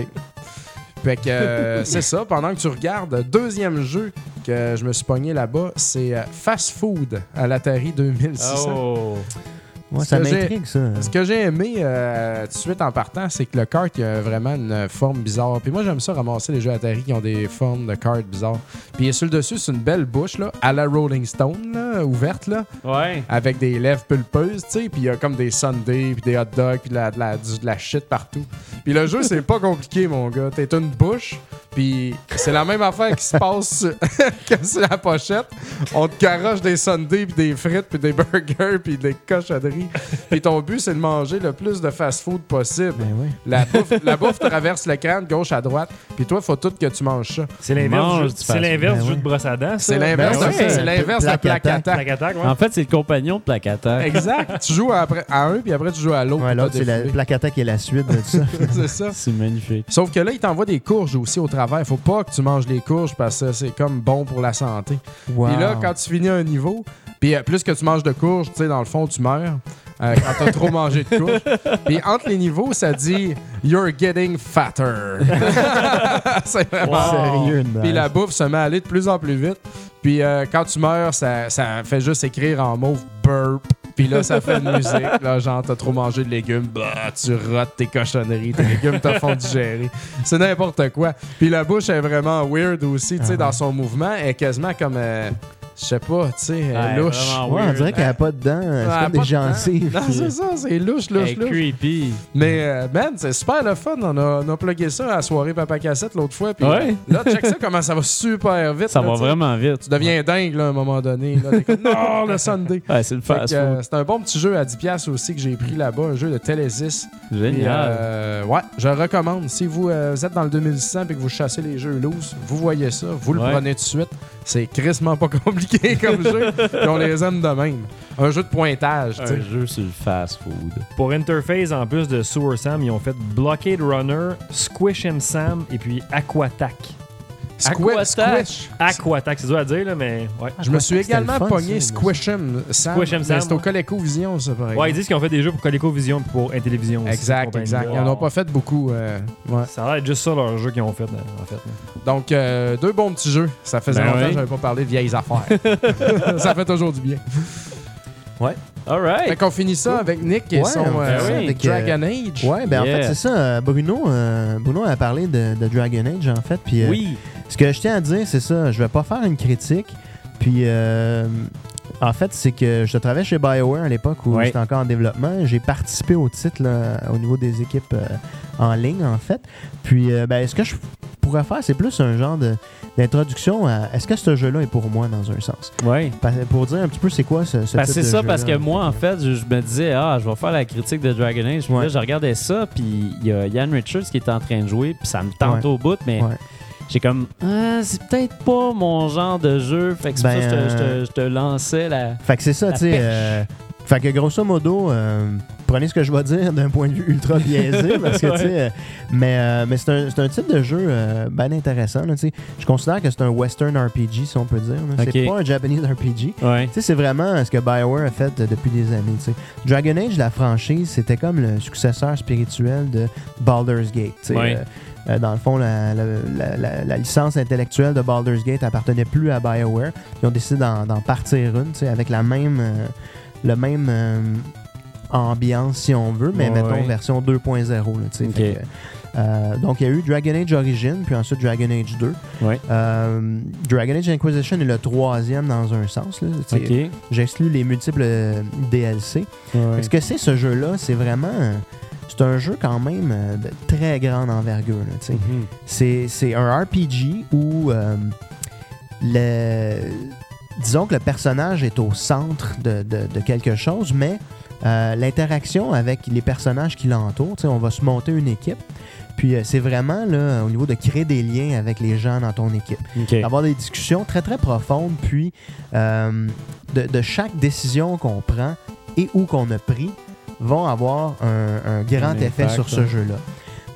[1.04, 4.10] Fait que euh, c'est ça, pendant que tu regardes, deuxième jeu
[4.46, 8.74] que je me suis pogné là-bas, c'est euh, Fast Food à l'Atari 2600.
[8.74, 9.16] Oh.
[9.98, 10.80] Ouais, ça que j'ai- m'intrigue, ça.
[11.00, 14.04] Ce que j'ai aimé euh, tout de suite en partant, c'est que le kart il
[14.04, 15.60] a vraiment une forme bizarre.
[15.62, 18.58] Puis moi, j'aime ça ramasser les jeux Atari qui ont des formes de kart bizarres.
[18.96, 22.46] Puis sur le dessus, c'est une belle bouche, là, à la Rolling Stone, là, ouverte,
[22.46, 23.22] là, Ouais.
[23.28, 24.88] avec des lèvres pulpeuses, tu sais.
[24.88, 27.18] Puis il y a comme des sundaes, puis des hot dogs, puis de la, de,
[27.18, 28.44] la, de la shit partout.
[28.84, 30.50] Puis le jeu, c'est pas compliqué, mon gars.
[30.54, 31.38] T'es une bouche,
[31.70, 33.86] puis c'est la même affaire qui se passe
[34.48, 35.46] que sur la pochette.
[35.94, 39.83] On te garoche des sundaes, puis des frites, puis des burgers, puis des cochonneries.
[40.30, 42.94] Puis ton but, c'est de manger le plus de fast-food possible.
[42.98, 43.28] Ben oui.
[43.46, 46.86] La bouffe, la bouffe traverse l'écran de gauche à droite, puis toi, faut tout que
[46.86, 47.46] tu manges ça.
[47.60, 49.16] C'est l'inverse du, l'inverse Ben du jeu ouais.
[49.18, 49.76] de brosse à dents.
[49.78, 50.68] C'est l'inverse Ben de- ouais.
[50.70, 52.46] c'est l'inverse de la Plaque attaque, ouais.
[52.46, 53.66] En fait, c'est le compagnon de Plaque.
[54.04, 54.60] Exact.
[54.62, 56.44] tu joues après, à un, puis après, tu joues à l'autre.
[56.44, 58.38] Ouais, l'autre, c'est la plaque attaque et la suite de ça.
[58.72, 59.08] c'est ça.
[59.12, 59.86] C'est magnifique.
[59.88, 61.84] Sauf que là, il t'envoie des courges aussi au travers.
[61.86, 64.98] Faut pas que tu manges les courges parce que c'est comme bon pour la santé.
[65.34, 65.48] Wow.
[65.48, 66.84] Puis là, quand tu finis un niveau,
[67.24, 69.56] puis euh, plus que tu manges de courges, tu sais, dans le fond, tu meurs.
[70.02, 71.40] euh, quand t'as trop mangé de courges.
[71.86, 73.32] Puis entre les niveaux, ça dit
[73.64, 75.24] You're getting fatter.
[76.44, 77.10] c'est vraiment.
[77.10, 79.56] Sérieux, Puis la bouffe se met à aller de plus en plus vite.
[80.02, 83.62] Puis euh, quand tu meurs, ça, ça fait juste écrire en mauve burp.
[83.96, 85.22] Puis là, ça fait une musique.
[85.22, 86.66] Là, genre, t'as trop mangé de légumes.
[86.74, 88.52] Bah, tu rotes tes cochonneries.
[88.52, 89.88] Tes légumes te font digérer.
[90.24, 91.14] C'est n'importe quoi.
[91.38, 94.12] Puis la bouche est vraiment weird aussi, tu sais, Ah dans son mouvement.
[94.12, 95.30] Elle est quasiment comme, euh,
[95.76, 97.36] je sais pas, tu sais, euh, Ouais, louche.
[97.50, 98.60] Ouais, on dirait qu'elle a pas de dents.
[98.62, 99.94] C'est comme des de gencives.
[99.94, 101.50] Non, c'est ça, c'est louche, louche, Hey, louche.
[101.50, 102.12] creepy.
[102.34, 103.96] Mais, euh, man, c'est super le fun.
[104.02, 106.54] On a, on a plugué ça à la soirée Papa Cassette l'autre fois.
[106.54, 106.94] Puis Ouais.
[107.08, 108.88] là, check ça, comment ça va super vite.
[108.90, 109.80] Ça là, va vraiment vite.
[109.80, 111.36] Tu deviens dingue, là, à un moment donné.
[111.36, 112.82] Là, T'es comme, non, le Sunday.
[112.88, 115.56] Ouais, c'est le fast euh, c'est un bon petit jeu à 10$ aussi que j'ai
[115.56, 117.06] pris là-bas, un jeu de Telesis.
[117.30, 117.96] Puis, Génial.
[117.98, 119.48] euh, ouais, je le recommande.
[119.48, 122.36] Si vous, euh, vous êtes dans le 2600 et que vous chassez les jeux loose,
[122.46, 123.50] vous voyez ça, vous le Ouais.
[123.52, 124.08] prenez tout de suite.
[124.46, 125.63] C'est crissement pas compliqué
[126.00, 126.52] comme jeu.
[126.52, 127.84] Puis on les aime de même.
[128.18, 129.20] Un jeu de pointage.
[129.20, 130.72] Un jeu sur le fast food.
[130.96, 135.64] Pour Interface, en plus de Sewer Sam, ils ont fait Blockade Runner, Squish and Sam
[135.72, 136.74] et puis Aquatac.
[137.56, 138.70] Squish, squish.
[138.78, 140.50] Aquatac, c'est dur à dire, là, mais ouais.
[140.60, 142.96] Je me suis également fun, pogné Squish'em Sam.
[142.96, 143.58] Squish'em Sam, C'est au.
[143.58, 146.52] ColecoVision, ça, par Ouais, ils disent qu'ils ont fait des jeux pour ColecoVision et pour
[146.52, 147.88] Intellivision Exact, exact.
[147.92, 148.90] Ils en ont pas fait beaucoup.
[148.90, 149.18] euh,
[149.48, 149.62] ouais.
[149.68, 151.56] Ça a l'air juste ça leur jeu qu'ils ont fait, euh, en fait.
[152.04, 153.48] Donc, euh, deux bons petits jeux.
[153.62, 154.32] Ça faisait Ben longtemps que oui.
[154.34, 156.38] j'avais pas parlé de vieilles affaires.
[156.38, 157.16] ça fait toujours du bien.
[158.86, 159.28] All right.
[159.28, 162.44] Fait qu'on finit ça avec Nick et Ouais, son on fait euh, avec, Dragon Age.
[162.44, 162.98] Ouais, ben Yeah.
[162.98, 163.34] en fait, c'est ça.
[163.36, 166.60] euh, Bruno, euh, Bruno a parlé de, de Dragon Age, en fait.
[166.64, 167.16] Puis, euh, Oui.
[167.48, 168.70] Ce que je tiens à dire, c'est ça.
[168.72, 169.86] Je vais pas faire une critique.
[170.38, 171.26] Puis, euh,
[172.02, 174.46] en fait, c'est que je travaillais chez BioWare à l'époque où Ouais.
[174.46, 175.46] j'étais encore en développement.
[175.46, 178.04] J'ai participé au titre là, au niveau des équipes euh,
[178.58, 179.40] en ligne, en fait.
[179.82, 180.74] Puis, euh, ben, ce que je
[181.22, 182.56] pourrais faire, c'est plus un genre de-
[182.96, 185.72] d'introduction à est-ce que ce jeu-là est pour moi dans un sens?
[186.20, 188.44] Pa- Pour dire un petit peu c'est quoi ce, ce type que c'est ça, parce
[188.44, 191.12] que moi, en fait, je, je me disais, ah, je vais faire la critique de
[191.12, 191.64] Dragon Age.
[191.64, 191.82] Puis Ouais.
[191.84, 192.84] là, je regardais ça, puis
[193.20, 195.64] il y a Ian Richards qui est en train de jouer, puis ça me tente
[195.64, 195.66] Ouais.
[195.70, 196.36] au bout, mais Ouais.
[196.88, 199.94] j'ai comme, ah, c'est peut-être pas mon genre de jeu.
[199.94, 202.14] Fait que c'est Ben, ça je te- je te, euh, je te lançais la.
[202.16, 202.92] Fait que c'est ça, tu sais.
[203.00, 203.44] euh,
[203.86, 205.30] fait que grosso modo, euh,
[205.66, 208.38] prenez ce que je vais dire d'un point de vue ultra biaisé, parce que, tu
[208.38, 208.68] sais, euh,
[209.12, 212.32] mais, euh, mais c'est un, un type de jeu euh, ben intéressant, là, tu sais.
[212.58, 214.76] Je considère que c'est un Western RPG, si on peut dire.
[215.12, 216.34] C'est pas un Japanese RPG.
[216.42, 216.66] Ouais.
[216.68, 219.34] Tu sais, c'est vraiment ce que BioWare a fait euh, depuis des années, tu sais.
[219.66, 223.06] Dragon Age, la franchise, c'était comme le successeur spirituel de
[223.40, 224.14] Baldur's Gate.
[224.30, 224.58] Ouais.
[225.10, 229.30] Euh, dans le fond, la, la- la- la- licence intellectuelle de Baldur's Gate appartenait plus
[229.30, 229.90] à BioWare.
[230.22, 232.58] Ils ont décidé d'en partir une, tu sais, avec la même,
[233.44, 234.20] le même, euh,
[235.10, 236.86] ambiance, si on veut, mais Ouais, mettons ouais.
[236.86, 237.68] version 2.0.
[237.68, 238.24] là, tu sais.
[238.26, 238.34] Ok.
[238.34, 238.58] Fait que,
[239.16, 242.12] euh, donc, il y a eu Dragon Age Origin, puis ensuite Dragon Age 2.
[242.42, 242.60] Ouais.
[242.68, 243.38] Euh,
[243.68, 246.20] Dragon Age Inquisition est le troisième dans un sens.
[246.20, 246.86] là, tu sais.
[246.86, 246.90] Ok.
[247.12, 248.04] J'exclus les multiples
[248.72, 249.24] DLC.
[249.52, 251.52] Ce que c'est ce jeu-là, c'est vraiment.
[252.08, 254.76] C'est un jeu quand même de très grande envergure.
[255.08, 255.46] Mhm.
[255.64, 257.96] C'est c'est un RPG où euh,
[259.02, 259.78] le,
[260.62, 264.18] disons que le personnage est au centre de, de- de quelque chose, mais
[264.64, 268.58] euh, l'interaction avec les personnages qui l'entourent, tu sais, on va se monter une équipe.
[269.16, 272.32] Puis euh, c'est vraiment là, au niveau de créer des liens avec les gens dans
[272.32, 272.78] ton équipe.
[272.98, 273.20] Ok.
[273.20, 275.32] D'avoir des discussions très très profondes, puis
[275.74, 276.28] euh,
[276.74, 278.56] de, de chaque décision qu'on prend
[278.96, 279.90] et où qu'on a pris
[280.40, 282.88] vont avoir un, un grand Un effet impact, sur ce ouais.
[282.88, 283.14] jeu-là.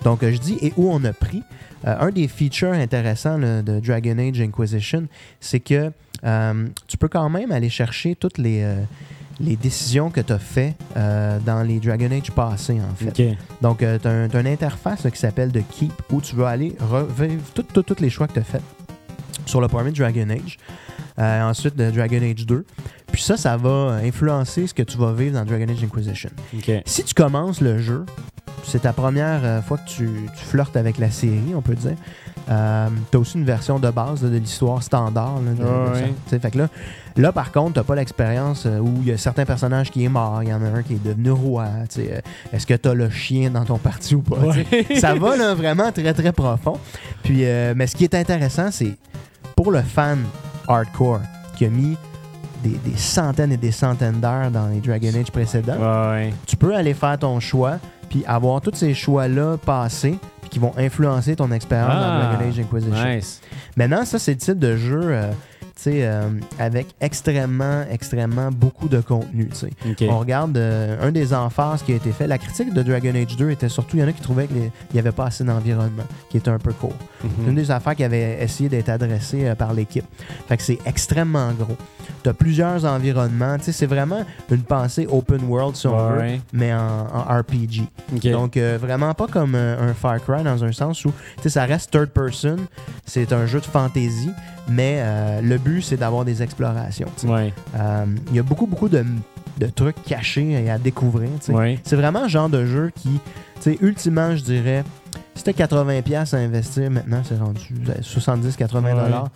[0.05, 1.42] Donc euh, je dis et où on a pris.
[1.86, 5.05] Euh, un des features intéressants là, de Dragon Age Inquisition,
[5.40, 5.92] c'est que
[6.24, 8.82] euh, tu peux quand même aller chercher toutes les, euh,
[9.40, 13.36] les décisions que tu as faites euh, dans les Dragon Age passés, en fait.
[13.62, 17.42] Donc, tu as, une interface là, qui s'appelle The Keep où tu vas aller revivre
[17.52, 18.62] tous les choix que tu as faits
[19.46, 20.58] sur le premier Dragon Age.
[21.16, 22.64] Ensuite, de Dragon Age 2.
[23.10, 26.30] Puis ça, ça va influencer ce que tu vas vivre dans Dragon Age Inquisition.
[26.86, 28.04] Si tu commences le jeu,
[28.62, 31.96] c'est ta première fois que tu, tu flirtes avec la série, on peut dire.
[32.50, 35.34] Euh, t'as aussi une version de base là, de l'histoire standard.
[35.40, 35.52] Là,
[36.32, 36.68] de- Fait que là,
[37.16, 40.08] là, par contre, t'as pas l'expérience euh, où il y a certains personnages qui est
[40.08, 41.66] mort, il y en a un qui est devenu roi.
[41.98, 42.20] euh,
[42.52, 44.36] Est-ce que t'as le chien dans ton parti ou pas?
[44.98, 46.78] Ça va là, vraiment très très profond.
[47.22, 48.96] Puis, euh, mais ce qui est intéressant, c'est
[49.54, 50.18] pour le fan
[50.66, 51.20] hardcore
[51.56, 51.96] qui a mis
[52.62, 55.76] des, des centaines et des centaines d'heures dans les Dragon Age précédents,
[56.12, 56.32] Ouais.
[56.46, 60.18] tu peux aller faire ton choix puis avoir tous ces choix-là passés
[60.48, 63.04] puis qui vont influencer ton expérience Ah, dans Dragon Age Inquisition.
[63.08, 63.40] Nice.
[63.76, 65.30] Maintenant, ça, c'est le type de jeu euh,
[65.86, 66.28] euh,
[66.59, 69.48] avec extrêmement, extrêmement beaucoup de contenu.
[70.02, 72.26] On regarde euh, un des emphases qui a été fait.
[72.26, 74.70] La critique de Dragon Age 2 était surtout, il y en a qui trouvaient qu'il
[74.92, 76.94] n'y avait pas assez d'environnement, qui était un peu court.
[77.22, 77.30] Mhm.
[77.42, 80.05] C'est une des affaires qui avait essayé d'être adressée euh, par l'équipe.
[80.48, 81.76] Fait que c'est extrêmement gros.
[82.22, 83.59] Tu as plusieurs environnements.
[83.59, 87.86] Tu sais, C'est vraiment une pensée open world, si on veut, mais en, en RPG.
[88.32, 91.64] Donc, vraiment pas comme euh, un Far Cry dans un sens où tu sais, ça
[91.64, 92.56] reste third person.
[93.05, 94.30] C'est un jeu de fantasy,
[94.68, 97.08] mais euh, le but, c'est d'avoir des explorations.
[97.24, 97.52] Ouais.
[97.78, 99.04] Euh, Il y a beaucoup, beaucoup de,
[99.58, 101.30] de trucs cachés et à découvrir.
[101.48, 101.78] Ouais.
[101.84, 103.20] C'est vraiment le genre de jeu qui,
[103.80, 104.84] ultimement, je dirais,
[105.34, 109.28] si t'as 80$ à investir, maintenant, c'est rendu 70-80$ dollars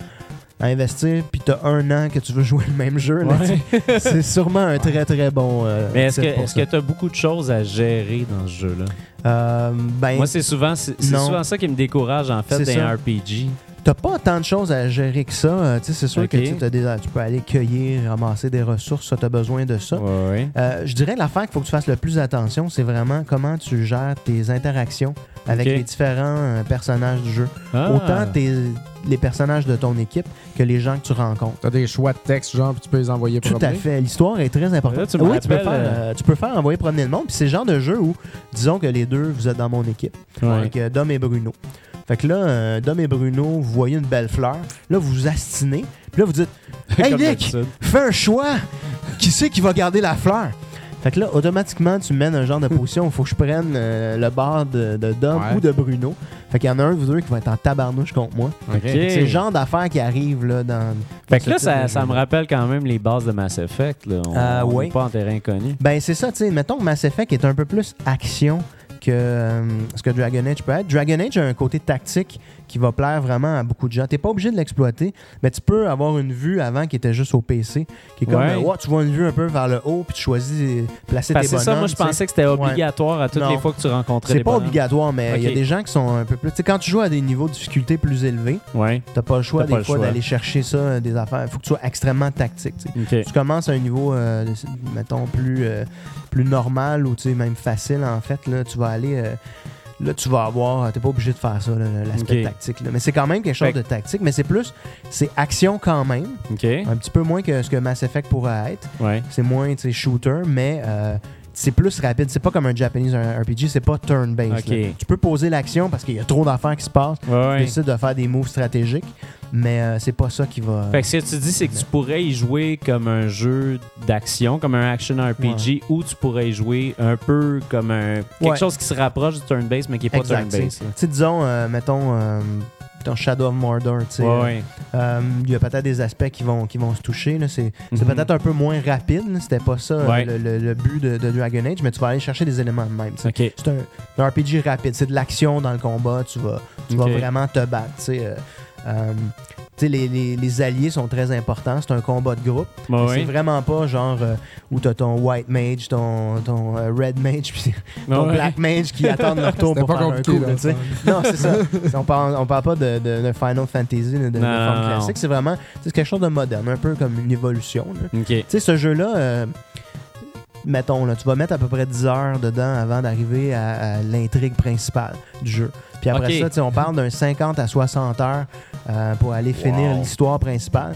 [0.59, 3.25] à investir, puis t'as un an que tu veux jouer le même jeu,
[3.99, 5.63] c'est sûrement un très, très bon.
[5.65, 9.71] euh, Mais est-ce que tu as beaucoup de choses à gérer dans ce jeu-là?
[9.99, 12.93] Ben, Moi, c'est souvent, souvent ça qui me décourage, en fait, C'est d'un.
[12.95, 13.49] RPG.
[13.83, 15.47] T'as pas tant de choses à gérer que ça.
[15.49, 19.07] euh, tu sais, c'est sûr que tu des- tu peux aller cueillir, ramasser des ressources,
[19.09, 19.97] ça, tu as besoin de ça.
[19.97, 20.49] Ouais, ouais.
[20.55, 23.57] Euh, je dirais l'affaire qu'il faut que tu fasses le plus attention, c'est vraiment comment
[23.57, 25.13] tu gères tes interactions
[25.47, 27.49] avec les différents euh, personnages du jeu.
[27.73, 27.91] Ah.
[27.91, 28.53] Autant tes,
[29.09, 30.27] les personnages de ton équipe
[30.57, 31.57] que les gens que tu rencontres.
[31.61, 33.75] T'as des choix de texte, genre, puis tu peux les envoyer Tout à promener?
[33.77, 33.99] fait.
[33.99, 34.97] L'histoire est très importante.
[34.99, 37.25] Là, tu oui, tu peux, faire, euh, tu peux faire envoyer promener le monde.
[37.27, 38.15] Puis c'est le genre de jeu où,
[38.53, 40.15] disons que les deux, vous êtes dans mon équipe.
[40.41, 40.47] Ouais.
[40.49, 41.51] Avec euh, Dom et Bruno.
[42.07, 44.57] Fait que là, euh, Dom et Bruno, vous voyez une belle fleur.
[44.89, 45.85] Là, vous vous astinez.
[46.11, 46.49] Puis là, vous dites
[46.97, 48.55] Hey Nick, fais un choix.
[49.19, 50.47] Qui c'est qui va garder la fleur?
[51.01, 53.35] Fait que là, automatiquement, tu mènes un genre de position où il faut que je
[53.35, 55.57] prenne euh, le bar de, de Dom Ouais.
[55.57, 56.15] ou de Bruno.
[56.49, 58.37] Fait qu'il y en a un de vous deux qui va être en tabarnouche contre
[58.37, 58.51] moi.
[58.69, 58.79] Ok.
[58.85, 60.95] C'est le genre d'affaires qui arrivent là, dans.
[61.29, 64.05] Fait que là, ça, me rappelle quand même les bases de Mass Effect.
[64.05, 64.21] Là.
[64.27, 64.85] On Euh, on oui.
[64.87, 65.75] est pas en terrain connu.
[65.81, 66.51] Ben, c'est ça, tu sais.
[66.51, 68.59] Mettons que Mass Effect est un peu plus action
[69.03, 69.61] que euh,
[69.95, 70.87] ce que Dragon Age peut être.
[70.87, 72.39] Dragon Age a un côté tactique
[72.73, 74.07] qui va plaire vraiment à beaucoup de gens.
[74.07, 75.13] T'es pas obligé de l'exploiter,
[75.43, 77.85] mais tu peux avoir une vue avant qui était juste au PC,
[78.17, 78.57] qui est comme, Ouais.
[78.79, 81.49] tu vois une vue un peu vers le haut, puis tu choisis de placer Parce
[81.51, 82.03] tes c'est ça, moi, je tu sais.
[82.03, 82.53] pensais que c'était Ouais.
[82.53, 83.51] obligatoire à toutes Non.
[83.51, 84.63] les fois que tu rencontrais C'est pas bonhommes.
[84.63, 86.49] obligatoire, mais il y a des gens qui sont un peu plus.
[86.49, 89.03] Tu sais, quand tu joues à des niveaux de difficulté plus élevés, Ouais.
[89.13, 91.43] t'as pas le choix des fois d'aller chercher ça, euh, des affaires.
[91.43, 92.73] Il faut que tu sois extrêmement tactique.
[93.07, 94.45] tu tu commences à un niveau, euh,
[94.95, 95.85] mettons, plus, euh,
[96.31, 99.13] plus normal ou tu même facile, en fait, là, tu vas aller.
[99.17, 99.35] euh,
[100.03, 100.91] là, tu vas avoir.
[100.91, 101.71] T'es pas obligé de faire ça,
[102.05, 102.81] l'aspect tactique.
[102.81, 102.89] là.
[102.91, 104.21] Mais c'est quand même quelque chose Fait de tactique.
[104.21, 104.73] Mais c'est plus.
[105.09, 106.27] C'est action quand même.
[106.87, 108.87] Un petit peu moins que ce que Mass Effect pourrait être.
[108.99, 109.23] Ouais.
[109.29, 110.81] C'est moins, tu sais, shooter, mais.
[110.85, 111.17] euh,
[111.53, 112.29] c'est plus rapide.
[112.29, 114.95] C'est pas comme un Japanese RPG, c'est pas turn-based.
[114.97, 117.17] Tu peux poser l'action parce qu'il y a trop d'affaires qui se passent.
[117.27, 119.05] Ouais, Tu décides de faire des moves stratégiques,
[119.51, 120.87] mais euh, c'est pas ça qui va.
[120.91, 123.79] Fait que ce que tu dis, c'est que tu pourrais y jouer comme un jeu
[124.07, 128.51] d'action, comme un action RPG, ou tu pourrais y jouer un peu comme un quelque
[128.51, 128.57] Ouais.
[128.57, 130.81] chose qui se rapproche du turn-based, mais qui est pas turn-based.
[130.97, 132.39] Tu disons, euh, mettons, euh,
[133.03, 133.99] ton Shadow of Mordor.
[133.99, 134.23] tu sais.
[134.23, 134.63] Ouais, ouais.
[134.95, 137.37] Euh, Il y a peut-être des aspects qui vont, qui vont se toucher.
[137.47, 137.99] C'est Mhm.
[137.99, 139.23] peut-être un peu moins rapide.
[139.41, 140.25] C'était pas ça euh, Ouais.
[140.25, 142.85] le, le- le but de, de Dragon Age, mais tu vas aller chercher des éléments
[142.85, 143.13] de même.
[143.17, 144.95] C'est un, un RPG rapide.
[144.95, 146.23] C'est de l'action dans le combat.
[146.27, 147.89] Tu vas, tu vas vraiment te battre.
[148.09, 148.35] Euh,
[148.87, 149.13] euh,
[149.87, 151.79] les, les- les alliés sont très importants.
[151.81, 152.67] C'est un combat de groupe.
[152.89, 153.05] Ouais.
[153.09, 154.35] C'est vraiment pas genre euh,
[154.71, 157.73] où t'as ton White Mage, ton, ton euh, Red Mage, puis
[158.09, 158.33] ton Ouais.
[158.33, 160.39] Black Mage qui attendent leur tour pour pas faire un coup.
[160.39, 160.73] là, là,
[161.05, 161.55] non, c'est ça.
[161.99, 165.17] on, parle, on parle pas de, de- de Final Fantasy, de, de Non, forme classique.
[165.17, 167.85] C'est vraiment c'est quelque chose de moderne, un peu comme une évolution.
[168.25, 169.45] Tu sais, ce jeu-là, euh,
[170.65, 174.01] mettons, là, tu vas mettre à peu près 10 heures dedans avant d'arriver à, à
[174.01, 175.71] l'intrigue principale du jeu.
[176.01, 178.45] Puis après ça, tu on parle d'un 50 à 60 heures
[178.89, 179.99] euh, pour aller finir Wow.
[179.99, 180.95] l'histoire principale.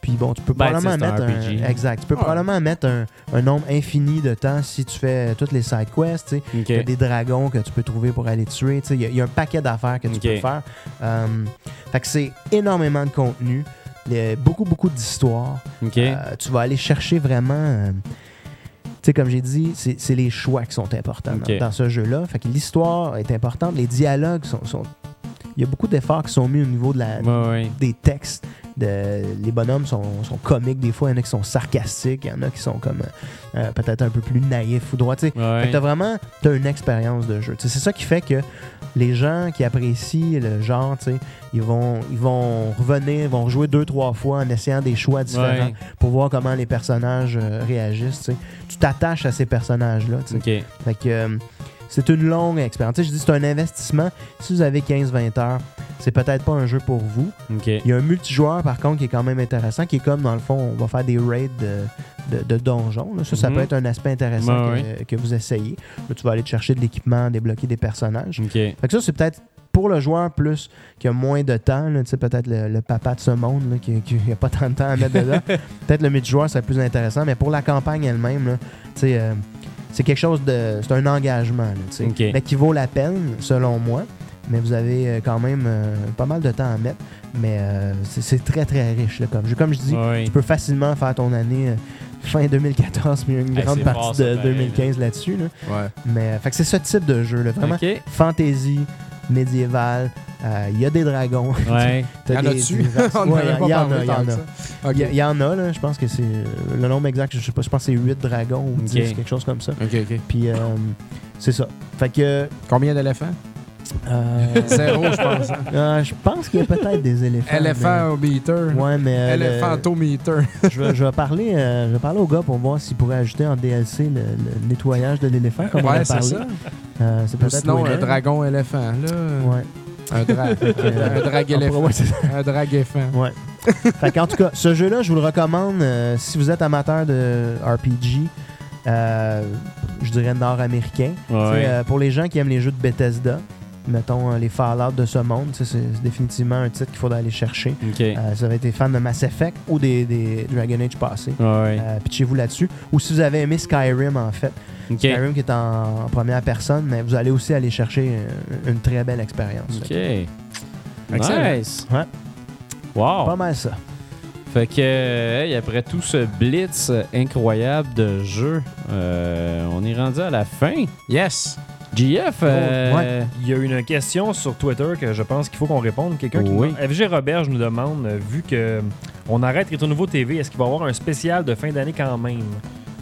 [0.00, 2.00] Puis bon, tu peux Ben, probablement tu un mettre un, exact.
[2.00, 5.62] Tu peux probablement mettre un, un nombre infini de temps si tu fais toutes les
[5.62, 6.28] side quests.
[6.28, 6.42] tu sais.
[6.60, 6.68] Ok.
[6.70, 8.80] Il y a des dragons que tu peux trouver pour aller tuer.
[8.80, 8.94] tu.
[8.94, 10.62] Il y, a- il y a un paquet d'affaires que tu peux faire.
[11.02, 11.26] Euh,
[11.92, 13.64] fait que c'est énormément de contenu,
[14.08, 15.58] les- beaucoup, beaucoup d'histoires.
[15.96, 17.92] Euh, tu vas aller chercher vraiment.
[19.02, 22.26] Tu sais, comme j'ai dit, c'est les choix qui sont importants dans- ce jeu-là.
[22.26, 24.64] Fait que l'histoire est importante, les dialogues sont.
[24.64, 24.82] sont-
[25.56, 27.70] Il y a beaucoup d'efforts qui sont mis au niveau de la, Ouais, ouais.
[27.80, 28.46] des textes.
[28.78, 32.24] De, les bonhommes sont, sont comiques des fois, il y en a qui sont sarcastiques,
[32.24, 33.00] il y en a qui sont comme
[33.56, 35.16] euh, peut-être un peu plus naïfs ou droits.
[35.16, 35.26] tu.
[35.34, 35.68] Ouais.
[35.72, 37.56] T'as vraiment t'as une expérience de jeu.
[37.58, 38.40] C'est ça qui fait que
[38.96, 40.96] les gens qui apprécient le genre,
[41.52, 45.24] ils vont, ils vont revenir, ils vont jouer deux, trois fois en essayant des choix
[45.24, 45.74] différents Ouais.
[45.98, 48.30] pour voir comment les personnages euh, réagissent.
[48.68, 50.18] tu t'attaches à ces personnages-là.
[50.26, 50.58] tu sais.
[50.58, 50.64] Ok.
[50.84, 51.28] Fait que euh,
[51.88, 52.94] c'est une longue expérience.
[52.96, 54.10] Tu sais, je dis c'est un investissement.
[54.40, 55.58] Si vous avez 15-20 heures,
[55.98, 57.30] c'est peut-être pas un jeu pour vous.
[57.66, 60.20] Il y a un multijoueur par contre qui est quand même intéressant, qui est comme
[60.22, 63.14] dans le fond, on va faire des raids de, de, de donjons.
[63.16, 63.24] là.
[63.24, 63.56] Ça, ça Mhm.
[63.56, 65.76] peut être un aspect intéressant Ouais, que, que vous essayez.
[66.08, 68.40] Là, tu vas aller te chercher de l'équipement, débloquer des personnages.
[68.52, 69.40] Fait que ça, c'est peut-être
[69.72, 72.80] pour le joueur plus qui a moins de temps, là, tu sais, peut-être le, le
[72.80, 75.38] papa de ce monde là, qui n'a pas tant de temps à mettre dedans.
[75.86, 78.56] peut-être le multijoueur serait plus intéressant, mais pour la campagne elle-même, là,
[78.94, 79.34] tu sais, euh,
[79.92, 80.80] c'est quelque chose de.
[80.82, 84.04] C'est un engagement, là, mais qui vaut la peine, selon moi.
[84.50, 86.96] Mais vous avez euh, quand même euh, pas mal de temps à mettre.
[87.34, 89.54] Mais euh, c'est très très riche là, comme jeu.
[89.54, 89.94] Comme je dis,
[90.24, 91.74] tu peux facilement faire ton année euh,
[92.22, 95.36] fin 2014, mais une Hey, grande partie fort, de pareil, 2015 là-dessus.
[95.36, 95.44] Là.
[95.70, 95.88] Ouais.
[96.06, 97.76] Mais fait que c'est ce type de jeu là, vraiment
[98.06, 98.80] fantasy,
[99.30, 100.10] médiéval.
[100.44, 101.52] euh, Il y a des dragons.
[101.70, 102.04] Ouais.
[102.28, 102.76] Y en a des- dessus.
[102.82, 103.12] des races.
[103.14, 104.92] On Ouais, n'avait il y en a, il y en a.
[104.92, 106.22] Il y, en a, là, je pense que c'est.
[106.22, 106.44] euh,
[106.80, 109.16] Le nombre exact, je sais pas, je pense que c'est 8 dragons ou 10, Ok.
[109.16, 109.72] quelque chose comme ça.
[109.72, 110.20] Ok, ok.
[110.28, 110.54] Puis, euh,
[111.38, 111.66] c'est ça.
[111.98, 112.48] Fait que.
[112.68, 113.32] Combien d'éléphants?
[114.08, 115.50] Euh, Zéro, je pense.
[115.50, 115.54] hein.
[115.74, 117.56] euh, je pense qu'il y a peut-être des éléphants.
[117.56, 118.52] Éléphant au meter.
[118.74, 119.16] mais- Ouais, mais.
[119.16, 119.44] euh, le-
[120.70, 123.16] je, vais, je, vais parler, euh, je vais parler au gars pour voir s'il pourrait
[123.16, 126.28] ajouter en DLC le, le nettoyage de l'éléphant, comme on a Ouais, c'est parlé.
[126.28, 126.46] ça.
[127.00, 127.94] Euh, c'est sinon, winner.
[127.94, 128.78] un dragon éléphant.
[128.78, 129.12] Là.
[129.44, 129.62] Ouais.
[130.10, 131.72] Un, dra euh, un drag on éléphant.
[131.74, 132.16] pourrait- ouais, c'est ça.
[132.34, 133.00] Un drag éléphant.
[133.14, 133.30] Ouais.
[134.00, 137.04] fait qu'en tout cas, ce jeu-là, je vous le recommande euh, si vous êtes amateur
[137.04, 138.26] de RPG,
[138.86, 139.42] euh,
[140.02, 141.10] je dirais nord-américain.
[141.28, 141.64] Ouais.
[141.66, 143.38] euh, pour les gens qui aiment les jeux de Bethesda,
[143.88, 147.74] mettons euh, les Fallout de ce monde, c'est définitivement un titre qu'il faudra aller chercher.
[147.88, 148.00] Ok.
[148.00, 151.34] Euh, si vous avez été fan de Mass Effect ou des, des Dragon Age passés,
[151.40, 152.68] euh, pitchez-vous là-dessus.
[152.92, 154.52] Ou si vous avez aimé Skyrim, en fait.
[154.96, 158.80] Skyrim qui est en, en première personne, mais vous allez aussi aller chercher euh, une
[158.80, 159.80] très belle expérience.
[159.82, 159.90] Ok.
[161.12, 161.56] Excellent.
[161.56, 161.86] Nice.
[161.90, 162.04] Ouais.
[162.94, 163.26] Wow.
[163.26, 163.70] Pas mal ça.
[164.52, 170.30] Fait que, hey, après tout ce blitz incroyable de jeu, euh, on est rendu à
[170.30, 170.86] la fin.
[171.08, 171.58] Yes.
[171.94, 173.26] GF, euh, ouais.
[173.42, 176.18] Il y a une question sur Twitter que je pense qu'il faut qu'on réponde.
[176.18, 176.50] Quelqu'un qui.
[176.50, 178.80] FG Roberge nous demande, euh, vu que euh,
[179.28, 181.94] on arrête Rétro Nouveau TV, est-ce qu'il va y avoir un spécial de fin d'année
[181.96, 182.40] quand même?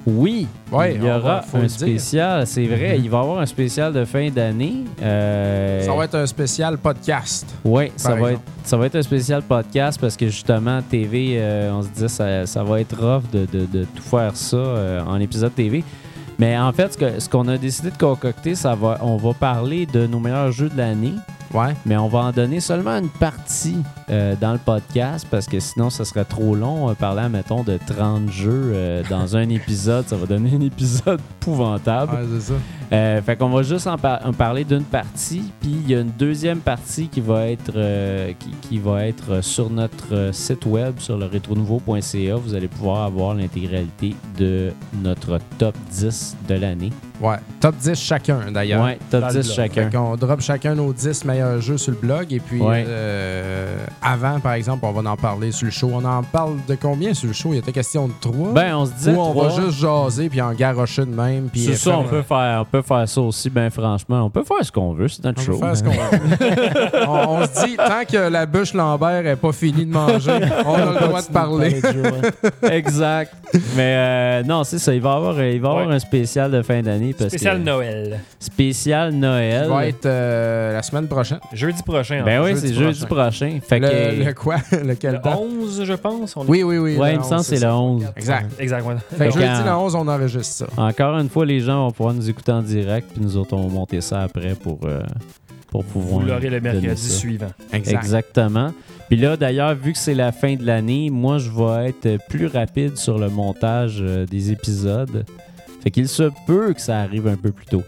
[0.09, 3.05] oui, Ouais, il y va- aura un spécial, c'est vrai, Mhm.
[3.05, 4.85] il va y avoir un spécial de fin d'année.
[5.03, 7.45] Euh, Ça va être un spécial podcast.
[7.65, 11.73] Oui, ça va, être, ça va être un spécial podcast parce que justement, TV, euh,
[11.73, 15.01] on se dit ça, ça va être rough de, de- de tout faire ça euh,
[15.05, 15.83] en épisode TV.
[16.39, 20.07] Mais en fait, ce qu'on a décidé de concocter, ça va, on va parler de
[20.07, 21.15] nos meilleurs jeux de l'année,
[21.55, 21.75] Ouais.
[21.87, 23.77] mais on va en donner seulement une partie
[24.11, 26.89] euh, dans le podcast parce que sinon, ça serait trop long.
[26.91, 31.21] euh, parler, mettons, de 30 jeux euh, dans un épisode, ça va donner un épisode
[31.41, 32.13] épouvantable.
[32.13, 32.59] Ouais, c'est ça.
[32.93, 36.01] Euh, fait qu'on va juste en, par- en parler d'une partie, puis il y a
[36.01, 37.73] une deuxième partie qui va être
[38.39, 42.37] qui, qui va être sur notre site web sur le retronouveau.ca.
[42.37, 46.91] Vous allez pouvoir avoir l'intégralité de notre top 10 de l'année.
[47.21, 47.37] Ouais.
[47.61, 48.85] Top 10 chacun, d'ailleurs.
[48.85, 49.57] Ouais, top Dans le 10 blog.
[49.57, 49.91] chacun.
[49.91, 52.33] Fait qu'on drop chacun nos 10 meilleurs jeux sur le blog.
[52.33, 52.85] Et puis, Ouais.
[52.87, 55.91] euh, avant, par exemple, on va en parler sur le show.
[55.95, 57.51] On en parle de combien sur le show?
[57.53, 58.53] Il était question de 3?
[58.53, 61.49] Ben, on se disait Ou on va juste jaser puis en garrocher de même.
[61.51, 64.23] Puis C'est ça, on peut faire, on peut faire ça aussi, ben franchement.
[64.25, 65.59] On peut faire ce qu'on veut, c'est notre On show.
[65.59, 67.07] peut faire ce qu'on veut.
[67.09, 70.75] on, on se dit, tant que la bûche Lambert n'est pas finie de manger, on
[70.75, 71.81] a le droit de parler.
[72.71, 73.33] exact.
[73.77, 74.93] Mais euh, non, c'est ça.
[74.95, 75.95] Il va y avoir, il va avoir Ouais.
[75.95, 77.06] un spécial de fin d'année.
[77.13, 78.21] Parce Spécial que- Noël.
[78.39, 79.65] Spécial Noël.
[79.65, 81.39] Ça va être euh, la semaine prochaine.
[81.53, 82.23] Jeudi prochain.
[82.23, 83.59] en Ben oui, c'est jeudi prochain.
[83.67, 84.25] Fait Le, que.
[84.27, 84.57] le quoi?
[84.85, 85.43] Lequel Le temps?
[85.43, 86.37] 11, je pense.
[86.37, 86.97] on est- Oui, oui, oui.
[86.97, 87.77] ouais, le il me semble 11, que c'est le ça.
[87.77, 88.07] 11.
[88.17, 88.51] Exact.
[88.61, 88.95] Exact, ouais.
[89.17, 90.67] Fait que jeudi le 11, on enregistre ça.
[90.83, 93.67] Encore une fois, les gens vont pouvoir nous écouter en direct, puis nous autres, on
[93.67, 95.01] va monter ça après pour, euh,
[95.71, 96.21] pour pouvoir.
[96.21, 97.51] Vous l'aurez le mercredi suivant.
[97.73, 97.97] Exact.
[98.03, 98.73] Exactement.
[99.09, 102.47] Puis là, d'ailleurs, vu que c'est la fin de l'année, moi, je vais être plus
[102.49, 105.25] rapide sur le montage euh, des épisodes.
[105.87, 107.85] Fait qu'il se peut que ça arrive un peu plus tôt.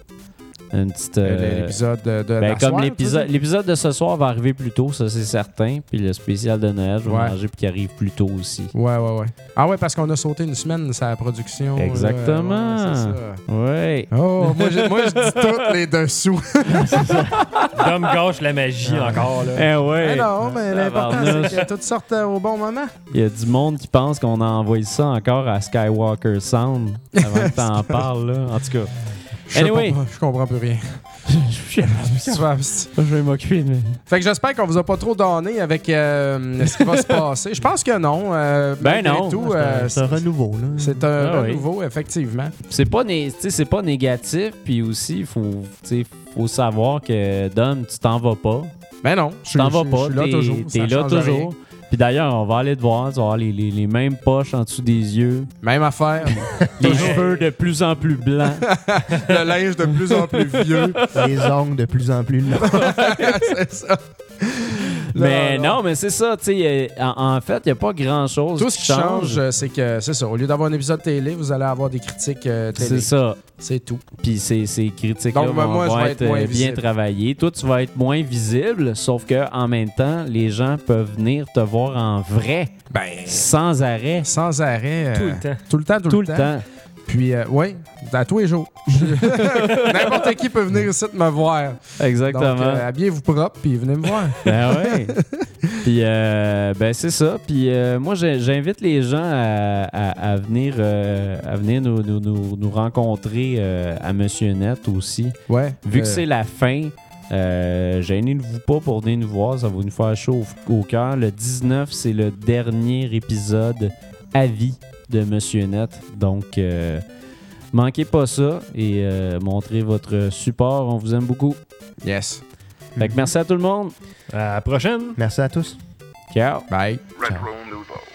[0.73, 1.17] Une petite.
[1.19, 4.93] euh, L'épisode de, de ben, la comme l'épisode, de ce soir va arriver plus tôt,
[4.93, 5.79] ça c'est certain.
[5.89, 7.29] Puis le spécial de Noël, je vais Ouais.
[7.31, 8.67] manger puis qui arrive plus tôt aussi.
[8.75, 9.27] Ouais, ouais, ouais.
[9.57, 11.77] Ah ouais, parce qu'on a sauté une semaine sa production.
[11.77, 11.85] là.
[11.85, 12.77] Exactement.
[12.77, 13.55] Ouais, c'est ça.
[13.55, 14.09] Ouais.
[14.17, 16.41] Oh, moi, je, moi, je dis tous les dessous.
[17.87, 19.45] L'homme gâche la magie encore.
[19.45, 19.53] Là.
[19.59, 20.07] Eh ouais.
[20.09, 22.87] Mais non, mais l'important, c'est que tout sorte euh, au bon moment.
[23.15, 26.91] Il y a du monde qui pense qu'on a envoyé ça encore à Skywalker Sound
[27.17, 28.39] avant que t'en parles, là.
[28.55, 28.91] En tout cas.
[29.49, 29.93] Je Anyway.
[29.93, 30.77] pas, je comprends plus rien.
[31.70, 33.75] Je vais m'occuper de.
[34.07, 37.07] fait que j'espère qu'on vous a pas trop donné avec euh, ce qui va se
[37.07, 37.55] passer.
[37.55, 38.31] Je pense que non.
[38.33, 39.31] euh, Ben non.
[39.31, 40.68] C'est un- euh, c'est un renouveau, là.
[40.78, 41.49] c'est un Ah oui.
[41.51, 42.49] renouveau, effectivement.
[42.70, 45.62] C'est pas, né- tu sais, c'est pas négatif, puis aussi, il faut,
[46.49, 48.62] savoir que Dom, tu t'en vas pas.
[49.05, 50.57] Ben non, Tu t'en vas pas, suis là t'es- toujours.
[50.70, 51.55] T'es ça là toujours.
[51.89, 54.52] Puis d'ailleurs, on va aller te voir, tu vas avoir les, les- les mêmes poches
[54.55, 56.25] en dessous des yeux, Même affaire.
[56.81, 58.52] les cheveux de plus en plus blancs.
[59.28, 60.92] le linge de plus en plus vieux.
[61.26, 62.58] Les ongles de plus en plus longs.
[63.57, 63.99] c'est ça.
[65.19, 65.77] Mais non.
[65.77, 68.61] non, mais c'est ça, tu sais, euh, en, en fait, il n'y a pas grand-chose
[68.61, 70.27] Tout ce qui change, euh, c'est que, c'est ça.
[70.27, 73.01] Au lieu d'avoir un épisode télé, vous allez avoir des critiques euh, C'est télé.
[73.01, 73.37] ça.
[73.61, 73.99] C'est tout.
[74.23, 76.77] Puis ces, ces critiques-là Donc, moi, vont, moi, être, être euh, bien visible.
[76.77, 77.35] travaillées.
[77.35, 81.45] Toi, tu vas être moins visible, sauf que en même temps, les gens peuvent venir
[81.53, 85.07] te voir en vrai, Ben, sans arrêt, sans arrêt.
[85.09, 85.57] euh, Tout le temps.
[85.69, 86.63] Tout le temps, tout, tout le temps.
[87.09, 87.75] Puis, euh, oui,
[88.12, 88.70] à tous les jours.
[89.93, 91.73] N'importe qui peut venir ici me voir.
[92.01, 92.55] Exactement.
[92.55, 94.25] Donc, euh, habillez-vous propre, puis venez me voir.
[94.45, 95.07] Ben ouais.
[95.83, 97.39] Puis euh, ben c'est ça.
[97.47, 102.20] Puis euh, moi j'invite les gens à, à- à venir euh, à venir nous, nous-
[102.20, 103.61] nous- nous rencontrer
[104.01, 105.28] à Monsieur Net aussi.
[105.49, 105.75] Ouais.
[105.87, 106.89] Vu que c'est la fin,
[107.33, 111.17] euh, gênez-vous pas pour venir nous voir, ça va nous faire chaud au, au cœur.
[111.17, 113.91] Le 19, c'est le dernier épisode
[114.35, 114.75] à vie
[115.09, 115.91] de Monsieur Net.
[116.17, 117.01] Donc euh,
[117.73, 120.89] manquez pas ça et euh, montrez votre support.
[120.89, 121.55] On vous aime beaucoup.
[122.05, 122.43] Yes.
[122.99, 123.91] Fait que merci à tout le monde.
[124.33, 125.12] À la prochaine.
[125.17, 125.77] Merci à tous.
[126.33, 126.61] Ciao.
[126.70, 126.99] Bye.
[127.20, 128.08] Retro Nouveau.